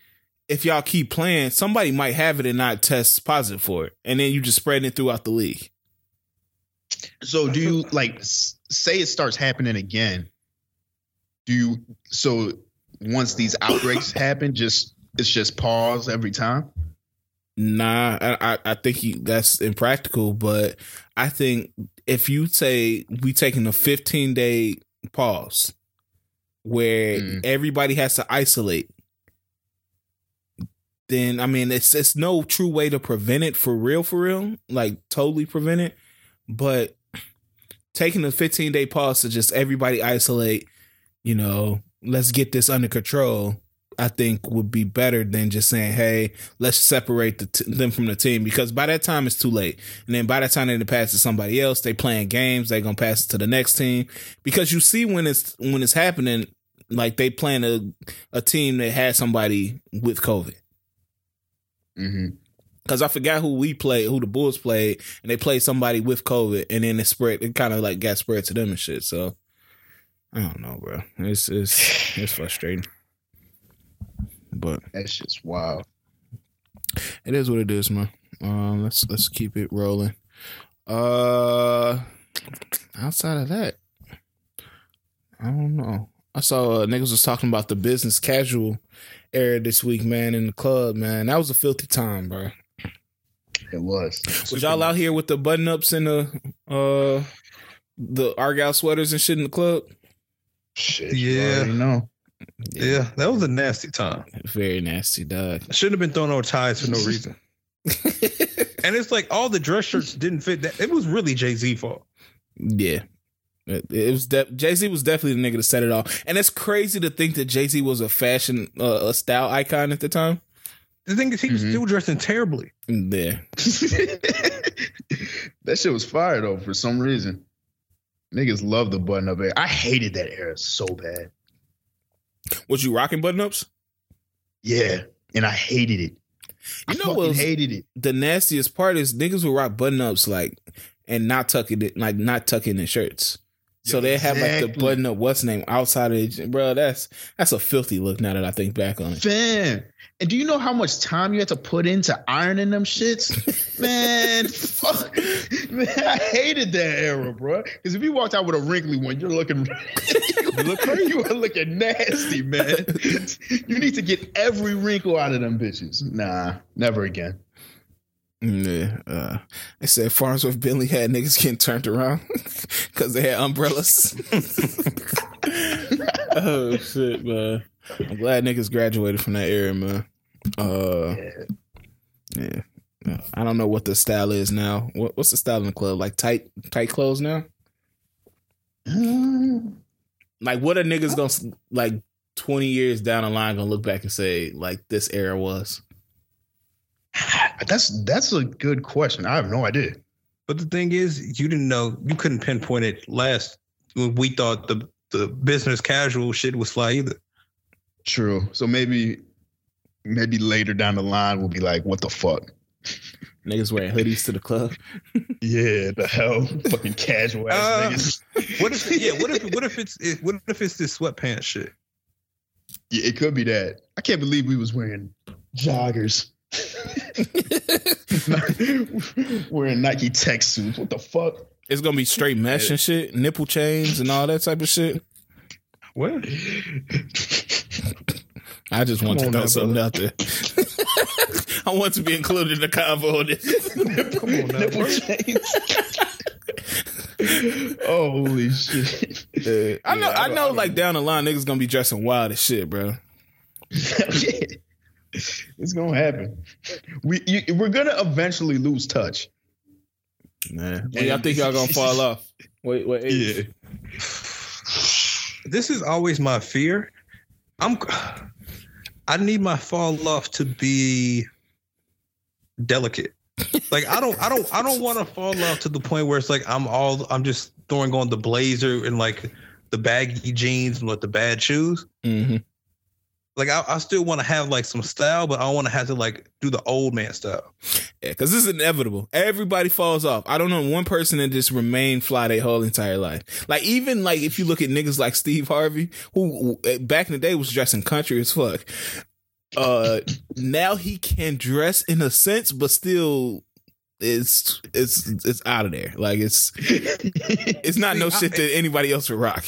if 0.48 0.66
y'all 0.66 0.82
keep 0.82 1.10
playing, 1.12 1.50
somebody 1.50 1.92
might 1.92 2.16
have 2.16 2.40
it 2.40 2.46
and 2.46 2.58
not 2.58 2.82
test 2.82 3.26
positive 3.26 3.62
for 3.62 3.86
it, 3.86 3.94
and 4.06 4.20
then 4.20 4.32
you 4.32 4.42
just 4.42 4.58
spread 4.58 4.84
it 4.84 4.96
throughout 4.96 5.24
the 5.24 5.32
league. 5.32 5.70
So 7.24 7.48
do 7.50 7.60
you 7.60 7.82
like 7.92 8.20
say 8.22 9.00
it 9.00 9.08
starts 9.08 9.36
happening 9.36 9.76
again? 9.76 10.30
Do 11.46 11.54
you 11.54 11.78
so 12.06 12.52
once 13.02 13.36
these 13.36 13.56
outbreaks 13.62 14.12
happen, 14.14 14.56
just 14.56 14.96
it's 15.18 15.30
just 15.30 15.58
pause 15.58 16.10
every 16.10 16.32
time? 16.32 16.72
Nah, 17.60 18.20
I 18.22 18.60
I, 18.64 18.76
think 18.76 19.02
you, 19.02 19.16
that's 19.16 19.62
impractical. 19.62 20.34
But 20.34 20.76
I 21.16 21.30
think 21.30 21.72
if 22.06 22.30
you 22.30 22.46
say 22.46 23.06
we 23.22 23.34
taking 23.34 23.66
a 23.66 23.72
15 23.72 24.36
day 24.36 24.76
pause 25.12 25.74
where 26.68 27.20
Mm. 27.20 27.42
everybody 27.46 27.96
has 27.96 28.16
to 28.16 28.26
isolate, 28.30 28.90
then 31.10 31.40
I 31.40 31.46
mean 31.46 31.72
it's 31.72 31.96
it's 31.96 32.16
no 32.16 32.44
true 32.44 32.68
way 32.68 32.90
to 32.90 33.00
prevent 33.00 33.44
it 33.44 33.56
for 33.56 33.76
real, 33.76 34.04
for 34.04 34.20
real, 34.20 34.56
like 34.70 34.98
totally 35.10 35.46
prevent 35.46 35.82
it. 35.82 35.96
But 36.50 36.98
taking 37.94 38.26
a 38.26 38.32
15 38.32 38.72
day 38.72 38.86
pause 38.86 39.22
to 39.22 39.30
just 39.30 39.52
everybody 39.54 40.04
isolate, 40.04 40.68
you 41.24 41.36
know, 41.36 41.82
let's 42.04 42.32
get 42.32 42.52
this 42.52 42.70
under 42.70 42.88
control. 42.88 43.62
I 44.00 44.10
think 44.10 44.48
would 44.52 44.70
be 44.70 44.84
better 44.84 45.24
than 45.24 45.50
just 45.50 45.70
saying, 45.70 45.94
"Hey, 45.94 46.34
let's 46.60 46.78
separate 46.78 47.40
the 47.40 47.48
t- 47.48 47.64
them 47.72 47.90
from 47.90 48.06
the 48.06 48.16
team," 48.16 48.44
because 48.44 48.72
by 48.72 48.86
that 48.86 49.02
time 49.02 49.26
it's 49.26 49.40
too 49.40 49.50
late. 49.50 49.80
And 50.06 50.14
then 50.14 50.28
by 50.28 50.40
that 50.42 50.52
time 50.52 50.68
they 50.68 50.78
pass 50.84 51.10
to 51.12 51.18
somebody 51.18 51.60
else, 51.60 51.82
they 51.82 51.94
playing 51.94 52.28
games. 52.28 52.70
They 52.70 52.80
gonna 52.80 52.94
pass 52.94 53.26
it 53.26 53.30
to 53.30 53.40
the 53.40 53.48
next 53.48 53.74
team 53.74 54.06
because 54.44 54.72
you 54.72 54.82
see 54.82 55.04
when 55.06 55.26
it's 55.26 55.56
when 55.58 55.82
it's 55.82 55.94
happening, 55.94 56.46
like 56.90 57.18
they 57.18 57.30
playing 57.30 57.64
a 57.64 57.80
a 58.32 58.42
team 58.42 58.78
that 58.78 58.92
had 58.92 59.16
somebody 59.16 59.82
with 59.94 60.22
COVID. 60.22 60.56
Mm-hmm. 61.98 62.36
Because 62.84 63.02
I 63.02 63.10
forgot 63.10 63.42
who 63.42 63.56
we 63.56 63.74
played, 63.74 64.08
who 64.08 64.20
the 64.22 64.28
Bulls 64.28 64.58
played, 64.58 65.02
and 65.22 65.30
they 65.30 65.36
played 65.36 65.62
somebody 65.62 66.00
with 66.00 66.24
COVID, 66.24 66.68
and 66.70 66.84
then 66.86 67.00
it 67.00 67.06
spread. 67.06 67.44
It 67.44 67.54
kind 67.56 67.74
of 67.74 67.82
like 67.82 68.00
got 68.00 68.18
spread 68.18 68.46
to 68.46 68.54
them 68.54 68.70
and 68.70 68.80
shit. 68.80 69.04
So 69.04 69.36
I 70.32 70.40
don't 70.42 70.62
know, 70.62 70.80
bro. 70.82 71.02
It's 71.18 71.50
it's 71.50 72.18
it's 72.18 72.32
frustrating, 72.34 72.86
but 74.54 74.80
That's 74.94 75.18
just 75.18 75.44
wild. 75.44 75.86
it 77.26 77.34
is 77.36 77.50
what 77.50 77.60
it 77.60 77.72
is, 77.72 77.90
man. 77.90 78.10
Um, 78.42 78.84
let's 78.84 79.06
let's 79.10 79.28
keep 79.28 79.58
it 79.58 79.68
rolling. 79.72 80.16
Uh, 80.86 82.00
outside 82.98 83.38
of 83.38 83.50
that, 83.50 83.76
I 85.42 85.46
don't 85.46 85.76
know. 85.76 86.10
I 86.38 86.40
saw 86.42 86.82
uh, 86.82 86.86
niggas 86.86 87.10
was 87.12 87.24
talking 87.24 87.50
about 87.50 87.68
the 87.68 87.76
business 87.76 88.20
casual 88.20 88.78
era 89.34 89.60
this 89.60 89.84
week, 89.84 90.06
man, 90.06 90.36
in 90.36 90.46
the 90.46 90.54
club, 90.54 90.96
man. 90.96 91.26
That 91.26 91.38
was 91.38 91.50
a 91.50 91.56
filthy 91.56 91.88
time, 91.88 92.30
bro. 92.30 92.52
It 93.74 93.82
was. 93.82 94.22
Was 94.52 94.62
y'all 94.62 94.84
out 94.84 94.96
here 94.96 95.12
with 95.12 95.26
the 95.26 95.36
button 95.38 95.68
ups 95.68 95.92
and 95.94 96.06
the 96.06 96.42
uh 96.68 97.24
the 97.98 98.36
Argyle 98.38 98.74
sweaters 98.74 99.14
and 99.14 99.20
shit 99.20 99.40
in 99.40 99.46
the 99.46 99.50
club? 99.50 99.82
Shit, 100.76 101.16
you 101.16 101.32
Yeah. 101.32 101.56
already 101.58 101.74
know. 101.74 102.10
Yeah, 102.72 103.10
that 103.16 103.32
was 103.32 103.42
a 103.42 103.48
nasty 103.48 103.90
time. 103.90 104.24
Very 104.46 104.80
nasty, 104.80 105.24
dog. 105.24 105.64
I 105.68 105.74
shouldn't 105.74 105.94
have 105.94 106.08
been 106.08 106.14
throwing 106.14 106.32
on 106.32 106.44
ties 106.44 106.82
for 106.86 106.92
no 106.92 107.04
reason. 107.04 107.36
and 108.84 108.96
it's 108.96 109.12
like 109.12 109.26
all 109.32 109.50
the 109.50 109.60
dress 109.60 109.86
shirts 109.86 110.14
didn't 110.14 110.42
fit. 110.42 110.62
That 110.62 110.80
it 110.80 110.92
was 110.92 111.08
really 111.08 111.34
Jay 111.34 111.56
Z 111.56 111.76
fault. 111.78 112.06
yeah. 112.58 113.00
It, 113.68 113.86
it 113.92 114.12
was 114.12 114.26
de- 114.28 114.50
Jay 114.52 114.74
Z 114.76 114.88
was 114.88 115.04
definitely 115.04 115.40
the 115.42 115.48
nigga 115.48 115.58
to 115.58 115.64
set 115.64 115.84
it 115.84 115.92
off, 115.92 116.24
and 116.26 116.38
it's 116.38 116.50
crazy 116.50 117.00
to 117.02 117.10
think 117.10 117.36
that 117.36 117.46
Jay 117.46 117.68
Z 117.68 117.82
was 117.82 118.02
a 118.02 118.10
fashion, 118.10 118.70
uh, 118.80 119.08
a 119.08 119.14
style 119.14 119.50
icon 119.50 119.92
at 119.92 120.00
the 120.00 120.10
time. 120.10 120.42
The 121.06 121.16
thing 121.16 121.32
is, 121.34 121.42
he 121.42 121.50
was 121.52 121.64
Mhm. 121.64 121.70
still 121.72 121.86
dressing 121.86 122.18
terribly. 122.18 122.72
Yeah, 122.88 123.40
that 125.64 125.78
shit 125.78 125.92
was 125.92 126.06
fire 126.06 126.42
though 126.42 126.58
for 126.58 126.74
some 126.74 127.00
reason. 127.00 127.46
Niggas 128.34 128.62
love 128.64 128.92
the 128.92 129.00
button 129.00 129.30
up 129.30 129.40
era. 129.40 129.54
I 129.56 129.68
hated 129.68 130.14
that 130.16 130.30
era 130.32 130.58
so 130.58 130.86
bad. 130.86 131.32
was 132.68 132.84
you 132.84 132.94
rocking 132.96 133.22
button 133.22 133.40
ups? 133.42 133.66
Yeah, 134.64 135.04
and 135.34 135.46
I 135.46 135.52
hated 135.52 136.00
it. 136.00 136.18
I 136.88 136.94
You 136.94 136.98
know 137.00 137.06
fucking 137.16 137.18
what 137.28 137.36
hated 137.36 137.72
it. 137.72 137.86
The 137.96 138.12
nastiest 138.14 138.76
part 138.76 138.98
is 138.98 139.14
niggas 139.14 139.44
will 139.46 139.54
rock 139.54 139.78
button 139.78 140.02
ups 140.02 140.28
like 140.28 140.60
and 141.08 141.28
not 141.28 141.48
tucking 141.48 141.82
it, 141.82 141.98
like 141.98 142.18
not 142.18 142.48
tucking 142.48 142.78
in 142.80 142.86
shirts. 142.86 143.38
So 143.88 144.02
they 144.02 144.18
have 144.18 144.38
like 144.38 144.62
the 144.62 144.80
button 144.80 145.06
up 145.06 145.18
what's 145.18 145.44
name 145.44 145.64
outside 145.68 146.12
of 146.12 146.18
it. 146.18 146.52
Bro, 146.52 146.76
that's 146.76 147.10
that's 147.38 147.52
a 147.52 147.60
filthy 147.60 148.00
look 148.00 148.20
now 148.20 148.34
that 148.34 148.44
I 148.44 148.52
think 148.52 148.74
back 148.74 149.00
on 149.00 149.14
it. 149.14 149.22
Fam. 149.22 149.84
And 150.20 150.30
do 150.30 150.36
you 150.36 150.46
know 150.46 150.58
how 150.58 150.74
much 150.74 151.00
time 151.00 151.34
you 151.34 151.40
had 151.40 151.50
to 151.50 151.56
put 151.56 151.86
into 151.86 152.20
ironing 152.28 152.72
them 152.72 152.86
shits? 152.86 153.80
Man, 153.80 154.48
fuck. 154.48 155.16
Man, 155.72 155.88
I 155.88 156.18
hated 156.18 156.72
that 156.72 157.00
era, 157.00 157.32
bro. 157.32 157.62
Because 157.62 157.94
if 157.94 158.02
you 158.02 158.12
walked 158.14 158.34
out 158.34 158.48
with 158.48 158.56
a 158.56 158.60
wrinkly 158.60 158.98
one, 158.98 159.20
you're 159.20 159.30
looking 159.30 159.68
you 160.08 160.64
look 160.64 160.84
you 160.86 161.24
are 161.24 161.34
looking 161.36 161.78
nasty, 161.78 162.42
man. 162.42 162.86
You 163.68 163.78
need 163.78 163.94
to 163.94 164.02
get 164.02 164.36
every 164.36 164.74
wrinkle 164.74 165.18
out 165.18 165.34
of 165.34 165.42
them 165.42 165.60
bitches. 165.60 166.04
Nah, 166.12 166.56
never 166.76 167.04
again. 167.04 167.40
Yeah, 168.40 168.98
uh, 169.08 169.38
they 169.80 169.88
said 169.88 170.12
Fonzworth 170.12 170.60
Bentley 170.60 170.86
had 170.88 171.10
niggas 171.10 171.42
getting 171.42 171.58
turned 171.58 171.88
around 171.88 172.22
because 172.94 173.14
they 173.14 173.22
had 173.22 173.40
umbrellas. 173.40 174.16
oh 176.36 176.78
shit, 176.78 177.26
man! 177.26 177.64
I'm 178.00 178.18
glad 178.18 178.44
niggas 178.46 178.72
graduated 178.72 179.22
from 179.22 179.34
that 179.34 179.48
era, 179.50 179.74
man. 179.74 180.06
Uh, 180.58 181.16
yeah. 182.36 182.62
Yeah. 183.06 183.22
I 183.34 183.44
don't 183.44 183.58
know 183.58 183.68
what 183.68 183.86
the 183.86 183.96
style 183.96 184.32
is 184.32 184.52
now. 184.52 184.90
What, 184.94 185.16
what's 185.16 185.32
the 185.32 185.38
style 185.38 185.58
in 185.58 185.66
the 185.68 185.72
club? 185.72 185.98
Like 185.98 186.16
tight, 186.18 186.50
tight 186.72 186.90
clothes 186.90 187.22
now. 187.22 187.46
Um, 188.86 189.82
Like, 190.42 190.60
what 190.60 190.78
are 190.78 190.84
niggas 190.84 191.16
gonna 191.16 191.56
like 191.72 192.02
twenty 192.36 192.68
years 192.68 193.02
down 193.02 193.24
the 193.24 193.30
line 193.30 193.56
gonna 193.56 193.70
look 193.70 193.82
back 193.84 194.04
and 194.04 194.12
say 194.12 194.52
like 194.52 194.82
this 194.90 195.10
era 195.12 195.38
was? 195.38 195.82
That's 197.68 198.04
that's 198.04 198.32
a 198.34 198.44
good 198.46 198.84
question. 198.84 199.26
I 199.26 199.36
have 199.36 199.50
no 199.50 199.66
idea. 199.66 199.96
But 200.48 200.60
the 200.60 200.66
thing 200.66 200.92
is, 200.92 201.40
you 201.40 201.48
didn't 201.48 201.68
know 201.68 201.98
you 202.06 202.16
couldn't 202.16 202.40
pinpoint 202.40 202.86
it 202.86 203.08
last 203.10 203.58
when 203.96 204.16
we 204.16 204.30
thought 204.30 204.68
the 204.68 204.88
the 205.12 205.28
business 205.28 205.82
casual 205.82 206.32
shit 206.34 206.56
was 206.56 206.72
fly 206.72 206.94
either. 206.94 207.16
True. 208.06 208.48
So 208.54 208.68
maybe 208.68 209.18
maybe 210.06 210.38
later 210.38 210.74
down 210.74 210.96
the 210.96 211.04
line 211.04 211.40
we'll 211.40 211.50
be 211.50 211.60
like, 211.60 211.84
what 211.84 212.02
the 212.02 212.10
fuck? 212.10 212.52
Niggas 213.46 213.72
wearing 213.72 213.92
hoodies 213.94 214.24
to 214.26 214.32
the 214.32 214.40
club. 214.40 214.74
Yeah, 215.42 215.92
the 215.96 216.08
hell, 216.10 216.48
fucking 216.72 216.96
casual 216.96 217.50
ass 217.52 217.60
Uh, 218.36 218.42
niggas. 218.42 218.60
What 218.62 218.72
if 218.72 218.90
yeah? 218.92 219.12
What 219.22 219.30
if 219.32 219.44
what 219.54 219.64
if 219.64 219.78
it's 219.78 219.96
it, 220.00 220.24
what 220.24 220.36
if 220.48 220.62
it's 220.62 220.78
this 220.78 220.98
sweatpants 220.98 221.44
shit? 221.44 221.74
Yeah, 222.90 223.06
it 223.08 223.18
could 223.18 223.34
be 223.36 223.44
that. 223.44 223.82
I 223.98 224.02
can't 224.02 224.20
believe 224.20 224.48
we 224.48 224.56
was 224.56 224.74
wearing 224.74 225.14
joggers, 225.56 226.32
wearing 229.52 229.82
Nike 229.82 230.10
tech 230.10 230.42
suits. 230.44 230.78
What 230.78 230.90
the 230.90 231.00
fuck? 231.00 231.36
It's 231.70 231.82
gonna 231.82 231.98
be 231.98 232.06
straight 232.06 232.38
mesh 232.38 232.70
and 232.70 232.80
shit, 232.80 233.14
nipple 233.16 233.46
chains 233.46 234.00
and 234.00 234.10
all 234.10 234.26
that 234.28 234.42
type 234.42 234.62
of 234.62 234.70
shit. 234.70 235.04
What? 235.94 236.26
I 238.72 238.84
just 238.84 239.02
want 239.04 239.20
Come 239.20 239.20
to 239.20 239.26
on 239.28 239.32
throw 239.32 239.42
now, 239.42 239.46
something 239.48 239.78
out 239.78 239.94
there. 239.94 240.14
I 241.66 241.72
want 241.78 241.94
to 241.96 242.04
be 242.04 242.16
included 242.16 242.54
in 242.54 242.62
the 242.62 242.70
convo. 242.70 243.20
on 243.20 243.26
this. 243.28 243.74
Come 244.20 244.30
on 244.30 244.48
now, 244.48 244.60
Nipple 244.60 244.82
bro. 244.82 244.90
chains. 244.90 245.56
oh, 247.88 248.12
holy 248.28 248.50
shit! 248.52 249.26
I 249.84 249.96
know. 249.96 250.10
Yeah, 250.10 250.20
I 250.20 250.28
don't- 250.28 250.36
know. 250.36 250.48
don't 250.48 250.56
like 250.56 250.76
down 250.76 250.94
the 250.96 251.02
line, 251.02 251.26
niggas 251.26 251.46
gonna 251.46 251.60
be 251.60 251.68
dressing 251.68 252.04
wild 252.04 252.32
as 252.32 252.42
shit, 252.42 252.70
bro. 252.70 252.96
it's 255.60 255.74
gonna 255.74 255.96
happen. 255.96 256.44
We 257.04 257.22
you, 257.28 257.56
we're 257.56 257.70
gonna 257.70 257.96
eventually 257.98 258.58
lose 258.58 258.88
touch. 258.88 259.30
Man, 260.52 260.90
when 260.94 261.06
y'all 261.06 261.18
think 261.18 261.38
y'all 261.38 261.52
gonna 261.52 261.72
fall 261.74 262.00
off? 262.00 262.32
Wait, 262.64 262.88
wait. 262.88 263.04
Yeah. 263.12 263.44
This 265.46 265.70
is 265.70 265.82
always 265.82 266.20
my 266.20 266.40
fear. 266.40 266.92
I'm. 267.60 267.78
I 269.08 269.18
need 269.18 269.42
my 269.42 269.56
fall 269.56 270.08
off 270.08 270.30
to 270.32 270.46
be 270.46 271.26
delicate. 272.66 273.14
Like 273.72 273.88
I 273.88 274.00
don't, 274.00 274.20
I 274.22 274.30
don't, 274.30 274.54
I 274.54 274.62
don't 274.62 274.82
want 274.82 275.00
to 275.00 275.06
fall 275.06 275.42
off 275.44 275.60
to 275.60 275.70
the 275.70 275.80
point 275.80 276.08
where 276.08 276.18
it's 276.18 276.30
like 276.30 276.44
I'm 276.48 276.68
all, 276.68 277.06
I'm 277.10 277.24
just 277.24 277.54
throwing 277.70 277.94
on 277.94 278.10
the 278.10 278.18
blazer 278.18 278.86
and 278.86 278.98
like 278.98 279.32
the 279.70 279.78
baggy 279.78 280.32
jeans 280.32 280.80
and 280.80 280.90
like 280.90 281.02
the 281.02 281.08
bad 281.08 281.42
shoes. 281.42 281.86
hmm 282.04 282.38
Like 283.38 283.50
I, 283.50 283.64
I 283.68 283.78
still 283.78 284.04
want 284.04 284.20
to 284.20 284.26
have 284.26 284.50
like 284.50 284.66
some 284.66 284.82
style, 284.82 285.28
but 285.28 285.40
I 285.40 285.44
don't 285.44 285.54
want 285.54 285.68
to 285.68 285.72
have 285.74 285.88
to 285.88 285.94
like 285.94 286.28
do 286.42 286.50
the 286.50 286.62
old 286.64 286.96
man 286.96 287.14
style. 287.14 287.54
Yeah, 288.02 288.10
because 288.10 288.32
this 288.32 288.48
is 288.48 288.50
inevitable. 288.50 289.08
Everybody 289.14 289.70
falls 289.70 290.06
off. 290.06 290.24
I 290.26 290.40
don't 290.40 290.50
know 290.50 290.68
one 290.68 290.86
person 290.86 291.20
that 291.20 291.30
just 291.30 291.52
remained 291.52 292.04
fly 292.04 292.28
their 292.28 292.42
whole 292.42 292.64
entire 292.64 292.98
life. 292.98 293.48
Like 293.48 293.62
even 293.64 294.04
like 294.04 294.22
if 294.22 294.40
you 294.40 294.46
look 294.46 294.62
at 294.64 294.70
niggas 294.70 294.98
like 294.98 295.16
Steve 295.16 295.48
Harvey, 295.48 295.90
who 296.16 296.58
who, 296.64 296.70
uh, 296.70 296.80
back 296.80 297.08
in 297.08 297.14
the 297.14 297.20
day 297.20 297.36
was 297.36 297.52
dressing 297.52 297.84
country 297.84 298.20
as 298.20 298.32
fuck. 298.32 298.66
Uh, 299.56 300.00
now 300.36 300.76
he 300.76 300.98
can 300.98 301.38
dress 301.38 301.84
in 301.84 302.02
a 302.02 302.10
sense, 302.10 302.52
but 302.52 302.72
still, 302.72 303.44
it's 304.00 304.62
it's 304.74 305.08
it's 305.26 305.42
out 305.46 305.66
of 305.68 305.72
there. 305.72 305.94
Like 305.96 306.20
it's 306.20 306.52
it's 306.58 307.78
not 307.78 307.94
See, 307.98 308.00
no 308.00 308.08
I- 308.08 308.10
shit 308.10 308.32
that 308.36 308.56
anybody 308.56 308.92
else 308.92 309.10
would 309.12 309.20
rock. 309.20 309.46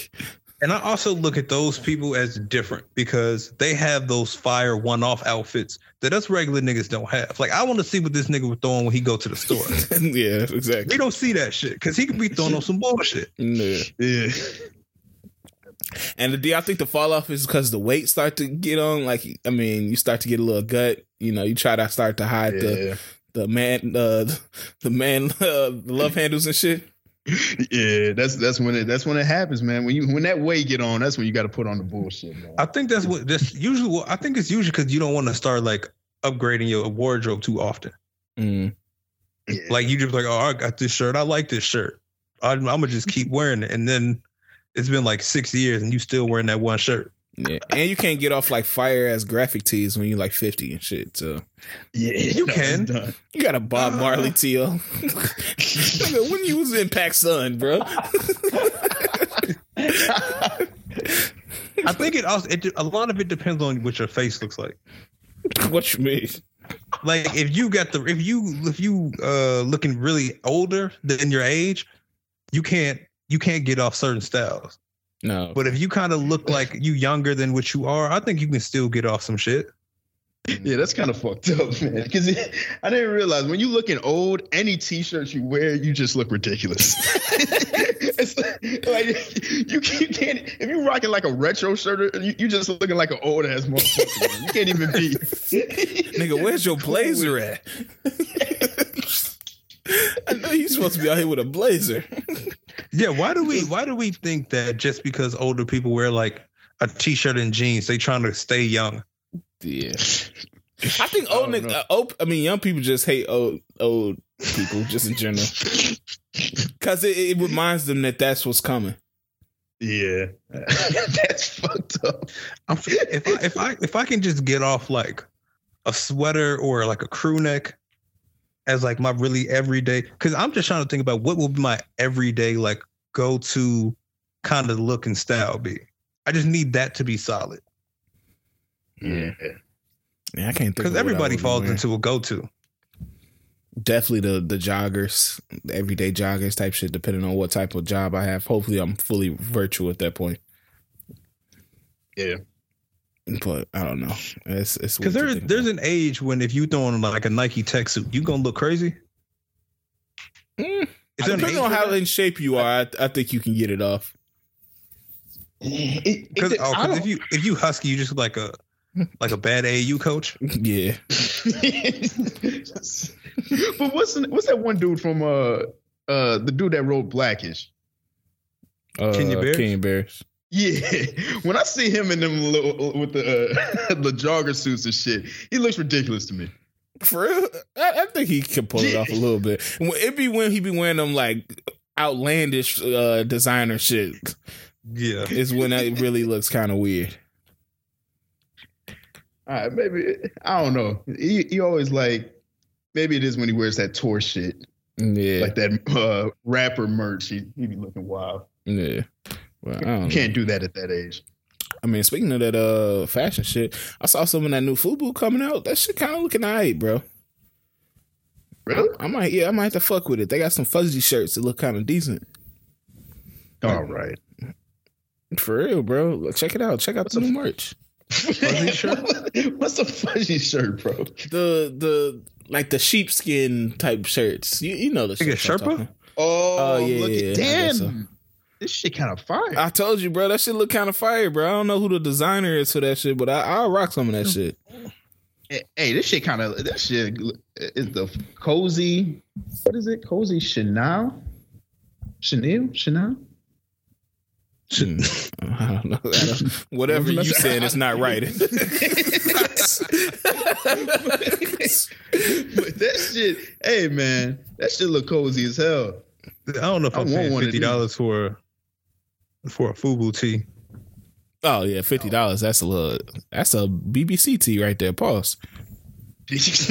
And 0.62 0.74
I 0.74 0.80
also 0.82 1.16
look 1.16 1.38
at 1.38 1.48
those 1.48 1.80
people 1.80 2.16
as 2.16 2.38
different 2.38 2.86
because 2.94 3.52
they 3.60 3.74
have 3.76 4.08
those 4.10 4.36
fire 4.36 4.76
one-off 4.76 5.26
outfits 5.26 5.80
that 6.02 6.12
us 6.12 6.30
regular 6.30 6.60
niggas 6.60 6.90
don't 6.90 7.10
have. 7.10 7.40
Like 7.40 7.52
I 7.52 7.64
want 7.64 7.78
to 7.80 7.84
see 7.84 8.00
what 8.02 8.12
this 8.12 8.28
nigga 8.28 8.50
was 8.50 8.60
throwing 8.62 8.86
when 8.86 8.94
he 8.94 9.00
go 9.00 9.16
to 9.16 9.30
the 9.30 9.36
store. 9.38 9.64
yeah, 10.02 10.44
exactly. 10.54 10.94
we 10.94 10.98
don't 10.98 11.14
see 11.14 11.32
that 11.34 11.54
shit 11.54 11.74
because 11.74 11.96
he 11.96 12.06
could 12.06 12.18
be 12.20 12.28
throwing 12.28 12.56
on 12.56 12.62
some 12.62 12.80
bullshit. 12.80 13.30
Yeah. 13.38 13.84
yeah. 14.00 14.32
And 16.18 16.42
the 16.42 16.56
I 16.56 16.62
think 16.62 16.78
the 16.80 16.86
fall 16.86 17.14
off 17.14 17.30
is 17.30 17.48
because 17.48 17.72
the 17.72 17.80
weight 17.80 18.10
start 18.10 18.36
to 18.38 18.48
get 18.48 18.78
on. 18.78 19.06
Like, 19.06 19.40
I 19.46 19.50
mean, 19.50 19.90
you 19.90 19.96
start 19.96 20.22
to 20.22 20.28
get 20.28 20.40
a 20.40 20.44
little 20.44 20.62
gut. 20.62 21.04
You 21.20 21.32
know, 21.32 21.44
you 21.44 21.56
try 21.56 21.76
to 21.76 21.90
start 21.90 22.18
to 22.18 22.28
hide 22.28 22.54
the 22.60 22.86
Yeah. 22.90 22.96
the 23.34 23.48
man, 23.48 23.96
uh, 23.96 24.26
the 24.82 24.90
man, 24.90 25.32
uh, 25.40 25.72
the 25.72 25.84
love 25.88 26.16
handles 26.16 26.46
and 26.46 26.56
shit. 26.56 26.84
Yeah, 27.72 28.14
that's 28.14 28.36
that's 28.36 28.60
when 28.60 28.76
it 28.76 28.86
that's 28.86 29.06
when 29.06 29.18
it 29.18 29.26
happens, 29.26 29.62
man. 29.62 29.86
When 29.86 29.96
you 29.96 30.08
when 30.14 30.24
that 30.24 30.40
weight 30.40 30.68
get 30.68 30.82
on, 30.82 31.02
that's 31.02 31.18
when 31.18 31.28
you 31.28 31.34
got 31.34 31.44
to 31.44 31.50
put 31.50 31.68
on 31.68 31.78
the 31.78 31.84
bullshit, 31.84 32.36
man. 32.38 32.54
I 32.58 32.66
think 32.66 32.90
that's 32.90 33.06
what 33.06 33.28
this 33.28 33.54
usually. 33.54 33.90
what- 33.90 34.10
I 34.10 34.16
think 34.16 34.38
it's 34.38 34.50
usually 34.52 34.72
because 34.72 34.94
you 34.94 35.00
don't 35.00 35.14
want 35.14 35.28
to 35.28 35.34
start 35.34 35.64
like 35.64 35.90
upgrading 36.24 36.70
your 36.70 36.88
wardrobe 36.88 37.42
too 37.42 37.62
often. 37.62 37.92
Mm. 38.38 38.76
Yeah. 39.48 39.62
Like 39.70 39.88
you 39.88 39.98
just 39.98 40.14
like, 40.14 40.26
oh, 40.26 40.38
I 40.38 40.54
got 40.54 40.78
this 40.78 40.92
shirt. 40.92 41.16
I 41.16 41.22
like 41.22 41.50
this 41.50 41.64
shirt. 41.64 42.00
I'm, 42.42 42.60
I'm 42.70 42.80
gonna 42.82 42.88
just 42.88 43.08
keep 43.08 43.30
wearing 43.30 43.64
it, 43.64 43.72
and 43.72 43.88
then 43.88 44.22
it's 44.76 44.90
been 44.90 45.04
like 45.04 45.22
six 45.22 45.54
years, 45.54 45.82
and 45.82 45.92
you 45.92 46.00
still 46.00 46.28
wearing 46.28 46.46
that 46.48 46.60
one 46.60 46.78
shirt. 46.78 47.12
Yeah, 47.48 47.60
and 47.70 47.90
you 47.90 47.96
can't 47.96 48.20
get 48.20 48.32
off 48.34 48.52
like 48.52 48.66
fire 48.66 49.08
ass 49.08 49.24
graphic 49.24 49.64
tees 49.64 49.98
when 49.98 50.10
you're 50.10 50.18
like 50.18 50.34
50 50.34 50.74
and 50.74 50.84
shit. 50.84 51.16
So 51.16 51.42
yeah, 51.94 52.12
You 52.36 52.46
can. 52.48 52.86
done. 52.86 53.14
you 53.34 53.42
got 53.42 53.56
a 53.56 53.60
Bob 53.62 53.94
Marley 53.94 54.32
teal. 54.36 54.72
Nigga, 55.00 56.32
when 56.32 56.44
you 56.46 56.58
was 56.58 56.74
in 56.74 56.90
Pac 56.90 57.14
Sun, 57.14 57.58
bro. 57.58 57.82
I 61.86 61.94
think 61.94 62.16
it 62.16 62.26
also 62.26 62.50
it, 62.50 62.66
a 62.76 62.84
lot 62.84 63.10
of 63.10 63.20
it 63.20 63.28
depends 63.28 63.64
on 63.64 63.84
what 63.84 64.00
your 64.00 64.08
face 64.08 64.42
looks 64.42 64.58
like. 64.58 64.78
what 65.70 65.94
you 65.94 66.04
mean? 66.04 66.28
Like 67.04 67.34
if 67.36 67.56
you 67.56 67.70
got 67.70 67.92
the 67.94 68.04
if 68.06 68.22
you 68.22 68.54
if 68.66 68.80
you 68.80 69.12
uh 69.24 69.62
looking 69.62 69.98
really 69.98 70.40
older 70.44 70.92
than 71.04 71.32
your 71.32 71.42
age, 71.42 71.88
you 72.52 72.62
can't 72.62 73.00
you 73.30 73.40
can't 73.40 73.64
get 73.64 73.80
off 73.80 73.96
certain 73.96 74.22
styles. 74.22 74.78
No, 75.22 75.52
But 75.54 75.68
if 75.68 75.78
you 75.78 75.90
kind 75.90 76.14
of 76.14 76.22
look 76.22 76.50
like 76.50 76.74
you 76.74 76.94
younger 76.94 77.36
than 77.36 77.54
what 77.54 77.74
you 77.74 77.86
are, 77.86 78.10
I 78.10 78.20
think 78.20 78.40
you 78.40 78.48
can 78.48 78.60
still 78.62 78.88
get 78.88 79.06
off 79.06 79.22
some 79.22 79.36
shit. 79.36 79.70
Yeah, 80.48 80.78
that's 80.78 80.94
kind 80.94 81.10
of 81.10 81.18
fucked 81.18 81.50
up, 81.50 81.82
man. 81.82 82.04
Because 82.04 82.30
I 82.82 82.90
didn't 82.90 83.12
realize 83.12 83.46
when 83.46 83.60
you 83.60 83.68
looking 83.68 84.00
old, 84.00 84.42
any 84.52 84.78
t-shirt 84.78 85.34
you 85.34 85.44
wear, 85.44 85.76
you 85.76 85.94
just 85.94 86.16
look 86.16 86.32
ridiculous. 86.32 86.96
it's 87.32 88.38
like 88.88 89.06
you, 89.70 89.80
you 89.80 90.08
can't 90.08 90.40
if 90.60 90.70
you 90.70 90.88
rocking 90.88 91.12
like 91.12 91.26
a 91.26 91.32
retro 91.32 91.76
shirt, 91.76 92.16
you, 92.16 92.34
you 92.38 92.48
just 92.48 92.70
looking 92.70 92.96
like 92.96 93.12
an 93.12 93.20
old 93.22 93.46
ass 93.46 93.66
motherfucker. 93.66 94.32
Man. 94.32 94.44
You 94.44 94.50
can't 94.54 94.70
even 94.70 94.92
be. 94.92 95.10
nigga, 96.18 96.42
where's 96.42 96.66
your 96.66 96.78
blazer 96.78 97.38
at? 97.38 97.62
I 100.28 100.34
know 100.34 100.52
you're 100.52 100.70
supposed 100.70 100.96
to 100.96 101.02
be 101.02 101.10
out 101.10 101.18
here 101.18 101.28
with 101.28 101.40
a 101.40 101.46
blazer. 101.46 102.04
Yeah, 102.92 103.10
why 103.10 103.34
do 103.34 103.44
we 103.44 103.62
why 103.66 103.86
do 103.86 103.96
we 103.96 104.12
think 104.12 104.50
that 104.50 104.78
just 104.78 105.04
because 105.04 105.36
older 105.36 105.66
people 105.66 105.92
wear 105.92 106.10
like 106.10 106.42
a 106.82 106.88
t-shirt 106.88 107.38
and 107.38 107.54
jeans, 107.54 107.88
they 107.88 107.98
trying 107.98 108.24
to 108.24 108.34
stay 108.34 108.64
young? 108.64 109.04
Yeah. 109.62 109.92
I 110.82 111.08
think 111.08 111.30
old 111.30 111.54
I 111.54 111.60
don't 111.60 111.70
niggas, 111.70 111.74
uh, 111.74 111.84
old, 111.90 112.16
I 112.20 112.26
mean, 112.26 112.44
young 112.44 112.60
people 112.60 112.82
just 112.82 113.06
hate 113.06 113.28
old 113.28 113.60
old 113.80 114.18
people 114.56 114.84
just 114.86 115.08
in 115.08 115.16
general 115.16 115.46
because 116.80 117.04
it, 117.04 117.18
it 117.18 117.38
reminds 117.38 117.86
them 117.86 118.02
that 118.04 118.18
that's 118.18 118.46
what's 118.46 118.62
coming. 118.62 118.96
Yeah, 119.82 120.28
that's 120.50 121.60
fucked 121.60 122.04
up. 122.04 122.30
I'm, 122.68 122.78
if 122.86 123.28
I 123.28 123.46
if 123.46 123.58
I 123.58 123.76
if 123.82 123.96
I 123.96 124.06
can 124.06 124.22
just 124.22 124.44
get 124.46 124.62
off 124.62 124.90
like 124.90 125.26
a 125.86 125.94
sweater 125.94 126.58
or 126.58 126.86
like 126.86 127.02
a 127.02 127.08
crew 127.08 127.40
neck 127.40 127.78
as 128.70 128.84
like 128.84 129.00
my 129.00 129.12
really 129.12 129.50
everyday, 129.50 130.02
because 130.02 130.34
I'm 130.34 130.52
just 130.54 130.68
trying 130.68 130.84
to 130.84 130.90
think 130.90 131.02
about 131.02 131.22
what 131.22 131.38
will 131.38 131.50
be 131.50 131.62
my 131.62 131.80
everyday 131.98 132.56
like 132.56 132.82
go 133.14 133.38
to 133.40 133.96
kind 134.44 134.70
of 134.72 134.80
look 134.80 135.06
and 135.06 135.18
style 135.18 135.58
be. 135.58 135.80
I 136.26 136.32
just 136.32 136.48
need 136.48 136.74
that 136.74 136.96
to 136.96 137.04
be 137.04 137.18
solid 137.18 137.60
Yeah. 139.02 139.32
Yeah, 140.36 140.50
I 140.50 140.54
can't 140.54 140.76
think 140.76 140.76
because 140.76 140.92
of 140.92 140.94
what 140.94 140.98
I 140.98 141.00
everybody 141.02 141.38
falls 141.38 141.64
wear. 141.64 141.72
into 141.72 141.94
a 141.94 141.98
go 141.98 142.20
to. 142.20 142.48
definitely 143.82 144.22
the 144.22 144.40
the 144.42 144.58
joggers, 144.58 145.40
the 145.64 145.76
everyday 145.76 146.12
joggers 146.12 146.56
type 146.56 146.74
shit. 146.74 146.92
Depending 146.92 147.24
on 147.24 147.34
what 147.34 147.52
type 147.52 147.76
of 147.76 147.86
job 147.86 148.14
I 148.14 148.24
have, 148.26 148.46
hopefully 148.46 148.78
I'm 148.80 148.96
fully 148.96 149.30
virtual 149.30 149.90
at 149.90 150.00
that 150.00 150.16
point. 150.16 150.40
Yeah. 152.18 152.36
But 153.44 153.68
I 153.74 153.84
don't 153.84 154.00
know. 154.00 154.14
It's 154.46 154.78
it's 154.78 154.98
Because 154.98 155.14
weird 155.16 155.28
to 155.28 155.34
there, 155.34 155.34
think 155.36 155.48
there's 155.50 155.68
about. 155.68 155.80
an 155.84 155.90
age 155.90 156.22
when 156.22 156.42
if 156.42 156.54
you 156.54 156.66
throwing 156.68 157.00
like 157.02 157.26
a 157.26 157.30
Nike 157.30 157.64
tech 157.64 157.90
suit, 157.90 158.14
you 158.14 158.22
gonna 158.24 158.42
look 158.44 158.56
crazy. 158.56 158.96
Mm, 160.60 160.88
Is 161.18 161.26
there 161.26 161.38
depending 161.38 161.58
on 161.62 161.72
how 161.72 161.88
that? 161.88 161.98
in 161.98 162.06
shape 162.06 162.40
you 162.40 162.58
are, 162.58 162.82
I, 162.82 162.88
I 163.00 163.08
think 163.08 163.32
you 163.34 163.40
can 163.40 163.54
get 163.56 163.70
it 163.72 163.82
off. 163.82 164.16
It, 165.62 166.06
it, 166.08 166.34
Because 166.34 166.56
oh, 166.60 166.94
if 166.94 167.06
you 167.06 167.20
if 167.32 167.44
you 167.46 167.56
husky, 167.56 167.88
you 167.90 167.98
just 167.98 168.16
like 168.16 168.38
a 168.38 168.54
like 169.22 169.32
a 169.32 169.38
bad 169.38 169.66
AU 169.66 169.98
coach. 170.00 170.38
Yeah, 170.42 170.96
but 173.78 173.94
what's 173.94 174.16
what's 174.28 174.48
that 174.48 174.60
one 174.60 174.78
dude 174.78 175.00
from 175.02 175.22
uh 175.22 175.60
uh 176.08 176.38
the 176.40 176.52
dude 176.54 176.74
that 176.74 176.84
wrote 176.84 177.10
Blackish? 177.10 177.72
uh, 179.00 179.14
Kenya 179.14 179.38
Barris? 179.40 179.58
Kenya 179.58 179.78
Barris. 179.78 180.24
Yeah, 180.52 180.80
when 181.44 181.56
I 181.56 181.64
see 181.64 181.90
him 181.90 182.12
in 182.12 182.20
them 182.20 182.40
little 182.42 182.94
with 183.00 183.14
the 183.14 183.50
uh, 183.52 183.94
the 183.96 184.12
jogger 184.12 184.56
suits 184.56 184.86
and 184.86 184.94
shit, 184.94 185.26
he 185.52 185.58
looks 185.60 185.78
ridiculous 185.78 186.26
to 186.28 186.34
me. 186.34 186.50
For 187.02 187.22
real, 187.24 187.48
I, 187.78 188.02
I 188.02 188.06
think 188.08 188.28
he 188.28 188.42
can 188.42 188.66
pull 188.68 188.82
it 188.82 188.96
off 188.96 189.10
a 189.10 189.14
little 189.14 189.40
bit. 189.40 189.62
It 189.80 190.18
be 190.18 190.28
when 190.28 190.52
he 190.52 190.60
be 190.60 190.72
wearing 190.72 190.98
them 190.98 191.14
like 191.14 191.64
outlandish 191.98 192.82
uh, 192.82 193.24
designer 193.24 193.78
shit. 193.78 194.16
Yeah, 194.92 195.26
Is 195.30 195.54
when 195.54 195.72
it 195.72 196.00
really 196.02 196.24
looks 196.24 196.50
kind 196.50 196.72
of 196.72 196.78
weird. 196.78 197.16
All 199.48 199.56
right, 199.56 199.72
maybe 199.72 200.16
I 200.44 200.64
don't 200.64 200.74
know. 200.74 201.02
He, 201.18 201.44
he 201.50 201.60
always 201.60 201.92
like 201.92 202.34
maybe 202.96 203.16
it 203.16 203.24
is 203.24 203.38
when 203.38 203.50
he 203.50 203.54
wears 203.54 203.76
that 203.78 203.94
tour 203.94 204.20
shit, 204.22 204.66
Yeah, 204.98 205.42
like 205.42 205.56
that 205.56 205.80
uh, 205.96 206.30
rapper 206.44 206.88
merch. 206.88 207.28
He 207.30 207.46
he 207.56 207.68
be 207.68 207.76
looking 207.76 208.08
wild. 208.08 208.44
yeah. 208.66 209.02
Well, 209.62 209.78
I 209.78 209.80
don't 209.82 210.06
You 210.06 210.12
can't 210.12 210.34
do 210.34 210.46
that 210.46 210.64
at 210.64 210.74
that 210.76 210.92
age. 210.92 211.24
I 211.84 211.88
mean, 211.88 212.04
speaking 212.04 212.32
of 212.32 212.40
that 212.40 212.56
uh 212.56 213.06
fashion 213.08 213.44
shit, 213.44 213.76
I 214.02 214.08
saw 214.08 214.26
some 214.26 214.46
of 214.46 214.52
that 214.52 214.62
new 214.64 214.76
Fubu 214.76 215.14
coming 215.14 215.42
out. 215.42 215.66
That 215.66 215.78
shit 215.78 215.96
kind 215.96 216.16
of 216.16 216.22
looking 216.24 216.44
alright, 216.44 216.78
bro. 216.78 217.04
Really? 218.66 218.90
I 219.00 219.08
might, 219.08 219.32
yeah, 219.32 219.48
I 219.48 219.52
might 219.52 219.64
have 219.66 219.74
to 219.74 219.80
fuck 219.80 220.10
with 220.10 220.20
it. 220.20 220.30
They 220.30 220.38
got 220.40 220.54
some 220.54 220.66
fuzzy 220.66 221.00
shirts 221.00 221.36
that 221.36 221.42
look 221.42 221.58
kind 221.58 221.76
of 221.78 221.86
decent. 221.86 222.28
All 223.64 223.84
right. 223.84 224.18
For 225.38 225.58
real, 225.58 225.84
bro. 225.84 226.32
Check 226.32 226.56
it 226.56 226.62
out. 226.62 226.80
Check 226.80 226.96
out 226.98 227.10
the 227.12 227.20
new 227.22 227.32
merch. 227.32 227.76
Fuzzy 228.12 228.72
shirt? 228.72 229.00
What's 229.58 229.78
a 229.78 229.86
fuzzy 229.86 230.40
shirt, 230.40 230.82
bro? 230.82 230.94
The 230.94 231.72
the 231.78 232.24
like 232.48 232.72
the 232.72 232.80
sheepskin 232.80 233.74
type 233.78 234.06
shirts. 234.08 234.62
You 234.64 234.76
you 234.76 234.92
know 234.92 235.06
the 235.06 235.14
Like 235.24 235.34
a 235.34 235.36
shirts 235.36 235.62
I'm 235.62 235.70
Sherpa? 235.70 235.88
Oh, 236.18 236.58
Oh, 236.58 236.78
yeah, 236.86 237.00
look 237.02 237.12
yeah, 237.12 237.18
at 237.18 237.22
I 237.22 237.36
guess 237.36 237.80
damn. 237.80 238.10
This 238.60 238.72
shit 238.72 238.96
kind 238.96 239.12
of 239.12 239.22
fire. 239.26 239.54
I 239.58 239.70
told 239.70 240.02
you, 240.02 240.10
bro. 240.10 240.28
That 240.28 240.42
shit 240.42 240.54
look 240.56 240.70
kind 240.70 240.90
of 240.90 240.96
fire, 240.98 241.30
bro. 241.30 241.48
I 241.48 241.52
don't 241.52 241.68
know 241.68 241.80
who 241.80 241.88
the 241.90 242.00
designer 242.00 242.56
is 242.58 242.72
for 242.74 242.82
that 242.82 242.98
shit, 242.98 243.18
but 243.18 243.30
I, 243.30 243.42
I'll 243.42 243.72
rock 243.72 243.94
some 243.94 244.10
of 244.10 244.14
that 244.14 244.28
shit. 244.28 244.58
Hey, 245.50 245.64
hey, 245.78 245.94
this 245.94 246.06
shit 246.06 246.24
kind 246.26 246.42
of 246.42 246.64
that 246.66 246.80
shit 246.80 247.18
is 247.58 247.92
the 247.94 248.08
cozy. 248.36 249.22
What 249.64 249.76
is 249.76 249.88
it? 249.88 250.06
Cozy 250.06 250.40
Chanel, 250.40 251.24
Chanel, 252.20 252.68
Chanel. 252.74 253.16
Hmm. 254.72 255.00
I 255.42 255.68
don't 255.82 255.86
know. 255.86 256.00
I 256.04 256.10
don't- 256.26 256.52
whatever 256.70 257.12
you 257.12 257.24
saying 257.24 257.64
is 257.64 257.76
not 257.76 257.98
right. 257.98 258.22
but 258.22 258.30
that 262.12 263.10
shit, 263.14 263.38
hey 263.64 263.88
man, 263.88 264.38
that 264.58 264.72
shit 264.72 264.90
look 264.90 265.08
cozy 265.08 265.46
as 265.46 265.58
hell. 265.58 265.96
I 266.50 266.52
don't 266.62 266.82
know 266.82 266.88
if 266.90 266.96
I 266.98 267.02
I'm 267.02 267.12
want 267.12 267.30
paying 267.30 267.40
fifty 267.40 267.60
dollars 267.60 267.96
for 267.96 268.38
for 269.48 269.70
a 269.70 269.74
Fubu 269.74 270.18
tee. 270.18 270.44
oh 271.44 271.64
yeah, 271.64 271.82
fifty 271.82 272.10
dollars. 272.10 272.42
That's 272.42 272.62
a 272.62 272.66
little. 272.66 272.98
That's 273.32 273.54
a 273.54 273.68
BBC 273.68 274.40
tee 274.40 274.62
right 274.64 274.78
there. 274.78 274.94
Pause. 274.94 275.38
it's 276.30 276.68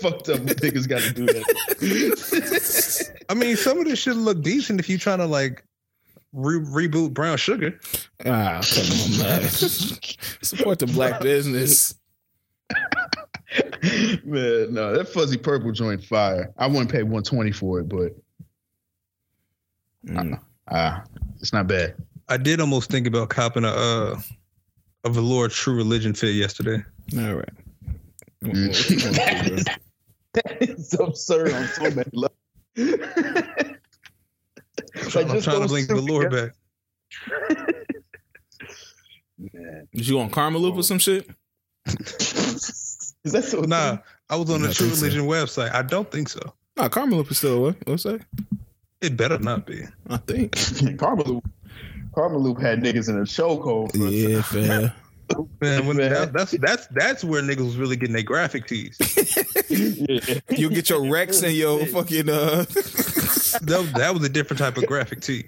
fucked 0.00 0.28
up. 0.28 0.38
when 0.38 0.48
Niggas 0.48 0.88
got 0.88 1.00
to 1.02 1.12
do 1.12 1.26
that. 1.26 3.24
I 3.28 3.34
mean, 3.34 3.56
some 3.56 3.78
of 3.78 3.84
this 3.86 3.98
should 3.98 4.16
look 4.16 4.42
decent 4.42 4.80
if 4.80 4.88
you're 4.88 4.98
trying 4.98 5.18
to 5.18 5.26
like 5.26 5.64
re- 6.32 6.60
reboot 6.60 7.12
Brown 7.14 7.36
Sugar. 7.38 7.78
Ah, 8.24 8.60
come 8.62 8.84
on, 8.84 9.18
man. 9.18 9.42
Support 9.48 10.78
the 10.78 10.86
black 10.86 11.20
business. 11.20 11.94
man, 14.24 14.72
no, 14.72 14.96
that 14.96 15.08
fuzzy 15.12 15.36
purple 15.36 15.72
joint 15.72 16.04
fire. 16.04 16.52
I 16.58 16.66
wouldn't 16.66 16.90
pay 16.92 17.02
one 17.02 17.22
twenty 17.22 17.52
for 17.52 17.80
it, 17.80 17.88
but 17.88 18.12
Mm. 20.06 20.40
ah, 20.70 21.04
it's 21.40 21.52
not 21.52 21.66
bad. 21.66 21.94
I 22.28 22.36
did 22.36 22.60
almost 22.60 22.90
think 22.90 23.06
about 23.06 23.28
copping 23.28 23.64
a 23.64 23.68
uh, 23.68 24.20
a 25.04 25.10
velour 25.10 25.48
True 25.48 25.74
Religion 25.74 26.14
fit 26.14 26.34
yesterday. 26.34 26.82
All 27.16 27.34
right. 27.34 27.48
that 28.42 29.76
is 30.60 30.94
absurd 30.98 31.52
on 31.52 31.66
so 31.68 31.82
many 31.90 32.10
levels. 32.12 32.38
I'm 34.94 35.10
trying, 35.10 35.28
I'm 35.28 35.34
just 35.34 35.44
trying 35.44 35.60
to 35.62 35.68
those 35.68 35.86
bring 35.86 35.86
velour 35.86 36.30
back. 36.30 36.52
Man. 39.38 39.86
Did 39.94 40.08
you 40.08 40.20
on 40.20 40.30
Karma 40.30 40.58
Loop 40.58 40.76
or 40.76 40.82
some 40.82 40.98
shit? 40.98 41.28
Is 41.86 43.32
that 43.32 43.44
so? 43.44 43.60
Nah, 43.60 43.98
I 44.28 44.36
was 44.36 44.50
on 44.50 44.62
the 44.62 44.72
True 44.72 44.88
think 44.88 44.98
so. 44.98 45.06
Religion 45.06 45.26
website. 45.26 45.72
I 45.72 45.82
don't 45.82 46.10
think 46.10 46.28
so. 46.28 46.40
No, 46.76 46.88
Karma 46.88 47.16
Loop 47.16 47.30
is 47.30 47.38
still 47.38 47.58
away. 47.58 47.74
What's 47.84 48.04
that? 48.04 48.22
It 49.02 49.16
better 49.16 49.38
not 49.38 49.66
be. 49.66 49.82
I 50.08 50.16
think. 50.18 50.98
Karma 50.98 51.24
Loop. 51.24 51.44
Karma 52.14 52.38
Loop 52.38 52.60
had 52.60 52.80
niggas 52.80 53.08
in 53.08 53.16
a 53.18 53.22
chokehold. 53.22 53.92
for- 53.92 53.98
Yeah, 54.08 54.42
fair. 54.42 54.94
Man, 55.62 55.86
when 55.86 55.96
Man. 55.96 56.12
that, 56.12 56.32
that's 56.34 56.50
that's 56.52 56.86
that's 56.88 57.24
where 57.24 57.40
niggas 57.42 57.64
was 57.64 57.76
really 57.76 57.96
getting 57.96 58.12
their 58.12 58.22
graphic 58.22 58.66
tees. 58.66 58.98
yeah. 59.70 60.40
You'll 60.50 60.70
get 60.70 60.90
your 60.90 61.08
Rex 61.10 61.42
and 61.42 61.54
your 61.54 61.86
fucking 61.86 62.28
uh 62.28 62.64
that, 62.66 63.92
that 63.96 64.10
was 64.12 64.24
a 64.24 64.28
different 64.28 64.58
type 64.58 64.76
of 64.76 64.86
graphic 64.86 65.22
tee. 65.22 65.44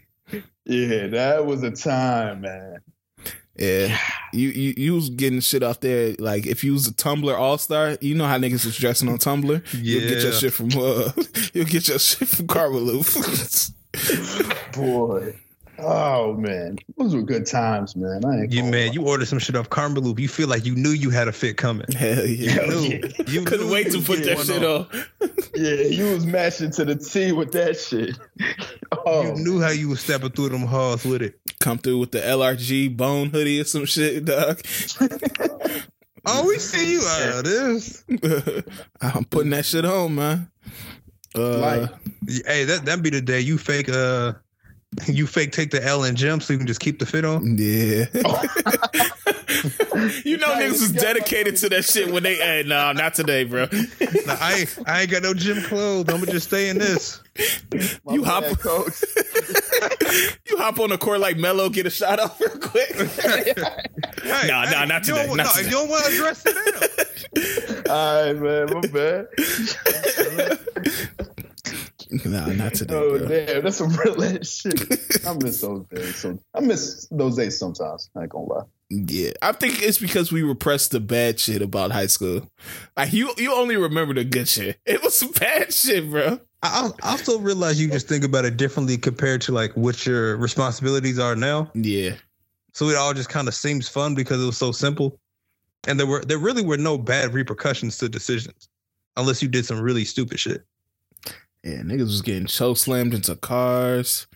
Yeah, 0.64 1.08
that 1.08 1.44
was 1.44 1.62
a 1.62 1.70
time, 1.70 2.40
man. 2.42 2.78
Yeah. 3.56 3.96
You, 4.32 4.48
you 4.48 4.74
you 4.76 4.94
was 4.94 5.10
getting 5.10 5.40
shit 5.40 5.62
off 5.62 5.80
there. 5.80 6.14
Like 6.18 6.46
if 6.46 6.64
you 6.64 6.72
was 6.72 6.86
a 6.88 6.92
Tumblr 6.92 7.32
all 7.38 7.58
star, 7.58 7.96
you 8.00 8.14
know 8.14 8.26
how 8.26 8.38
niggas 8.38 8.64
was 8.64 8.76
dressing 8.76 9.08
on 9.08 9.18
Tumblr. 9.18 9.62
Yeah. 9.74 10.00
You'll 10.00 10.08
get 10.08 10.22
your 10.22 10.32
shit 10.32 10.52
from 10.52 10.70
uh 10.76 11.12
you'll 11.52 11.66
get 11.66 11.88
your 11.88 11.98
shit 11.98 12.28
from 12.28 12.46
Karma 12.46 12.80
Boy. 14.72 15.36
Oh 15.78 16.34
man. 16.34 16.78
Those 16.96 17.14
were 17.14 17.22
good 17.22 17.46
times, 17.46 17.96
man. 17.96 18.24
I 18.24 18.42
ain't 18.42 18.52
You 18.52 18.64
man, 18.64 18.92
you 18.92 19.06
ordered 19.06 19.26
some 19.26 19.38
shit 19.38 19.56
off 19.56 19.68
Karma 19.70 20.00
Loop. 20.00 20.18
You 20.20 20.28
feel 20.28 20.48
like 20.48 20.64
you 20.64 20.74
knew 20.76 20.90
you 20.90 21.10
had 21.10 21.26
a 21.28 21.32
fit 21.32 21.56
coming. 21.56 21.86
Hell 21.96 22.24
yeah. 22.26 22.50
Hell 22.52 22.66
knew. 22.68 22.80
yeah. 22.88 23.08
You 23.26 23.44
Couldn't 23.44 23.66
knew 23.66 23.72
wait 23.72 23.90
to 23.92 24.00
put 24.00 24.22
that 24.24 24.38
shit 24.40 24.64
on. 24.64 24.86
Yeah, 25.56 25.74
you 25.74 26.12
was 26.12 26.26
matching 26.26 26.72
to 26.72 26.84
the 26.84 26.96
T 26.96 27.30
with 27.30 27.52
that 27.52 27.78
shit. 27.78 28.16
Oh, 29.06 29.22
You 29.22 29.34
knew 29.44 29.60
how 29.60 29.68
you 29.70 29.88
was 29.90 30.00
stepping 30.00 30.30
through 30.30 30.48
them 30.50 30.62
halls 30.62 31.04
with 31.04 31.20
it. 31.20 31.38
Come 31.60 31.76
through 31.78 31.98
with 31.98 32.10
the 32.12 32.20
LRG 32.20 32.96
bone 32.96 33.28
hoodie 33.28 33.60
or 33.60 33.64
some 33.64 33.84
shit, 33.84 34.24
dog. 34.24 34.60
Oh, 36.26 36.46
we 36.48 36.58
see 36.58 36.92
you 36.92 37.02
out 37.06 37.38
of 37.40 37.44
this. 37.44 38.02
I'm 39.02 39.24
putting 39.26 39.50
that 39.50 39.66
shit 39.66 39.84
on, 39.84 40.14
man. 40.14 40.50
Uh, 41.36 41.58
Like- 41.58 41.90
Hey, 42.46 42.64
that 42.64 42.86
that 42.86 43.02
be 43.02 43.10
the 43.10 43.20
day 43.20 43.40
you 43.40 43.58
fake 43.58 43.90
uh 43.90 44.32
you 45.06 45.26
fake 45.26 45.52
take 45.52 45.70
the 45.70 45.82
L 45.84 46.04
and 46.04 46.16
gym 46.16 46.40
so 46.40 46.52
you 46.52 46.58
can 46.58 46.66
just 46.66 46.80
keep 46.80 46.98
the 46.98 47.06
fit 47.06 47.24
on. 47.24 47.56
Yeah. 47.58 48.06
you 50.24 50.36
know 50.36 50.48
niggas 50.48 50.78
you 50.78 50.84
is 50.84 50.92
dedicated 50.92 51.56
to 51.56 51.68
that 51.68 51.84
shit 51.84 52.12
when 52.12 52.22
they 52.22 52.34
hey, 52.36 52.62
nah, 52.66 52.92
not 52.92 53.14
today, 53.14 53.44
bro. 53.44 53.66
Now, 54.26 54.36
I 54.40 54.54
ain't, 54.60 54.78
I 54.86 55.00
ain't 55.02 55.10
got 55.10 55.22
no 55.22 55.34
gym 55.34 55.62
clothes. 55.62 56.08
I'm 56.08 56.20
gonna 56.20 56.30
just 56.32 56.48
stay 56.48 56.68
in 56.68 56.78
this. 56.78 57.20
my 58.04 58.14
you 58.14 58.22
bad, 58.22 58.44
hop 58.44 58.58
coach. 58.60 59.02
you 60.48 60.56
hop 60.58 60.78
on 60.80 60.90
the 60.90 60.98
court 60.98 61.20
like 61.20 61.36
Melo, 61.36 61.68
get 61.68 61.86
a 61.86 61.90
shot 61.90 62.18
off 62.20 62.40
real 62.40 62.50
quick. 62.58 62.92
Hey, 62.94 63.52
Nah, 64.48 64.64
nah, 64.70 64.84
not 64.84 65.06
you 65.06 65.14
today, 65.14 65.26
don't- 65.26 65.36
not 65.36 65.46
no, 65.46 65.52
today. 65.52 65.66
If 65.66 65.68
you 65.70 65.72
don't 65.78 65.88
want 65.88 66.04
to 66.06 66.16
dress 66.16 66.42
it 66.46 67.84
down. 67.84 67.90
All 67.90 68.24
right, 68.24 68.36
man. 68.36 68.66
My 68.72 68.80
bad. 68.88 69.26
nah, 72.24 72.46
not 72.46 72.74
today, 72.74 72.94
Oh 72.94 73.18
bro. 73.18 73.28
damn, 73.28 73.62
that's 73.64 73.76
some 73.76 73.90
real 73.96 74.22
ass 74.24 74.48
shit. 74.48 74.80
I 75.26 75.34
miss 75.34 75.60
those 75.60 75.84
days. 75.86 76.16
So 76.16 76.38
I 76.54 76.60
miss 76.60 77.06
those 77.10 77.36
days 77.36 77.58
sometimes. 77.58 78.10
I 78.16 78.22
ain't 78.22 78.30
gonna 78.30 78.44
lie. 78.46 78.62
Yeah, 78.90 79.30
I 79.42 79.52
think 79.52 79.82
it's 79.82 79.98
because 79.98 80.30
we 80.30 80.42
repressed 80.42 80.90
the 80.92 81.00
bad 81.00 81.40
shit 81.40 81.62
about 81.62 81.90
high 81.90 82.06
school. 82.06 82.48
Like 82.96 83.12
you, 83.12 83.32
you 83.38 83.52
only 83.54 83.76
remember 83.76 84.14
the 84.14 84.24
good 84.24 84.46
shit. 84.48 84.78
It 84.86 85.02
was 85.02 85.16
some 85.16 85.32
bad 85.32 85.72
shit, 85.72 86.08
bro. 86.10 86.38
I 86.62 86.90
I 87.02 87.10
also 87.12 87.38
realize 87.38 87.80
you 87.80 87.88
just 87.90 88.08
think 88.08 88.24
about 88.24 88.44
it 88.44 88.56
differently 88.56 88.96
compared 88.98 89.40
to 89.42 89.52
like 89.52 89.72
what 89.76 90.06
your 90.06 90.36
responsibilities 90.36 91.18
are 91.18 91.34
now. 91.34 91.70
Yeah. 91.74 92.14
So 92.72 92.88
it 92.88 92.96
all 92.96 93.14
just 93.14 93.28
kind 93.28 93.48
of 93.48 93.54
seems 93.54 93.88
fun 93.88 94.14
because 94.14 94.42
it 94.42 94.46
was 94.46 94.56
so 94.58 94.72
simple, 94.72 95.18
and 95.86 95.98
there 95.98 96.06
were 96.06 96.24
there 96.24 96.38
really 96.38 96.62
were 96.64 96.76
no 96.76 96.98
bad 96.98 97.32
repercussions 97.34 97.98
to 97.98 98.08
decisions, 98.08 98.68
unless 99.16 99.42
you 99.42 99.48
did 99.48 99.64
some 99.66 99.80
really 99.80 100.04
stupid 100.04 100.38
shit. 100.40 100.64
Yeah, 101.64 101.78
niggas 101.78 102.00
was 102.00 102.22
getting 102.22 102.46
choke 102.46 102.76
slammed 102.76 103.14
into 103.14 103.34
cars. 103.36 104.26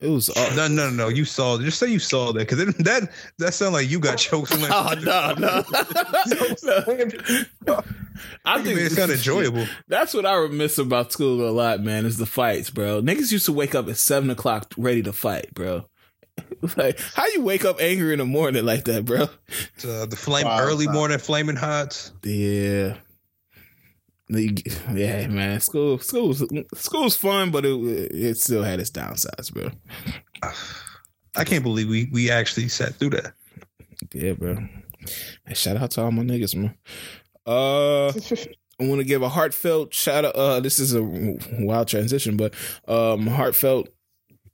It 0.00 0.08
was 0.08 0.30
all, 0.30 0.56
No, 0.56 0.66
no, 0.66 0.88
no. 0.88 1.08
You 1.08 1.26
saw. 1.26 1.58
Just 1.58 1.78
say 1.78 1.88
you 1.88 1.98
saw 1.98 2.32
that 2.32 2.48
because 2.48 2.74
that 2.76 3.10
that 3.38 3.52
sounded 3.52 3.74
like 3.76 3.90
you 3.90 4.00
got 4.00 4.16
choked. 4.18 4.50
Oh 4.54 4.94
no, 5.02 5.34
no. 5.34 5.62
I 8.44 8.62
think 8.62 8.78
it's 8.78 8.96
kind 8.96 9.10
of 9.10 9.18
enjoyable. 9.18 9.66
That's 9.88 10.14
what 10.14 10.24
I 10.24 10.46
miss 10.48 10.78
about 10.78 11.12
school 11.12 11.46
a 11.46 11.50
lot, 11.52 11.82
man. 11.82 12.06
Is 12.06 12.16
the 12.16 12.24
fights, 12.26 12.70
bro. 12.70 13.02
Niggas 13.02 13.30
used 13.30 13.44
to 13.46 13.52
wake 13.52 13.74
up 13.74 13.88
at 13.88 13.98
seven 13.98 14.30
o'clock 14.30 14.72
ready 14.78 15.02
to 15.02 15.12
fight, 15.12 15.52
bro. 15.54 15.84
Like, 16.76 16.98
how 17.14 17.26
you 17.28 17.42
wake 17.42 17.64
up 17.66 17.80
angry 17.80 18.12
in 18.12 18.18
the 18.18 18.24
morning 18.24 18.64
like 18.64 18.84
that, 18.84 19.04
bro? 19.04 19.24
Uh, 19.24 20.06
the 20.06 20.16
flame 20.16 20.46
Wow, 20.46 20.60
early 20.60 20.86
wow. 20.86 20.92
morning 20.94 21.18
flaming 21.18 21.56
hots. 21.56 22.12
Yeah. 22.22 22.96
Yeah, 24.30 25.26
man. 25.26 25.60
School, 25.60 25.98
school's 25.98 26.44
school's 26.74 27.16
fun, 27.16 27.50
but 27.50 27.64
it 27.64 27.74
it 28.12 28.36
still 28.38 28.62
had 28.62 28.80
its 28.80 28.90
downsides, 28.90 29.52
bro. 29.52 29.70
I 31.36 31.44
can't 31.44 31.64
believe 31.64 31.88
we 31.88 32.08
we 32.12 32.30
actually 32.30 32.68
sat 32.68 32.94
through 32.94 33.10
that. 33.10 33.32
Yeah, 34.12 34.32
bro. 34.32 34.56
And 35.46 35.56
shout 35.56 35.76
out 35.76 35.90
to 35.92 36.02
all 36.02 36.12
my 36.12 36.22
niggas, 36.22 36.54
man. 36.54 36.74
Uh, 37.46 38.08
I 38.08 38.86
want 38.86 39.00
to 39.00 39.04
give 39.04 39.22
a 39.22 39.28
heartfelt 39.28 39.92
shout 39.92 40.24
out. 40.24 40.34
Uh, 40.36 40.60
this 40.60 40.78
is 40.78 40.94
a 40.94 41.02
wild 41.58 41.88
transition, 41.88 42.36
but 42.36 42.54
um, 42.86 43.26
heartfelt 43.26 43.88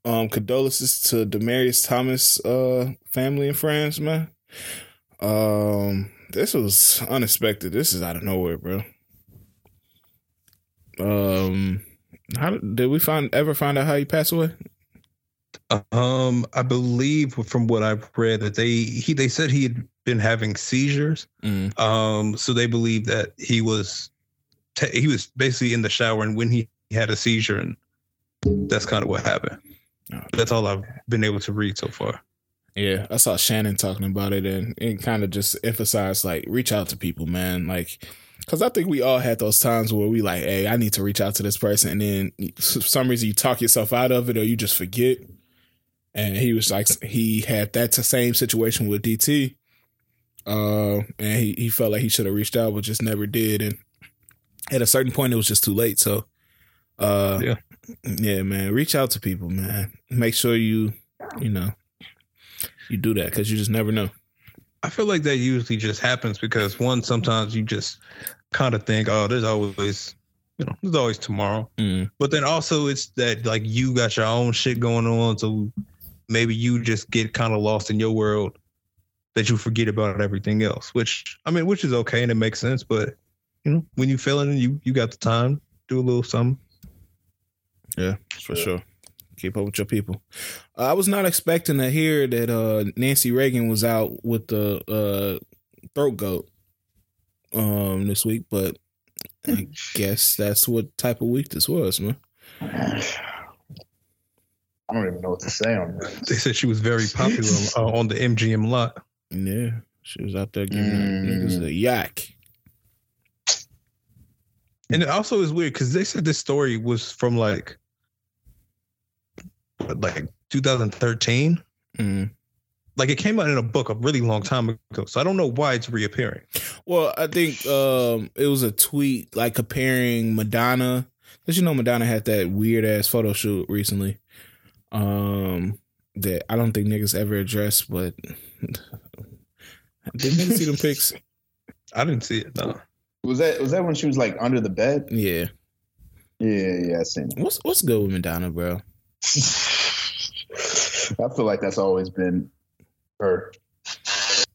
um 0.05 0.29
condolences 0.29 1.01
to 1.03 1.27
Demaryius 1.27 1.87
Thomas 1.87 2.39
uh 2.45 2.93
family 3.11 3.49
and 3.49 3.59
friends, 3.59 4.01
man. 4.01 4.31
Um, 5.21 6.11
this 6.31 6.55
was 6.55 7.03
unexpected. 7.09 7.73
This 7.73 7.93
is 7.93 8.03
out 8.03 8.17
of 8.17 8.23
nowhere, 8.23 8.59
bro. 8.59 8.83
Um, 10.99 11.83
how 12.39 12.51
did, 12.51 12.89
we 12.89 12.99
find 12.99 13.35
ever 13.35 13.55
find 13.55 13.79
out 13.79 13.87
how 13.87 13.97
he 13.97 14.05
passed 14.05 14.33
away? 14.33 14.51
Um, 15.93 16.47
I 16.53 16.63
believe 16.63 17.35
from 17.35 17.67
what 17.67 17.83
I've 17.83 18.09
read 18.17 18.41
that 18.41 18.55
they 18.55 18.69
he 18.69 19.13
they 19.13 19.29
said 19.29 19.51
he 19.51 19.63
had 19.65 19.89
been 20.05 20.19
having 20.19 20.57
seizures. 20.57 21.27
Mm. 21.43 21.79
Um, 21.79 22.37
so 22.37 22.53
they 22.53 22.67
believe 22.67 23.07
that 23.07 23.33
he 23.39 23.61
was 23.61 24.11
te- 24.75 25.01
he 25.01 25.07
was 25.07 25.27
basically 25.37 25.75
in 25.75 25.83
the 25.83 25.89
shower 25.89 26.23
and 26.23 26.37
when 26.37 26.51
he 26.51 26.69
had 26.91 27.11
a 27.11 27.17
seizure 27.17 27.59
and 27.59 27.77
that's 28.69 28.87
kind 28.87 29.03
of 29.03 29.09
what 29.09 29.25
happened. 29.25 29.61
Oh. 30.13 30.21
That's 30.33 30.53
all 30.53 30.67
I've 30.67 30.85
been 31.09 31.25
able 31.25 31.41
to 31.41 31.53
read 31.53 31.79
so 31.79 31.89
far. 31.89 32.23
Yeah, 32.77 33.07
I 33.11 33.17
saw 33.17 33.37
Shannon 33.37 33.77
talking 33.77 34.05
about 34.05 34.35
it, 34.35 34.45
and 34.45 34.75
it 34.77 35.03
kind 35.03 35.25
of 35.25 35.31
just 35.31 35.57
emphasized 35.65 36.25
like 36.27 36.45
reach 36.47 36.73
out 36.73 36.91
to 36.91 36.97
people, 36.97 37.25
man. 37.25 37.67
Like, 37.67 38.07
because 38.47 38.63
I 38.63 38.69
think 38.71 38.89
we 38.89 39.03
all 39.03 39.19
had 39.19 39.39
those 39.39 39.59
times 39.59 39.93
where 39.93 40.09
we 40.09 40.23
like, 40.23 40.43
hey, 40.43 40.67
I 40.67 40.77
need 40.79 40.95
to 40.95 41.03
reach 41.03 41.21
out 41.21 41.35
to 41.35 41.43
this 41.43 41.59
person, 41.59 41.91
and 41.91 42.01
then 42.01 42.33
for 42.57 42.81
some 42.81 43.09
reason 43.09 43.27
you 43.29 43.35
talk 43.35 43.61
yourself 43.61 43.93
out 43.93 44.11
of 44.13 44.31
it, 44.31 44.39
or 44.39 44.45
you 44.45 44.57
just 44.57 44.77
forget. 44.77 45.19
And 46.15 46.35
he 46.37 46.55
was 46.55 46.71
like, 46.71 46.89
he 47.03 47.43
had 47.43 47.75
that 47.75 47.93
same 47.93 48.33
situation 48.33 48.89
with 48.89 49.03
DT, 49.03 49.55
uh, 50.47 51.03
and 51.19 51.39
he 51.39 51.55
he 51.59 51.69
felt 51.69 51.93
like 51.93 52.01
he 52.01 52.09
should 52.09 52.25
have 52.25 52.35
reached 52.35 52.57
out, 52.57 52.73
but 52.73 52.85
just 52.85 53.03
never 53.03 53.27
did. 53.27 53.61
And 53.61 53.77
at 54.71 54.81
a 54.81 54.87
certain 54.87 55.13
point, 55.13 55.33
it 55.35 55.37
was 55.37 55.47
just 55.47 55.63
too 55.65 55.75
late. 55.75 55.99
So, 55.99 56.25
uh, 56.99 57.41
Yeah. 57.43 57.57
yeah, 58.05 58.43
man, 58.43 58.73
reach 58.73 58.95
out 58.95 59.11
to 59.11 59.21
people, 59.21 59.51
man. 59.51 59.93
Make 60.09 60.35
sure 60.35 60.57
you, 60.57 60.95
you 61.41 61.51
know 61.51 61.73
you 62.89 62.97
do 62.97 63.15
that 63.15 63.27
because 63.27 63.51
you 63.51 63.57
just 63.57 63.71
never 63.71 63.93
know. 63.93 64.09
I 64.83 64.89
feel 64.89 65.07
like 65.07 65.23
that 65.25 65.37
usually 65.37 65.77
just 65.77 66.01
happens 66.01 66.39
because 66.39 66.79
one, 66.79 67.03
sometimes 67.03 67.57
you 67.57 67.63
just 67.63 67.99
kind 68.53 68.75
of 68.75 68.85
think, 68.85 69.09
oh, 69.09 69.27
there's 69.27 69.45
always, 69.45 70.15
you 70.59 70.65
know, 70.65 70.75
there's 70.83 70.95
always 70.95 71.19
tomorrow. 71.19 71.69
Mm. 71.79 72.11
But 72.19 72.31
then 72.31 72.45
also 72.45 72.87
it's 72.87 73.07
that 73.17 73.45
like 73.45 73.63
you 73.65 73.95
got 73.95 74.17
your 74.17 74.27
own 74.27 74.53
shit 74.53 74.81
going 74.81 75.07
on, 75.07 75.39
so 75.39 75.71
maybe 76.29 76.55
you 76.55 76.83
just 76.83 77.11
get 77.11 77.33
kind 77.33 77.53
of 77.53 77.61
lost 77.61 77.91
in 77.91 78.01
your 78.01 78.13
world 78.13 78.59
that 79.35 79.49
you 79.51 79.57
forget 79.57 79.89
about 79.89 80.21
everything 80.21 80.63
else. 80.63 80.95
Which 80.95 81.39
I 81.45 81.51
mean, 81.51 81.67
which 81.67 81.85
is 81.85 81.93
okay 81.93 82.23
and 82.23 82.33
it 82.33 82.37
makes 82.37 82.59
sense. 82.59 82.83
But 82.83 83.17
you 83.65 83.73
know, 83.73 83.85
when 83.97 84.09
you 84.09 84.19
feeling 84.19 84.53
it, 84.53 84.57
you 84.57 84.81
you 84.85 84.93
got 84.93 85.11
the 85.11 85.19
time, 85.19 85.61
do 85.89 86.01
a 86.01 86.03
little 86.03 86.23
something. 86.23 86.59
Yeah, 87.97 88.17
for 88.41 88.57
sure. 88.57 88.83
Keep 89.37 89.57
up 89.59 89.67
with 89.67 89.79
your 89.79 89.85
people. 89.87 90.23
Uh, 90.79 90.87
I 90.87 90.93
was 90.95 91.09
not 91.09 91.27
expecting 91.27 91.79
to 91.79 91.91
hear 91.91 92.27
that 92.27 92.49
uh, 92.49 92.91
Nancy 92.97 93.31
Reagan 93.31 93.69
was 93.69 93.85
out 93.85 94.25
with 94.25 94.49
the 94.49 94.83
uh, 94.91 95.45
throat 95.95 96.17
goat 96.17 96.49
um, 97.57 98.07
this 98.07 98.25
week, 98.25 98.45
but 98.51 98.77
I 99.47 99.69
guess 99.95 100.37
that's 100.37 100.69
what 100.69 100.97
type 100.99 101.21
of 101.21 101.29
week 101.29 101.49
this 101.49 101.69
was, 101.69 102.01
man. 102.01 102.17
I 102.61 103.03
don't 104.93 105.07
even 105.07 105.21
know 105.21 105.31
what 105.31 105.41
to 105.41 105.51
say 105.51 105.75
on 105.75 105.99
that. 105.99 106.13
They 106.29 106.35
said 106.37 106.55
she 106.55 106.67
was 106.67 106.81
very 106.81 107.07
popular 107.15 107.51
uh, 107.77 107.87
on 107.87 108.09
the 108.09 108.15
MGM 108.15 108.69
lot. 108.69 109.03
Yeah, 109.31 109.71
she 110.03 110.23
was 110.23 110.35
out 110.37 110.53
there 110.53 110.67
giving 110.67 110.85
Mm. 110.85 111.25
niggas 111.27 111.63
a 111.65 111.73
yak. 111.73 112.29
And 114.91 115.03
it 115.03 115.09
also 115.09 115.41
is 115.43 115.53
weird 115.53 115.73
because 115.73 115.93
they 115.93 116.05
said 116.05 116.25
this 116.25 116.39
story 116.39 116.77
was 116.77 117.11
from 117.11 117.37
like, 117.37 117.77
what, 119.79 120.01
like 120.01 120.29
2013. 120.51 121.61
Mm. 121.99 122.31
Like 122.97 123.11
it 123.11 123.19
came 123.19 123.39
out 123.39 123.49
in 123.49 123.59
a 123.59 123.63
book 123.63 123.91
a 123.91 123.95
really 123.95 124.23
long 124.23 124.43
time 124.43 124.71
ago. 124.71 125.05
So 125.05 125.21
I 125.21 125.25
don't 125.25 125.37
know 125.37 125.51
why 125.51 125.75
it's 125.75 125.91
reappearing. 125.91 126.43
Well, 126.87 127.13
I 127.17 127.27
think 127.27 127.67
um, 127.67 128.31
it 128.35 128.47
was 128.47 128.63
a 128.63 128.73
tweet 128.73 129.37
like 129.37 129.55
comparing 129.55 130.35
Madonna, 130.35 131.07
because 131.41 131.59
you 131.59 131.65
know 131.65 131.75
Madonna 131.75 132.07
had 132.07 132.25
that 132.25 132.51
weird 132.51 132.85
ass 132.85 133.07
photo 133.07 133.33
shoot 133.33 133.67
recently. 133.69 134.19
Um, 134.93 135.79
that 136.17 136.51
I 136.51 136.57
don't 136.57 136.73
think 136.73 136.89
niggas 136.89 137.15
ever 137.15 137.35
addressed, 137.35 137.91
but 137.91 138.17
did 140.17 140.33
niggas 140.33 140.57
see 140.57 140.65
them 140.65 140.77
pics? 140.77 141.13
I 141.95 142.05
didn't 142.05 142.25
see 142.25 142.39
it. 142.39 142.57
No. 142.57 142.81
Was 143.25 143.39
that 143.39 143.61
was 143.61 143.73
that 143.73 143.85
when 143.85 143.95
she 143.95 144.07
was 144.07 144.17
like 144.17 144.37
under 144.41 144.61
the 144.61 144.71
bed? 144.71 145.09
Yeah. 145.11 145.47
Yeah, 146.39 146.79
yeah, 146.83 147.01
I 147.01 147.03
seen 147.03 147.29
it. 147.31 147.39
What's 147.39 147.59
what's 147.63 147.83
good 147.83 148.01
with 148.01 148.13
Madonna, 148.13 148.51
bro? 148.51 148.75
I 149.25 149.29
feel 151.35 151.45
like 151.45 151.61
that's 151.61 151.79
always 151.79 152.11
been 152.11 152.51
her. 153.21 153.53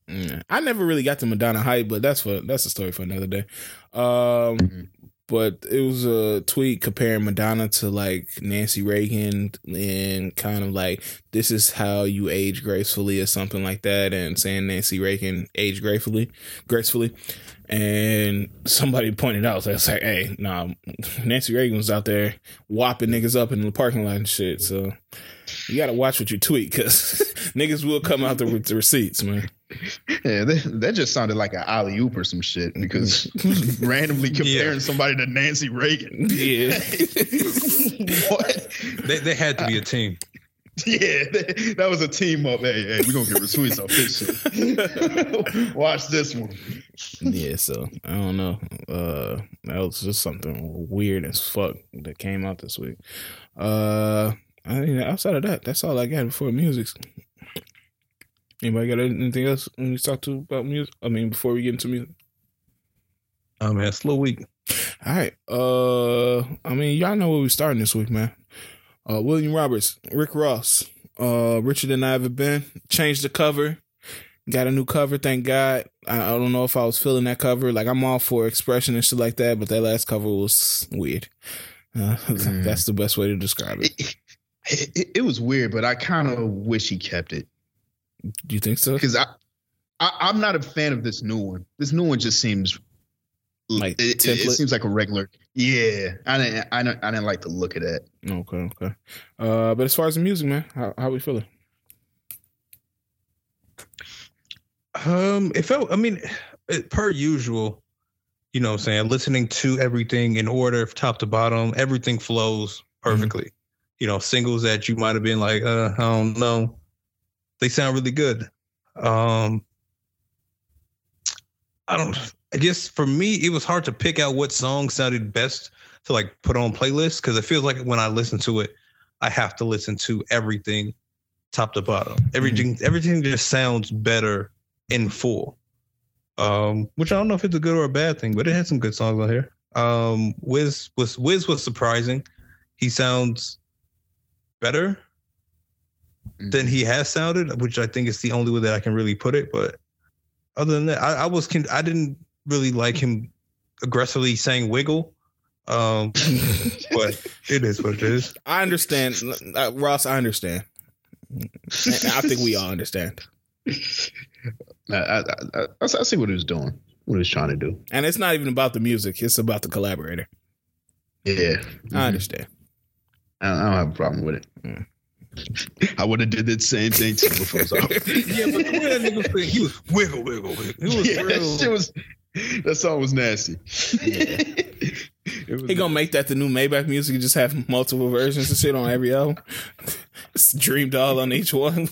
Yeah. 0.08 0.42
I 0.50 0.60
never 0.60 0.86
really 0.86 1.04
got 1.04 1.20
to 1.20 1.26
Madonna 1.26 1.60
hype, 1.60 1.88
but 1.88 2.02
that's 2.02 2.22
for 2.22 2.42
that's 2.42 2.66
a 2.66 2.70
story 2.70 2.92
for 2.92 3.04
another 3.04 3.28
day. 3.28 3.46
Um, 3.94 4.58
Mhm. 4.58 4.88
but 5.28 5.64
it 5.72 5.80
was 5.80 6.04
a 6.04 6.42
tweet 6.42 6.82
comparing 6.82 7.24
Madonna 7.24 7.70
to 7.70 7.90
like 7.90 8.28
Nancy 8.42 8.82
Reagan 8.82 9.52
and 9.74 10.36
kind 10.36 10.64
of 10.66 10.72
like 10.74 11.02
this 11.32 11.50
is 11.50 11.72
how 11.72 12.04
you 12.04 12.28
age 12.30 12.62
gracefully 12.62 13.22
or 13.22 13.26
something 13.26 13.64
like 13.64 13.84
that, 13.84 14.14
and 14.14 14.38
saying 14.38 14.68
Nancy 14.68 15.00
Reagan 15.00 15.48
aged 15.56 15.82
gracefully, 15.82 16.30
gracefully. 16.68 17.14
And 17.70 18.50
somebody 18.66 19.12
pointed 19.14 19.46
out, 19.46 19.64
that's 19.64 19.88
like, 19.88 20.02
hey, 20.02 20.36
nah, 20.38 20.68
Nancy 21.24 21.54
Reagan 21.56 21.78
was 21.78 21.90
out 21.90 22.04
there 22.04 22.36
whopping 22.68 23.12
niggas 23.12 23.40
up 23.40 23.54
in 23.54 23.62
the 23.62 23.72
parking 23.72 24.04
lot 24.04 24.18
and 24.18 24.28
shit. 24.28 24.62
So 24.62 24.92
you 25.72 25.78
got 25.78 25.88
to 25.88 25.94
watch 25.94 26.20
what 26.20 26.30
you 26.30 26.38
tweet 26.38 26.72
because 26.72 26.94
niggas 27.56 27.86
will 27.86 28.02
come 28.02 28.24
out 28.24 28.38
there 28.38 28.48
with 28.48 28.66
the 28.66 28.76
receipts, 28.76 29.24
man. 29.24 29.50
Yeah, 30.26 30.44
that, 30.44 30.80
that 30.82 30.96
just 30.96 31.14
sounded 31.14 31.38
like 31.38 31.54
an 31.54 31.64
alley 31.66 31.98
oop 31.98 32.18
or 32.18 32.24
some 32.24 32.42
shit 32.42 32.74
because 32.74 33.32
randomly 33.82 34.30
comparing 34.30 34.82
somebody 34.82 35.16
to 35.16 35.26
Nancy 35.26 35.70
Reagan. 35.70 36.28
Yeah. 36.30 36.74
what? 38.30 38.68
They, 39.06 39.20
they 39.20 39.36
had 39.36 39.58
to 39.60 39.68
be 39.68 39.78
a 39.78 39.82
team. 39.82 40.18
Yeah, 40.86 41.26
that, 41.32 41.76
that 41.78 41.90
was 41.90 42.02
a 42.02 42.08
team 42.08 42.46
up. 42.46 42.62
Hey, 42.62 42.84
hey, 42.84 43.02
we're 43.06 43.14
gonna 43.14 43.26
get 43.26 43.42
retweets 43.42 43.80
off 43.80 43.90
this 43.90 44.20
shit. 45.50 45.76
Watch 45.76 46.08
this 46.08 46.34
one. 46.34 46.56
yeah, 47.20 47.58
so 47.58 47.90
I 48.06 48.14
don't 48.14 48.38
know. 48.38 48.60
Uh 48.88 49.42
that 49.66 49.78
was 49.78 50.02
just 50.02 50.22
something 50.22 50.88
weird 50.90 51.26
as 51.26 51.46
fuck 51.46 51.76
that 51.94 52.18
came 52.18 52.46
out 52.46 52.60
this 52.60 52.80
week. 52.80 52.98
Uh 53.58 54.32
I 54.66 54.80
mean 54.82 55.02
outside 55.02 55.36
of 55.36 55.44
that, 55.44 55.64
that's 55.64 55.84
all 55.84 55.98
I 55.98 56.06
got 56.06 56.26
before 56.26 56.52
music. 56.52 56.88
Anybody 58.64 58.88
got 58.88 59.00
anything 59.00 59.48
else 59.48 59.68
when 59.76 59.92
we 59.92 59.98
talk 59.98 60.22
to 60.22 60.40
about 60.40 60.66
music? 60.66 60.94
I 61.02 61.10
mean 61.10 61.30
before 61.30 61.54
we 61.54 61.64
get 61.64 61.74
into 61.74 61.88
music. 61.88 62.10
Oh 63.60 63.74
man, 63.74 63.92
slow 63.92 64.16
week. 64.16 64.46
All 65.06 65.16
right. 65.16 65.34
Uh 65.50 66.40
I 66.64 66.76
mean 66.76 66.98
y'all 66.98 67.16
know 67.16 67.30
where 67.30 67.42
we 67.42 67.50
starting 67.50 67.80
this 67.80 67.96
week, 67.96 68.10
man. 68.10 68.32
Uh 69.10 69.22
William 69.22 69.54
Roberts, 69.54 70.00
Rick 70.12 70.36
Ross, 70.36 70.86
uh 71.20 71.60
Richer 71.62 71.88
Than 71.88 72.04
I 72.04 72.14
Ever 72.14 72.30
Been, 72.30 72.66
changed 72.90 73.24
the 73.24 73.30
cover. 73.30 73.80
Got 74.50 74.68
a 74.68 74.72
new 74.72 74.86
cover, 74.86 75.18
thank 75.18 75.46
God. 75.46 75.86
I, 76.08 76.18
I 76.18 76.30
don't 76.32 76.52
know 76.52 76.64
if 76.64 76.76
I 76.76 76.84
was 76.86 76.98
feeling 76.98 77.26
that 77.26 77.38
cover. 77.38 77.72
Like 77.72 77.88
I'm 77.88 78.04
all 78.04 78.20
for 78.20 78.48
expression 78.48 78.96
and 78.96 79.06
shit 79.06 79.20
like 79.20 79.38
that, 79.38 79.60
but 79.60 79.70
that 79.70 79.82
last 79.82 80.08
cover 80.08 80.28
was 80.28 80.88
weird. 80.92 81.30
Uh, 81.96 82.16
That's 82.30 82.86
the 82.86 82.94
best 82.94 83.18
way 83.18 83.28
to 83.28 83.36
describe 83.36 83.80
it. 83.82 84.16
It, 84.70 84.96
it, 84.96 85.12
it 85.16 85.22
was 85.22 85.42
weird, 85.42 85.72
but 85.72 85.84
I 85.84 85.96
kind 85.96 86.28
of 86.28 86.40
wish 86.50 86.90
he 86.90 86.98
kept 86.98 87.34
it 87.34 87.48
Do 88.46 88.54
you 88.54 88.60
think 88.60 88.78
so? 88.78 88.94
because 88.94 89.16
I, 89.16 89.26
I 90.00 90.12
I'm 90.20 90.40
not 90.40 90.56
a 90.56 90.62
fan 90.62 90.94
of 90.94 91.04
this 91.04 91.24
new 91.24 91.38
one. 91.38 91.66
This 91.80 91.92
new 91.92 92.04
one 92.04 92.20
just 92.20 92.40
seems 92.40 92.80
Like 93.70 94.00
it, 94.00 94.26
it, 94.26 94.46
it 94.46 94.52
seems 94.52 94.72
like 94.72 94.84
a 94.84 94.90
regular. 94.90 95.30
Yeah, 95.54 96.12
I 96.26 96.38
didn't 96.38 96.68
I 96.72 96.84
didn't 96.84 97.04
I 97.04 97.12
didn't 97.12 97.26
like 97.26 97.42
the 97.42 97.50
look 97.50 97.76
of 97.76 97.84
that. 97.84 98.02
Okay, 98.30 98.58
okay. 98.58 98.96
Uh, 99.40 99.76
but 99.76 99.84
as 99.86 99.96
far 99.96 100.08
as 100.08 100.16
the 100.16 100.22
music, 100.22 100.48
man, 100.48 100.66
how 100.76 100.94
how 100.98 101.10
we 101.10 101.20
feeling? 101.20 101.46
Um, 105.06 105.52
it 105.56 105.64
felt. 105.64 105.92
I 105.92 105.96
mean, 105.96 106.22
it, 106.68 106.90
per 106.90 107.10
usual, 107.10 107.82
you 108.54 108.60
know, 108.60 108.70
what 108.70 108.82
I'm 108.82 108.86
saying 108.86 109.10
listening 109.10 109.48
to 109.48 109.80
everything 109.80 110.36
in 110.36 110.48
order, 110.48 110.86
top 110.86 111.20
to 111.20 111.26
bottom, 111.26 111.74
everything 111.76 112.20
flows 112.20 112.84
perfectly. 113.02 113.52
You 114.02 114.08
know, 114.08 114.18
singles 114.18 114.64
that 114.64 114.90
you 114.90 114.96
might 114.96 115.14
have 115.14 115.22
been 115.22 115.40
like, 115.40 115.62
uh, 115.62 115.92
I 115.94 116.02
don't 116.02 116.36
know, 116.36 116.76
they 117.60 117.70
sound 117.70 117.94
really 117.94 118.10
good. 118.10 118.50
Um, 118.96 119.64
I 121.88 121.98
don't. 121.98 122.18
I 122.52 122.58
guess 122.58 122.88
for 122.88 123.06
me, 123.06 123.36
it 123.36 123.50
was 123.50 123.64
hard 123.64 123.86
to 123.86 123.92
pick 123.92 124.18
out 124.18 124.34
what 124.34 124.52
song 124.52 124.90
sounded 124.90 125.32
best 125.32 125.70
to 126.06 126.14
like 126.14 126.36
put 126.42 126.58
on 126.58 126.74
playlists 126.74 127.22
because 127.22 127.38
it 127.38 127.46
feels 127.46 127.64
like 127.64 127.78
when 127.84 128.00
I 128.00 128.08
listen 128.08 128.40
to 128.40 128.62
it, 128.62 128.74
I 129.22 129.30
have 129.30 129.56
to 129.58 129.66
listen 129.66 129.98
to 129.98 130.24
everything 130.32 130.96
top 131.52 131.74
to 131.74 131.84
bottom. 131.84 132.18
Everything, 132.34 132.80
everything 132.82 133.22
just 133.22 133.50
sounds 133.50 133.92
better 133.92 134.50
in 134.90 135.10
full. 135.10 135.60
Um, 136.40 136.90
which 136.96 137.12
I 137.12 137.18
don't 137.18 137.28
know 137.28 137.36
if 137.36 137.46
it's 137.46 137.56
a 137.56 137.60
good 137.60 137.78
or 137.78 137.84
a 137.84 137.90
bad 137.90 138.20
thing, 138.20 138.34
but 138.34 138.48
it 138.48 138.54
had 138.54 138.66
some 138.66 138.80
good 138.80 138.96
songs 138.96 139.22
on 139.22 139.30
here. 139.30 139.54
Um, 139.76 140.34
Wiz 140.42 140.90
was 140.98 141.20
Wiz 141.20 141.48
was 141.48 141.64
surprising. 141.64 142.26
He 142.78 142.90
sounds 142.90 143.60
better 144.62 144.98
than 146.40 146.68
he 146.68 146.84
has 146.84 147.10
sounded, 147.10 147.60
which 147.62 147.78
I 147.78 147.88
think 147.88 148.08
is 148.08 148.22
the 148.22 148.32
only 148.32 148.52
way 148.52 148.62
that 148.62 148.74
I 148.74 148.80
can 148.80 148.94
really 148.94 149.16
put 149.16 149.36
it. 149.36 149.52
But 149.52 149.76
other 150.56 150.74
than 150.74 150.86
that, 150.86 151.02
I, 151.02 151.24
I 151.24 151.26
was 151.26 151.48
con- 151.48 151.66
I 151.72 151.82
didn't 151.82 152.18
really 152.48 152.72
like 152.72 152.98
him 152.98 153.32
aggressively 153.84 154.36
saying 154.36 154.70
"wiggle," 154.70 155.14
um, 155.68 156.12
but 156.92 157.26
it 157.50 157.64
is 157.64 157.84
what 157.84 157.96
it 157.96 158.04
is. 158.04 158.34
I 158.46 158.62
understand, 158.62 159.16
uh, 159.56 159.72
Ross. 159.74 160.06
I 160.06 160.18
understand. 160.18 160.64
I 161.34 162.22
think 162.22 162.42
we 162.42 162.56
all 162.56 162.70
understand. 162.70 163.22
I, 163.68 164.96
I, 164.96 165.24
I, 165.54 165.66
I 165.82 165.88
see 165.88 166.18
what 166.18 166.30
he 166.30 166.34
was 166.34 166.44
doing, 166.44 166.80
what 167.06 167.16
he 167.16 167.20
was 167.20 167.30
trying 167.30 167.50
to 167.50 167.56
do. 167.56 167.80
And 167.92 168.06
it's 168.06 168.18
not 168.18 168.34
even 168.36 168.48
about 168.48 168.74
the 168.74 168.80
music; 168.80 169.22
it's 169.22 169.38
about 169.38 169.62
the 169.62 169.70
collaborator. 169.70 170.28
Yeah, 171.24 171.62
I 171.94 172.08
understand. 172.08 172.48
I 173.42 173.50
don't, 173.50 173.58
I 173.58 173.64
don't 173.64 173.74
have 173.74 173.90
a 173.90 173.96
problem 173.96 174.24
with 174.24 174.36
it. 174.36 174.48
Mm. 174.64 174.86
I 175.98 176.06
would 176.06 176.20
have 176.20 176.30
did 176.30 176.46
the 176.46 176.60
same 176.60 176.92
thing 176.92 177.16
too 177.16 177.30
before. 177.30 177.64
So. 177.64 177.76
yeah, 177.78 177.86
but 177.88 178.66
the 178.66 178.72
way 178.74 178.80
that 178.80 179.02
nigga 179.02 179.18
was 179.18 179.26
saying, 179.34 179.50
he 179.50 179.60
was 179.62 179.82
wiggle, 179.92 180.24
wiggle, 180.24 180.50
wiggle. 180.50 180.76
It 180.78 180.84
was 180.84 181.08
yeah, 181.08 181.22
real. 181.22 181.40
that 181.40 181.60
shit 181.60 181.72
was. 181.72 181.92
That 182.64 182.76
song 182.76 183.02
was 183.02 183.14
nasty. 183.14 183.58
It 185.24 185.62
was 185.62 185.70
He 185.70 185.76
gonna 185.76 185.94
make 185.94 186.14
that 186.14 186.28
the 186.28 186.36
new 186.36 186.50
Maybach 186.50 186.88
music. 186.88 187.20
Just 187.22 187.36
have 187.36 187.70
multiple 187.70 188.10
versions 188.10 188.50
of 188.50 188.58
shit 188.58 188.76
on 188.76 188.90
every 188.90 189.14
album. 189.14 189.38
It's 190.34 190.54
Dream 190.54 190.90
Doll 190.90 191.20
on 191.20 191.34
each 191.34 191.54
one. 191.54 191.90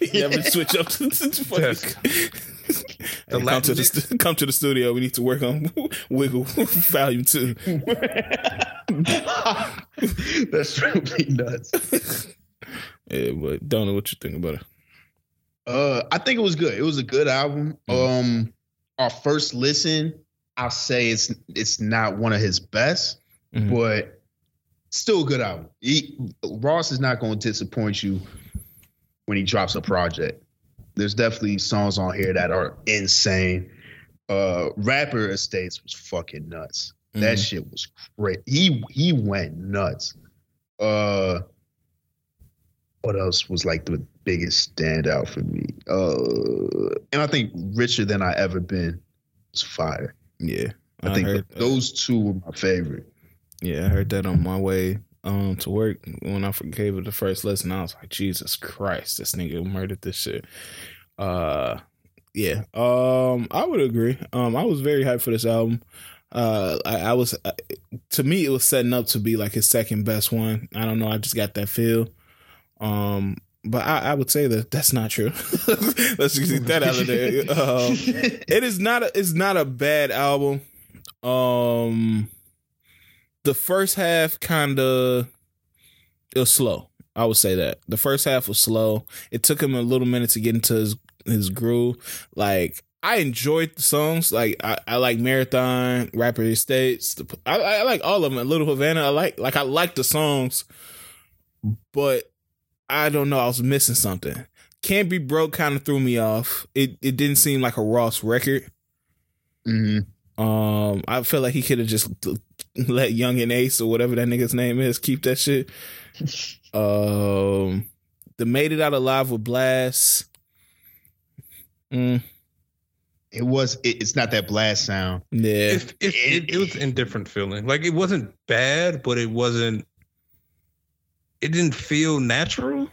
you 0.00 0.20
never 0.20 0.42
switch 0.42 0.76
up 0.76 0.88
to, 0.88 1.08
to 1.08 1.44
fucking. 1.44 1.64
The 1.64 2.59
Hey, 2.76 3.06
come 3.30 3.44
Latin 3.44 3.62
to 3.62 3.74
the 3.74 3.84
stu- 3.84 4.18
come 4.18 4.34
to 4.36 4.46
the 4.46 4.52
studio. 4.52 4.92
We 4.92 5.00
need 5.00 5.14
to 5.14 5.22
work 5.22 5.42
on 5.42 5.72
Wiggle 6.10 6.44
Volume 6.44 7.24
Two. 7.24 7.54
That's 10.50 10.74
truly 10.74 11.26
nuts. 11.28 12.26
Yeah, 13.10 13.32
but 13.32 13.68
don't 13.68 13.86
know 13.86 13.94
what 13.94 14.10
you 14.12 14.18
think 14.20 14.36
about 14.36 14.54
it. 14.54 14.62
Uh, 15.66 16.02
I 16.10 16.18
think 16.18 16.38
it 16.38 16.42
was 16.42 16.56
good. 16.56 16.74
It 16.74 16.82
was 16.82 16.98
a 16.98 17.02
good 17.02 17.28
album. 17.28 17.76
Um, 17.88 18.52
our 18.98 19.10
first 19.10 19.54
listen, 19.54 20.14
I'll 20.56 20.70
say 20.70 21.10
it's 21.10 21.32
it's 21.48 21.80
not 21.80 22.16
one 22.18 22.32
of 22.32 22.40
his 22.40 22.58
best, 22.60 23.20
Mhm. 23.54 23.70
but 23.74 24.20
still 24.90 25.22
a 25.22 25.26
good 25.26 25.40
album. 25.40 25.68
He, 25.80 26.18
Ross 26.44 26.92
is 26.92 27.00
not 27.00 27.20
going 27.20 27.38
to 27.38 27.48
disappoint 27.48 28.02
you 28.02 28.20
when 29.26 29.36
he 29.38 29.44
drops 29.44 29.74
a 29.74 29.80
project. 29.80 30.42
There's 30.94 31.14
definitely 31.14 31.58
songs 31.58 31.98
on 31.98 32.14
here 32.14 32.32
that 32.32 32.50
are 32.50 32.76
insane. 32.86 33.70
Uh, 34.28 34.70
Rapper 34.76 35.28
Estates 35.30 35.82
was 35.82 35.92
fucking 35.94 36.48
nuts. 36.48 36.92
That 37.14 37.38
Mhm. 37.38 37.44
shit 37.44 37.70
was 37.70 37.88
great. 38.18 38.38
He 38.46 38.82
he 38.90 39.12
went 39.12 39.56
nuts. 39.56 40.14
Uh, 40.78 41.40
what 43.02 43.18
else 43.18 43.48
was 43.48 43.64
like 43.64 43.86
the 43.86 43.98
biggest 44.24 44.76
standout 44.76 45.28
for 45.28 45.40
me? 45.40 45.64
Uh, 45.88 46.94
and 47.12 47.22
I 47.22 47.26
think 47.26 47.50
richer 47.74 48.04
than 48.04 48.22
I 48.22 48.32
ever 48.34 48.60
been 48.60 49.00
was 49.52 49.62
fire. 49.62 50.14
Yeah, 50.38 50.68
I, 51.02 51.14
think 51.14 51.26
heard, 51.26 51.46
those 51.50 51.92
two 51.92 52.20
were 52.20 52.34
my 52.34 52.52
favorite. 52.52 53.12
Yeah, 53.62 53.86
I 53.86 53.88
heard 53.88 54.10
that 54.10 54.26
on 54.26 54.42
my 54.42 54.58
way 54.58 54.98
um 55.22 55.56
to 55.56 55.70
work 55.70 55.98
when 56.20 56.44
I 56.44 56.52
gave 56.70 56.96
it 56.96 57.04
the 57.04 57.12
first 57.12 57.44
lesson. 57.44 57.72
I 57.72 57.82
was 57.82 57.94
like, 57.96 58.08
Jesus 58.08 58.56
Christ, 58.56 59.18
this 59.18 59.32
nigga 59.32 59.64
murdered 59.64 60.02
this 60.02 60.16
shit. 60.16 60.44
Uh, 61.18 61.80
yeah. 62.34 62.62
Um, 62.74 63.48
I 63.50 63.64
would 63.64 63.80
agree. 63.80 64.18
Um, 64.32 64.56
I 64.56 64.64
was 64.64 64.80
very 64.80 65.04
hyped 65.04 65.22
for 65.22 65.30
this 65.30 65.44
album. 65.44 65.82
Uh, 66.32 66.78
I, 66.84 67.00
I 67.00 67.12
was 67.14 67.34
uh, 67.44 67.52
to 68.10 68.22
me 68.22 68.44
it 68.44 68.50
was 68.50 68.66
setting 68.66 68.92
up 68.92 69.06
to 69.06 69.18
be 69.18 69.36
like 69.36 69.52
his 69.52 69.68
second 69.68 70.04
best 70.04 70.30
one. 70.32 70.68
I 70.74 70.84
don't 70.84 70.98
know. 70.98 71.08
I 71.08 71.18
just 71.18 71.34
got 71.34 71.54
that 71.54 71.68
feel. 71.68 72.08
Um, 72.80 73.36
but 73.64 73.84
I, 73.84 74.12
I 74.12 74.14
would 74.14 74.30
say 74.30 74.46
that 74.46 74.70
that's 74.70 74.92
not 74.92 75.10
true. 75.10 75.26
Let's 76.18 76.34
just 76.34 76.52
get 76.52 76.66
that 76.66 76.82
out 76.82 76.98
of 76.98 77.06
there. 77.06 77.40
Um, 77.50 77.92
it 78.48 78.64
is 78.64 78.78
not 78.78 79.02
a, 79.02 79.18
it's 79.18 79.32
not 79.32 79.56
a 79.56 79.64
bad 79.64 80.10
album. 80.10 80.62
Um 81.22 82.30
the 83.50 83.54
first 83.54 83.96
half 83.96 84.38
kind 84.38 84.78
of 84.78 85.26
it 86.36 86.38
was 86.38 86.52
slow. 86.52 86.88
I 87.16 87.24
would 87.24 87.36
say 87.36 87.56
that. 87.56 87.80
The 87.88 87.96
first 87.96 88.24
half 88.24 88.46
was 88.46 88.60
slow. 88.60 89.06
It 89.32 89.42
took 89.42 89.60
him 89.60 89.74
a 89.74 89.82
little 89.82 90.06
minute 90.06 90.30
to 90.30 90.40
get 90.40 90.54
into 90.54 90.74
his 90.74 90.94
his 91.24 91.50
groove. 91.50 92.28
Like 92.36 92.84
I 93.02 93.16
enjoyed 93.16 93.74
the 93.74 93.82
songs. 93.82 94.30
Like 94.30 94.54
I, 94.62 94.78
I 94.86 94.96
like 94.98 95.18
Marathon, 95.18 96.10
Rapper 96.14 96.42
Estates. 96.42 97.14
The, 97.14 97.38
I, 97.44 97.60
I 97.60 97.82
like 97.82 98.02
all 98.04 98.24
of 98.24 98.32
them. 98.32 98.48
Little 98.48 98.68
Havana. 98.68 99.02
I 99.02 99.08
like 99.08 99.40
like 99.40 99.56
I 99.56 99.62
like 99.62 99.96
the 99.96 100.04
songs, 100.04 100.64
but 101.92 102.30
I 102.88 103.08
don't 103.08 103.30
know. 103.30 103.40
I 103.40 103.48
was 103.48 103.60
missing 103.60 103.96
something. 103.96 104.46
Can't 104.80 105.08
be 105.08 105.18
broke 105.18 105.54
kind 105.54 105.74
of 105.74 105.82
threw 105.82 105.98
me 105.98 106.18
off. 106.18 106.68
It 106.76 106.98
it 107.02 107.16
didn't 107.16 107.38
seem 107.38 107.60
like 107.60 107.76
a 107.76 107.82
Ross 107.82 108.22
record. 108.22 108.70
Mhm. 109.66 110.06
Um, 110.38 111.02
I 111.06 111.22
feel 111.22 111.42
like 111.42 111.52
he 111.52 111.62
could 111.62 111.80
have 111.80 111.88
just 111.88 112.08
let 112.88 113.12
Yungeen 113.12 113.52
Ace 113.52 113.80
or 113.80 113.90
whatever 113.90 114.14
that 114.16 114.28
nigga's 114.28 114.54
name 114.54 114.80
is 114.80 114.98
keep 114.98 115.22
that 115.24 115.36
shit. 115.38 115.68
Um, 116.72 117.86
the 118.36 118.46
made 118.46 118.70
it 118.70 118.80
out 118.80 118.92
alive 118.94 119.32
with 119.32 119.42
Blxst. 119.42 120.26
Mm, 121.92 122.22
It 123.32 123.42
was. 123.42 123.74
It, 123.82 124.00
it's 124.00 124.14
not 124.14 124.30
that 124.30 124.46
Blxst 124.46 124.84
sound. 124.86 125.22
yeah, 125.32 125.72
It, 125.72 125.94
it, 125.98 126.14
it, 126.14 126.50
it 126.54 126.56
was 126.58 126.76
indifferent 126.76 127.26
feeling. 127.26 127.66
Like 127.66 127.84
it 127.84 127.92
wasn't 127.92 128.32
bad, 128.46 129.02
but 129.02 129.18
it 129.18 129.28
wasn't. 129.28 129.84
It 131.40 131.50
didn't 131.50 131.74
feel 131.74 132.20
natural. 132.20 132.88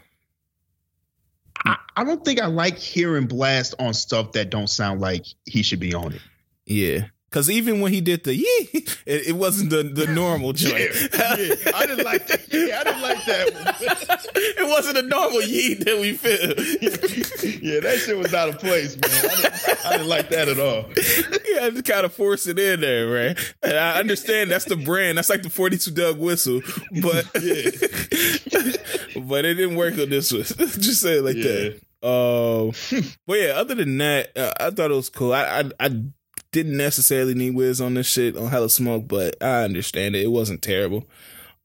I, 1.64 1.76
I 1.96 2.02
don't 2.02 2.24
think 2.24 2.40
I 2.40 2.46
like 2.46 2.78
hearing 2.78 3.28
Blxst 3.28 3.74
on 3.78 3.94
stuff 3.94 4.32
that 4.32 4.50
don't 4.50 4.66
sound 4.68 5.00
like 5.00 5.24
he 5.44 5.62
should 5.62 5.78
be 5.78 5.94
on 5.94 6.14
it. 6.14 6.22
yeah. 6.66 7.06
Cause 7.30 7.50
even 7.50 7.80
when 7.80 7.92
he 7.92 8.00
did 8.00 8.24
the 8.24 8.34
yee, 8.34 8.44
it, 9.06 9.28
it 9.28 9.36
wasn't 9.36 9.68
the 9.68 9.82
the 9.82 10.06
normal 10.06 10.54
joint. 10.54 10.78
yeah. 11.12 11.72
I 11.74 11.84
didn't 11.86 12.04
like 12.04 12.26
that. 12.26 12.40
Yeah, 12.50 12.80
I 12.80 12.84
didn't 12.84 13.02
like 13.02 13.24
that. 13.26 14.26
it 14.34 14.66
wasn't 14.66 14.96
a 14.96 15.02
normal 15.02 15.42
yee 15.42 15.74
that 15.74 15.98
we 15.98 16.14
feel. 16.14 16.32
yeah, 17.62 17.80
that 17.80 17.98
shit 17.98 18.16
was 18.16 18.32
out 18.32 18.48
of 18.48 18.58
place, 18.58 18.96
man. 18.96 19.10
I 19.12 19.34
didn't, 19.34 19.86
I 19.86 19.90
didn't 19.92 20.08
like 20.08 20.28
that 20.30 20.48
at 20.48 20.58
all. 20.58 20.86
yeah, 21.46 21.68
just 21.70 21.84
kind 21.84 22.06
of 22.06 22.14
force 22.14 22.46
it 22.46 22.58
in 22.58 22.80
there, 22.80 23.06
right? 23.08 23.54
And 23.62 23.76
I 23.76 23.98
understand 23.98 24.50
that's 24.50 24.64
the 24.64 24.76
brand. 24.76 25.18
That's 25.18 25.28
like 25.28 25.42
the 25.42 25.50
42 25.50 25.90
Dugg 25.90 26.18
whistle, 26.18 26.62
but 27.02 27.26
but 29.26 29.44
it 29.44 29.54
didn't 29.54 29.76
work 29.76 29.98
on 29.98 30.08
this 30.08 30.32
one. 30.32 30.44
just 30.44 31.02
say 31.02 31.18
it 31.18 31.24
like 31.24 31.36
that. 31.36 31.80
Um, 32.00 32.72
but 33.26 33.38
yeah, 33.40 33.48
other 33.56 33.74
than 33.74 33.98
that, 33.98 34.36
uh, 34.36 34.52
I 34.60 34.70
thought 34.70 34.90
it 34.90 34.94
was 34.94 35.08
cool. 35.10 35.32
I, 35.32 35.42
I 35.60 35.70
I 35.80 36.02
didn't 36.52 36.76
necessarily 36.76 37.34
need 37.34 37.54
Wiz 37.54 37.80
on 37.80 37.94
this 37.94 38.06
shit 38.06 38.36
on 38.36 38.48
Hella 38.48 38.70
Smoke, 38.70 39.06
but 39.08 39.36
I 39.42 39.64
understand 39.64 40.16
it. 40.16 40.22
It 40.24 40.30
wasn't 40.30 40.62
terrible. 40.62 41.06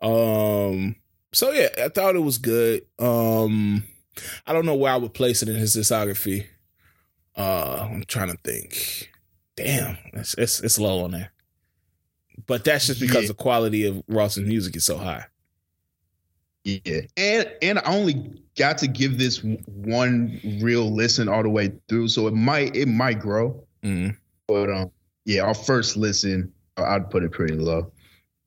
Um, 0.01 0.95
so 1.31 1.51
yeah, 1.51 1.69
I 1.83 1.89
thought 1.89 2.15
it 2.15 2.19
was 2.19 2.37
good. 2.37 2.85
Um, 2.99 3.83
I 4.45 4.53
don't 4.53 4.65
know 4.65 4.75
where 4.75 4.91
I 4.93 4.97
would 4.97 5.13
place 5.13 5.41
it 5.41 5.49
in 5.49 5.55
his 5.55 5.75
discography. 5.75 6.47
Uh, 7.35 7.87
I'm 7.91 8.03
trying 8.05 8.29
to 8.31 8.37
think. 8.43 9.09
Damn, 9.55 9.97
it's 10.13 10.33
it's, 10.37 10.59
it's 10.59 10.79
low 10.79 11.03
on 11.03 11.11
there. 11.11 11.31
But 12.45 12.63
that's 12.65 12.87
just 12.87 12.99
because 12.99 13.23
Yeah. 13.23 13.27
the 13.29 13.33
quality 13.35 13.85
of 13.85 14.03
Ross's 14.07 14.45
music 14.45 14.75
is 14.75 14.85
so 14.85 14.97
high. 14.97 15.25
Yeah, 16.65 17.01
and 17.17 17.51
and 17.61 17.79
I 17.79 17.83
only 17.93 18.41
got 18.57 18.77
to 18.79 18.87
give 18.87 19.17
this 19.17 19.43
one 19.43 20.39
real 20.61 20.93
listen 20.93 21.27
all 21.27 21.43
the 21.43 21.49
way 21.49 21.71
through, 21.89 22.07
so 22.07 22.27
it 22.27 22.33
might 22.33 22.75
it 22.75 22.87
might 22.87 23.19
grow. 23.19 23.63
Mm. 23.83 24.17
But 24.47 24.69
um, 24.69 24.91
yeah, 25.25 25.41
our 25.41 25.53
first 25.53 25.97
listen, 25.97 26.51
I'd 26.77 27.09
put 27.09 27.23
it 27.23 27.31
pretty 27.31 27.55
low. 27.55 27.91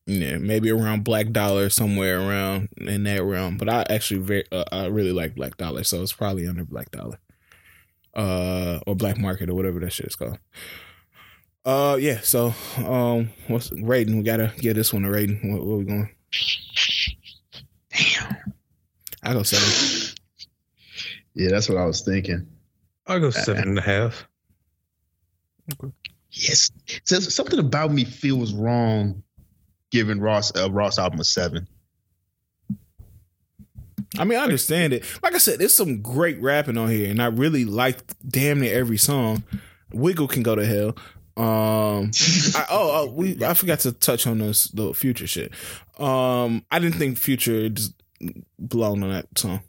Yeah, 0.07 0.39
maybe 0.39 0.71
around 0.71 1.03
Black 1.03 1.33
Dollar, 1.33 1.69
somewhere 1.69 2.21
around 2.21 2.69
in 2.77 3.03
that 3.05 3.25
realm. 3.25 3.57
But 3.57 3.69
I 3.69 3.85
actually 3.91 4.21
very, 4.21 4.45
uh, 4.53 4.65
I 4.71 4.87
really 4.87 5.13
like 5.13 5.35
Black 5.35 5.57
Dollar, 5.57 5.83
so 5.83 6.01
it's 6.03 6.13
probably 6.13 6.47
under 6.47 6.65
Black 6.65 6.93
Dollar, 6.93 7.19
uh, 8.15 8.79
or 8.87 8.95
Black 8.95 9.19
Market 9.19 9.51
or 9.51 9.55
whatever 9.55 9.81
that 9.81 9.93
shit 9.93 10.07
is 10.07 10.15
called. 10.15 10.39
Uh, 11.65 11.97
yeah. 11.99 12.21
So, 12.21 12.55
um, 12.77 13.31
what's 13.49 13.73
rating? 13.73 14.19
We 14.19 14.23
gotta 14.23 14.53
get 14.59 14.75
this 14.75 14.93
one 14.93 15.05
a 15.05 15.11
rating. 15.11 15.53
What, 15.53 15.67
what 15.67 15.79
we 15.79 15.85
going? 15.85 16.11
Damn. 17.91 18.37
I 19.25 19.33
go 19.33 19.43
seven. 19.43 20.15
Yeah, 21.35 21.51
that's 21.51 21.69
what 21.69 21.79
I 21.79 21.85
was 21.85 22.03
thinking. 22.03 22.47
I'll 23.09 23.19
go 23.19 23.31
seven 23.31 23.71
and 23.71 23.79
a 23.79 23.83
half. 23.83 24.29
Yes, 26.31 26.71
so 27.05 27.21
something 27.21 27.59
about 27.59 27.93
me 27.93 28.05
feels 28.05 28.53
wrong 28.53 29.23
giving 29.91 30.21
Ross 30.21 30.55
a 30.55 30.71
Ross 30.71 30.99
album 30.99 31.21
a 31.21 31.25
seven. 31.25 31.69
I 34.19 34.25
mean, 34.25 34.39
I 34.39 34.43
understand 34.43 34.93
it. 34.93 35.05
Like 35.23 35.35
I 35.35 35.39
said, 35.39 35.59
there's 35.59 35.75
some 35.75 36.01
great 36.01 36.41
rapping 36.41 36.79
on 36.79 36.89
here, 36.89 37.11
and 37.11 37.21
I 37.21 37.27
really 37.27 37.65
like 37.65 38.01
damn 38.27 38.61
near 38.61 38.79
every 38.79 38.99
song. 38.99 39.45
Wiggle 39.93 40.29
can 40.29 40.43
go 40.43 40.55
to 40.55 40.67
hell. 40.67 40.97
Um, 41.37 42.13
I, 42.55 42.67
oh, 42.71 42.91
oh, 42.93 43.13
we 43.13 43.45
I 43.45 43.53
forgot 43.53 43.81
to 43.81 43.93
touch 43.93 44.27
on 44.27 44.39
this 44.39 44.65
the 44.65 44.95
future 44.95 45.27
shit. 45.27 45.53
Um, 45.99 46.65
I 46.71 46.79
didn't 46.79 46.97
think 46.97 47.19
Future 47.19 47.69
just 47.69 47.93
belonged 48.67 49.05
on 49.05 49.11
that 49.11 49.27
song. 49.37 49.61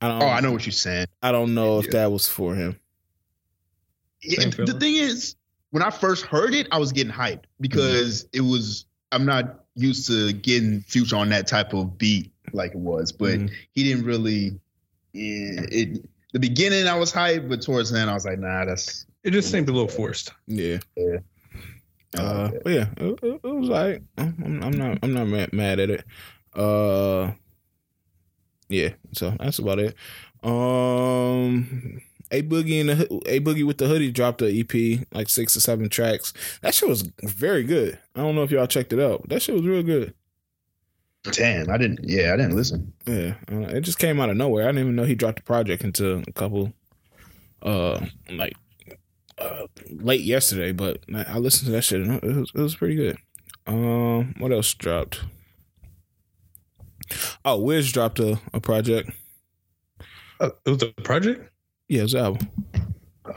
I 0.00 0.08
don't. 0.08 0.22
Oh, 0.22 0.26
I 0.26 0.40
know 0.40 0.52
what 0.52 0.64
you're 0.64 0.72
saying. 0.72 1.06
I 1.22 1.32
don't 1.32 1.54
know 1.54 1.80
if 1.80 1.90
that 1.90 2.10
was 2.10 2.28
for 2.28 2.54
him. 2.54 2.79
Yeah, 4.22 4.40
Same 4.40 4.50
the 4.50 4.56
feeling. 4.56 4.80
thing 4.80 4.94
is, 4.96 5.36
when 5.70 5.82
I 5.82 5.90
first 5.90 6.26
heard 6.26 6.54
it, 6.54 6.66
I 6.72 6.78
was 6.78 6.92
getting 6.92 7.12
hyped 7.12 7.44
because 7.60 8.26
it 8.32 8.40
was. 8.42 8.86
I'm 9.12 9.24
not 9.26 9.64
used 9.74 10.06
to 10.06 10.32
getting 10.32 10.82
Future 10.82 11.16
on 11.16 11.30
that 11.30 11.46
type 11.48 11.72
of 11.74 11.98
beat 11.98 12.32
like 12.52 12.72
it 12.72 12.78
was, 12.78 13.10
but 13.12 13.38
Mhm. 13.40 13.50
he 13.72 13.82
didn't 13.84 14.04
really. 14.04 14.60
Yeah, 15.12 15.66
it 15.70 16.08
the 16.32 16.38
beginning 16.38 16.86
I 16.86 16.96
was 16.96 17.12
hyped, 17.12 17.48
but 17.48 17.60
towards 17.62 17.90
the 17.90 17.98
end 17.98 18.08
I 18.10 18.14
was 18.14 18.24
like, 18.24 18.38
nah, 18.38 18.64
that's. 18.64 19.06
It 19.24 19.32
just 19.32 19.50
seemed 19.50 19.68
a 19.68 19.72
little 19.72 19.88
forced. 19.88 20.32
Yeah. 20.46 20.78
Yeah. 20.96 21.18
Uh, 22.18 22.50
but 22.64 22.72
yeah, 22.72 22.86
it, 22.96 23.18
it, 23.22 23.40
it 23.44 23.44
was 23.44 23.68
like 23.68 24.02
I'm, 24.18 24.60
I'm 24.62 24.70
not 24.72 24.98
I'm 25.02 25.12
not 25.12 25.26
mad, 25.26 25.52
mad 25.52 25.78
at 25.80 25.90
it. 25.90 26.04
Uh, 26.54 27.32
yeah, 28.68 28.90
so 29.12 29.34
that's 29.38 29.58
about 29.58 29.78
it. 29.78 29.94
Um, 30.42 32.00
a 32.30 32.42
boogie 32.42 32.80
and 32.80 32.90
the 32.90 33.04
a 33.26 33.40
boogie 33.40 33.66
with 33.66 33.78
the 33.78 33.86
hoodie 33.88 34.10
dropped 34.10 34.42
a 34.42 34.60
EP 34.60 35.06
like 35.12 35.28
six 35.28 35.56
or 35.56 35.60
seven 35.60 35.88
tracks. 35.88 36.32
That 36.62 36.74
shit 36.74 36.88
was 36.88 37.02
very 37.22 37.64
good. 37.64 37.98
I 38.14 38.20
don't 38.20 38.34
know 38.34 38.42
if 38.42 38.50
y'all 38.50 38.66
checked 38.66 38.92
it 38.92 39.00
out. 39.00 39.28
That 39.28 39.42
shit 39.42 39.54
was 39.54 39.66
real 39.66 39.82
good. 39.82 40.14
damn, 41.32 41.70
I 41.70 41.76
didn't. 41.76 42.00
Yeah, 42.02 42.32
I 42.32 42.36
didn't 42.36 42.56
listen. 42.56 42.92
Yeah, 43.06 43.34
uh, 43.50 43.60
it 43.76 43.82
just 43.82 43.98
came 43.98 44.20
out 44.20 44.30
of 44.30 44.36
nowhere. 44.36 44.64
I 44.64 44.68
didn't 44.68 44.82
even 44.82 44.96
know 44.96 45.04
he 45.04 45.14
dropped 45.14 45.36
the 45.38 45.42
project 45.42 45.84
until 45.84 46.22
a 46.26 46.32
couple, 46.32 46.72
uh, 47.62 48.04
like, 48.30 48.54
uh, 49.38 49.66
late 49.90 50.22
yesterday. 50.22 50.72
But 50.72 51.00
I 51.14 51.24
I 51.24 51.38
listened 51.38 51.66
to 51.66 51.72
that 51.72 51.82
shit 51.82 52.00
and 52.00 52.22
it 52.22 52.36
was, 52.36 52.52
it 52.54 52.60
was 52.60 52.76
pretty 52.76 52.94
good. 52.94 53.16
Um, 53.66 54.34
what 54.38 54.52
else 54.52 54.72
dropped? 54.74 55.20
Oh, 57.44 57.58
Wiz 57.58 57.90
dropped 57.92 58.20
a, 58.20 58.38
a 58.52 58.60
project. 58.60 59.10
Uh, 60.38 60.50
it 60.64 60.70
was 60.70 60.82
a 60.82 60.88
project. 61.02 61.50
Yeah, 61.90 62.02
it's 62.04 62.14
album. 62.14 62.48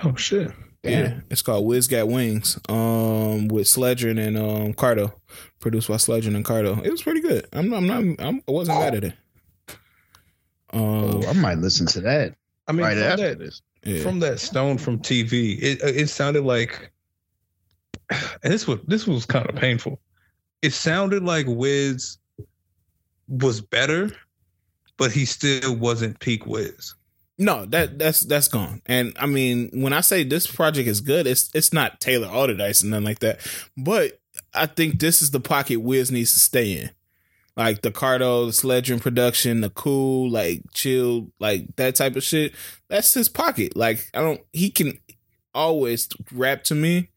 Oh 0.03 0.15
shit! 0.15 0.51
Yeah, 0.83 1.21
it's 1.31 1.41
called 1.41 1.65
Wiz 1.65 1.87
Got 1.87 2.07
Wings. 2.07 2.59
Um, 2.69 3.47
with 3.47 3.65
Sledgren 3.65 4.19
and 4.19 4.37
um 4.37 4.73
Cardo, 4.75 5.11
produced 5.59 5.87
by 5.87 5.95
Sledgren 5.95 6.35
and 6.35 6.45
Cardo. 6.45 6.85
It 6.85 6.91
was 6.91 7.01
pretty 7.01 7.21
good. 7.21 7.47
I'm 7.51 7.71
not. 7.71 7.77
I'm 7.77 7.87
not. 7.87 8.21
I'm, 8.21 8.41
I 8.47 8.51
wasn't 8.51 8.77
mad 8.77 8.93
at 8.93 9.03
it. 9.05 9.13
Um, 10.71 10.81
Oh, 10.83 11.23
I 11.27 11.33
might 11.33 11.57
listen 11.57 11.87
to 11.87 12.01
that 12.01 12.35
I 12.67 12.73
mean, 12.73 12.85
right 12.85 12.93
from 12.95 13.03
after 13.03 13.29
that, 13.29 13.39
this. 13.39 13.61
yeah. 13.85 14.03
from 14.03 14.19
that 14.19 14.39
stone 14.39 14.77
from 14.77 14.99
TV, 14.99 15.57
it 15.59 15.79
it 15.81 16.09
sounded 16.09 16.43
like, 16.43 16.91
and 18.11 18.21
this 18.53 18.67
was 18.67 18.81
this 18.85 19.07
was 19.07 19.25
kind 19.25 19.49
of 19.49 19.55
painful. 19.55 19.99
It 20.61 20.73
sounded 20.73 21.23
like 21.23 21.47
Wiz 21.49 22.19
was 23.27 23.61
better, 23.61 24.11
but 24.97 25.11
he 25.11 25.25
still 25.25 25.75
wasn't 25.75 26.19
peak 26.19 26.45
Wiz. 26.45 26.93
No, 27.37 27.65
that 27.65 27.97
that's 27.97 28.21
that's 28.21 28.47
gone. 28.47 28.81
And 28.85 29.15
I 29.19 29.25
mean, 29.25 29.69
when 29.73 29.93
I 29.93 30.01
say 30.01 30.23
this 30.23 30.45
project 30.45 30.87
is 30.87 31.01
good, 31.01 31.25
it's 31.25 31.49
it's 31.55 31.73
not 31.73 31.99
Taylor 31.99 32.27
Allderdice 32.27 32.81
and 32.81 32.91
nothing 32.91 33.05
like 33.05 33.19
that. 33.19 33.39
But 33.75 34.19
I 34.53 34.67
think 34.67 34.99
this 34.99 35.21
is 35.21 35.31
the 35.31 35.39
pocket 35.39 35.77
Wiz 35.81 36.11
needs 36.11 36.33
to 36.33 36.39
stay 36.39 36.71
in. 36.73 36.91
Like 37.55 37.81
the 37.81 37.91
Cardo, 37.91 38.47
the 38.47 38.51
Sledgren 38.51 39.01
production, 39.01 39.61
the 39.61 39.69
cool, 39.69 40.29
like 40.29 40.61
chill, 40.73 41.31
like 41.39 41.75
that 41.75 41.95
type 41.95 42.15
of 42.15 42.23
shit. 42.23 42.53
That's 42.87 43.13
his 43.13 43.29
pocket. 43.29 43.75
Like 43.75 44.09
I 44.13 44.21
don't 44.21 44.41
he 44.53 44.69
can 44.69 44.99
always 45.55 46.09
rap 46.31 46.63
to 46.65 46.75
me, 46.75 47.09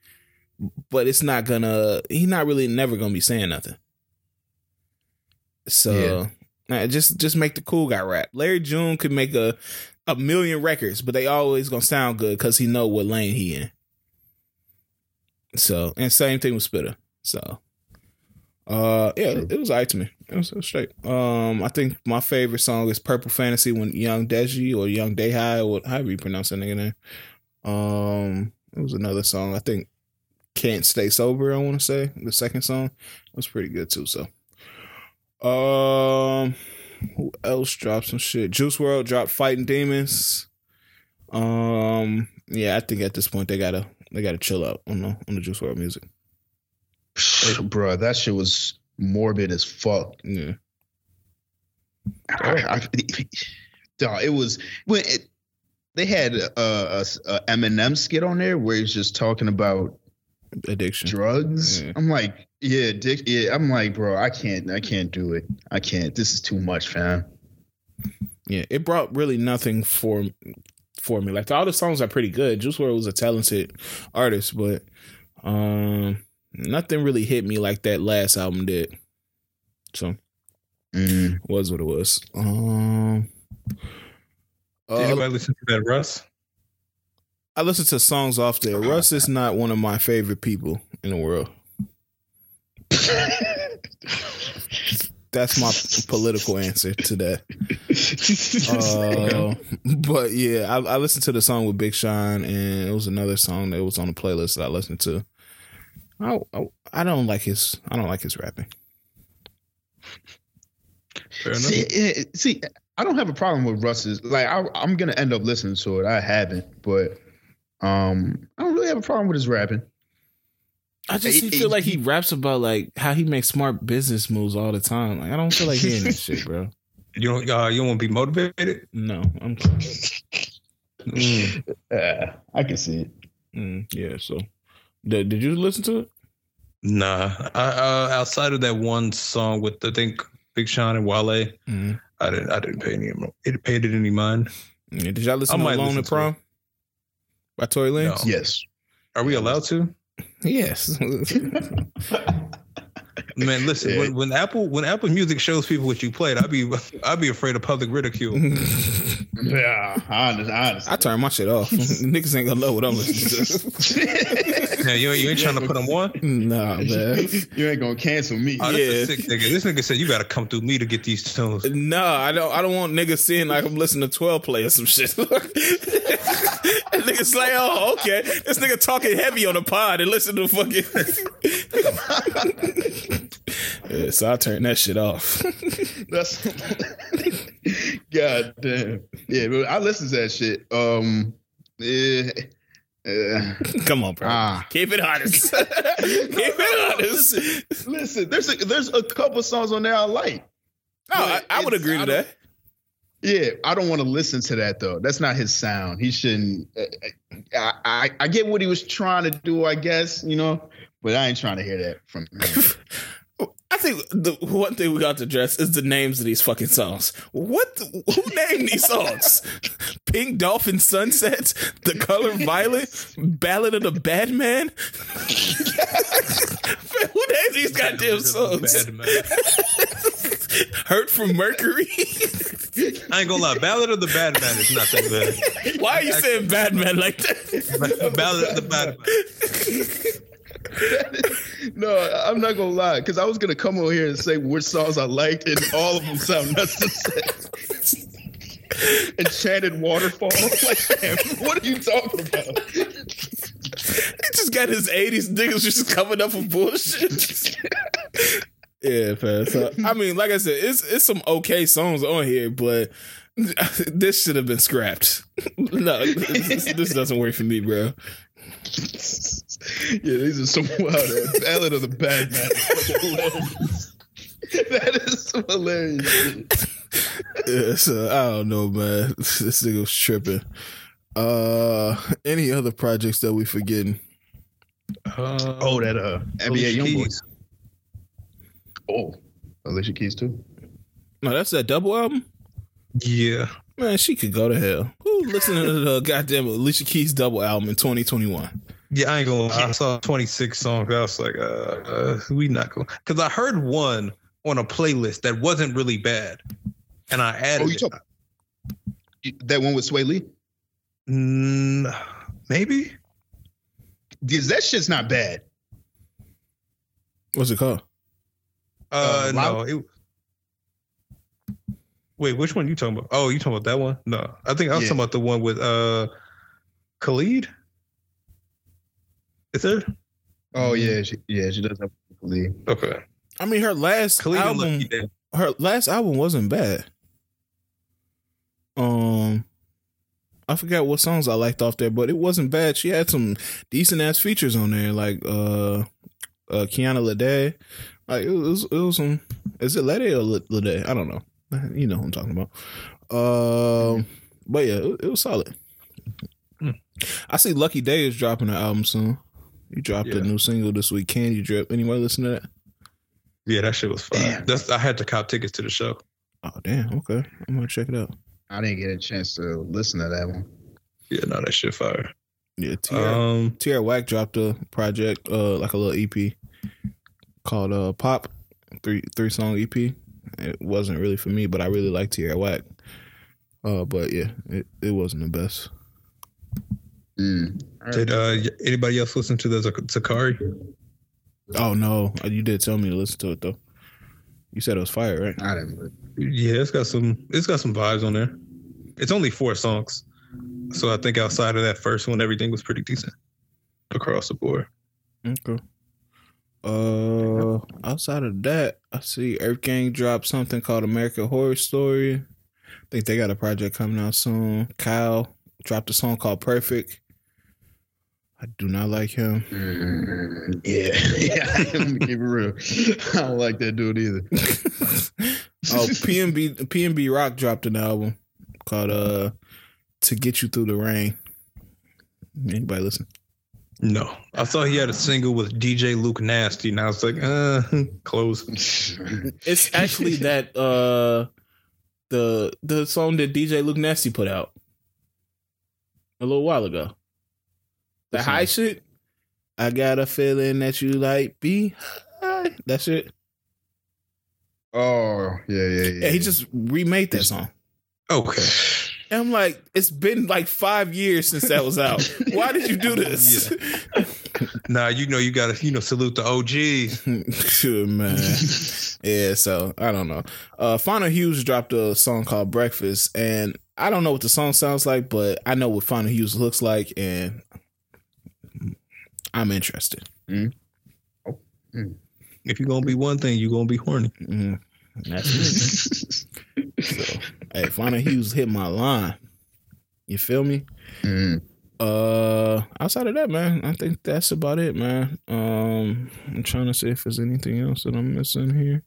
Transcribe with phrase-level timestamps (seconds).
[0.90, 3.76] but it's not gonna he's not really never gonna be saying nothing.
[5.68, 6.28] So
[6.70, 8.28] uh, just just make the cool guy rap.
[8.32, 9.56] Larry June could make a
[10.06, 13.54] a million records, but they always gonna sound good because he know what lane he
[13.54, 13.70] in.
[15.56, 16.96] So and same thing with Spitta.
[17.22, 17.60] So
[18.66, 20.10] uh yeah, it, it was alright to me.
[20.28, 20.92] It was, it was straight.
[21.04, 25.60] Um I think my favorite song is Purple Fantasy when Young Deji or Young Dehai
[25.60, 26.94] or what however you pronounce that nigga name.
[27.64, 29.54] Um it was another song.
[29.54, 29.88] I think
[30.54, 32.12] Can't Stay Sober, I wanna say.
[32.16, 32.90] The second song
[33.34, 34.06] was pretty good too.
[34.06, 34.28] So
[35.46, 36.54] um
[37.16, 38.50] who else dropped some shit?
[38.50, 40.46] Juice WRLD dropped Fighting Demons.
[41.30, 45.08] Um, yeah, I think at this point they gotta they gotta chill out on the
[45.28, 46.04] on the Juice WRLD music.
[47.62, 50.14] Bro, that shit was morbid as fuck.
[50.22, 50.52] Yeah,
[52.30, 52.88] I, I,
[54.22, 55.28] it was when it,
[55.94, 59.98] they had a, a, a Eminem skit on there where he's just talking about
[60.68, 61.08] addiction.
[61.08, 61.82] drugs.
[61.82, 61.92] Yeah.
[61.96, 63.22] I'm like, yeah, dick.
[63.26, 65.44] Yeah, I'm like, bro, I can't, I can't do it.
[65.70, 66.14] I can't.
[66.14, 67.24] This is too much, fam.
[68.48, 70.24] Yeah, it brought really nothing for
[71.00, 71.32] for me.
[71.32, 72.60] Like all the songs are pretty good.
[72.60, 73.72] Juice WRLD was a talented
[74.14, 74.82] artist, but
[75.42, 76.22] um,
[76.52, 78.96] nothing really hit me like that last album did.
[79.94, 80.16] So
[80.94, 81.34] Mm.
[81.36, 82.20] it was what it was.
[82.34, 83.28] Um.
[83.68, 83.78] Did
[84.88, 86.22] uh, anybody listen to that, Russ?
[87.56, 88.78] I listen to songs off there.
[88.78, 91.50] Russ is not one of my favorite people in the world.
[95.32, 95.70] That's my
[96.08, 97.42] political answer to that.
[98.72, 99.54] Uh,
[99.98, 103.36] but yeah, I, I listened to the song with Big Sean, and it was another
[103.36, 105.24] song that was on the playlist that I listened to.
[106.20, 108.66] I, I, I don't like his I don't like his rapping.
[111.42, 112.62] Fair see, eh, see,
[112.96, 114.24] I don't have a problem with Russ's.
[114.24, 116.06] Like, I, I'm gonna end up listening to it.
[116.06, 117.18] I haven't, but
[117.82, 119.82] um, I don't really have a problem with his rapping.
[121.08, 124.28] I just He- feel he- like he raps about like how he makes smart business
[124.30, 125.20] moves all the time.
[125.20, 126.68] Like I don't feel like hearing that shit, bro.
[127.18, 128.88] You don't uh, you don't want to be motivated?
[128.92, 129.56] No, I'm
[131.06, 131.64] Mm.
[131.90, 133.10] Yeah, I can see it.
[133.54, 134.16] mm, yeah.
[134.18, 134.38] So,
[135.06, 136.10] did, did you listen to it?
[136.82, 137.30] Nah.
[137.54, 140.20] I, uh, outside of that one song with I think
[140.54, 142.00] Big Sean and Wale, Mm.
[142.20, 143.12] I didn't I didn't pay any
[143.44, 144.48] it paid it any mind.
[144.90, 146.36] Yeah, did y'all listen I to might Alone listen in to Prom
[147.56, 148.26] by Tory Lanez?
[148.26, 148.30] No.
[148.30, 148.62] Yes.
[149.14, 149.88] Are we allowed to?
[150.46, 150.98] Yes.
[153.38, 153.90] Man, listen.
[153.90, 153.98] Yeah.
[153.98, 156.70] When, when Apple when Apple Music shows people what you played, I'd be
[157.04, 158.38] I'd be afraid of public ridicule.
[159.42, 160.82] Yeah, I understand.
[160.88, 161.70] I I turn my shit off.
[161.70, 164.65] Niggas ain't gonna know what I'm listening to.
[164.86, 166.12] Yeah, you, you ain't trying to put them on.
[166.22, 167.28] nah, man.
[167.56, 168.58] you ain't gonna cancel me.
[168.60, 169.16] Oh, this Yeah.
[169.16, 169.50] sick nigga.
[169.50, 171.64] This nigga said you got to come through me to get these tunes.
[171.70, 172.52] No, I don't.
[172.52, 175.16] I don't want niggas seeing like I'm listening to 12 play or some shit.
[175.18, 175.26] and
[177.04, 180.84] niggas like, oh, okay, this nigga talking heavy on the pod and listen to fucking.
[183.90, 185.42] yeah, so I turn that shit off.
[186.08, 186.44] That's
[188.10, 189.02] God damn.
[189.28, 190.66] Yeah, but I listen to that shit.
[190.72, 191.34] Um,
[191.78, 192.42] yeah, yeah.
[193.86, 194.28] Come on, bro.
[194.28, 194.66] Ah.
[194.70, 195.52] Keep it honest.
[195.52, 195.66] Keep
[196.00, 197.86] it honest.
[197.86, 200.44] Listen, there's a, there's a couple songs on there I like.
[201.14, 202.26] No, I, I would agree to that.
[203.22, 204.98] Yeah, I don't want to listen to that though.
[204.98, 206.00] That's not his sound.
[206.00, 206.68] He shouldn't.
[207.56, 210.68] I, I I get what he was trying to do, I guess, you know,
[211.02, 212.40] but I ain't trying to hear that from him.
[213.76, 216.68] I think the one thing we got to address is the names of these fucking
[216.68, 217.12] songs.
[217.32, 217.78] What?
[217.92, 219.42] Who named these songs?
[220.06, 221.52] Pink Dolphin Sunset,
[221.84, 222.88] The Color Violet,
[223.18, 224.70] Ballad of the Bad Man.
[227.12, 228.86] Who named these goddamn songs?
[230.86, 231.86] Hurt from Mercury.
[233.12, 233.58] I ain't gonna lie.
[233.58, 235.34] Ballad of the Bad Man is not that bad.
[235.82, 237.36] Why are you saying Bad Man like that?
[238.16, 238.96] Ballad of the Bad
[240.16, 240.22] Man.
[241.74, 244.64] no, I'm not gonna lie, because I was gonna come over here and say which
[244.64, 247.22] songs I liked, and all of them sound nuts to say.
[249.18, 250.30] Enchanted waterfall.
[250.66, 252.60] Like, what are you talking about?
[252.70, 257.56] He just got his 80s niggas just coming up with bullshit.
[258.82, 259.14] yeah.
[259.44, 262.90] So I mean, like I said, it's it's some okay songs on here, but
[263.36, 265.22] this should have been scrapped.
[265.56, 267.92] no, this, this doesn't work for me, bro.
[269.92, 272.50] Yeah, these are some wild ass ballad of the bad man.
[272.52, 273.96] is fucking hilarious.
[274.70, 276.66] that is some hilarious shit.
[277.46, 279.14] Yeah, so I don't know, man.
[279.18, 280.42] This nigga was tripping.
[281.14, 283.98] Uh, any other projects that we forgetting?
[285.16, 287.22] Uh, Oh, that uh NBA Alicia Youngboy.
[288.88, 289.14] Oh,
[289.64, 290.42] Alicia Keys too.
[291.22, 292.24] No, that's that double album.
[293.00, 293.48] Yeah.
[293.78, 294.92] Man, she could go to hell.
[295.16, 298.60] Who listening to the goddamn Alicia Keys double album in 2021?
[298.90, 299.44] Yeah, I ain't gonna.
[299.44, 299.64] lie.
[299.64, 300.92] I saw 26 songs.
[300.92, 304.12] I was like, uh, uh we not going because I heard one
[304.44, 306.40] on a playlist that wasn't really bad,
[307.10, 307.64] and I added.
[307.64, 307.78] Oh, you it.
[307.80, 308.02] talk
[309.44, 310.22] that one with Swae Lee?
[311.08, 311.94] Mm,
[312.48, 312.92] maybe.
[314.24, 315.42] Because that shit's not bad.
[317.34, 317.82] What's it called?
[318.90, 319.60] Uh, Uh, no.
[319.62, 319.84] It,
[322.18, 323.08] wait, which one you talking about?
[323.10, 323.98] Oh, you talking about that one?
[324.06, 324.88] No, I think I was Yeah.
[324.90, 326.08] talking about the one with uh,
[327.00, 327.48] Khalid.
[329.54, 329.82] Is there?
[330.54, 331.90] Oh yeah, she, yeah, she does have
[332.20, 332.54] Khalid.
[332.68, 332.98] Okay.
[333.38, 334.80] I mean, her last Khalid album,
[335.34, 336.86] her last album wasn't bad.
[338.76, 339.44] Um,
[340.48, 342.76] I forgot what songs I liked off there, but it wasn't bad.
[342.76, 343.36] She had some
[343.70, 345.84] decent ass features on there, like uh,
[346.50, 347.54] uh Kiana Lede.
[348.06, 349.20] Like it was, it was some.
[349.60, 350.86] Is it Lede or Lede?
[350.88, 351.22] I don't know.
[351.74, 352.50] You know who I'm talking about.
[353.10, 354.06] Um,
[354.46, 355.54] but yeah, it, it was solid.
[356.60, 356.70] Hmm.
[357.30, 359.18] I see Lucky Daye is dropping an album soon.
[359.70, 361.08] You dropped a new single this week.
[361.08, 361.70] Candy Drip.
[361.72, 362.42] Anybody listen to that?
[363.46, 364.20] Yeah, that shit was fun.
[364.20, 364.44] Damn.
[364.44, 365.98] That's I had to cop tickets to the show.
[366.42, 366.92] Oh damn.
[366.98, 368.10] Okay, I'm gonna check it out.
[368.50, 370.46] I didn't get a chance to listen to that one.
[371.10, 372.10] Yeah, no, that shit fire.
[372.56, 376.32] Yeah, Tierra, Um, Tierra Whack dropped a project, uh, like a little EP
[377.44, 378.28] called uh Pop,
[378.82, 379.94] three three song EP.
[380.38, 382.62] It wasn't really for me, but I really like Tierra Whack.
[383.64, 385.70] Uh, but yeah, it, it wasn't the best.
[387.18, 387.62] Mm.
[387.92, 390.38] did uh anybody else listen to the Zak- Zakari?
[391.54, 393.56] Oh no, you did tell me to listen to it though.
[394.52, 395.42] You said it was fire, right?
[395.42, 395.92] I didn't.
[396.18, 398.36] Yeah, it's got some it's got some vibes on there.
[398.98, 400.04] It's only four songs.
[400.72, 403.12] So I think outside of that first one, everything was pretty decent
[403.92, 404.66] across the board.
[405.26, 405.58] Okay.
[406.64, 407.35] Uh,
[407.86, 412.14] outside of that, I see Earth Gang dropped something called American Horror Story.
[412.16, 414.68] I think they got a project coming out soon.
[414.76, 417.00] Kyle dropped a song called Perfect.
[418.40, 419.44] I do not like him.
[419.50, 421.64] Mm, yeah, yeah.
[421.80, 422.52] I'm gonna keep it real.
[423.14, 424.20] I don't like that dude either.
[425.72, 428.18] oh, PNB PNB Rock dropped an album
[428.66, 429.30] called uh
[430.02, 431.16] "To Get You Through the Rain."
[432.46, 433.06] Anybody listen?
[433.80, 437.22] No, I saw he had a single with DJ Luke Nasty, and I was like,
[437.22, 437.60] uh,
[438.04, 438.44] close.
[439.46, 441.26] It's actually that uh
[442.08, 444.52] the the song that DJ Luke Nasty put out
[446.20, 446.92] a little while ago.
[448.12, 448.48] The What's high that?
[448.48, 448.82] shit.
[449.58, 451.74] I got a feeling that you like be
[452.20, 452.56] high.
[452.66, 453.12] That shit.
[454.72, 455.88] Oh yeah, yeah, yeah.
[456.04, 457.48] Yeah, he just remade that song.
[458.10, 458.42] Okay,
[459.10, 462.02] And I'm like, it's been like five years since that was out.
[462.32, 463.50] Why did you do this?
[463.96, 464.04] Yeah.
[464.68, 467.32] Nah, you know you gotta you know salute the OGs.
[467.48, 468.18] Sure, man.
[469.02, 470.24] Yeah, so I don't know.
[470.58, 474.52] Uh Fauna Hughes dropped a song called Breakfast, and I don't know what the song
[474.52, 477.40] sounds like, but I know what Final Hughes looks like, and
[479.32, 480.06] I'm interested.
[480.28, 480.52] If
[482.60, 484.10] you're gonna be one thing, you're gonna be horny.
[484.20, 484.60] Mm,
[485.04, 486.35] that's it.
[486.80, 487.18] So,
[487.54, 489.16] hey, Fauna Hughes hit my line.
[490.06, 490.64] You feel me?
[491.02, 491.42] Mm.
[491.78, 495.18] Uh, outside of that, man, I think that's about it, man.
[495.28, 498.82] Um, I'm trying to see if there's anything else that I'm missing here.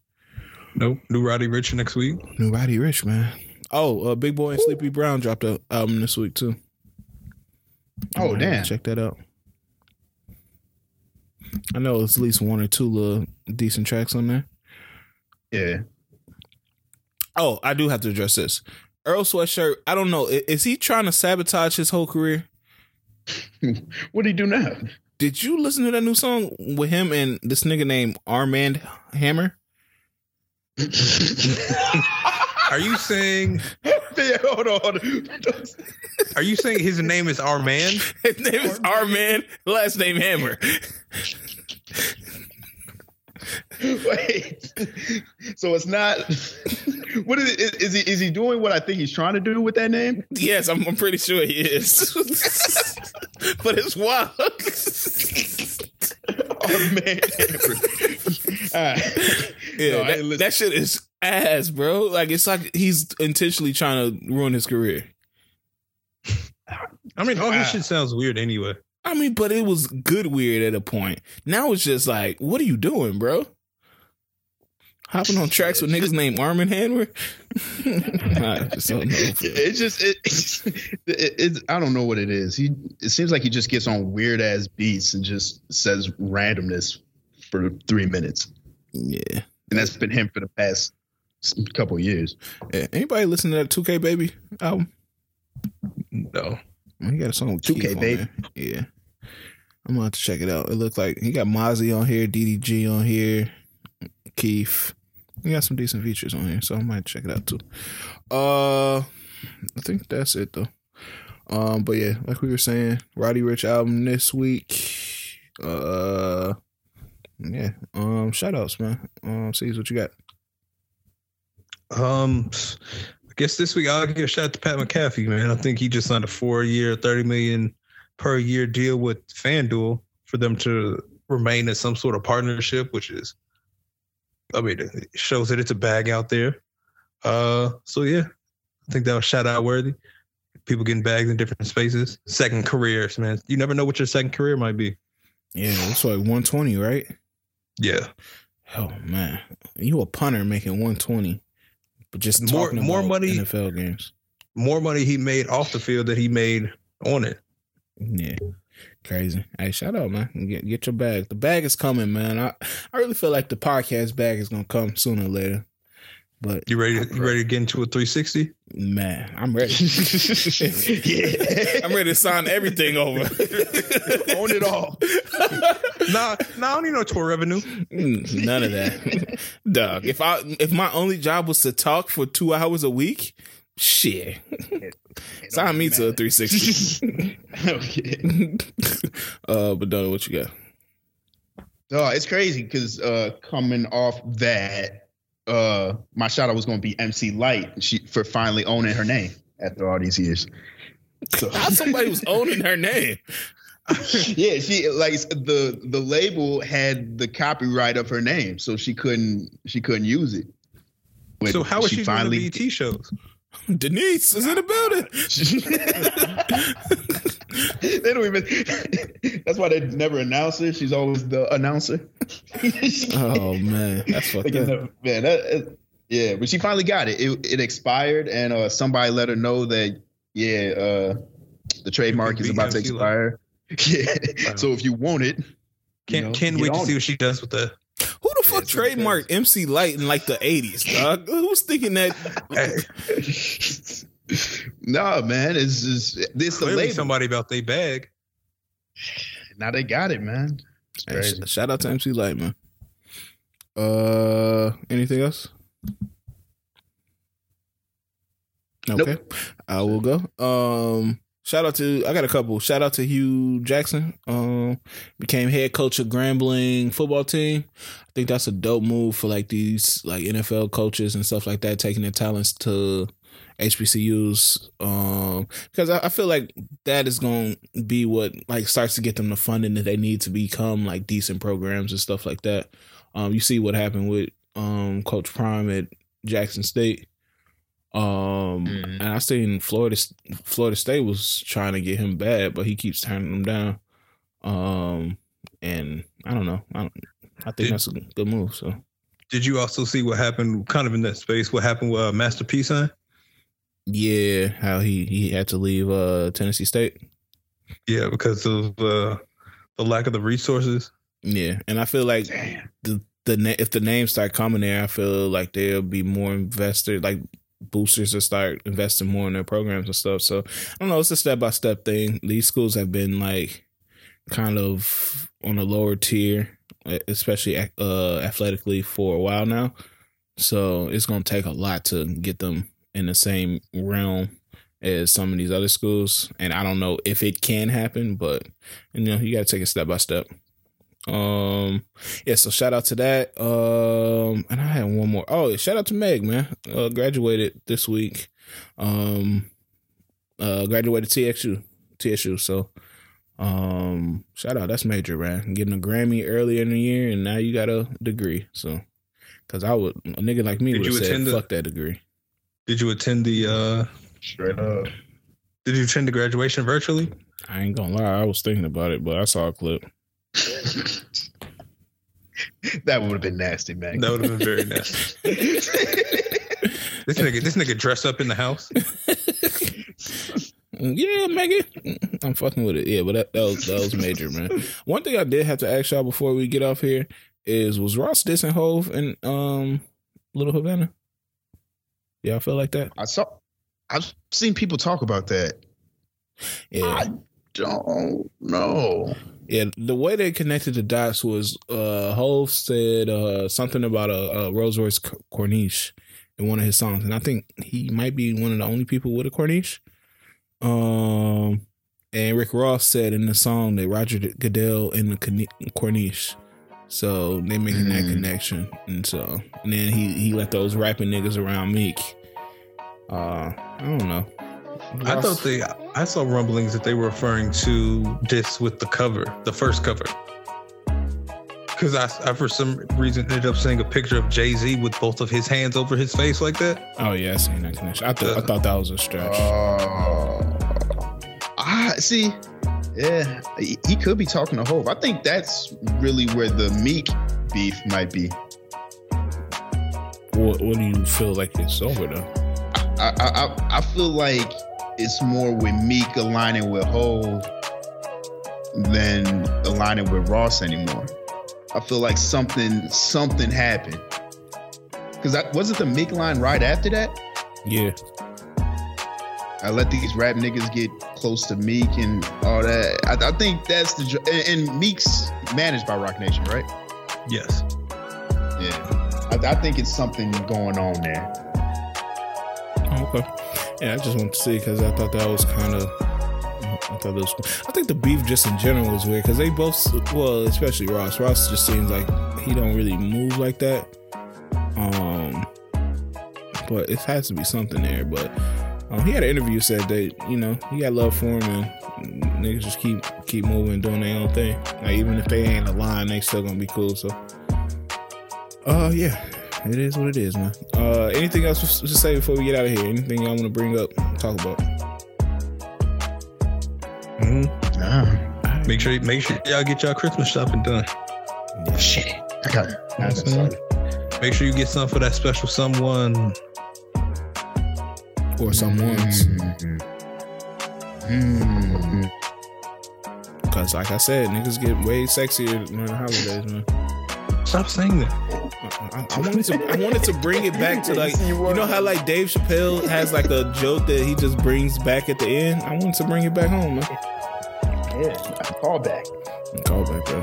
[0.74, 0.98] Nope.
[1.08, 2.16] New Roddy Ricch next week.
[2.38, 3.32] New Roddy Ricch, man.
[3.70, 6.56] Oh, uh, Big Boi and Sleepy Brown dropped an album this week too.
[8.16, 8.64] Oh, damn.
[8.64, 9.18] Check that out.
[11.74, 14.44] I know it's at least one or two little decent tracks on there.
[15.52, 15.78] Yeah.
[17.36, 18.62] Oh, I do have to address this.
[19.06, 20.26] Earl Sweatshirt, I don't know.
[20.26, 22.44] Is he trying to sabotage his whole career?
[24.12, 24.70] What do he do now?
[25.18, 28.80] Did you listen to that new song with him and this nigga named Armand
[29.12, 29.58] Hammer?
[32.70, 33.60] Are you saying?
[33.84, 35.62] yeah, hold on, hold on.
[36.36, 38.00] Are you saying his name is Armand?
[38.22, 40.58] His name is Armand, last name Hammer.
[43.82, 44.72] Wait.
[45.56, 46.18] So it's not.
[47.24, 47.60] What is it?
[47.60, 49.90] Is, is he is he doing what I think he's trying to do with that
[49.90, 50.22] name?
[50.30, 52.12] Yes, I'm, I'm pretty sure he is.
[53.64, 54.30] but it's wild.
[56.62, 57.20] Oh man.
[58.74, 59.54] All right.
[59.76, 62.02] Yeah, No, that, that shit is ass, bro.
[62.04, 65.04] Like it's like he's intentionally trying to ruin his career.
[67.16, 67.70] I mean, all his Ah.
[67.72, 68.74] shit sounds weird anyway.
[69.04, 71.20] I mean, but it was good weird at a point.
[71.46, 73.46] Now it's just like, what are you doing, bro?
[75.08, 77.08] Hopping on tracks with niggas named Armin Hammer?
[77.84, 79.16] I just don't know.
[79.16, 82.54] It's just it, it's, it, it's I don't know what it is.
[82.56, 82.70] He
[83.00, 86.98] it seems like he just gets on weird ass beats and just says randomness
[87.50, 88.52] for three minutes,
[88.92, 89.40] Yeah.
[89.70, 90.92] and that's been him for the past
[91.74, 92.36] couple of years.
[92.72, 92.86] yeah.
[92.92, 94.92] Anybody listen to that 2K Baby album?
[96.12, 96.56] No.
[97.00, 98.16] He got a song with 2K Keith on Baby.
[98.16, 98.28] there.
[98.54, 98.82] Yeah.
[99.86, 100.68] I'm gonna have to check it out.
[100.68, 103.50] It looked like he got Mozzy on here, DDG on here,
[104.36, 104.94] Keith.
[105.42, 107.58] He got some decent features on here, so I might check it out too.
[108.30, 110.68] Uh I think that's it though.
[111.48, 114.86] Um, but yeah, like we were saying, Roddy Ricch album this week.
[115.62, 116.54] Uh
[117.38, 117.70] yeah.
[117.94, 119.08] Um shout outs, man.
[119.24, 120.10] Um see what you got.
[121.90, 122.50] Um,
[123.40, 125.50] guess this week I'll give a shout out to Pat McAfee, man.
[125.50, 127.74] I think he just signed a four-year, thirty million
[128.18, 133.10] per year deal with FanDuel for them to remain in some sort of partnership, which
[133.10, 133.34] is,
[134.52, 136.62] I mean, it shows that it's a bag out there.
[137.24, 138.24] Uh, so yeah,
[138.88, 139.94] I think that was shout out worthy.
[140.66, 143.40] People getting bags in different spaces, second careers, man.
[143.46, 144.96] You never know what your second career might be.
[145.54, 147.06] Yeah, it's like 120, right?
[147.78, 148.06] Yeah,
[148.76, 149.40] Oh man.
[149.76, 151.40] You a punter making 120.
[152.10, 154.12] But just More- talking more about money- NFL games.
[154.54, 156.72] more money he made off the field that he made
[157.06, 157.38] on it.
[157.98, 158.36] Yeah.
[159.04, 159.44] Crazy.
[159.58, 160.28] Hey, shout out, man.
[160.48, 161.28] Get get your bag.
[161.28, 162.38] The bag is coming, man.
[162.38, 162.52] I,
[162.92, 165.64] I really feel like the podcast bag is gonna come sooner or later.
[166.42, 166.94] But You ready?
[166.94, 168.52] You ready to get into a 360?
[168.72, 169.74] man, I'm ready.
[171.04, 173.20] yeah, I'm ready to sign everything over.
[174.36, 174.98] own it all.
[176.12, 177.60] nah, nah, I don't need no tour revenue.
[177.60, 179.40] Mm, None of that.
[179.70, 180.06] Dog.
[180.06, 183.34] If I if my only job was to talk for two hours a week,
[183.76, 184.38] shit.
[185.50, 187.38] Sign me to a 360.
[187.68, 188.56] okay.
[189.48, 190.50] uh but Donald, what you got?
[191.92, 195.08] Oh, it's crazy because uh, coming off that,
[195.48, 199.04] uh, my shout out was going to be MC Lyte she, for finally owning her
[199.04, 200.46] name after all these years.
[201.36, 203.18] So, How somebody was owning her name.
[204.36, 209.58] yeah, she like the the label had the copyright of her name, so she couldn't
[209.66, 210.46] she couldn't use it.
[211.40, 213.10] When so how is she, doing the BT shows?
[213.76, 215.06] Denise is in the building.
[217.80, 219.42] they don't even.
[219.46, 220.72] That's why they never announce her.
[220.72, 222.00] She's always the announcer.
[223.14, 224.90] oh man, that's fucked Like, up.
[225.02, 225.76] man, that,
[226.08, 227.20] yeah, but she finally got it.
[227.20, 230.00] It, it expired, and uh, somebody let her know that
[230.34, 231.14] yeah, uh,
[231.84, 233.40] the trademark is about to MC expire.
[233.86, 235.38] Yeah, so if you want it,
[236.06, 236.94] Can't know, can't wait to see it.
[236.96, 237.70] what she does with the.
[238.22, 241.28] Who the fuck it's really trademarked MC Lyte in like the eighties, dog?
[241.28, 242.16] Who's thinking that?
[244.82, 246.92] no, man, it's just this the label.
[246.94, 248.08] somebody about their bag.
[249.58, 250.60] now they got it, man.
[250.94, 251.42] It's Hey, crazy.
[251.46, 252.54] sh- shout out to MC Lyte, man.
[253.76, 255.48] Uh, anything else?
[258.88, 259.18] Okay,
[259.68, 260.14] I will go.
[260.38, 262.58] Um, shout out to I got a couple.
[262.60, 264.14] Shout out to Hue Jackson.
[264.26, 264.80] Um,
[265.18, 267.64] became head coach of Grambling football team.
[267.76, 271.60] I think that's a dope move for like these like NFL coaches and stuff like
[271.62, 273.08] that, taking their talents to
[273.58, 274.68] HBCUs.
[274.80, 276.52] Um, because I, I feel like
[276.84, 279.96] that is going to be what like starts to get them the funding that they
[279.96, 282.70] need to become like decent programs and stuff like that.
[283.14, 285.86] Um, you see what happened with um Coach Prime at
[286.24, 287.08] Jackson State.
[287.92, 289.00] Um, Mhm.
[289.00, 289.96] and I seen Florida
[290.44, 293.78] Florida State was trying to get him bad, but he keeps turning them down.
[294.42, 295.18] Um,
[295.60, 296.62] and I don't know.
[296.74, 296.92] I don't,
[297.40, 298.54] I think Did- that's a good move.
[298.54, 298.74] So
[299.30, 301.52] Did you also see what happened, kind of in that space?
[301.52, 302.90] What happened with uh, Master P sign?
[303.86, 306.98] yeah, how he he had to leave uh Tennessee State.
[307.86, 309.16] Yeah, because of uh,
[309.76, 310.90] the lack of the resources.
[311.22, 312.68] Yeah, and I feel like Damn.
[312.82, 316.32] the the na- if the names start coming there, I feel like there'll be more
[316.34, 317.20] investors, like
[317.60, 320.22] boosters, to start investing more in their programs and stuff.
[320.22, 321.00] So I don't know.
[321.00, 322.20] It's a step by step thing.
[322.22, 323.66] These schools have been like
[324.30, 326.58] kind of on a lower tier,
[327.08, 329.74] especially uh, athletically, for a while now.
[330.36, 334.36] So it's going to take a lot to get them in the same realm
[334.82, 336.32] as some of these other schools.
[336.38, 338.48] And I don't know if it can happen, but
[338.92, 340.26] you know, you got to take it step by step.
[341.08, 341.82] Um,
[342.26, 343.40] yeah, so shout out to that.
[343.40, 345.24] Um, and I had one more.
[345.28, 346.48] Oh, shout out to Meg, man.
[346.72, 348.28] Uh, graduated this week.
[348.76, 349.50] Um,
[350.38, 351.62] uh, graduated TXU,
[351.98, 352.36] TSU.
[352.36, 352.70] So,
[353.38, 354.68] um, shout out.
[354.68, 355.54] That's major, man.
[355.54, 358.46] Getting a Grammy earlier in the year, and now you got a degree.
[358.52, 358.80] So,
[359.46, 361.48] because I would a nigga like me Did would you have said attend the- fuck
[361.50, 362.00] that degree.
[362.66, 363.46] Did you attend the?
[363.46, 363.84] uh
[364.20, 364.86] Straight up.
[365.64, 367.10] Did you attend the graduation virtually?
[367.48, 369.84] I ain't gonna lie, I was thinking about it, but I saw a clip.
[372.84, 373.98] that would have been nasty, man.
[373.98, 375.18] That would have been very nasty.
[377.06, 378.70] This nigga, this nigga dressed up in the house.
[380.82, 381.98] Yeah, Megan.
[382.22, 382.86] I'm fucking with it.
[382.86, 384.62] Yeah, but that, that was that was major, man.
[384.86, 387.06] One thing I did have to ask y'all before we get off here
[387.44, 389.82] is was Ross dissing Hove in um
[390.32, 390.90] Little Havana?
[392.22, 392.92] Yeah, I feel like that?
[392.96, 393.26] I saw.
[393.90, 395.52] I've seen people talk about that.
[396.70, 396.86] Yeah.
[396.86, 397.12] I
[397.52, 399.14] don't know.
[399.50, 404.30] Yeah, the way they connected the dots was uh Hove said uh something about a,
[404.46, 405.90] a Rolls Royce Corniche
[406.38, 408.84] in one of his songs, and I think he might be one of the only
[408.84, 409.80] people with a Corniche.
[410.62, 411.66] Um,
[412.12, 416.36] and Rick Ross said in the song that Roger Goodell in the Corniche,
[416.88, 418.12] so they making that Mm.
[418.14, 421.98] connection, and so and then he he let those rapping niggas around Meek.
[423.10, 424.26] Uh, I don't know.
[424.92, 425.62] I Ross- thought they.
[425.94, 430.04] I saw rumblings that they were referring to this with the cover, the first cover.
[431.66, 434.98] Because I, I, for some reason, ended up seeing a picture of Jay Z with
[435.00, 436.94] both of his hands over his face like that.
[436.98, 438.06] Oh yeah, I seen that connection.
[438.06, 439.34] I thought I thought that was a stretch.
[439.34, 440.36] Uh,
[441.56, 442.34] I see.
[442.96, 444.88] Yeah, he, he could be talking to Hove.
[444.88, 447.08] I think that's really where the Meek
[447.54, 448.28] beef might be.
[450.34, 452.26] What, what do you feel like it's over though?
[452.98, 454.52] I I, I, I feel like
[455.00, 457.42] it's more with Meek aligning with Hove
[458.74, 461.06] than aligning with Ross anymore.
[461.74, 464.00] I feel like something something happened.
[465.22, 467.18] Cause that wasn't the Meek line right after that.
[467.66, 467.92] Yeah,
[469.62, 473.00] I let these rap niggas get close to Meek and all that.
[473.06, 476.64] I, I think that's the and, and Meek's managed by Roc Nation, right?
[477.28, 477.62] Yes.
[478.60, 481.40] Yeah, I, I think it's something going on there.
[482.92, 483.49] Okay.
[483.80, 485.90] Yeah, I just wanted to see because I thought that was kind of.
[486.02, 487.34] I thought it was.
[487.66, 491.18] I think the beef just in general was weird because they both, well, especially Ross.
[491.18, 492.06] Ross just seems like
[492.40, 493.88] he don't really move like that.
[494.76, 495.46] Um,
[496.68, 498.04] but it has to be something there.
[498.04, 498.30] But
[498.90, 502.22] um, he had an interview said that you know he got love for him and
[502.44, 504.62] niggas just keep keep moving, doing their own thing.
[504.82, 506.94] Like even if they ain't aligned, they still gonna be cool.
[506.96, 507.08] So,
[508.66, 509.24] uh, yeah.
[509.66, 510.52] It is what it is, man.
[510.74, 512.86] Uh, anything else to say before we get out of here?
[512.86, 514.58] Anything y'all want to bring up, talk about?
[517.20, 517.82] Mm-hmm.
[517.82, 520.84] Ah, Make sure, make sure y'all get y'all Christmas shopping done.
[521.78, 522.14] shit.
[522.44, 522.76] I got it.
[522.98, 524.22] I got.
[524.22, 526.32] Make sure you get some for that special someone.
[528.40, 529.26] Or someone's.
[529.26, 529.80] Mm.
[531.08, 532.10] Mm.
[533.42, 536.64] Because, like I said, niggas get way sexier during the holidays, man.
[537.46, 538.39] Stop saying that.
[538.72, 541.80] I, I wanted to I wanted to bring it back to like you know how
[541.80, 545.62] like Dave Chappelle has like a joke that he just brings back at the end.
[545.62, 546.86] I wanted to bring it back home, man.
[548.02, 548.14] Yeah,
[548.60, 549.04] call back.
[549.64, 550.22] Call back, bro.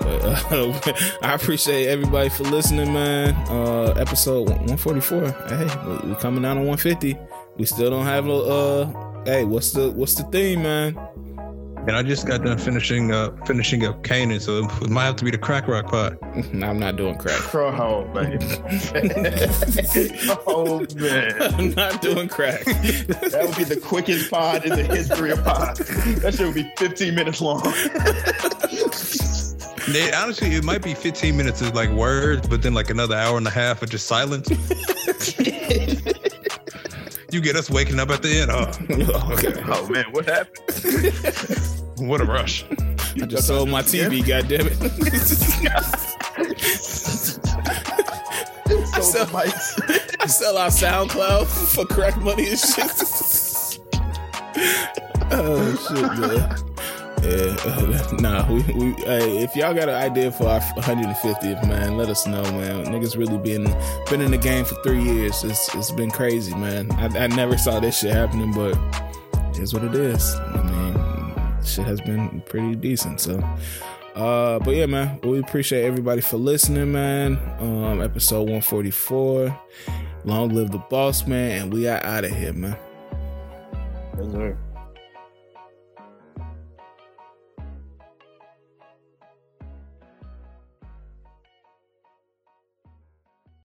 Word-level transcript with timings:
But, 0.00 0.24
uh, 0.24 0.92
I 1.22 1.34
appreciate 1.34 1.86
everybody 1.86 2.28
for 2.30 2.44
listening, 2.44 2.92
man. 2.92 3.34
Uh, 3.48 3.92
episode 3.98 4.48
144. 4.48 5.28
Hey, 5.48 5.64
we- 6.02 6.08
we 6.10 6.14
coming 6.16 6.44
out 6.44 6.56
on 6.56 6.66
150. 6.66 7.16
We 7.56 7.66
still 7.66 7.90
don't 7.90 8.06
have 8.06 8.26
a. 8.26 8.32
Uh, 8.32 9.24
hey, 9.26 9.44
what's 9.44 9.72
the 9.72 9.90
what's 9.90 10.14
the 10.14 10.24
theme, 10.24 10.62
man? 10.62 10.98
And 11.86 11.96
I 11.96 12.02
just 12.02 12.26
got 12.26 12.42
done 12.42 12.56
finishing 12.56 13.12
up 13.12 13.46
finishing 13.46 13.84
up 13.84 14.02
Kanan, 14.02 14.40
so 14.40 14.64
it 14.82 14.88
might 14.88 15.04
have 15.04 15.16
to 15.16 15.24
be 15.24 15.30
the 15.30 15.38
crack 15.38 15.68
rock 15.68 15.88
pot. 15.88 16.14
Nah, 16.52 16.66
I'm 16.70 16.78
not 16.78 16.96
doing 16.96 17.16
crack. 17.16 17.54
Oh 17.54 18.06
man. 18.14 18.38
oh 20.46 20.86
man. 20.96 21.42
I'm 21.42 21.74
not 21.74 22.00
doing 22.00 22.28
crack. 22.28 22.64
That 22.64 23.44
would 23.46 23.56
be 23.56 23.64
the 23.64 23.80
quickest 23.80 24.30
pod 24.30 24.64
in 24.64 24.70
the 24.70 24.82
history 24.82 25.32
of 25.32 25.44
pods. 25.44 25.80
That 26.20 26.34
shit 26.34 26.46
would 26.46 26.54
be 26.54 26.72
15 26.78 27.14
minutes 27.14 27.42
long. 27.42 27.62
They, 29.88 30.10
honestly, 30.14 30.54
it 30.54 30.64
might 30.64 30.82
be 30.82 30.94
15 30.94 31.36
minutes 31.36 31.60
of 31.60 31.74
like 31.74 31.90
words, 31.90 32.48
but 32.48 32.62
then 32.62 32.72
like 32.72 32.88
another 32.88 33.14
hour 33.14 33.36
and 33.36 33.46
a 33.46 33.50
half 33.50 33.82
of 33.82 33.90
just 33.90 34.06
silence. 34.06 34.48
You 37.34 37.40
get 37.40 37.56
us 37.56 37.68
waking 37.68 37.98
up 37.98 38.10
at 38.10 38.22
the 38.22 38.40
end. 38.40 38.50
Oh, 38.50 38.70
okay. 39.32 39.52
Oh 39.66 39.88
man, 39.88 40.04
what 40.12 40.26
happened? 40.26 40.60
what 42.08 42.20
a 42.20 42.24
rush! 42.24 42.64
I 43.20 43.26
just 43.26 43.48
sold 43.48 43.68
my 43.68 43.82
TV, 43.82 44.22
goddammit. 44.22 44.74
So 49.04 49.24
the 49.24 49.30
mics. 49.30 49.78
I 50.20 50.26
sell 50.26 50.56
our 50.56 50.68
SoundCloud 50.68 51.46
for 51.74 51.84
crack 51.84 52.16
money 52.22 52.48
and 52.48 52.58
shit. 52.58 52.90
oh 55.30 55.76
shit, 55.88 56.18
man. 56.18 56.56
Yeah, 57.24 58.10
nah. 58.20 58.52
We, 58.52 58.62
we 58.74 58.92
hey, 59.04 59.38
if 59.42 59.56
y'all 59.56 59.72
got 59.72 59.88
an 59.88 59.94
idea 59.94 60.30
for 60.30 60.46
our 60.46 60.60
150th, 60.60 61.66
man, 61.66 61.96
let 61.96 62.10
us 62.10 62.26
know, 62.26 62.42
man. 62.42 62.84
Niggas 62.86 63.16
really 63.16 63.38
been 63.38 63.64
been 64.10 64.20
in 64.20 64.30
the 64.30 64.38
game 64.38 64.64
for 64.66 64.74
three 64.82 65.02
years. 65.02 65.42
It's 65.42 65.74
it's 65.74 65.90
been 65.90 66.10
crazy, 66.10 66.54
man. 66.54 66.90
I, 66.92 67.24
I 67.24 67.26
never 67.28 67.56
saw 67.56 67.80
this 67.80 67.98
shit 67.98 68.12
happening, 68.12 68.52
but 68.52 68.76
it 69.50 69.58
is 69.58 69.72
what 69.72 69.84
it 69.84 69.94
is. 69.94 70.34
I 70.34 70.62
mean, 70.62 71.64
shit 71.64 71.86
has 71.86 72.00
been 72.02 72.42
pretty 72.42 72.74
decent. 72.74 73.20
So, 73.20 73.38
uh, 74.14 74.58
but 74.58 74.74
yeah, 74.74 74.86
man, 74.86 75.18
we 75.22 75.38
appreciate 75.38 75.84
everybody 75.84 76.20
for 76.20 76.36
listening, 76.36 76.92
man. 76.92 77.38
Um, 77.58 78.02
episode 78.02 78.42
144. 78.42 79.58
Long 80.24 80.50
live 80.50 80.70
the 80.70 80.78
boss, 80.78 81.26
man, 81.26 81.62
and 81.62 81.72
we 81.72 81.88
are 81.88 82.04
out 82.04 82.24
of 82.24 82.32
here, 82.32 82.52
man. 82.52 82.76
Yes, 84.18 84.32
sir. 84.32 84.58